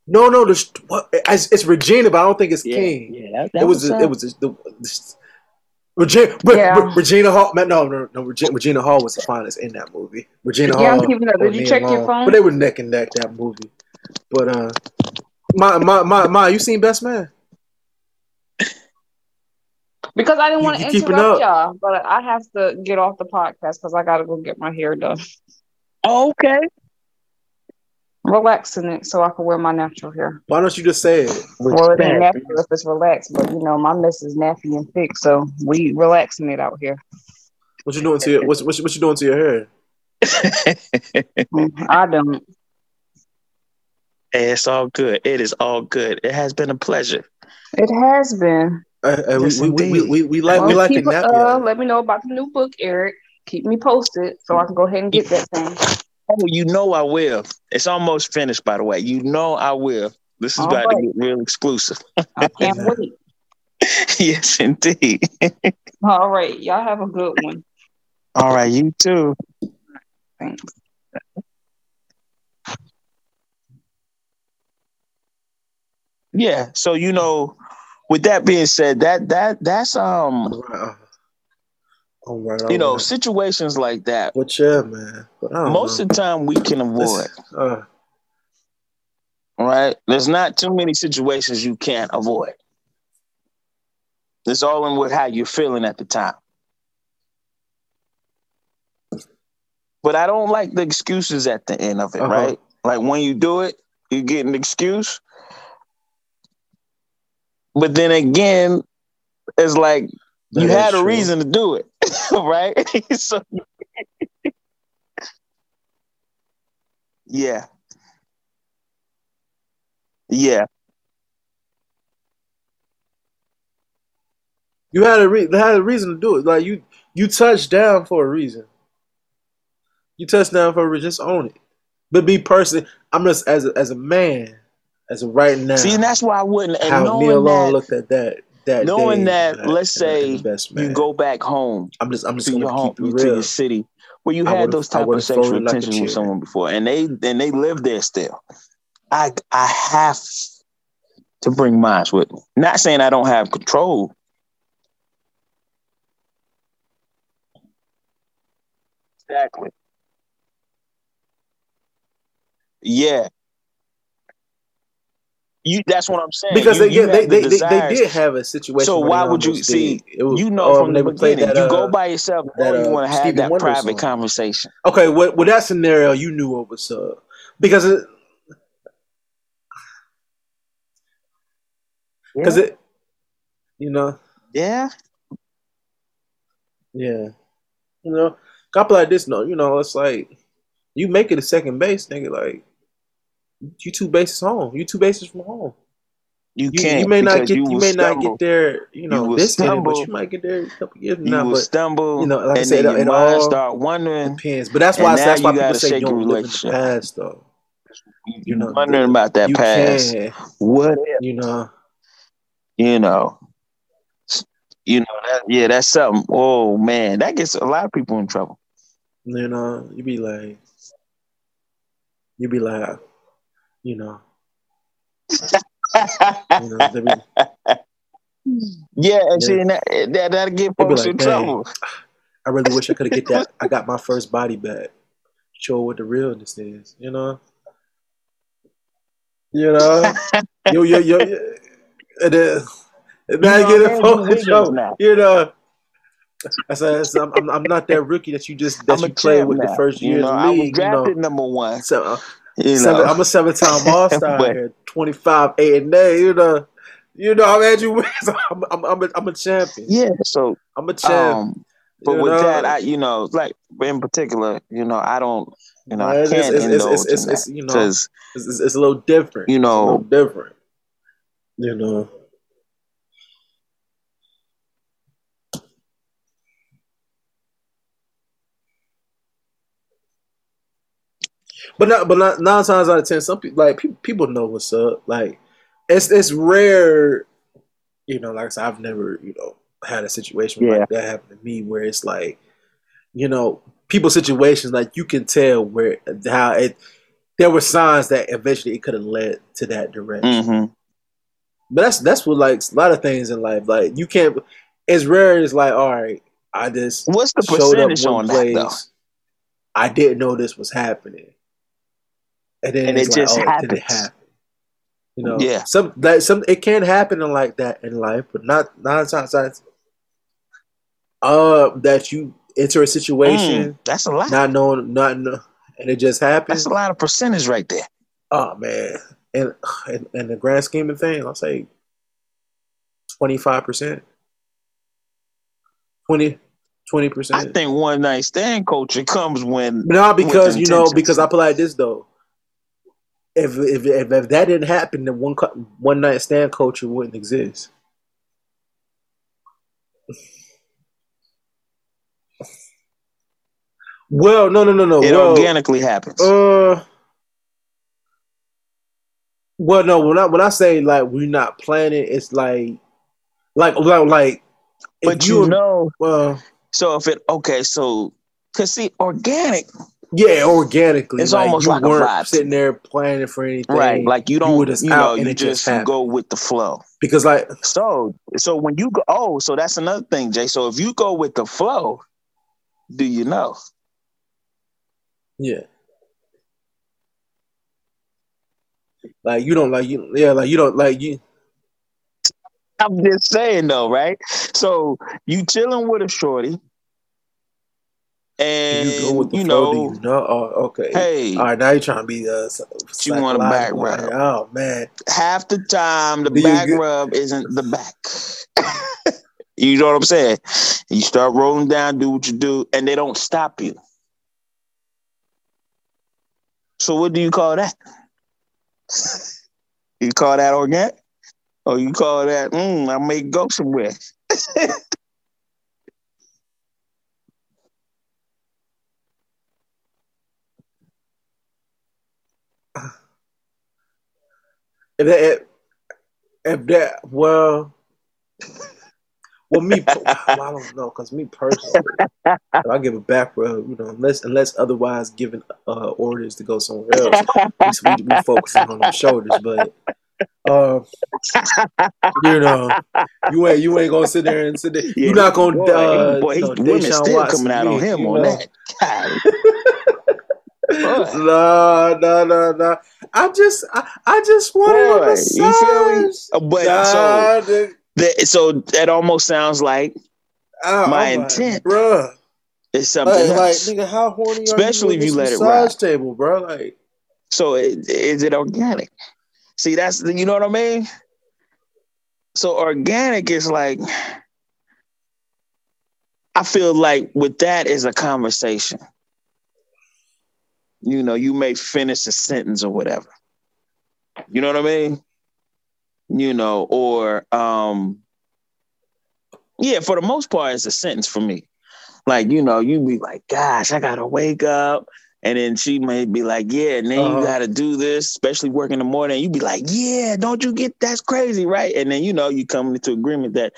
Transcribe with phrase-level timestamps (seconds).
[0.08, 3.14] No, no, the, what, it's, it's Regina, but I don't think it's yeah, King.
[3.14, 3.30] yeah.
[3.44, 4.90] That, that it was, uh, it was the, the
[5.98, 6.78] Regina, Yeah.
[6.78, 7.52] Re- Regina Hall.
[7.56, 8.22] No, no, no.
[8.24, 10.28] Regina, Regina Hall was the finest in that movie.
[10.44, 11.40] Regina Yeah, I'm keeping up.
[11.40, 12.26] Did you Nia check your phone?
[12.26, 13.70] But they were neck and neck that movie.
[14.30, 14.72] But uh,
[15.54, 17.30] my my my my, you seen Best Man?
[20.16, 23.26] Because I didn't want to keeping interrupt y'all, but I have to get off the
[23.26, 25.18] podcast because I got to go get my hair done.
[26.06, 26.60] okay.
[28.26, 30.42] Relaxing it so I can wear my natural hair.
[30.48, 31.46] Why don't you just say it?
[31.60, 34.92] Well, it ain't natural if it's relaxed, but you know, my miss is nappy and
[34.94, 36.98] thick, so we relaxing it out here.
[37.84, 39.68] What you doing to your what's, what, you- what you doing to your hair?
[41.54, 42.44] Mm, I don't.
[44.32, 45.22] Hey, it's all good.
[45.24, 46.20] It is all good.
[46.24, 47.26] It has been a pleasure.
[47.78, 48.84] It has been.
[49.04, 51.24] Uh, uh, Yes, we, we, we, we, we like we like a keep, nappy.
[51.26, 53.16] uh, let me know about the new book, Eric.
[53.46, 55.78] Keep me posted so I can go ahead and get that thing.
[56.30, 57.44] Oh, you know I will.
[57.72, 59.00] It's almost finished, by the way.
[59.00, 60.12] You know I will.
[60.40, 61.98] This is All about to get real exclusive.
[62.36, 63.14] I can't wait.
[64.20, 65.22] yes, indeed.
[66.04, 67.64] All right, y'all have a good one.
[68.34, 69.36] All right, you too.
[70.40, 70.64] Thanks.
[76.34, 76.72] Yeah.
[76.74, 77.56] So you know,
[78.10, 80.96] with that being said, that that that's um Right.
[82.26, 83.02] All right, you know right.
[83.02, 84.34] situations like that.
[84.34, 85.28] But yeah, man.
[85.42, 86.04] But Most know.
[86.04, 87.28] of the time we can avoid.
[87.56, 87.82] Uh,
[89.58, 89.96] Right?
[90.08, 92.54] There's not too many situations you can't avoid.
[94.46, 96.34] It's all in with how you're feeling at the time.
[100.04, 102.32] But I don't like the excuses at the end of it, Uh-huh.
[102.32, 102.60] right?
[102.84, 103.76] Like when you do it,
[104.12, 105.20] you get an excuse.
[107.74, 108.82] But then again,
[109.58, 110.10] it's like
[110.52, 111.04] you had a true.
[111.08, 111.90] reason to do it,
[112.32, 112.74] right?
[113.14, 113.42] so
[117.26, 117.66] yeah.
[120.30, 120.66] Yeah.
[124.92, 126.46] You had a re- had a reason to do it.
[126.46, 126.84] Like you,
[127.14, 128.66] you touched down for a reason.
[130.18, 131.08] You touched down for a reason.
[131.08, 131.58] Just own it.
[132.12, 132.88] But be person.
[133.12, 134.56] I'm just as a, as a man,
[135.10, 135.76] as of right now.
[135.76, 136.82] See, and that's why I wouldn't.
[136.82, 138.38] And how Nia Long looked at that.
[138.66, 142.58] That knowing that, and let's say you go back home I'm just I'm just to
[142.58, 143.86] your home to your city
[144.24, 147.04] where you I had those type of sexual folded like with someone before, and they
[147.06, 148.44] and they live there still.
[149.12, 150.20] I I have
[151.42, 152.40] to bring mine with me.
[152.56, 154.12] Not saying I don't have control.
[159.30, 159.70] Exactly.
[162.82, 163.30] Yeah.
[165.66, 165.82] You.
[165.88, 166.54] That's what I'm saying.
[166.54, 168.86] Because You- they, you yeah, they, the they, they, they did have a situation.
[168.86, 170.02] So why would you see?
[170.20, 172.46] was- You know oh, from the they beginning, that, you go uh, by yourself.
[172.58, 173.98] that, or you uh, want to have that Wonder private song.
[173.98, 174.72] conversation.
[174.86, 177.24] Okay, with, with that scenario, you knew what was up
[177.60, 178.06] because it
[182.36, 182.78] because it
[183.80, 184.20] you know
[184.54, 184.90] Yeah,
[186.94, 187.30] yeah
[188.04, 188.36] you know
[188.74, 190.38] couple like this no you know it's like
[190.96, 192.66] you make it a second base nigga like
[193.80, 195.74] you two bases home you two bases from home
[196.58, 197.00] you, you, can't.
[197.02, 199.84] you may not get you, will may not get there you know will this minute,
[199.84, 202.28] but you might get there a couple years from You now will but stumble, you
[202.28, 204.36] know, like I and said, then it mind all start wondering.
[204.38, 206.34] depends but that's why that's why you people gotta say you don't live in the
[206.36, 206.72] relationship.
[206.72, 207.44] past though
[208.28, 210.14] You, you know, wondering about that you past.
[210.14, 211.22] can What if?
[211.22, 211.70] you know
[212.78, 213.40] You know.
[214.86, 215.42] You know that.
[215.48, 216.26] Yeah, that's something.
[216.30, 218.60] Oh man, that gets a lot of people in trouble.
[219.24, 220.60] You know, you be like,
[222.38, 223.00] you be like,
[223.86, 224.20] you know,
[225.30, 227.22] you know, be,
[228.96, 229.48] yeah, and Yeah.
[229.48, 229.84] see, that,
[230.14, 231.68] that that'll get folks like, in trouble.
[232.48, 233.48] I really wish I could have get that.
[233.62, 234.90] I got my first body back.
[235.54, 237.40] Show what the realness is, you know.
[239.52, 240.14] You know,
[240.72, 241.40] yo, yo, yo, yo.
[242.22, 242.62] and then
[243.30, 244.70] and now You know, get for Wiggins Joe.
[244.72, 244.96] now.
[245.00, 245.52] You know,
[246.70, 249.16] I said I'm, I'm, I'm not that rookie that you just that I'm you a
[249.16, 249.68] played with now.
[249.68, 250.18] the first year.
[250.18, 250.76] you know, in the I was league.
[250.76, 251.82] You drafted know, number one.
[251.84, 252.18] so uh,
[252.58, 256.20] You seven, know, I'm a seven time All Star here, 25, 8 and 8.
[256.20, 256.68] You know,
[257.16, 258.30] you know, I'm Andrew Wiggins.
[258.52, 259.88] I'm, I'm, I'm, a, I'm a champion.
[259.90, 260.10] yeah.
[260.24, 261.36] So, I'm a champ.
[261.38, 261.66] um,
[262.04, 262.44] but you with know?
[262.44, 265.50] that, I, you know, like in particular, you know, I don't,
[265.88, 268.10] you know, I It's- can't it's- it's- indulge it's- it's- in it's, you know, It's,
[268.36, 269.50] it's, it's a little different.
[269.50, 270.56] You know- little different.
[271.58, 272.10] You know.
[281.78, 284.46] But not, but not, nine times out of ten, some people like people, people know
[284.46, 285.04] what's up.
[285.08, 285.40] Like
[285.90, 287.26] it's it's rare,
[288.08, 288.32] you know.
[288.32, 290.78] Like I said, I've never you know had a situation Yeah.
[290.80, 292.40] like that happen to me where it's like,
[293.14, 296.78] you know, people situations like you can tell where how it.
[297.38, 300.44] There were signs that eventually it could have led to that direction.
[300.46, 300.72] Mhm.
[301.70, 303.68] But that's that's what like a lot of things in life.
[303.68, 304.38] Like you can't.
[304.88, 305.40] It's rare.
[305.44, 306.24] It's like all right.
[306.54, 308.56] I just what's the showed up percentage one on that place.
[308.56, 308.70] though?
[309.76, 311.34] I didn't know this was happening,
[312.66, 313.80] and then And it like, just oh, it it happens.
[313.84, 314.12] happen.
[315.16, 315.64] You know, Yeah.
[315.64, 319.46] Some like some it can happen like that in life, but not nine times out.
[319.46, 319.62] of-
[321.22, 324.30] Uh, that you enter a situation Mm, that's a lot.
[324.30, 325.40] not knowing, not know,
[325.80, 326.64] and it just happens.
[326.64, 327.88] That's a lot of percentage right there.
[328.32, 328.98] Oh man,
[329.34, 329.56] and
[329.88, 331.66] and, in the grand scheme of things, I'll say
[333.18, 334.04] twenty five percent,
[336.08, 336.38] 20
[337.10, 337.48] percent.
[337.48, 341.38] I think one night stand culture comes when Not because you know, because I put
[341.38, 342.06] like this though.
[343.36, 345.36] If if if, if that didn't happen, then one
[345.80, 347.70] one night stand culture wouldn't exist.
[354.10, 355.04] Well, no, no, no, no.
[355.04, 356.22] it well, organically happens.
[356.22, 356.84] Uh,
[359.58, 360.00] well, no.
[360.08, 362.78] When I when I say like we're not planning, it's like,
[363.56, 364.44] like, like, like.
[365.02, 366.42] but you know, well,
[366.72, 368.14] so if it okay, so
[368.56, 369.66] cause see, organic
[370.16, 371.24] Yeah, organically.
[371.24, 372.28] It's almost you like a weren't vibe.
[372.28, 373.76] sitting there planning for anything.
[373.76, 374.06] right.
[374.06, 376.82] Like you don't, just you, know, you just just go with the flow.
[377.02, 380.48] because like So, so when you go, oh, so that's another thing, Jay.
[380.48, 382.02] So if you go with the flow,
[382.96, 383.56] do you know?
[385.38, 385.62] yeah.
[389.24, 391.20] Like you don't like you yeah, like you don't like you
[392.80, 394.18] I'm just saying though, right?
[394.54, 396.60] So you chilling with a shorty,
[398.38, 400.00] and you go with the you know, you?
[400.10, 400.90] Oh, okay.
[400.92, 402.50] hey, All right, now you're trying to be uh
[403.06, 404.10] You want a back rub.
[404.12, 404.88] Oh man.
[405.08, 407.96] half the time the Do back rub isn't the back.
[409.58, 410.38] you know what I'm saying?
[410.90, 413.76] You start rolling down, do what you do, and they don't stop you.
[416.80, 417.76] So what do you call that?
[420.02, 420.94] You call that organic?
[421.66, 423.94] Or you call that, mm, I may go somewhere.
[434.98, 435.48] If that
[436.46, 437.74] if, that well
[439.50, 441.82] well me well, I don't know because me personally
[442.30, 446.44] if I give a back rub you know unless unless otherwise given uh, orders to
[446.44, 447.22] go somewhere else
[447.84, 449.74] we, we, focusing on our shoulders but
[450.50, 450.80] uh,
[452.24, 452.72] you know
[453.32, 455.72] you ain't you ain't gonna sit there and sit there Yeah, you're not gonna boy,
[455.74, 458.38] uh, boy, you know, women Deshaun still Watson coming out on him on know.
[458.38, 458.48] that.
[460.70, 462.78] No, no, no, no.
[463.16, 465.42] I just, I, I just wanted a Boy, me?
[465.42, 466.30] massage.
[466.34, 467.74] Uh, But so Nah, nigga.
[467.96, 469.96] that, so that almost sounds like
[470.64, 472.14] Oh, my I'm intent bruh.
[472.74, 475.02] it's something Like, like, nigga, how horny are Especially you?
[475.02, 475.70] if you let it ride.
[475.72, 476.42] table, bro.
[476.42, 476.78] Like,
[477.32, 478.90] So it, is it organic?
[479.58, 480.88] See, that's you know what I mean.
[482.36, 483.80] So organic is like,
[486.36, 488.80] I feel like with that is a conversation.
[490.86, 493.10] You know, you may finish a sentence or whatever.
[494.32, 495.04] You know what I mean?
[496.10, 498.04] You know, or um,
[499.60, 501.48] yeah, for the most part, it's a sentence for me.
[502.08, 504.88] Like, you know, you be like, gosh, I gotta wake up.
[505.24, 507.18] And then she may be like, yeah, and then Uh-huh.
[507.18, 509.24] you gotta do this, especially work in the morning.
[509.24, 511.76] You be like, yeah, don't you get that's crazy, right?
[511.76, 513.54] And then you know you come into agreement that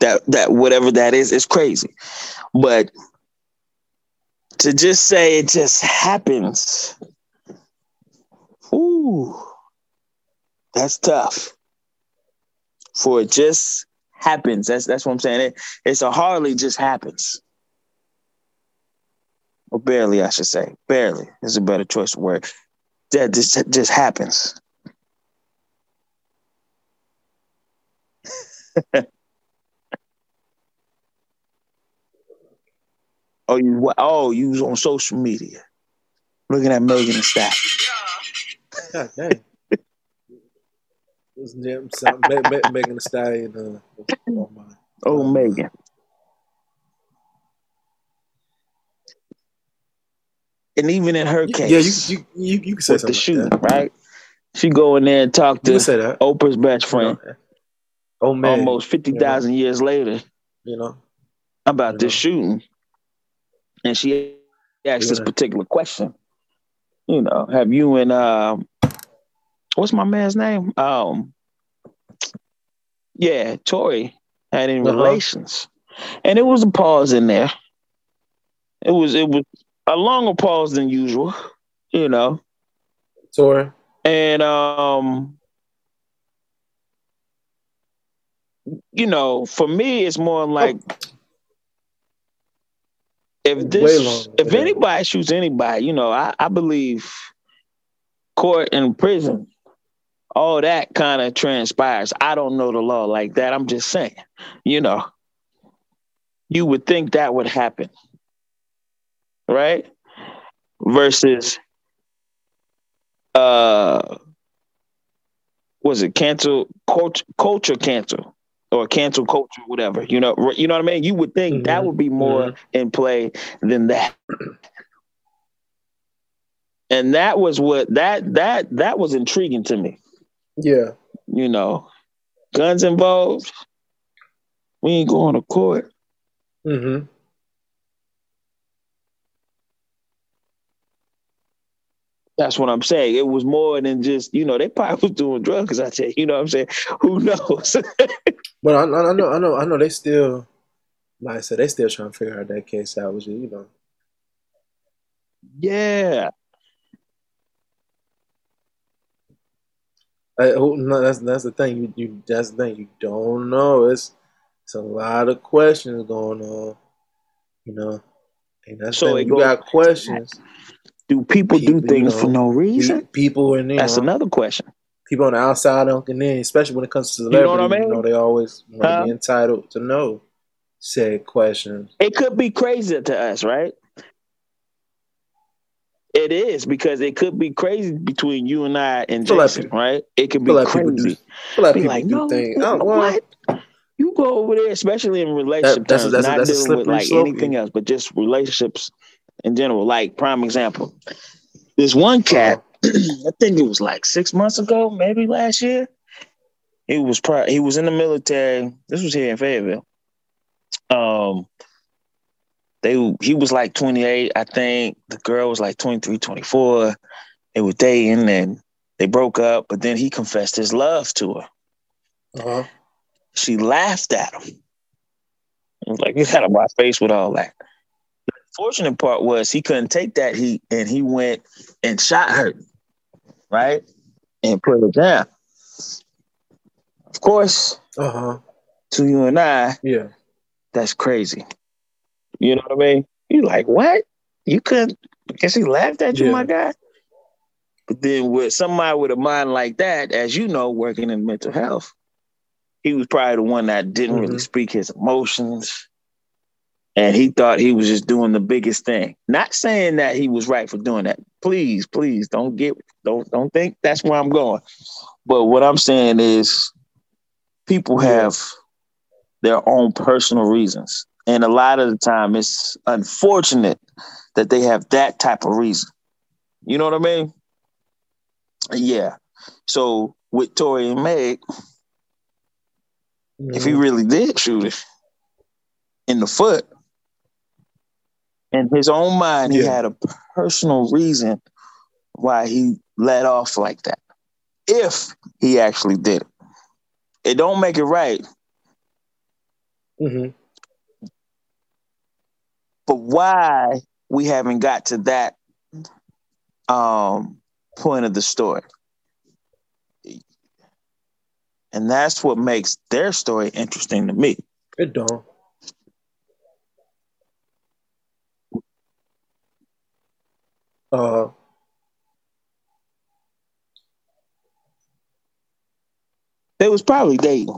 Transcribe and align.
that 0.00 0.22
that 0.28 0.52
whatever 0.52 0.92
that 0.92 1.14
is 1.14 1.32
is 1.32 1.46
crazy. 1.46 1.94
But 2.54 2.90
to 4.58 4.72
just 4.72 5.06
say 5.06 5.38
it 5.38 5.48
just 5.48 5.82
happens, 5.82 6.96
ooh, 8.74 9.34
that's 10.74 10.98
tough. 10.98 11.50
For 12.96 13.20
it 13.22 13.30
just 13.30 13.86
happens. 14.12 14.66
That's 14.66 14.86
that's 14.86 15.06
what 15.06 15.12
I'm 15.12 15.18
saying. 15.20 15.40
It, 15.40 15.60
it's 15.84 16.02
a 16.02 16.10
hardly 16.10 16.54
just 16.54 16.78
happens. 16.78 17.40
Or 19.70 19.78
barely, 19.78 20.22
I 20.22 20.30
should 20.30 20.46
say. 20.46 20.74
Barely 20.88 21.28
is 21.42 21.56
a 21.56 21.60
better 21.60 21.84
choice 21.84 22.14
of 22.14 22.22
word. 22.22 22.46
That 23.12 23.32
just 23.34 23.70
just 23.70 23.90
happens. 23.90 24.60
oh, 33.48 33.56
you 33.56 33.92
oh, 33.98 34.30
you 34.30 34.50
was 34.50 34.62
on 34.62 34.76
social 34.76 35.18
media 35.18 35.62
looking 36.50 36.72
at 36.72 36.82
Megan 36.82 37.14
and 37.16 37.24
Stack. 37.24 37.54
God 38.92 39.10
dang. 39.16 39.44
This 41.36 41.52
damn 41.52 41.90
sound, 41.90 42.26
Ma- 42.28 42.42
Ma- 42.42 42.68
Megan 42.68 42.94
Thee 42.94 43.00
Stallion. 43.00 43.82
Uh, 43.98 44.02
oh 44.30 44.50
my. 44.54 44.62
Oh, 45.06 45.22
Megan. 45.32 45.70
And 50.76 50.90
even 50.90 51.16
in 51.16 51.26
her 51.26 51.46
case, 51.48 52.08
Yeah, 52.08 52.16
you, 52.16 52.24
you, 52.36 52.44
you, 52.54 52.60
you 52.64 52.72
can 52.74 52.82
say 52.82 52.94
with 52.94 53.02
the 53.02 53.12
something 53.12 53.14
shooting, 53.14 53.42
like 53.44 53.60
that. 53.62 53.70
right? 53.70 53.92
She 54.54 54.70
go 54.70 54.96
in 54.96 55.04
there 55.04 55.22
and 55.24 55.34
talk 55.34 55.62
to 55.64 55.78
say 55.80 55.96
that. 55.96 56.20
Oprah's 56.20 56.56
best 56.56 56.86
friend 56.86 57.18
You 57.22 57.28
know, 57.28 57.34
oh 58.20 58.34
man, 58.34 58.60
almost 58.60 58.88
50,000 58.88 59.54
years 59.54 59.80
later 59.82 60.20
you 60.64 60.76
know. 60.76 60.96
about 61.66 61.94
You 61.94 61.98
this 61.98 62.12
know. 62.12 62.16
shooting. 62.16 62.62
And 63.84 63.96
she 63.96 64.12
asked 64.12 64.34
this 64.38 64.42
particular 64.44 64.84
question. 64.84 66.14
You 66.62 66.72
know, 66.72 66.92
have 66.92 67.12
you 67.12 67.36
and 67.36 67.62
um 67.62 68.22
what's 69.36 69.60
my 69.60 69.74
man's 70.04 70.12
name? 70.12 70.42
Um 70.44 71.16
yeah, 73.16 73.56
Tory 73.64 74.14
had 74.52 74.70
any 74.70 74.80
Uh-huh. 74.84 75.20
relations. 75.20 75.68
And 76.24 76.38
it 76.38 76.42
was 76.46 76.62
a 76.62 76.70
pause 76.70 77.12
in 77.12 77.26
there. 77.26 77.50
It 78.84 78.90
was 78.92 79.14
it 79.14 79.28
was 79.28 79.44
a 79.86 79.96
longer 79.96 80.34
pause 80.34 80.72
than 80.72 80.88
usual, 80.88 81.34
you 81.92 82.08
know. 82.08 82.40
Tory. 83.34 83.72
And 84.04 84.42
um 84.42 85.38
you 88.92 89.06
know, 89.06 89.46
for 89.46 89.66
me 89.68 90.04
it's 90.04 90.18
more 90.18 90.46
like 90.46 90.76
if 93.48 93.70
this 93.70 94.28
if 94.38 94.52
yeah. 94.52 94.60
anybody 94.60 95.04
shoots 95.04 95.32
anybody, 95.32 95.86
you 95.86 95.92
know, 95.92 96.12
I, 96.12 96.34
I 96.38 96.48
believe 96.48 97.10
court 98.36 98.68
and 98.72 98.96
prison, 98.96 99.46
all 100.36 100.60
that 100.60 100.94
kind 100.94 101.22
of 101.22 101.34
transpires. 101.34 102.12
I 102.20 102.34
don't 102.34 102.56
know 102.56 102.72
the 102.72 102.80
law 102.80 103.06
like 103.06 103.34
that. 103.34 103.52
I'm 103.52 103.66
just 103.66 103.88
saying, 103.88 104.16
you 104.64 104.80
know, 104.80 105.04
you 106.48 106.66
would 106.66 106.86
think 106.86 107.12
that 107.12 107.34
would 107.34 107.46
happen. 107.46 107.90
Right? 109.48 109.86
Versus 110.84 111.58
uh 113.34 114.16
was 115.82 116.02
it 116.02 116.14
cancel 116.14 116.68
culture 116.86 117.24
culture 117.38 117.76
cancel 117.76 118.36
or 118.70 118.86
cancel 118.86 119.24
culture 119.24 119.62
whatever 119.66 120.02
you 120.02 120.20
know 120.20 120.34
you 120.56 120.66
know 120.68 120.74
what 120.74 120.82
i 120.82 120.86
mean? 120.86 121.02
You 121.02 121.14
would 121.14 121.34
think 121.34 121.64
that 121.64 121.82
Mhm. 121.82 121.86
would 121.86 121.96
be 121.96 122.08
more 122.10 122.54
in 122.72 122.90
play 122.90 123.32
than 123.62 123.86
that. 123.88 124.14
And 126.90 127.14
that 127.14 127.38
was 127.38 127.60
what 127.60 127.92
that 127.94 128.34
that 128.34 128.68
that 128.76 128.98
was 128.98 129.14
intriguing 129.14 129.64
to 129.64 129.76
me. 129.76 129.98
Yeah. 130.56 130.92
you 131.26 131.48
know 131.48 131.88
guns 132.54 132.82
involved. 132.82 133.52
We 134.82 134.92
ain't 134.92 135.08
going 135.10 135.34
to 135.34 135.42
court. 135.42 135.92
Mm-hmm. 136.66 137.06
that's 142.36 142.58
what 142.58 142.68
i'm 142.68 142.82
saying. 142.82 143.16
It 143.16 143.26
was 143.26 143.44
more 143.44 143.80
than 143.80 144.02
just 144.02 144.32
you 144.32 144.44
know 144.44 144.58
they 144.58 144.68
probably 144.68 145.08
was 145.08 145.16
doing 145.16 145.42
drugs 145.42 145.80
i 145.80 145.90
tell 145.90 146.06
you 146.06 146.14
you 146.18 146.26
know 146.26 146.34
what 146.34 146.40
i'm 146.40 146.48
saying? 146.48 146.68
Who 147.00 147.20
knows 147.20 147.76
But 148.62 148.74
I, 148.74 148.82
I 148.82 149.12
know, 149.12 149.32
I 149.32 149.38
know, 149.38 149.56
I 149.56 149.64
know. 149.64 149.78
They 149.78 149.88
still, 149.88 150.46
like 151.20 151.38
I 151.38 151.40
said, 151.40 151.58
they 151.58 151.68
still 151.68 151.88
trying 151.88 152.12
to 152.12 152.18
figure 152.18 152.40
out 152.40 152.48
that 152.48 152.66
case 152.66 152.98
out. 152.98 153.14
Which 153.14 153.28
is, 153.28 153.34
you 153.40 153.50
know, 153.50 153.66
Yeah. 155.58 156.30
I, 160.40 160.52
no, 160.52 161.00
that's 161.00 161.18
that's 161.18 161.44
the 161.44 161.50
thing. 161.50 161.76
You, 161.76 161.94
you 161.96 162.22
that's 162.26 162.50
the 162.50 162.64
thing. 162.64 162.76
You 162.76 162.88
don't 163.00 163.50
know. 163.50 163.86
It's 163.86 164.12
it's 164.64 164.74
a 164.74 164.80
lot 164.80 165.28
of 165.28 165.42
questions 165.42 166.06
going 166.06 166.42
on. 166.42 166.76
You 167.64 167.74
know, 167.74 168.02
and 168.66 168.80
that's 168.80 168.98
So 168.98 169.16
you 169.16 169.26
goes 169.26 169.40
got 169.40 169.66
questions. 169.66 170.32
Do 171.08 171.24
people 171.24 171.58
do 171.58 171.66
People, 171.66 171.80
you 171.82 171.88
things 171.88 172.20
for 172.20 172.28
no 172.28 172.48
reason? 172.48 173.06
People 173.06 173.54
in 173.54 173.68
there, 173.68 173.78
That's 173.78 173.96
another 173.96 174.26
question. 174.26 174.66
People 175.08 175.26
on 175.26 175.32
the 175.32 175.38
outside 175.38 175.84
don't 175.84 175.96
looking 175.96 176.20
in, 176.22 176.38
especially 176.38 176.76
when 176.76 176.84
it 176.84 176.90
comes 176.90 177.10
to 177.10 177.14
celebrities, 177.16 177.40
You 177.40 177.46
know 177.46 177.50
what 177.52 177.60
I 177.60 177.64
celebrities. 177.64 177.88
You 177.88 177.94
know, 177.94 178.02
they 178.02 178.12
always 178.12 178.64
want 178.70 178.82
to 178.82 178.88
Huh? 178.88 179.04
be 179.04 179.10
entitled 179.10 179.70
to 179.70 179.80
know 179.80 180.22
said 180.80 181.26
questions. 181.26 181.90
It 181.98 182.14
could 182.14 182.36
be 182.36 182.50
crazy 182.50 183.00
to 183.00 183.18
us, 183.18 183.42
right? 183.42 183.72
It 186.14 186.32
is 186.32 186.66
because 186.66 187.00
it 187.00 187.16
could 187.16 187.38
be 187.38 187.50
crazy 187.50 187.92
between 187.92 188.46
you 188.46 188.64
and 188.64 188.76
I 188.78 189.04
and 189.08 189.26
Jason, 189.26 189.64
people, 189.64 189.78
right? 189.78 190.02
It 190.16 190.28
could 190.28 190.42
be 190.42 190.46
feel 190.46 190.54
like 190.54 190.68
people 190.72 190.90
do. 190.90 191.02
crazy. 191.02 191.18
Like 191.58 191.74
Be 191.74 191.82
like, 191.82 192.04
do 192.08 192.16
no, 192.16 192.28
things. 192.28 192.56
Well, 192.56 192.78
oh, 192.80 192.84
what? 192.84 193.24
You 193.98 194.14
go 194.16 194.38
over 194.38 194.54
there, 194.54 194.70
especially 194.70 195.20
in 195.20 195.28
relationship 195.28 195.86
that, 195.86 195.88
that's 195.88 196.02
terms, 196.04 196.12
that's 196.12 196.26
not 196.26 196.38
that's 196.38 196.50
dealing 196.50 196.78
with 196.78 196.86
like 196.86 197.06
slope. 197.06 197.26
anything 197.26 197.56
else, 197.56 197.70
but 197.70 197.84
just 197.84 198.12
relationships 198.14 198.90
in 199.44 199.54
general. 199.56 199.84
Like 199.84 200.16
prime 200.16 200.44
example, 200.44 200.94
this 201.76 201.94
one 201.94 202.22
cat, 202.22 202.62
I 203.26 203.30
think 203.40 203.58
it 203.58 203.66
was 203.66 203.80
like 203.80 204.04
six 204.04 204.32
months 204.32 204.58
ago, 204.58 204.90
maybe 204.90 205.26
last 205.26 205.62
year. 205.62 205.88
He 206.86 206.98
was 206.98 207.20
pri- 207.20 207.50
he 207.50 207.60
was 207.60 207.76
in 207.76 207.84
the 207.84 207.90
military. 207.90 208.74
This 208.88 209.02
was 209.02 209.12
here 209.12 209.30
in 209.30 209.36
Fayetteville. 209.36 209.86
Um, 210.90 211.46
they 212.82 213.14
he 213.20 213.34
was 213.34 213.52
like 213.52 213.74
28, 213.74 214.32
I 214.34 214.44
think. 214.44 214.98
The 215.08 215.18
girl 215.18 215.50
was 215.50 215.60
like 215.60 215.76
23, 215.76 216.18
24. 216.18 216.94
They 217.54 217.60
were 217.60 217.72
dating 217.72 218.28
and 218.28 218.60
they 218.98 219.06
broke 219.06 219.38
up, 219.38 219.66
but 219.68 219.82
then 219.82 219.96
he 219.96 220.10
confessed 220.10 220.56
his 220.56 220.72
love 220.72 221.12
to 221.14 221.34
her. 221.34 221.48
uh-huh. 222.38 222.64
She 223.34 223.56
laughed 223.56 224.12
at 224.12 224.32
him. 224.34 224.62
I 225.86 225.90
was 225.90 226.00
like, 226.00 226.16
you 226.16 226.24
out 226.34 226.44
of 226.44 226.50
my 226.50 226.66
face 226.76 227.00
with 227.00 227.10
all 227.10 227.32
that. 227.34 227.54
The 228.26 228.32
fortunate 228.56 228.98
part 228.98 229.22
was 229.22 229.50
he 229.50 229.62
couldn't 229.62 229.88
take 229.88 230.14
that 230.14 230.34
heat 230.34 230.62
and 230.70 230.88
he 230.88 231.02
went 231.02 231.42
and 231.82 232.00
shot 232.00 232.30
her, 232.30 232.54
right? 233.50 233.82
And 234.42 234.62
put 234.62 234.82
it 234.82 234.92
down. 234.94 235.26
Of 237.06 237.20
course, 237.20 237.80
Uh-huh. 237.96 238.38
to 238.92 239.06
you 239.06 239.24
and 239.24 239.38
I, 239.38 239.76
Yeah. 239.82 240.08
that's 240.72 240.94
crazy. 240.94 241.44
You 242.38 242.56
know 242.56 242.62
what 242.66 242.72
I 242.82 242.94
mean? 242.94 243.06
You 243.28 243.42
like, 243.42 243.66
what? 243.66 244.04
You 244.44 244.60
couldn't 244.60 244.98
guess 245.36 245.54
he 245.54 245.64
laughed 245.64 246.02
at 246.02 246.18
you, 246.18 246.26
Yeah. 246.26 246.32
my 246.32 246.44
guy? 246.44 246.72
But 247.86 248.02
then 248.02 248.30
with 248.30 248.52
somebody 248.52 248.98
with 248.98 249.10
a 249.10 249.16
mind 249.16 249.52
like 249.52 249.78
that, 249.78 250.12
as 250.12 250.36
you 250.36 250.48
know, 250.48 250.70
working 250.70 251.10
in 251.10 251.24
mental 251.26 251.52
health, 251.52 251.92
he 252.82 252.94
was 252.94 253.06
probably 253.06 253.36
the 253.36 253.42
one 253.42 253.66
that 253.66 253.92
didn't 253.92 254.20
really 254.20 254.36
Mhm. 254.36 254.40
speak 254.40 254.70
his 254.70 254.90
emotions. 254.90 255.87
And 256.98 257.14
he 257.14 257.28
thought 257.28 257.60
he 257.60 257.70
was 257.70 257.86
just 257.86 258.08
doing 258.08 258.32
the 258.32 258.40
biggest 258.40 258.84
thing. 258.84 259.14
Not 259.28 259.54
saying 259.54 259.96
that 259.96 260.16
he 260.16 260.28
was 260.28 260.48
right 260.48 260.68
for 260.68 260.78
doing 260.78 261.04
that. 261.04 261.20
Please, 261.42 261.86
please 261.86 262.26
don't 262.26 262.56
get 262.56 262.74
don't 263.04 263.30
don't 263.30 263.52
think 263.52 263.76
that's 263.84 264.02
where 264.02 264.18
I'm 264.18 264.30
going. 264.30 264.62
But 265.24 265.44
what 265.44 265.62
I'm 265.62 265.76
saying 265.76 266.18
is 266.18 266.72
people 267.68 267.98
have 267.98 268.36
their 269.42 269.66
own 269.68 269.92
personal 269.92 270.46
reasons. 270.46 271.06
And 271.24 271.44
a 271.44 271.48
lot 271.48 271.78
of 271.78 271.88
the 271.88 271.98
time 271.98 272.34
it's 272.34 272.76
unfortunate 272.88 273.78
that 274.34 274.50
they 274.50 274.62
have 274.62 274.88
that 274.88 275.20
type 275.20 275.44
of 275.44 275.56
reason. 275.56 275.88
You 276.66 276.78
know 276.78 276.84
what 276.86 276.94
I 276.94 276.98
mean? 276.98 277.32
Yeah. 278.72 279.18
So 279.68 280.16
with 280.32 280.56
Tory 280.56 280.88
and 280.88 281.04
Meg, 281.04 281.38
if 283.38 283.64
he 283.64 283.70
Mhm. 283.70 283.78
really 283.78 284.04
did 284.04 284.36
shoot 284.36 284.64
it 284.64 284.84
in 286.08 286.18
the 286.18 286.26
foot, 286.26 286.66
in 288.52 288.68
his 288.74 288.88
own 288.88 289.18
mind, 289.18 289.52
he 289.52 289.60
had 289.64 289.84
a 289.84 289.94
personal 290.34 290.90
reason 290.90 291.40
why 292.12 292.46
he 292.46 292.76
let 292.96 293.26
off 293.26 293.56
like 293.56 293.82
that. 293.82 293.98
If 294.66 295.14
he 295.40 295.60
actually 295.60 295.96
did 295.96 296.22
it, 296.22 296.28
it 297.24 297.34
don't 297.36 297.60
make 297.60 297.78
it 297.78 297.84
right. 297.84 298.26
Mhm. 300.00 300.34
But 302.86 302.96
why 302.96 303.80
we 304.08 304.24
haven't 304.26 304.60
got 304.60 304.86
to 304.86 304.98
that 304.98 305.36
um, 306.68 307.38
point 307.76 308.04
of 308.04 308.14
the 308.14 308.22
story, 308.22 308.62
and 311.72 311.90
that's 311.90 312.22
what 312.24 312.38
makes 312.38 312.78
their 312.90 313.12
story 313.12 313.48
interesting 313.48 314.06
to 314.06 314.12
me. 314.12 314.36
It 314.78 314.92
don't. 314.92 315.24
Uh, 320.92 321.28
They 326.58 326.68
was 326.68 326.82
probably 326.82 327.16
dating. 327.18 327.56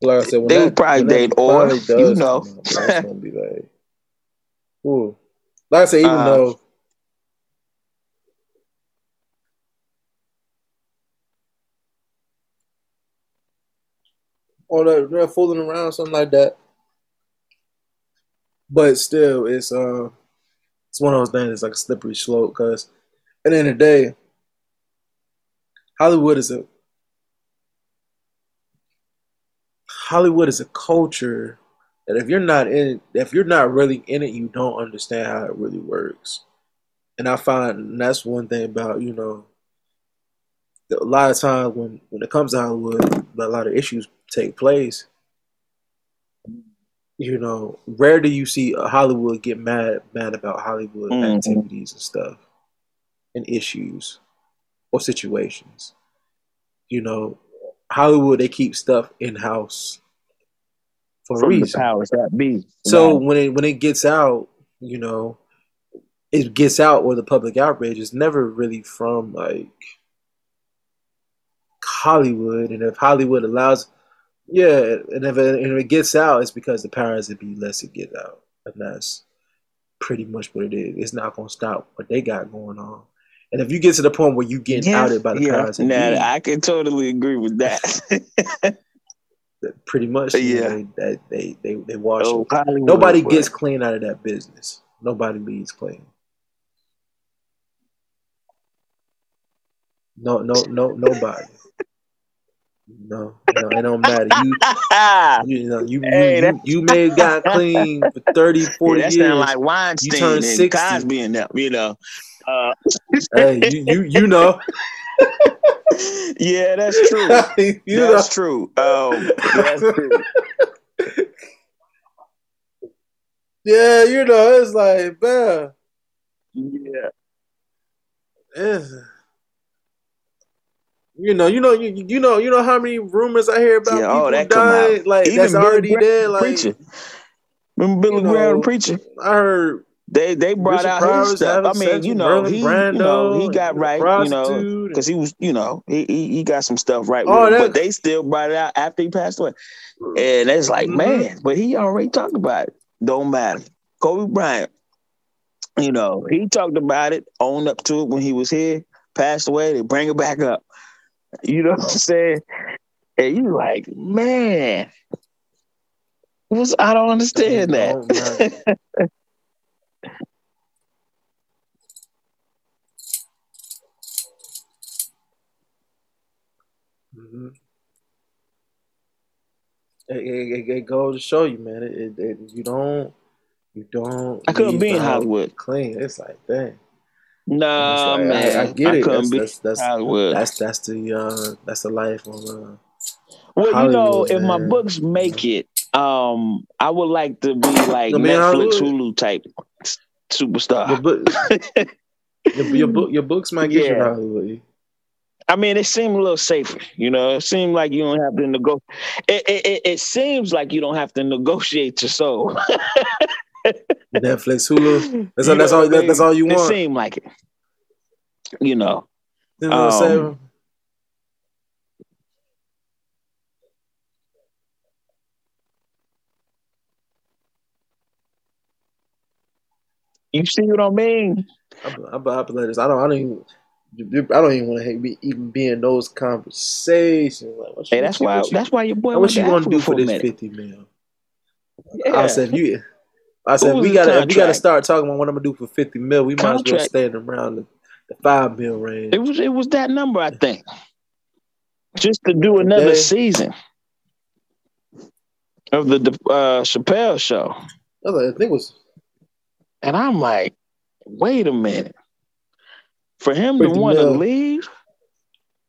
like 0.00 0.20
I 0.20 0.22
said, 0.24 0.38
when 0.38 0.48
They 0.48 0.56
that, 0.56 0.64
would 0.64 0.76
probably 0.76 1.26
that 1.26 1.34
or, 1.38 1.68
does 1.68 1.88
you 1.88 2.14
know. 2.14 2.40
that's 2.40 3.02
gonna 3.02 3.14
be 3.14 3.30
like, 3.30 3.70
ooh. 4.86 5.16
Like 5.70 5.82
I 5.82 5.84
said, 5.86 6.00
even 6.00 6.12
Uh, 6.12 6.24
though 6.24 6.60
or 14.68 14.84
that 14.84 15.10
they're 15.10 15.28
fooling 15.28 15.58
around, 15.60 15.92
something 15.92 16.12
like 16.12 16.30
that. 16.32 16.56
But 18.70 18.96
still, 18.98 19.46
it's 19.46 19.70
uh, 19.70 20.08
it's 20.94 21.00
one 21.00 21.12
of 21.12 21.18
those 21.18 21.30
things. 21.30 21.50
It's 21.50 21.62
like 21.64 21.72
a 21.72 21.76
slippery 21.76 22.14
slope 22.14 22.52
because 22.52 22.88
at 23.44 23.50
the 23.50 23.58
end 23.58 23.66
of 23.66 23.78
the 23.78 23.84
day, 23.84 24.14
Hollywood 25.98 26.38
is 26.38 26.52
a 26.52 26.64
Hollywood 29.90 30.48
is 30.48 30.60
a 30.60 30.66
culture 30.66 31.58
that 32.06 32.16
if 32.16 32.28
you're 32.28 32.38
not 32.38 32.68
in 32.68 33.00
if 33.12 33.32
you're 33.32 33.42
not 33.42 33.72
really 33.74 34.04
in 34.06 34.22
it, 34.22 34.34
you 34.34 34.46
don't 34.46 34.80
understand 34.80 35.26
how 35.26 35.44
it 35.46 35.56
really 35.56 35.80
works. 35.80 36.44
And 37.18 37.28
I 37.28 37.34
find 37.34 38.00
that's 38.00 38.24
one 38.24 38.46
thing 38.46 38.64
about 38.64 39.02
you 39.02 39.14
know 39.14 39.46
a 40.92 41.04
lot 41.04 41.32
of 41.32 41.40
times 41.40 41.74
when 41.74 42.00
when 42.10 42.22
it 42.22 42.30
comes 42.30 42.52
to 42.52 42.60
Hollywood, 42.60 43.26
a 43.36 43.48
lot 43.48 43.66
of 43.66 43.74
issues 43.74 44.06
take 44.30 44.56
place. 44.56 45.06
You 47.16 47.38
know, 47.38 47.78
rare 47.86 48.20
do 48.20 48.28
you 48.28 48.44
see 48.44 48.72
Hollywood 48.72 49.42
get 49.42 49.58
mad 49.58 50.02
mad 50.12 50.34
about 50.34 50.60
Hollywood 50.60 51.12
Mhm. 51.12 51.36
activities 51.36 51.92
and 51.92 52.00
stuff 52.00 52.38
and 53.34 53.48
issues 53.48 54.18
or 54.90 55.00
situations. 55.00 55.94
You 56.88 57.02
know, 57.02 57.38
Hollywood 57.90 58.40
they 58.40 58.48
keep 58.48 58.74
stuff 58.74 59.12
in 59.20 59.36
house 59.36 60.00
for 61.26 61.36
a 61.36 61.40
from 61.40 61.50
the 61.50 61.60
reason. 61.60 61.80
powers 61.80 62.10
that 62.10 62.36
be. 62.36 62.66
So 62.84 63.14
when 63.14 63.36
it 63.36 63.54
when 63.54 63.64
it 63.64 63.74
gets 63.74 64.04
out, 64.04 64.48
you 64.80 64.98
know, 64.98 65.38
it 66.32 66.52
gets 66.52 66.80
out 66.80 67.04
or 67.04 67.14
the 67.14 67.22
public 67.22 67.56
outrage 67.56 67.98
is 67.98 68.12
never 68.12 68.50
really 68.50 68.82
from 68.82 69.32
like 69.32 69.70
Hollywood, 71.82 72.70
and 72.70 72.82
if 72.82 72.96
Hollywood 72.96 73.44
allows, 73.44 73.86
yeah, 74.48 74.96
and 75.10 75.24
if 75.24 75.36
it, 75.38 75.60
if 75.60 75.72
it 75.72 75.88
gets 75.88 76.14
out, 76.14 76.42
it's 76.42 76.50
because 76.50 76.82
the 76.82 76.88
powers 76.88 77.28
that 77.28 77.40
be 77.40 77.54
lets 77.56 77.82
it 77.82 77.92
get 77.92 78.12
out, 78.16 78.40
and 78.66 78.74
that's 78.76 79.24
pretty 80.00 80.24
much 80.24 80.54
what 80.54 80.66
it 80.66 80.74
is. 80.74 80.94
It's 80.96 81.12
not 81.12 81.34
gonna 81.34 81.48
stop 81.48 81.90
what 81.96 82.08
they 82.08 82.20
got 82.20 82.52
going 82.52 82.78
on. 82.78 83.02
And 83.52 83.62
if 83.62 83.70
you 83.70 83.78
get 83.78 83.94
to 83.96 84.02
the 84.02 84.10
point 84.10 84.34
where 84.36 84.46
you 84.46 84.60
getting 84.60 84.90
yeah, 84.90 85.02
outed 85.02 85.22
by 85.22 85.34
the 85.34 85.42
yeah. 85.42 85.52
powers 85.52 85.76
that 85.76 85.84
Now, 85.84 86.10
be, 86.10 86.16
I 86.18 86.40
can 86.40 86.60
totally 86.60 87.08
agree 87.08 87.36
with 87.36 87.58
that. 87.58 87.80
that 89.62 89.86
pretty 89.86 90.06
much, 90.08 90.34
you 90.34 90.60
know, 90.60 90.76
Yeah. 90.76 90.84
they, 90.96 91.18
they 91.30 91.56
they 91.62 91.74
they 91.74 91.96
wash 91.96 92.24
oh, 92.26 92.46
Nobody 92.66 93.22
boy. 93.22 93.30
gets 93.30 93.48
clean 93.48 93.82
out 93.82 93.94
of 93.94 94.00
that 94.02 94.22
business. 94.22 94.82
Nobody 95.00 95.38
leaves 95.38 95.70
clean. 95.72 96.04
No, 100.16 100.38
no, 100.38 100.54
no, 100.68 100.88
nobody. 100.90 101.44
No, 102.86 103.40
no, 103.54 103.68
it 103.70 103.82
don't 103.82 104.00
matter. 104.00 104.28
You, 104.44 104.56
you 105.46 105.68
know, 105.68 105.80
you, 105.80 106.00
Hey, 106.02 106.40
you, 106.40 106.46
you, 106.46 106.60
you 106.64 106.82
may 106.82 107.08
have 107.08 107.16
got 107.16 107.44
clean 107.44 108.02
for 108.02 108.20
30, 108.34 108.64
40 108.78 109.00
yeah, 109.00 109.06
that 109.06 109.14
years. 109.14 109.28
sound 109.28 109.40
like 109.40 109.58
Weinstein 109.58 110.20
turn 110.20 110.36
and 110.36 110.44
60. 110.44 110.68
Cosby 110.68 111.20
and 111.20 111.34
them, 111.34 111.48
you 111.54 111.70
know. 111.70 111.96
Uh, 112.46 112.74
hey, 113.34 113.60
you, 113.70 113.84
you, 113.86 114.02
you 114.02 114.26
know, 114.26 114.60
yeah, 116.38 116.76
that's 116.76 117.08
true. 117.08 117.28
you 117.86 117.96
know. 117.96 118.12
that's 118.12 118.28
true. 118.28 118.64
Um, 118.76 119.30
that's 119.54 119.80
true. 119.80 120.10
Yeah, 123.64 124.04
you 124.04 124.24
know, 124.26 124.60
it's 124.60 124.74
like, 124.74 125.22
man. 125.22 125.72
Yeah. 126.52 127.08
It's, 128.54 128.92
you 131.16 131.34
know, 131.34 131.46
you 131.46 131.60
know, 131.60 131.72
you, 131.72 132.04
you 132.06 132.20
know, 132.20 132.38
you 132.38 132.50
know 132.50 132.62
how 132.62 132.78
many 132.78 132.98
rumors 132.98 133.48
I 133.48 133.58
hear 133.60 133.76
about 133.78 133.98
Yeah, 134.00 134.06
people 134.08 134.26
oh, 134.26 134.30
that 134.30 134.48
dying, 134.48 135.04
like 135.04 135.26
Even 135.26 135.36
that's 135.36 135.54
Billy 135.54 135.64
already 135.64 135.88
Graham, 135.88 136.00
dead. 136.00 136.30
Like 136.30 136.42
preacher. 136.42 136.74
Remember 137.76 138.00
Billy 138.08 138.16
you 138.16 138.22
Graham, 138.22 138.54
know, 138.56 138.60
preacher? 138.60 138.98
I 139.22 139.32
heard 139.34 139.84
They 140.08 140.34
they 140.34 140.54
brought 140.54 140.84
Richard 140.84 140.88
out 140.88 141.02
his 141.02 141.30
stuff. 141.30 141.64
I 141.64 141.72
mean, 141.72 142.02
you 142.04 142.14
know, 142.14 142.44
he 142.44 142.60
you 142.90 143.00
know 143.00 143.30
he 143.30 143.48
got 143.48 143.76
right, 143.76 144.06
you 144.16 144.28
know, 144.28 144.66
because 144.88 145.06
he 145.06 145.14
was, 145.14 145.34
you 145.38 145.52
know, 145.52 145.82
he, 145.86 146.04
he 146.06 146.28
he 146.28 146.44
got 146.44 146.64
some 146.64 146.76
stuff 146.76 147.08
right 147.08 147.28
with 147.28 147.42
him, 147.42 147.56
but 147.56 147.74
they 147.74 147.90
still 147.90 148.22
brought 148.22 148.50
it 148.50 148.56
out 148.56 148.72
after 148.76 149.02
he 149.02 149.08
passed 149.08 149.40
away, 149.40 149.52
and 150.16 150.48
it's 150.50 150.68
like, 150.68 150.88
Mhm. 150.88 150.96
man, 150.96 151.38
but 151.42 151.56
he 151.56 151.76
already 151.76 152.08
talked 152.08 152.36
about 152.36 152.68
it. 152.68 152.74
Don't 153.04 153.30
matter. 153.30 153.62
Kobe 154.00 154.32
Bryant, 154.32 154.70
you 155.78 155.92
know, 155.92 156.26
he 156.30 156.48
talked 156.48 156.76
about 156.76 157.12
it, 157.12 157.24
owned 157.40 157.68
up 157.68 157.82
to 157.84 158.00
it 158.02 158.08
when 158.08 158.22
he 158.22 158.32
was 158.32 158.50
here, 158.50 158.84
passed 159.14 159.48
away. 159.48 159.72
They 159.72 159.80
bring 159.82 160.08
it 160.08 160.16
back 160.16 160.40
up. 160.40 160.64
You 161.42 161.62
know 161.62 161.70
what 161.70 161.82
I'm 161.82 161.88
saying? 161.88 162.40
And 163.16 163.36
you 163.36 163.54
like, 163.56 163.88
man, 163.94 164.90
what's 166.48 166.74
I 166.78 166.94
don't 166.94 167.10
understand 167.10 167.72
Don't 167.72 168.08
that. 168.08 168.78
matter. 168.98 169.08
hmm 177.14 177.48
It, 180.08 180.16
it, 180.16 180.58
it, 180.58 180.68
it 180.78 180.80
goes 180.86 181.14
to 181.16 181.20
show 181.20 181.44
you, 181.44 181.58
man. 181.58 181.82
It, 181.82 181.92
it, 181.92 182.18
it 182.18 182.38
you 182.52 182.62
don't 182.62 183.14
you 183.74 183.86
don't. 183.90 184.42
I 184.46 184.52
couldn't 184.52 184.72
leave 184.72 184.80
be 184.80 184.90
in 184.90 185.02
Hollywood. 185.02 185.56
clean. 185.56 186.00
It's 186.00 186.18
like 186.18 186.38
dang. 186.46 186.78
Nah, 187.46 188.16
like 188.16 188.26
man, 188.26 188.58
I, 188.58 188.62
I 188.62 188.72
get 188.72 188.94
I 188.94 188.96
it. 188.98 189.04
That's 189.04 189.30
that's 189.30 189.58
that's 189.58 189.80
that's 190.32 190.58
that's 190.58 190.78
the 190.80 191.12
uh 191.12 191.54
that's 191.66 191.82
the 191.82 191.90
life 191.90 192.26
on 192.26 192.48
uh, 192.48 192.76
Well, 193.54 193.66
you 193.66 193.72
know, 193.72 194.24
Hollywood, 194.24 194.30
if 194.30 194.42
my 194.42 194.58
books 194.58 195.00
make 195.00 195.44
it, 195.44 195.68
um, 195.92 196.66
I 196.80 196.88
would 196.90 197.06
like 197.06 197.40
to 197.40 197.54
be 197.54 197.84
like 197.84 198.14
I 198.14 198.18
mean, 198.18 198.32
Netflix, 198.32 198.80
Hulu 198.80 199.16
type 199.16 199.44
s- 199.82 199.98
Your 200.38 200.48
superstar. 200.48 201.02
book, 201.02 201.28
your, 202.54 202.76
your 202.76 202.88
book, 202.88 203.10
your 203.12 203.22
books 203.22 203.52
might 203.52 203.70
get 203.70 203.88
you 203.88 203.96
yeah, 203.96 204.04
Hollywood. 204.04 204.60
I 205.46 205.56
mean, 205.56 205.76
it 205.76 205.84
seemed 205.84 206.16
a 206.16 206.22
little 206.22 206.38
safer. 206.38 206.78
You 206.96 207.10
know, 207.10 207.36
it 207.36 207.42
seemed 207.42 207.74
like 207.74 207.92
you 207.92 208.02
don't 208.02 208.20
have 208.20 208.36
to 208.36 208.46
negotiate. 208.46 208.82
It, 209.28 209.42
it, 209.46 209.66
it, 209.66 209.82
it 209.84 210.00
seems 210.00 210.54
like 210.54 210.72
you 210.72 210.80
don't 210.80 210.94
have 210.94 211.12
to 211.14 211.24
negotiate 211.24 212.00
your 212.00 212.08
soul. 212.08 212.56
Netflix, 214.14 214.70
Hulu. 214.70 215.30
That's 215.36 215.48
all. 215.48 215.56
That's 215.56 215.72
all. 215.72 215.88
That, 215.88 216.06
that's 216.06 216.20
all 216.20 216.34
you 216.34 216.46
It 216.46 216.56
want. 216.56 216.68
seemed 216.68 216.94
like 216.94 217.16
it. 217.16 217.24
You 218.60 218.76
know, 218.76 219.08
You 219.60 219.68
know 219.68 219.76
what 219.76 219.84
I'm 219.84 219.90
um, 219.90 219.98
saying? 219.98 220.38
you 230.32 230.46
see 230.46 230.62
what 230.62 230.80
I 230.80 230.90
mean? 230.90 231.46
I'm, 231.84 232.04
I'm, 232.12 232.26
I'm 232.28 232.56
this. 232.56 232.78
I 232.78 232.86
don't. 232.86 232.98
I 232.98 233.08
don't 233.08 233.12
even. 233.18 233.44
I 234.32 234.40
don't 234.40 234.52
even 234.52 234.68
want 234.68 234.82
to 234.84 234.98
be, 234.98 235.16
even 235.22 235.50
be 235.50 235.68
in 235.68 235.80
those 235.80 236.08
conversations. 236.08 237.54
Like, 237.56 237.76
what 237.76 237.88
Hey, 237.88 237.96
you, 237.96 238.02
that's 238.02 238.20
what 238.20 238.28
why. 238.28 238.38
you, 238.38 238.50
That's 238.50 238.72
why 238.72 238.82
your 238.84 238.96
boy 238.96 239.18
what 239.18 239.34
you 239.34 239.42
gonna 239.42 239.66
do 239.66 239.80
for 239.80 239.94
this 239.96 240.06
minute. 240.06 240.22
fifty 240.22 240.50
mil? 240.50 240.86
I 242.12 242.26
said, 242.26 242.56
you. 242.56 242.82
I 243.46 243.56
said, 243.56 243.74
we 243.74 243.92
gotta, 243.92 244.20
if 244.20 244.28
we 244.28 244.34
gotta 244.34 244.54
start 244.54 244.84
talking 244.84 245.08
about 245.08 245.18
what 245.18 245.28
I'm 245.28 245.34
gonna 245.34 245.44
do 245.44 245.54
for 245.54 245.66
fifty 245.66 245.98
mil, 245.98 246.24
we 246.24 246.34
might 246.34 246.44
as 246.44 246.44
well 246.44 246.56
Contract. 246.56 246.84
stay 246.84 247.06
around 247.06 247.56
the, 247.56 247.66
the 248.08 248.14
five 248.22 248.58
mil 248.58 248.76
range. 248.78 249.14
It 249.14 249.18
was. 249.18 249.38
It 249.38 249.52
was 249.52 249.68
that 249.68 249.90
number, 249.90 250.20
I 250.20 250.30
think, 250.30 250.64
just 251.96 252.20
to 252.26 252.32
do 252.32 252.58
another 252.58 252.94
season 252.94 253.52
of 255.72 255.88
the 255.88 255.96
uh, 256.30 256.62
Chappelle 256.62 257.20
show. 257.20 257.54
I, 258.06 258.10
like, 258.10 258.34
I 258.34 258.38
think 258.38 258.50
was 258.50 258.74
And 259.82 259.96
I'm 259.96 260.20
like, 260.20 260.54
wait 261.04 261.46
a 261.46 261.52
minute. 261.52 261.94
For 263.18 263.34
him 263.34 263.58
to 263.58 263.68
want 263.68 263.98
to 263.98 264.10
leave, 264.10 264.68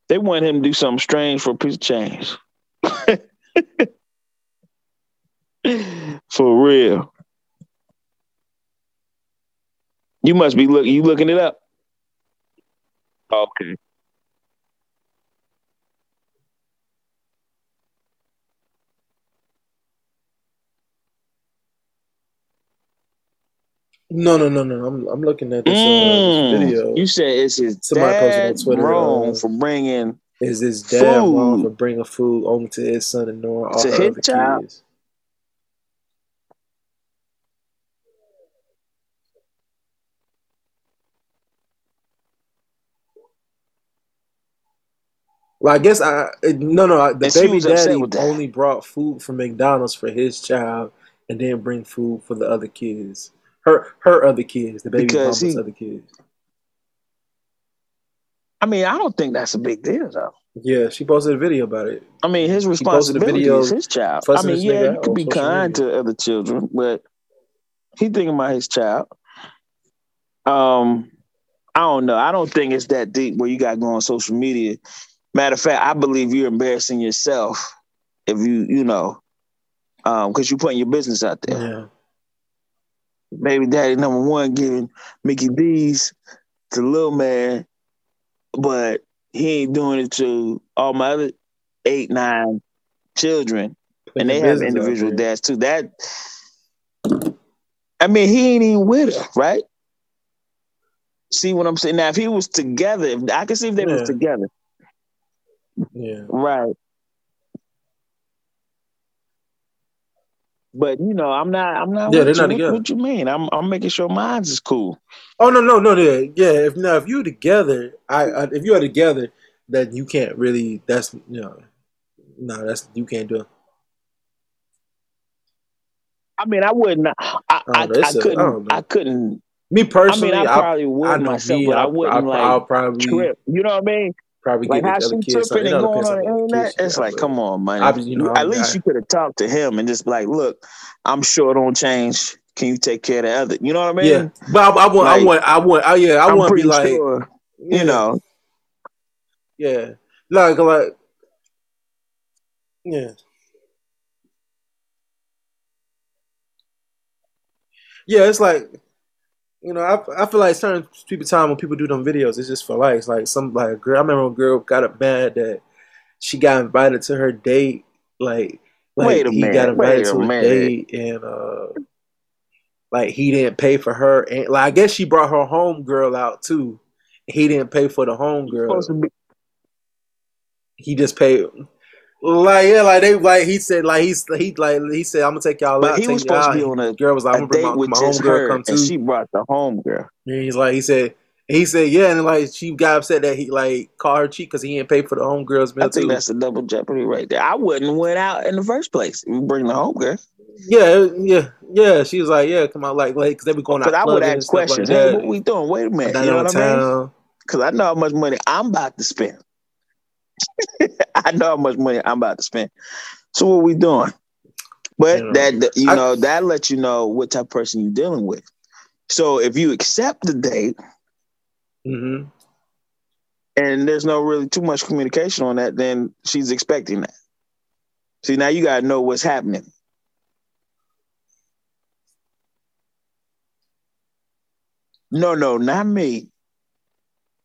they 0.08 0.18
want 0.18 0.44
him 0.44 0.62
to 0.62 0.68
do 0.68 0.72
something 0.72 0.98
strange 0.98 1.40
for 1.40 1.50
a 1.50 1.56
piece 1.56 1.74
of 1.74 1.80
change. 1.80 2.36
for 6.30 6.64
real. 6.64 7.12
You 10.26 10.34
must 10.34 10.56
be 10.56 10.66
looking. 10.66 10.92
You 10.92 11.02
looking 11.04 11.30
it 11.30 11.38
up? 11.38 11.58
Okay. 13.32 13.76
No, 24.10 24.36
no, 24.38 24.48
no, 24.48 24.64
no. 24.64 24.86
I'm 24.86 25.08
I'm 25.08 25.22
looking 25.22 25.52
at 25.52 25.64
this 25.64 25.86
uh 25.86 26.22
this 26.24 26.38
Mm, 26.38 26.50
video. 26.50 26.96
you 26.96 27.06
said 27.06 27.26
it's 27.28 27.56
his 27.58 27.78
Somebody 27.82 28.18
posted 28.18 28.44
on 28.44 28.54
dad 28.54 28.64
Twitter. 28.64 28.82
wrong 28.82 29.30
Uh, 29.30 29.34
for 29.34 29.48
bringing 29.50 30.18
is 30.40 30.60
his 30.60 30.82
dad 30.82 31.18
wrong 31.18 31.62
for 31.62 31.70
bringing 31.70 32.04
food 32.04 32.44
only 32.46 32.68
to 32.70 32.82
his 32.82 33.06
son 33.06 33.28
and 33.28 33.38
ignoring 33.38 33.74
all 33.74 33.82
to 33.82 33.90
her 33.90 33.94
his 33.94 34.10
other 34.12 34.20
child. 34.22 34.62
kids? 34.62 34.82
Well, 45.60 45.74
I 45.74 45.78
guess 45.78 46.00
I 46.00 46.28
it- 46.42 46.58
no 46.58 46.86
no. 46.86 47.00
I- 47.00 47.12
The 47.12 47.26
And 47.26 47.34
baby 47.34 47.60
daddy 47.60 48.02
only 48.18 48.46
brought 48.46 48.84
food 48.84 49.22
from 49.22 49.38
McDonald's 49.38 49.94
for 49.94 50.08
his 50.10 50.40
child, 50.40 50.92
and 51.28 51.40
then 51.40 51.60
bring 51.60 51.84
food 51.84 52.22
for 52.24 52.34
the 52.34 52.48
other 52.48 52.66
kids. 52.68 53.32
Her 53.60 53.86
her 54.00 54.24
other 54.24 54.42
kids, 54.42 54.82
the 54.82 54.90
baby 54.90 55.06
Because 55.06 55.42
mama's 55.42 55.54
he, 55.54 55.60
other 55.60 55.70
kids. 55.72 56.12
I 58.60 58.66
mean, 58.66 58.84
I 58.84 58.96
don't 58.96 59.16
think 59.16 59.34
that's 59.34 59.54
a 59.54 59.58
big 59.58 59.82
deal 59.82 60.08
though. 60.10 60.32
Yeah, 60.62 60.88
she 60.88 61.04
posted 61.04 61.34
a 61.34 61.38
video 61.38 61.64
about 61.64 61.88
it. 61.88 62.02
I 62.22 62.28
mean, 62.28 62.48
his 62.48 62.62
She 62.62 62.68
posted 62.84 63.16
a 63.16 63.20
responsibility 63.20 63.40
video 63.40 63.58
is 63.58 63.70
his 63.70 63.86
child. 63.86 64.24
I 64.28 64.42
mean, 64.42 64.56
yeah, 64.62 64.92
you 64.92 65.00
could 65.02 65.14
be 65.14 65.26
kind 65.26 65.72
media. 65.72 65.90
to 65.92 65.98
other 65.98 66.14
children, 66.14 66.68
but 66.72 67.02
he 67.98 68.06
thinking 68.06 68.30
about 68.34 68.54
his 68.54 68.68
child. 68.68 69.08
Um, 70.46 71.10
I 71.74 71.80
don't 71.80 72.06
know. 72.06 72.16
I 72.16 72.32
don't 72.32 72.50
think 72.50 72.72
it's 72.72 72.86
that 72.86 73.12
deep 73.12 73.36
where 73.36 73.50
you 73.50 73.58
got 73.58 73.72
to 73.72 73.76
go 73.76 73.88
on 73.94 74.00
social 74.00 74.34
media. 74.36 74.76
Matter 75.36 75.52
of 75.52 75.60
fact, 75.60 75.84
I 75.84 75.92
believe 75.92 76.32
you're 76.32 76.46
embarrassing 76.46 76.98
yourself 76.98 77.74
if 78.26 78.38
you, 78.38 78.64
you 78.70 78.84
know, 78.84 79.20
um, 80.06 80.32
because 80.32 80.50
you're 80.50 80.56
putting 80.56 80.78
your 80.78 80.86
business 80.86 81.22
out 81.22 81.42
there. 81.42 81.60
Yeah. 81.60 83.38
Baby 83.38 83.66
daddy 83.66 83.96
number 83.96 84.22
one 84.22 84.54
giving 84.54 84.88
Mickey 85.24 85.48
D's 85.48 86.14
to 86.70 86.80
little 86.80 87.10
Man, 87.10 87.66
but 88.54 89.02
he 89.34 89.64
ain't 89.64 89.74
doing 89.74 90.00
it 90.00 90.12
to 90.12 90.62
all 90.74 90.94
my 90.94 91.10
other 91.10 91.30
eight, 91.84 92.10
nine 92.10 92.62
children, 93.14 93.76
and 94.18 94.30
they 94.30 94.40
have 94.40 94.62
individual 94.62 95.12
dads 95.12 95.42
too. 95.42 95.56
That 95.56 95.92
I 98.00 98.06
mean, 98.06 98.30
he 98.30 98.54
ain't 98.54 98.64
even 98.64 98.86
with 98.86 99.14
her, 99.14 99.26
right? 99.36 99.64
See 101.30 101.52
what 101.52 101.66
I'm 101.66 101.76
saying? 101.76 101.96
Now, 101.96 102.08
if 102.08 102.16
he 102.16 102.26
was 102.26 102.48
together, 102.48 103.04
if 103.04 103.30
I 103.30 103.44
can 103.44 103.56
see 103.56 103.68
if 103.68 103.74
they 103.74 103.84
was 103.84 104.00
together, 104.00 104.48
Yeah. 105.92 106.22
right? 106.28 106.74
But 110.78 111.00
you 111.00 111.14
know, 111.14 111.30
I'm 111.32 111.50
not. 111.50 111.76
I'm 111.76 111.92
not 111.92 112.12
Yeah, 112.12 112.24
they're 112.24 112.34
you. 112.34 112.40
not 112.40 112.48
What, 112.48 112.54
together. 112.54 112.72
what 112.72 112.88
you 112.90 112.96
mean? 112.96 113.28
I'm. 113.28 113.48
I'm 113.50 113.68
making 113.70 113.88
sure 113.88 114.08
mine's 114.08 114.50
is 114.50 114.60
cool. 114.60 114.98
Oh 115.38 115.48
no, 115.48 115.60
no, 115.60 115.78
no, 115.78 115.96
yeah, 115.96 116.28
yeah. 116.36 116.66
If 116.66 116.76
now 116.76 116.96
if 116.96 117.06
you're 117.08 117.22
together, 117.22 117.94
I, 118.08 118.24
I 118.24 118.44
if 118.52 118.64
you 118.64 118.74
are 118.74 118.80
together, 118.80 119.28
then 119.68 119.96
you 119.96 120.04
can't 120.04 120.36
really. 120.36 120.82
That's 120.86 121.14
you 121.14 121.40
know, 121.40 121.58
no, 122.38 122.66
that's 122.66 122.88
you 122.94 123.06
can't 123.06 123.26
do 123.28 123.36
it. 123.36 123.46
I 126.38 126.44
mean, 126.44 126.62
I 126.62 126.72
wouldn't. 126.72 127.06
I. 127.18 127.38
I 127.48 127.62
oh, 127.68 127.72
I. 127.72 127.82
I 127.84 127.84
I 128.02 128.12
couldn't. 128.12 128.72
I 128.72 128.82
couldn't. 128.82 129.42
Me 129.70 129.80
I 129.80 129.84
mean, 129.84 129.90
personally, 129.90 130.36
I 130.36 130.44
probably 130.44 130.86
would 130.86 131.22
myself, 131.22 131.58
me. 131.58 131.66
but 131.66 131.78
I 131.78 131.86
wouldn't 131.86 132.26
like 132.26 132.40
I'll 132.40 132.60
probably 132.60 133.04
trip. 133.06 133.38
You 133.46 133.62
know 133.62 133.70
what 133.70 133.88
I 133.88 133.92
mean? 133.92 134.14
Probably 134.46 134.68
Like 134.68 134.84
get 134.84 134.90
how 134.90 134.96
other 134.96 135.08
she 135.08 135.16
kids. 135.16 135.48
Something. 135.48 135.66
tripping 135.66 135.66
It 135.66 135.72
and 135.74 135.82
going 135.82 136.04
on 136.06 136.12
on 136.12 136.18
the 136.18 136.24
the 136.24 136.30
internet. 136.44 136.74
kids 136.78 136.94
she 136.94 137.00
like, 137.00 137.16
come 137.16 137.38
on, 137.38 137.68
I, 137.68 137.90
man. 137.90 138.06
you 138.06 138.16
know, 138.16 138.34
At 138.34 138.48
least 138.48 138.72
I, 138.72 138.76
you 138.76 138.82
could 138.82 138.94
have 138.96 139.08
talked 139.08 139.38
to 139.38 139.48
him 139.48 139.78
and 139.78 139.88
just 139.88 140.04
be 140.04 140.10
like, 140.10 140.28
look, 140.28 140.64
I'm 141.04 141.22
sure 141.22 141.50
it 141.50 141.54
don't 141.54 141.76
change. 141.76 142.36
Can 142.54 142.68
you 142.68 142.76
take 142.78 143.02
care 143.02 143.18
of 143.18 143.24
the 143.24 143.32
other? 143.32 143.58
You 143.60 143.72
know 143.72 143.80
what 143.80 143.90
I 143.90 143.92
mean? 143.92 144.06
yeah. 144.06 144.18
mean? 144.18 144.32
But 144.52 144.76
I, 144.78 144.84
I 144.84 144.92
want, 144.92 145.08
I 145.08 145.16
Like, 145.16 145.26
want, 145.26 145.42
I 145.44 145.58
want, 145.58 145.84
I, 145.84 145.94
yeah, 145.96 146.14
I 146.14 146.28
I'm 146.30 146.38
want 146.38 146.50
to 146.50 146.54
be 146.54 146.62
like, 146.62 146.86
sure, 146.86 147.28
you 147.58 147.78
yeah, 147.78 147.82
know, 147.84 148.20
yeah, 149.58 149.90
like, 150.30 150.58
like, 150.58 150.96
yeah. 152.84 153.10
yeah, 158.06 158.20
it's 158.28 158.40
like 158.40 158.70
you 159.66 159.72
know, 159.72 159.80
I, 159.80 160.22
I 160.22 160.26
feel 160.26 160.38
like 160.38 160.54
certain 160.54 160.86
people 161.08 161.26
time 161.26 161.48
when 161.48 161.56
people 161.58 161.74
do 161.74 161.88
them 161.88 162.04
videos, 162.04 162.38
it's 162.38 162.46
just 162.46 162.64
for 162.64 162.76
likes. 162.76 163.08
Like 163.08 163.26
some 163.26 163.52
like 163.52 163.70
a 163.70 163.76
girl, 163.76 163.96
I 163.96 164.00
remember 164.02 164.26
a 164.26 164.30
girl 164.30 164.60
got 164.60 164.84
up 164.84 165.00
mad 165.00 165.34
that 165.34 165.60
she 166.20 166.38
got 166.38 166.60
invited 166.60 167.02
to 167.02 167.16
her 167.16 167.32
date. 167.32 167.84
Like, 168.20 168.60
like 168.94 169.08
Wait 169.08 169.26
a 169.26 169.30
he 169.32 169.40
minute, 169.40 169.54
got 169.54 169.68
invited 169.70 169.96
wait 169.96 170.06
a 170.06 170.10
to 170.12 170.18
a 170.18 170.26
minute. 170.26 170.42
date, 170.42 170.94
and 170.94 171.24
uh, 171.24 171.66
like 172.92 173.10
he 173.10 173.32
didn't 173.32 173.58
pay 173.58 173.76
for 173.76 173.92
her. 173.92 174.22
And 174.22 174.48
like 174.48 174.62
I 174.62 174.70
guess 174.70 174.92
she 174.92 175.04
brought 175.04 175.30
her 175.30 175.44
home 175.44 175.82
girl 175.82 176.14
out 176.14 176.42
too. 176.42 176.78
He 177.26 177.48
didn't 177.48 177.72
pay 177.72 177.88
for 177.88 178.06
the 178.06 178.14
home 178.14 178.46
girl. 178.46 178.80
Be 179.00 179.08
He 180.76 180.94
just 180.94 181.18
paid. 181.18 181.44
Like 182.28 182.66
yeah, 182.68 182.82
like 182.82 183.02
they 183.02 183.14
like 183.14 183.44
he 183.46 183.58
said 183.58 183.84
like 183.84 184.02
he's 184.02 184.24
he 184.36 184.52
like 184.56 184.82
he 184.90 185.04
said 185.04 185.22
I'm 185.22 185.30
gonna 185.32 185.40
take 185.42 185.60
y'all 185.60 185.80
But 185.80 185.92
out. 185.92 185.98
he 186.00 186.08
was 186.08 186.22
supposed 186.22 186.48
to 186.50 186.54
be 186.56 186.64
on 186.64 186.80
a- 186.80 186.92
girl 186.92 187.14
was 187.14 187.24
like 187.24 187.34
I'm 187.36 187.42
gonna 187.46 187.48
bring 187.48 187.62
my, 187.62 187.74
my 187.86 188.00
just 188.00 188.20
home 188.20 188.26
girl 188.28 188.48
come 188.48 188.62
too. 188.64 188.72
and 188.72 188.80
she 188.80 188.96
brought 188.96 189.30
the 189.32 189.44
home 189.48 189.80
girl. 189.82 190.08
And 190.26 190.42
he's 190.42 190.56
like, 190.56 190.74
he 190.74 190.80
said, 190.80 191.14
he 191.46 191.64
said, 191.64 191.88
yeah, 191.90 192.10
and 192.10 192.24
like 192.24 192.48
she 192.52 192.74
got 192.74 192.96
upset 192.96 193.22
that 193.22 193.38
he 193.38 193.48
like 193.48 193.96
called 193.98 194.18
her 194.18 194.26
cheat 194.28 194.48
because 194.50 194.62
he 194.62 194.74
didn't 194.76 194.88
pay 194.88 195.02
for 195.02 195.14
the 195.14 195.20
homegirl's 195.22 195.76
meal 195.76 195.84
I 195.86 195.88
think 195.88 196.06
too. 196.06 196.08
that's 196.08 196.28
a 196.28 196.34
double 196.34 196.62
jeopardy 196.62 197.02
right 197.04 197.28
there. 197.28 197.40
I 197.40 197.54
wouldn't 197.54 197.86
have 197.90 197.96
went 197.96 198.18
out 198.18 198.44
in 198.44 198.56
the 198.56 198.64
first 198.64 198.90
place. 198.90 199.22
You 199.24 199.42
bring 199.42 199.66
the 199.66 199.74
home 199.74 199.94
girl. 199.94 200.16
Yeah, 200.66 201.06
yeah, 201.18 201.48
yeah. 201.74 202.02
She 202.02 202.20
was 202.20 202.28
like, 202.28 202.48
yeah, 202.48 202.66
come 202.66 202.84
on, 202.84 202.96
like, 202.96 203.14
like, 203.14 203.32
because 203.32 203.44
they 203.44 203.52
be 203.52 203.62
going 203.62 203.82
out 203.82 203.86
Because 203.86 204.00
I 204.00 204.04
would 204.04 204.22
ask 204.24 204.42
stuff 204.48 204.54
like 204.54 204.66
questions. 204.68 204.88
hey, 204.88 205.12
what 205.14 205.26
we 205.26 205.38
doing? 205.38 205.68
Wait 205.68 205.86
a 205.86 205.90
minute. 205.90 206.16
You 206.16 206.30
know 206.30 206.42
what 206.42 206.56
I 206.56 206.76
mean? 207.04 207.10
Because 207.46 207.60
I 207.60 207.70
know 207.70 207.84
how 207.84 207.94
much 207.94 208.12
money 208.14 208.38
I'm 208.48 208.66
about 208.66 208.98
to 208.98 209.04
spend. 209.04 209.38
I 211.14 211.32
know 211.32 211.46
how 211.46 211.56
much 211.56 211.76
money 211.78 212.00
I'm 212.04 212.18
about 212.18 212.38
to 212.38 212.44
spend. 212.44 212.70
So 213.32 213.46
what 213.46 213.64
we 213.64 213.74
doing? 213.74 214.12
But 214.98 215.18
You 215.18 215.24
know, 215.24 215.32
that 215.32 215.60
that- 215.60 215.76
you 215.76 215.90
I- 215.90 215.94
know 215.94 216.16
that 216.16 216.44
lets 216.44 216.70
you 216.70 216.76
know 216.76 217.06
what 217.06 217.30
type 217.30 217.42
of 217.42 217.50
person 217.50 217.82
you're 217.82 217.92
dealing 217.92 218.26
with. 218.26 218.44
So 219.08 219.40
if 219.40 219.56
you 219.56 219.72
accept 219.72 220.22
the 220.24 220.34
date 220.34 220.76
hmm 221.84 222.24
and 223.56 223.88
there's 223.88 224.04
no 224.04 224.20
really 224.20 224.48
too 224.48 224.60
much 224.62 224.84
communication 224.84 225.44
on 225.46 225.56
that, 225.56 225.76
then 225.76 226.14
she's 226.24 226.50
expecting 226.50 227.00
that. 227.02 227.14
See, 228.24 228.36
now 228.36 228.48
you 228.48 228.62
gotta 228.62 228.86
know 228.86 229.00
what's 229.02 229.22
happening. 229.22 229.70
No, 235.10 235.34
no, 235.34 235.56
not 235.56 235.86
me. 235.86 236.28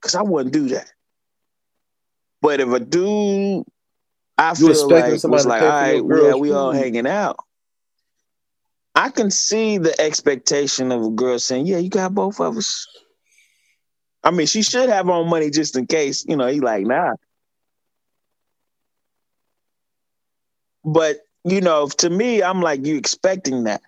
Cause 0.01 0.15
I 0.15 0.21
wouldn't 0.23 0.53
do 0.53 0.69
that. 0.69 0.91
But 2.41 2.59
if 2.59 2.69
a 2.69 2.79
dude 2.79 3.65
I 4.37 4.53
You 4.57 4.73
feel 4.73 4.89
like 4.89 5.23
was 5.23 5.45
like, 5.45 5.61
all 5.61 5.67
right, 5.67 6.03
yeah, 6.23 6.33
we 6.35 6.51
all 6.51 6.71
food." 6.71 6.77
hanging 6.79 7.07
out. 7.07 7.37
I 8.95 9.09
can 9.09 9.31
see 9.31 9.77
the 9.77 9.99
expectation 10.01 10.91
of 10.91 11.03
a 11.03 11.09
girl 11.09 11.39
saying, 11.39 11.67
Yeah, 11.67 11.77
you 11.77 11.89
got 11.89 12.13
both 12.13 12.39
of 12.39 12.57
us. 12.57 12.87
I 14.23 14.31
mean, 14.31 14.47
she 14.47 14.61
should 14.63 14.89
have 14.89 15.05
her 15.07 15.11
own 15.11 15.29
money 15.29 15.49
just 15.49 15.75
in 15.77 15.87
case, 15.87 16.25
you 16.27 16.35
know, 16.35 16.47
he 16.47 16.59
like, 16.59 16.85
nah. 16.85 17.13
But, 20.83 21.17
you 21.43 21.61
know, 21.61 21.87
to 21.87 22.09
me, 22.09 22.43
I'm 22.43 22.61
like, 22.61 22.85
you 22.85 22.97
expecting 22.97 23.63
that 23.65 23.81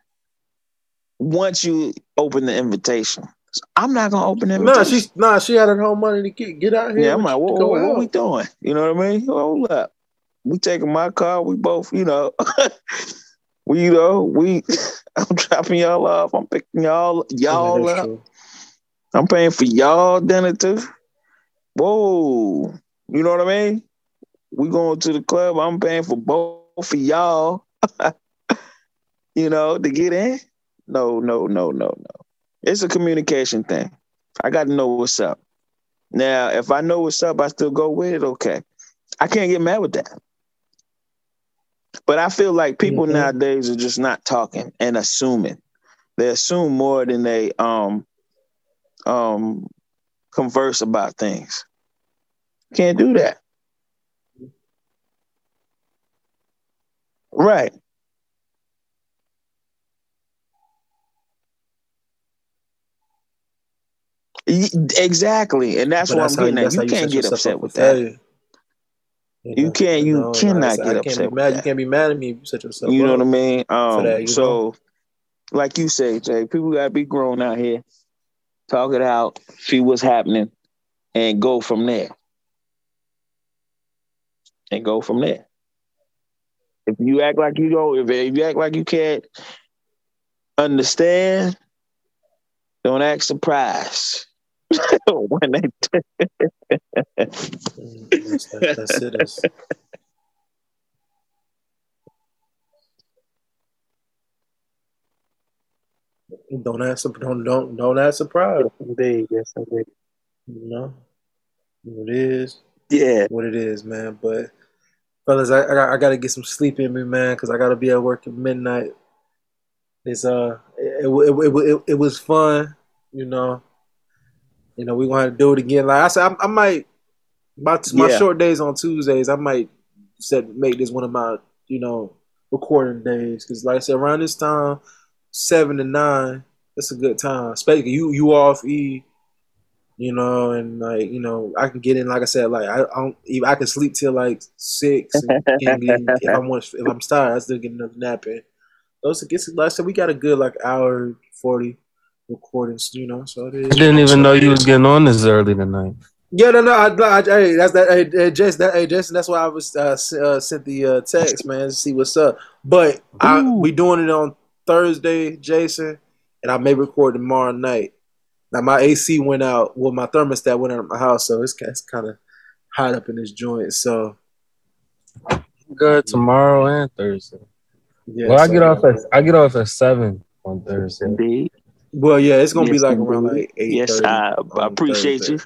once 1.20 1.64
you 1.64 1.94
open 2.18 2.46
the 2.46 2.56
invitation. 2.56 3.26
So 3.54 3.62
I'm 3.76 3.94
not 3.94 4.10
gonna 4.10 4.26
open 4.26 4.50
the 4.50 4.56
invitation. 4.56 4.94
Nah, 4.94 5.00
she 5.00 5.12
nah, 5.16 5.40
she 5.40 5.54
had 5.54 5.70
her 5.70 5.80
home 5.80 6.00
money 6.00 6.24
to 6.24 6.30
get 6.32 6.60
get 6.60 6.74
out 6.74 6.92
here. 6.92 7.06
Yeah, 7.06 7.14
I'm 7.14 7.24
like, 7.24 7.36
to 7.36 7.40
whoa, 7.40 7.54
whoa, 7.54 7.68
what 7.68 7.92
out. 7.92 8.00
we 8.00 8.08
doing? 8.08 8.48
You 8.62 8.74
know 8.74 8.92
what 8.94 9.06
I 9.06 9.10
mean? 9.12 9.26
Hold 9.28 9.72
up. 9.72 9.94
We 10.44 10.58
taking 10.58 10.92
my 10.92 11.12
car, 11.12 11.42
we 11.42 11.56
both, 11.56 11.94
you 11.94 12.04
know. 12.04 12.34
we, 13.66 13.84
you 13.84 13.94
know, 13.94 14.24
we 14.24 14.64
I'm 15.16 15.36
dropping 15.36 15.80
y'all 15.80 16.06
off. 16.08 16.34
I'm 16.34 16.48
picking 16.48 16.84
y'all 16.84 17.26
Yeah, 17.30 17.38
y'all 17.52 17.86
that's 17.86 17.94
up. 17.94 18.00
true. 18.00 18.24
I'm 19.14 19.28
paying 19.28 19.52
for 19.52 19.66
y'all 19.66 20.20
dinner 20.20 20.54
too. 20.54 20.80
Whoa. 21.76 22.74
You 23.10 23.24
know 23.24 23.30
what 23.30 23.42
I 23.42 23.46
mean? 23.46 23.84
We 24.52 24.70
going 24.70 25.00
to 25.00 25.14
the 25.14 25.22
club. 25.22 25.60
I'm 25.60 25.80
paying 25.80 26.04
for 26.04 26.18
both 26.18 26.92
of 26.92 27.00
y'all. 27.00 27.66
you 29.36 29.50
know, 29.50 29.78
to 29.78 29.90
get 29.92 30.14
in. 30.14 30.40
No, 30.88 31.20
no, 31.20 31.46
no, 31.46 31.72
no, 31.72 31.94
no. 31.96 32.23
It's 32.64 32.84
a 32.84 32.88
communication 32.90 33.64
thing. 33.64 33.92
I 34.44 34.50
got 34.50 34.68
to 34.68 34.74
know 34.74 34.88
what's 34.88 35.20
up. 35.20 35.40
Now, 36.12 36.50
if 36.50 36.72
I 36.72 36.82
know 36.82 37.02
what's 37.02 37.24
up, 37.24 37.42
I 37.42 37.48
still 37.50 37.72
go 37.72 37.90
with 37.90 38.14
it. 38.14 38.24
Okay, 38.24 38.62
I 39.20 39.28
can't 39.28 39.50
get 39.52 39.62
mad 39.62 39.80
with 39.80 39.94
that. 39.94 40.10
But 42.06 42.20
I 42.20 42.30
feel 42.30 42.54
like 42.54 42.80
people 42.80 43.06
Mhm. 43.06 43.14
nowadays 43.14 43.70
are 43.70 43.76
just 43.76 44.00
not 44.00 44.26
talking 44.26 44.74
and 44.80 44.98
assuming. 44.98 45.62
They 46.18 46.30
assume 46.30 46.74
more 46.74 47.06
than 47.06 47.24
they 47.24 47.52
um 47.60 48.06
um 49.06 49.68
converse 50.34 50.82
about 50.82 51.18
things. 51.18 51.66
Can't 52.76 52.98
do 52.98 53.14
that. 53.14 53.40
Right. 57.32 57.74
Exactly, 64.46 65.80
and 65.80 65.92
that's 65.92 66.10
But 66.10 66.18
what 66.18 66.32
I'm 66.32 66.36
how 66.38 66.44
getting 66.46 66.58
at. 66.58 66.64
that's 66.64 66.76
You 66.76 66.86
can't 66.88 67.12
get 67.12 67.26
upset 67.26 67.60
with 67.60 67.74
that. 67.74 67.96
failure. 67.96 68.20
You 69.46 69.72
can't- 69.72 70.06
you 70.06 70.30
I 70.30 70.32
cannot 70.40 70.78
get 70.78 70.98
upset 70.98 71.04
Can't 71.04 71.20
be 71.20 71.26
with 71.26 71.34
mad. 71.34 71.54
that. 71.54 71.58
You 71.58 71.62
can't 71.64 71.78
be 71.78 71.86
mad 71.86 72.12
at 72.12 72.18
me 72.18 72.28
you 72.30 72.40
set 72.44 72.64
yourself 72.64 72.92
You 72.92 73.04
know 73.04 73.12
what 73.12 73.22
I 73.22 73.26
mean? 73.26 73.66
Um, 73.70 74.04
that, 74.04 74.22
you 74.22 74.28
so, 74.28 74.76
like 75.52 75.78
you 75.78 75.90
say, 75.90 76.20
Jay, 76.20 76.46
people 76.46 76.72
gotta 76.72 76.90
be 76.90 77.04
grown 77.06 77.42
out 77.42 77.58
here, 77.58 77.84
talk 78.70 78.94
it 78.94 79.02
out, 79.02 79.40
see 79.60 79.80
what's 79.82 80.02
happening, 80.02 80.50
and 81.14 81.42
go 81.42 81.62
from 81.62 81.86
there. 81.86 82.10
And 84.72 84.84
go 84.84 85.02
from 85.02 85.20
there. 85.22 85.46
If 86.88 86.96
you 87.00 87.22
act 87.22 87.38
like 87.38 87.58
you 87.60 87.70
don't, 87.70 87.98
if, 88.00 88.10
if 88.10 88.38
you 88.38 88.44
act 88.44 88.58
like 88.58 88.76
you 88.76 88.84
can't 88.86 89.26
understand, 90.58 91.58
don't 92.84 93.02
act 93.02 93.24
surprised 93.24 94.26
when 95.08 95.52
they. 95.52 95.62
That's, 97.18 98.46
that, 98.48 98.76
that's. 98.78 99.02
It's, 99.02 99.42
don't 106.64 106.82
ask. 106.82 107.04
sur- 107.04 107.20
Don't 107.20 107.44
don't 107.44 107.76
don't 107.76 108.00
ask 108.00 108.18
surprise. 108.18 108.66
Indeed, 108.80 109.28
yes, 109.30 109.54
indeed. 109.56 109.86
You 110.48 110.70
know 110.70 110.94
what 111.84 112.10
it 112.10 112.16
is. 112.16 112.60
Yeah, 112.90 113.28
What 113.30 113.46
it 113.46 113.56
is, 113.56 113.84
man. 113.84 114.20
But 114.22 114.52
fellas, 115.26 115.50
I 115.50 115.64
I, 115.64 115.68
got, 115.68 115.94
I 115.94 115.98
got 115.98 116.10
to 116.10 116.18
get 116.18 116.32
some 116.32 116.44
sleep 116.44 116.80
in 116.80 116.94
me, 116.94 117.04
man, 117.04 117.36
because 117.36 117.50
I 117.50 117.58
got 117.58 117.70
to 117.70 117.76
be 117.76 117.90
at 117.90 118.04
work 118.04 118.28
at 118.28 118.34
midnight. 118.34 118.92
It's 120.06 120.26
uh, 120.26 120.60
it 120.78 121.06
it, 121.06 121.08
it, 121.08 121.32
it, 121.32 121.56
it, 121.56 121.84
it 121.88 121.94
was 121.96 122.20
fun, 122.20 122.76
you 123.12 123.26
know. 123.26 123.64
You 124.76 124.86
know, 124.86 124.96
we're 124.96 125.08
gonna 125.08 125.24
have 125.24 125.32
to 125.34 125.38
do 125.38 125.54
it 125.54 125.60
again. 125.60 125.88
Like 125.88 126.04
I 126.04 126.08
said, 126.08 126.32
I, 126.32 126.36
I 126.44 126.48
might 126.48 126.88
my 127.58 127.80
my 127.94 128.08
Yeah. 128.10 128.18
short 128.18 128.38
days 128.38 128.60
on 128.62 128.76
Tuesdays. 128.76 129.30
I 129.30 129.36
might 129.36 129.70
set 130.20 130.50
make 130.56 130.78
this 130.78 130.92
one 130.92 131.04
of 131.04 131.12
my 131.12 131.38
you 131.68 131.80
know 131.80 132.14
recording 132.52 133.04
days 133.04 133.46
because, 133.46 133.66
like 133.66 133.78
I 133.78 133.80
said, 133.80 133.96
around 133.96 134.22
this 134.22 134.36
time, 134.36 134.80
seven 135.32 135.78
to 135.78 135.84
nine, 135.84 136.44
that's 136.76 136.92
a 136.92 136.96
good 136.96 137.18
time. 137.18 137.52
Especially 137.52 137.92
you 137.92 138.12
you 138.12 138.34
off 138.34 138.66
E, 138.66 139.04
you 139.98 140.14
know, 140.14 140.52
and 140.52 140.80
like 140.80 141.12
you 141.12 141.20
know, 141.20 141.54
I 141.58 141.70
can 141.70 141.80
get 141.80 141.98
in. 141.98 142.08
Like 142.08 142.22
I 142.22 142.26
said, 142.26 142.50
like 142.52 142.68
I, 142.68 142.84
I 142.84 142.96
don't 142.96 143.18
even 143.26 143.48
I 143.50 143.56
can 143.56 143.68
sleep 143.68 143.94
till 143.94 144.14
like 144.14 144.42
six. 144.58 145.22
And 145.22 145.44
in, 145.60 146.16
if 146.20 146.34
I 146.34 146.40
want 146.40 146.66
if 146.74 146.88
I'm 146.88 147.00
tired, 147.00 147.36
I 147.36 147.40
still 147.40 147.58
get 147.60 147.72
another 147.72 147.94
nap 147.96 148.26
in. 148.28 148.42
Those 149.04 149.24
gets 149.24 149.50
like 149.50 149.68
I 149.68 149.70
said, 149.70 149.86
we 149.86 149.94
got 149.94 150.10
a 150.10 150.14
good 150.16 150.40
like 150.40 150.56
hour 150.64 151.16
forty 151.42 151.78
recordings, 152.30 152.92
you 152.94 153.08
know. 153.08 153.26
So 153.26 153.48
it 153.48 153.56
is. 153.56 153.66
I 153.68 153.76
didn't 153.76 154.00
even 154.00 154.22
know 154.22 154.34
you 154.34 154.50
was 154.50 154.66
getting 154.66 154.86
on 154.86 155.06
this 155.06 155.26
early 155.26 155.56
tonight. 155.56 155.94
Yeah, 156.36 156.50
no, 156.50 156.62
no, 156.62 156.72
I, 156.72 156.88
I, 156.88 157.22
hey, 157.22 157.56
that's 157.56 157.74
that. 157.74 157.90
Hey, 157.90 158.10
hey, 158.12 158.32
Jason, 158.32 158.60
that, 158.60 158.74
hey, 158.74 158.88
Jason, 158.88 159.14
that's 159.14 159.28
why 159.28 159.40
I 159.40 159.48
was 159.48 159.76
uh, 159.76 159.92
s- 159.92 160.14
uh, 160.14 160.40
sent 160.40 160.66
the 160.66 160.86
uh, 160.86 161.02
text, 161.02 161.46
man, 161.46 161.68
to 161.68 161.72
see 161.72 161.94
what's 161.94 162.18
up. 162.18 162.40
But 162.66 163.02
I, 163.20 163.42
we 163.48 163.72
doing 163.72 164.04
it 164.04 164.10
on 164.10 164.36
Thursday, 164.66 165.38
Jason, 165.38 166.00
and 166.42 166.52
I 166.52 166.58
may 166.58 166.74
record 166.74 167.14
tomorrow 167.14 167.52
night. 167.52 167.94
Now 168.52 168.62
my 168.62 168.80
AC 168.80 169.20
went 169.20 169.44
out. 169.44 169.78
Well, 169.78 169.92
my 169.92 170.08
thermostat 170.08 170.58
went 170.58 170.74
out 170.74 170.80
of 170.80 170.88
my 170.90 170.98
house, 170.98 171.28
so 171.28 171.44
it's, 171.44 171.56
it's 171.62 171.82
kind 171.82 172.08
of 172.08 172.18
hot 172.76 172.96
up 172.96 173.10
in 173.10 173.16
this 173.18 173.32
joint. 173.32 173.74
So 173.74 174.18
Good 175.76 176.06
tomorrow 176.08 176.66
and 176.66 176.92
Thursday. 176.96 177.38
yeah. 178.08 178.28
well, 178.30 178.40
I 178.40 178.48
get 178.48 178.62
off 178.64 178.84
at 178.84 178.98
I 179.12 179.22
get 179.22 179.34
off 179.36 179.56
at 179.56 179.68
seven 179.68 180.24
on 180.44 180.62
Thursday. 180.62 181.06
indeed. 181.06 181.52
Well, 181.94 182.20
yeah, 182.20 182.38
it's 182.38 182.54
gonna 182.54 182.68
yes, 182.68 182.82
be 182.82 182.88
like 182.88 182.98
around 182.98 183.26
like 183.26 183.54
eight. 183.56 183.74
Yes, 183.74 184.02
I, 184.04 184.34
I 184.58 184.66
appreciate 184.66 185.20
Thursday. 185.20 185.34
you 185.34 185.40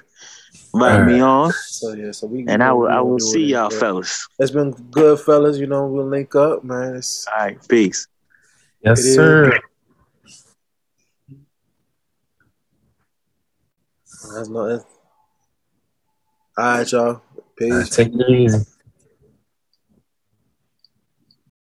inviting 0.74 1.00
right. 1.00 1.12
me 1.14 1.20
on. 1.20 1.52
So 1.52 1.92
yeah, 1.92 2.10
so 2.12 2.26
we 2.26 2.46
and 2.48 2.62
I 2.62 2.72
will 2.72 2.88
I 2.88 3.00
will 3.00 3.18
see 3.18 3.44
y'all, 3.44 3.70
fellas. 3.70 4.26
It's 4.38 4.50
been 4.50 4.70
good, 4.90 5.20
fellas. 5.20 5.58
You 5.58 5.66
know 5.66 5.86
we'll 5.86 6.08
link 6.08 6.34
up, 6.34 6.64
man. 6.64 6.96
It's, 6.96 7.26
All 7.28 7.44
right, 7.44 7.68
peace. 7.68 8.06
Yes, 8.82 9.02
sir. 9.02 9.52
Is. 9.52 9.60
That's 14.34 14.48
not 14.48 14.66
it. 14.66 14.82
All 16.56 16.64
right, 16.64 16.90
y'all. 16.92 17.22
Peace. 17.58 17.72
All 17.72 17.78
right, 17.78 17.90
take 17.90 18.08
it 18.08 18.30
easy. 18.30 18.64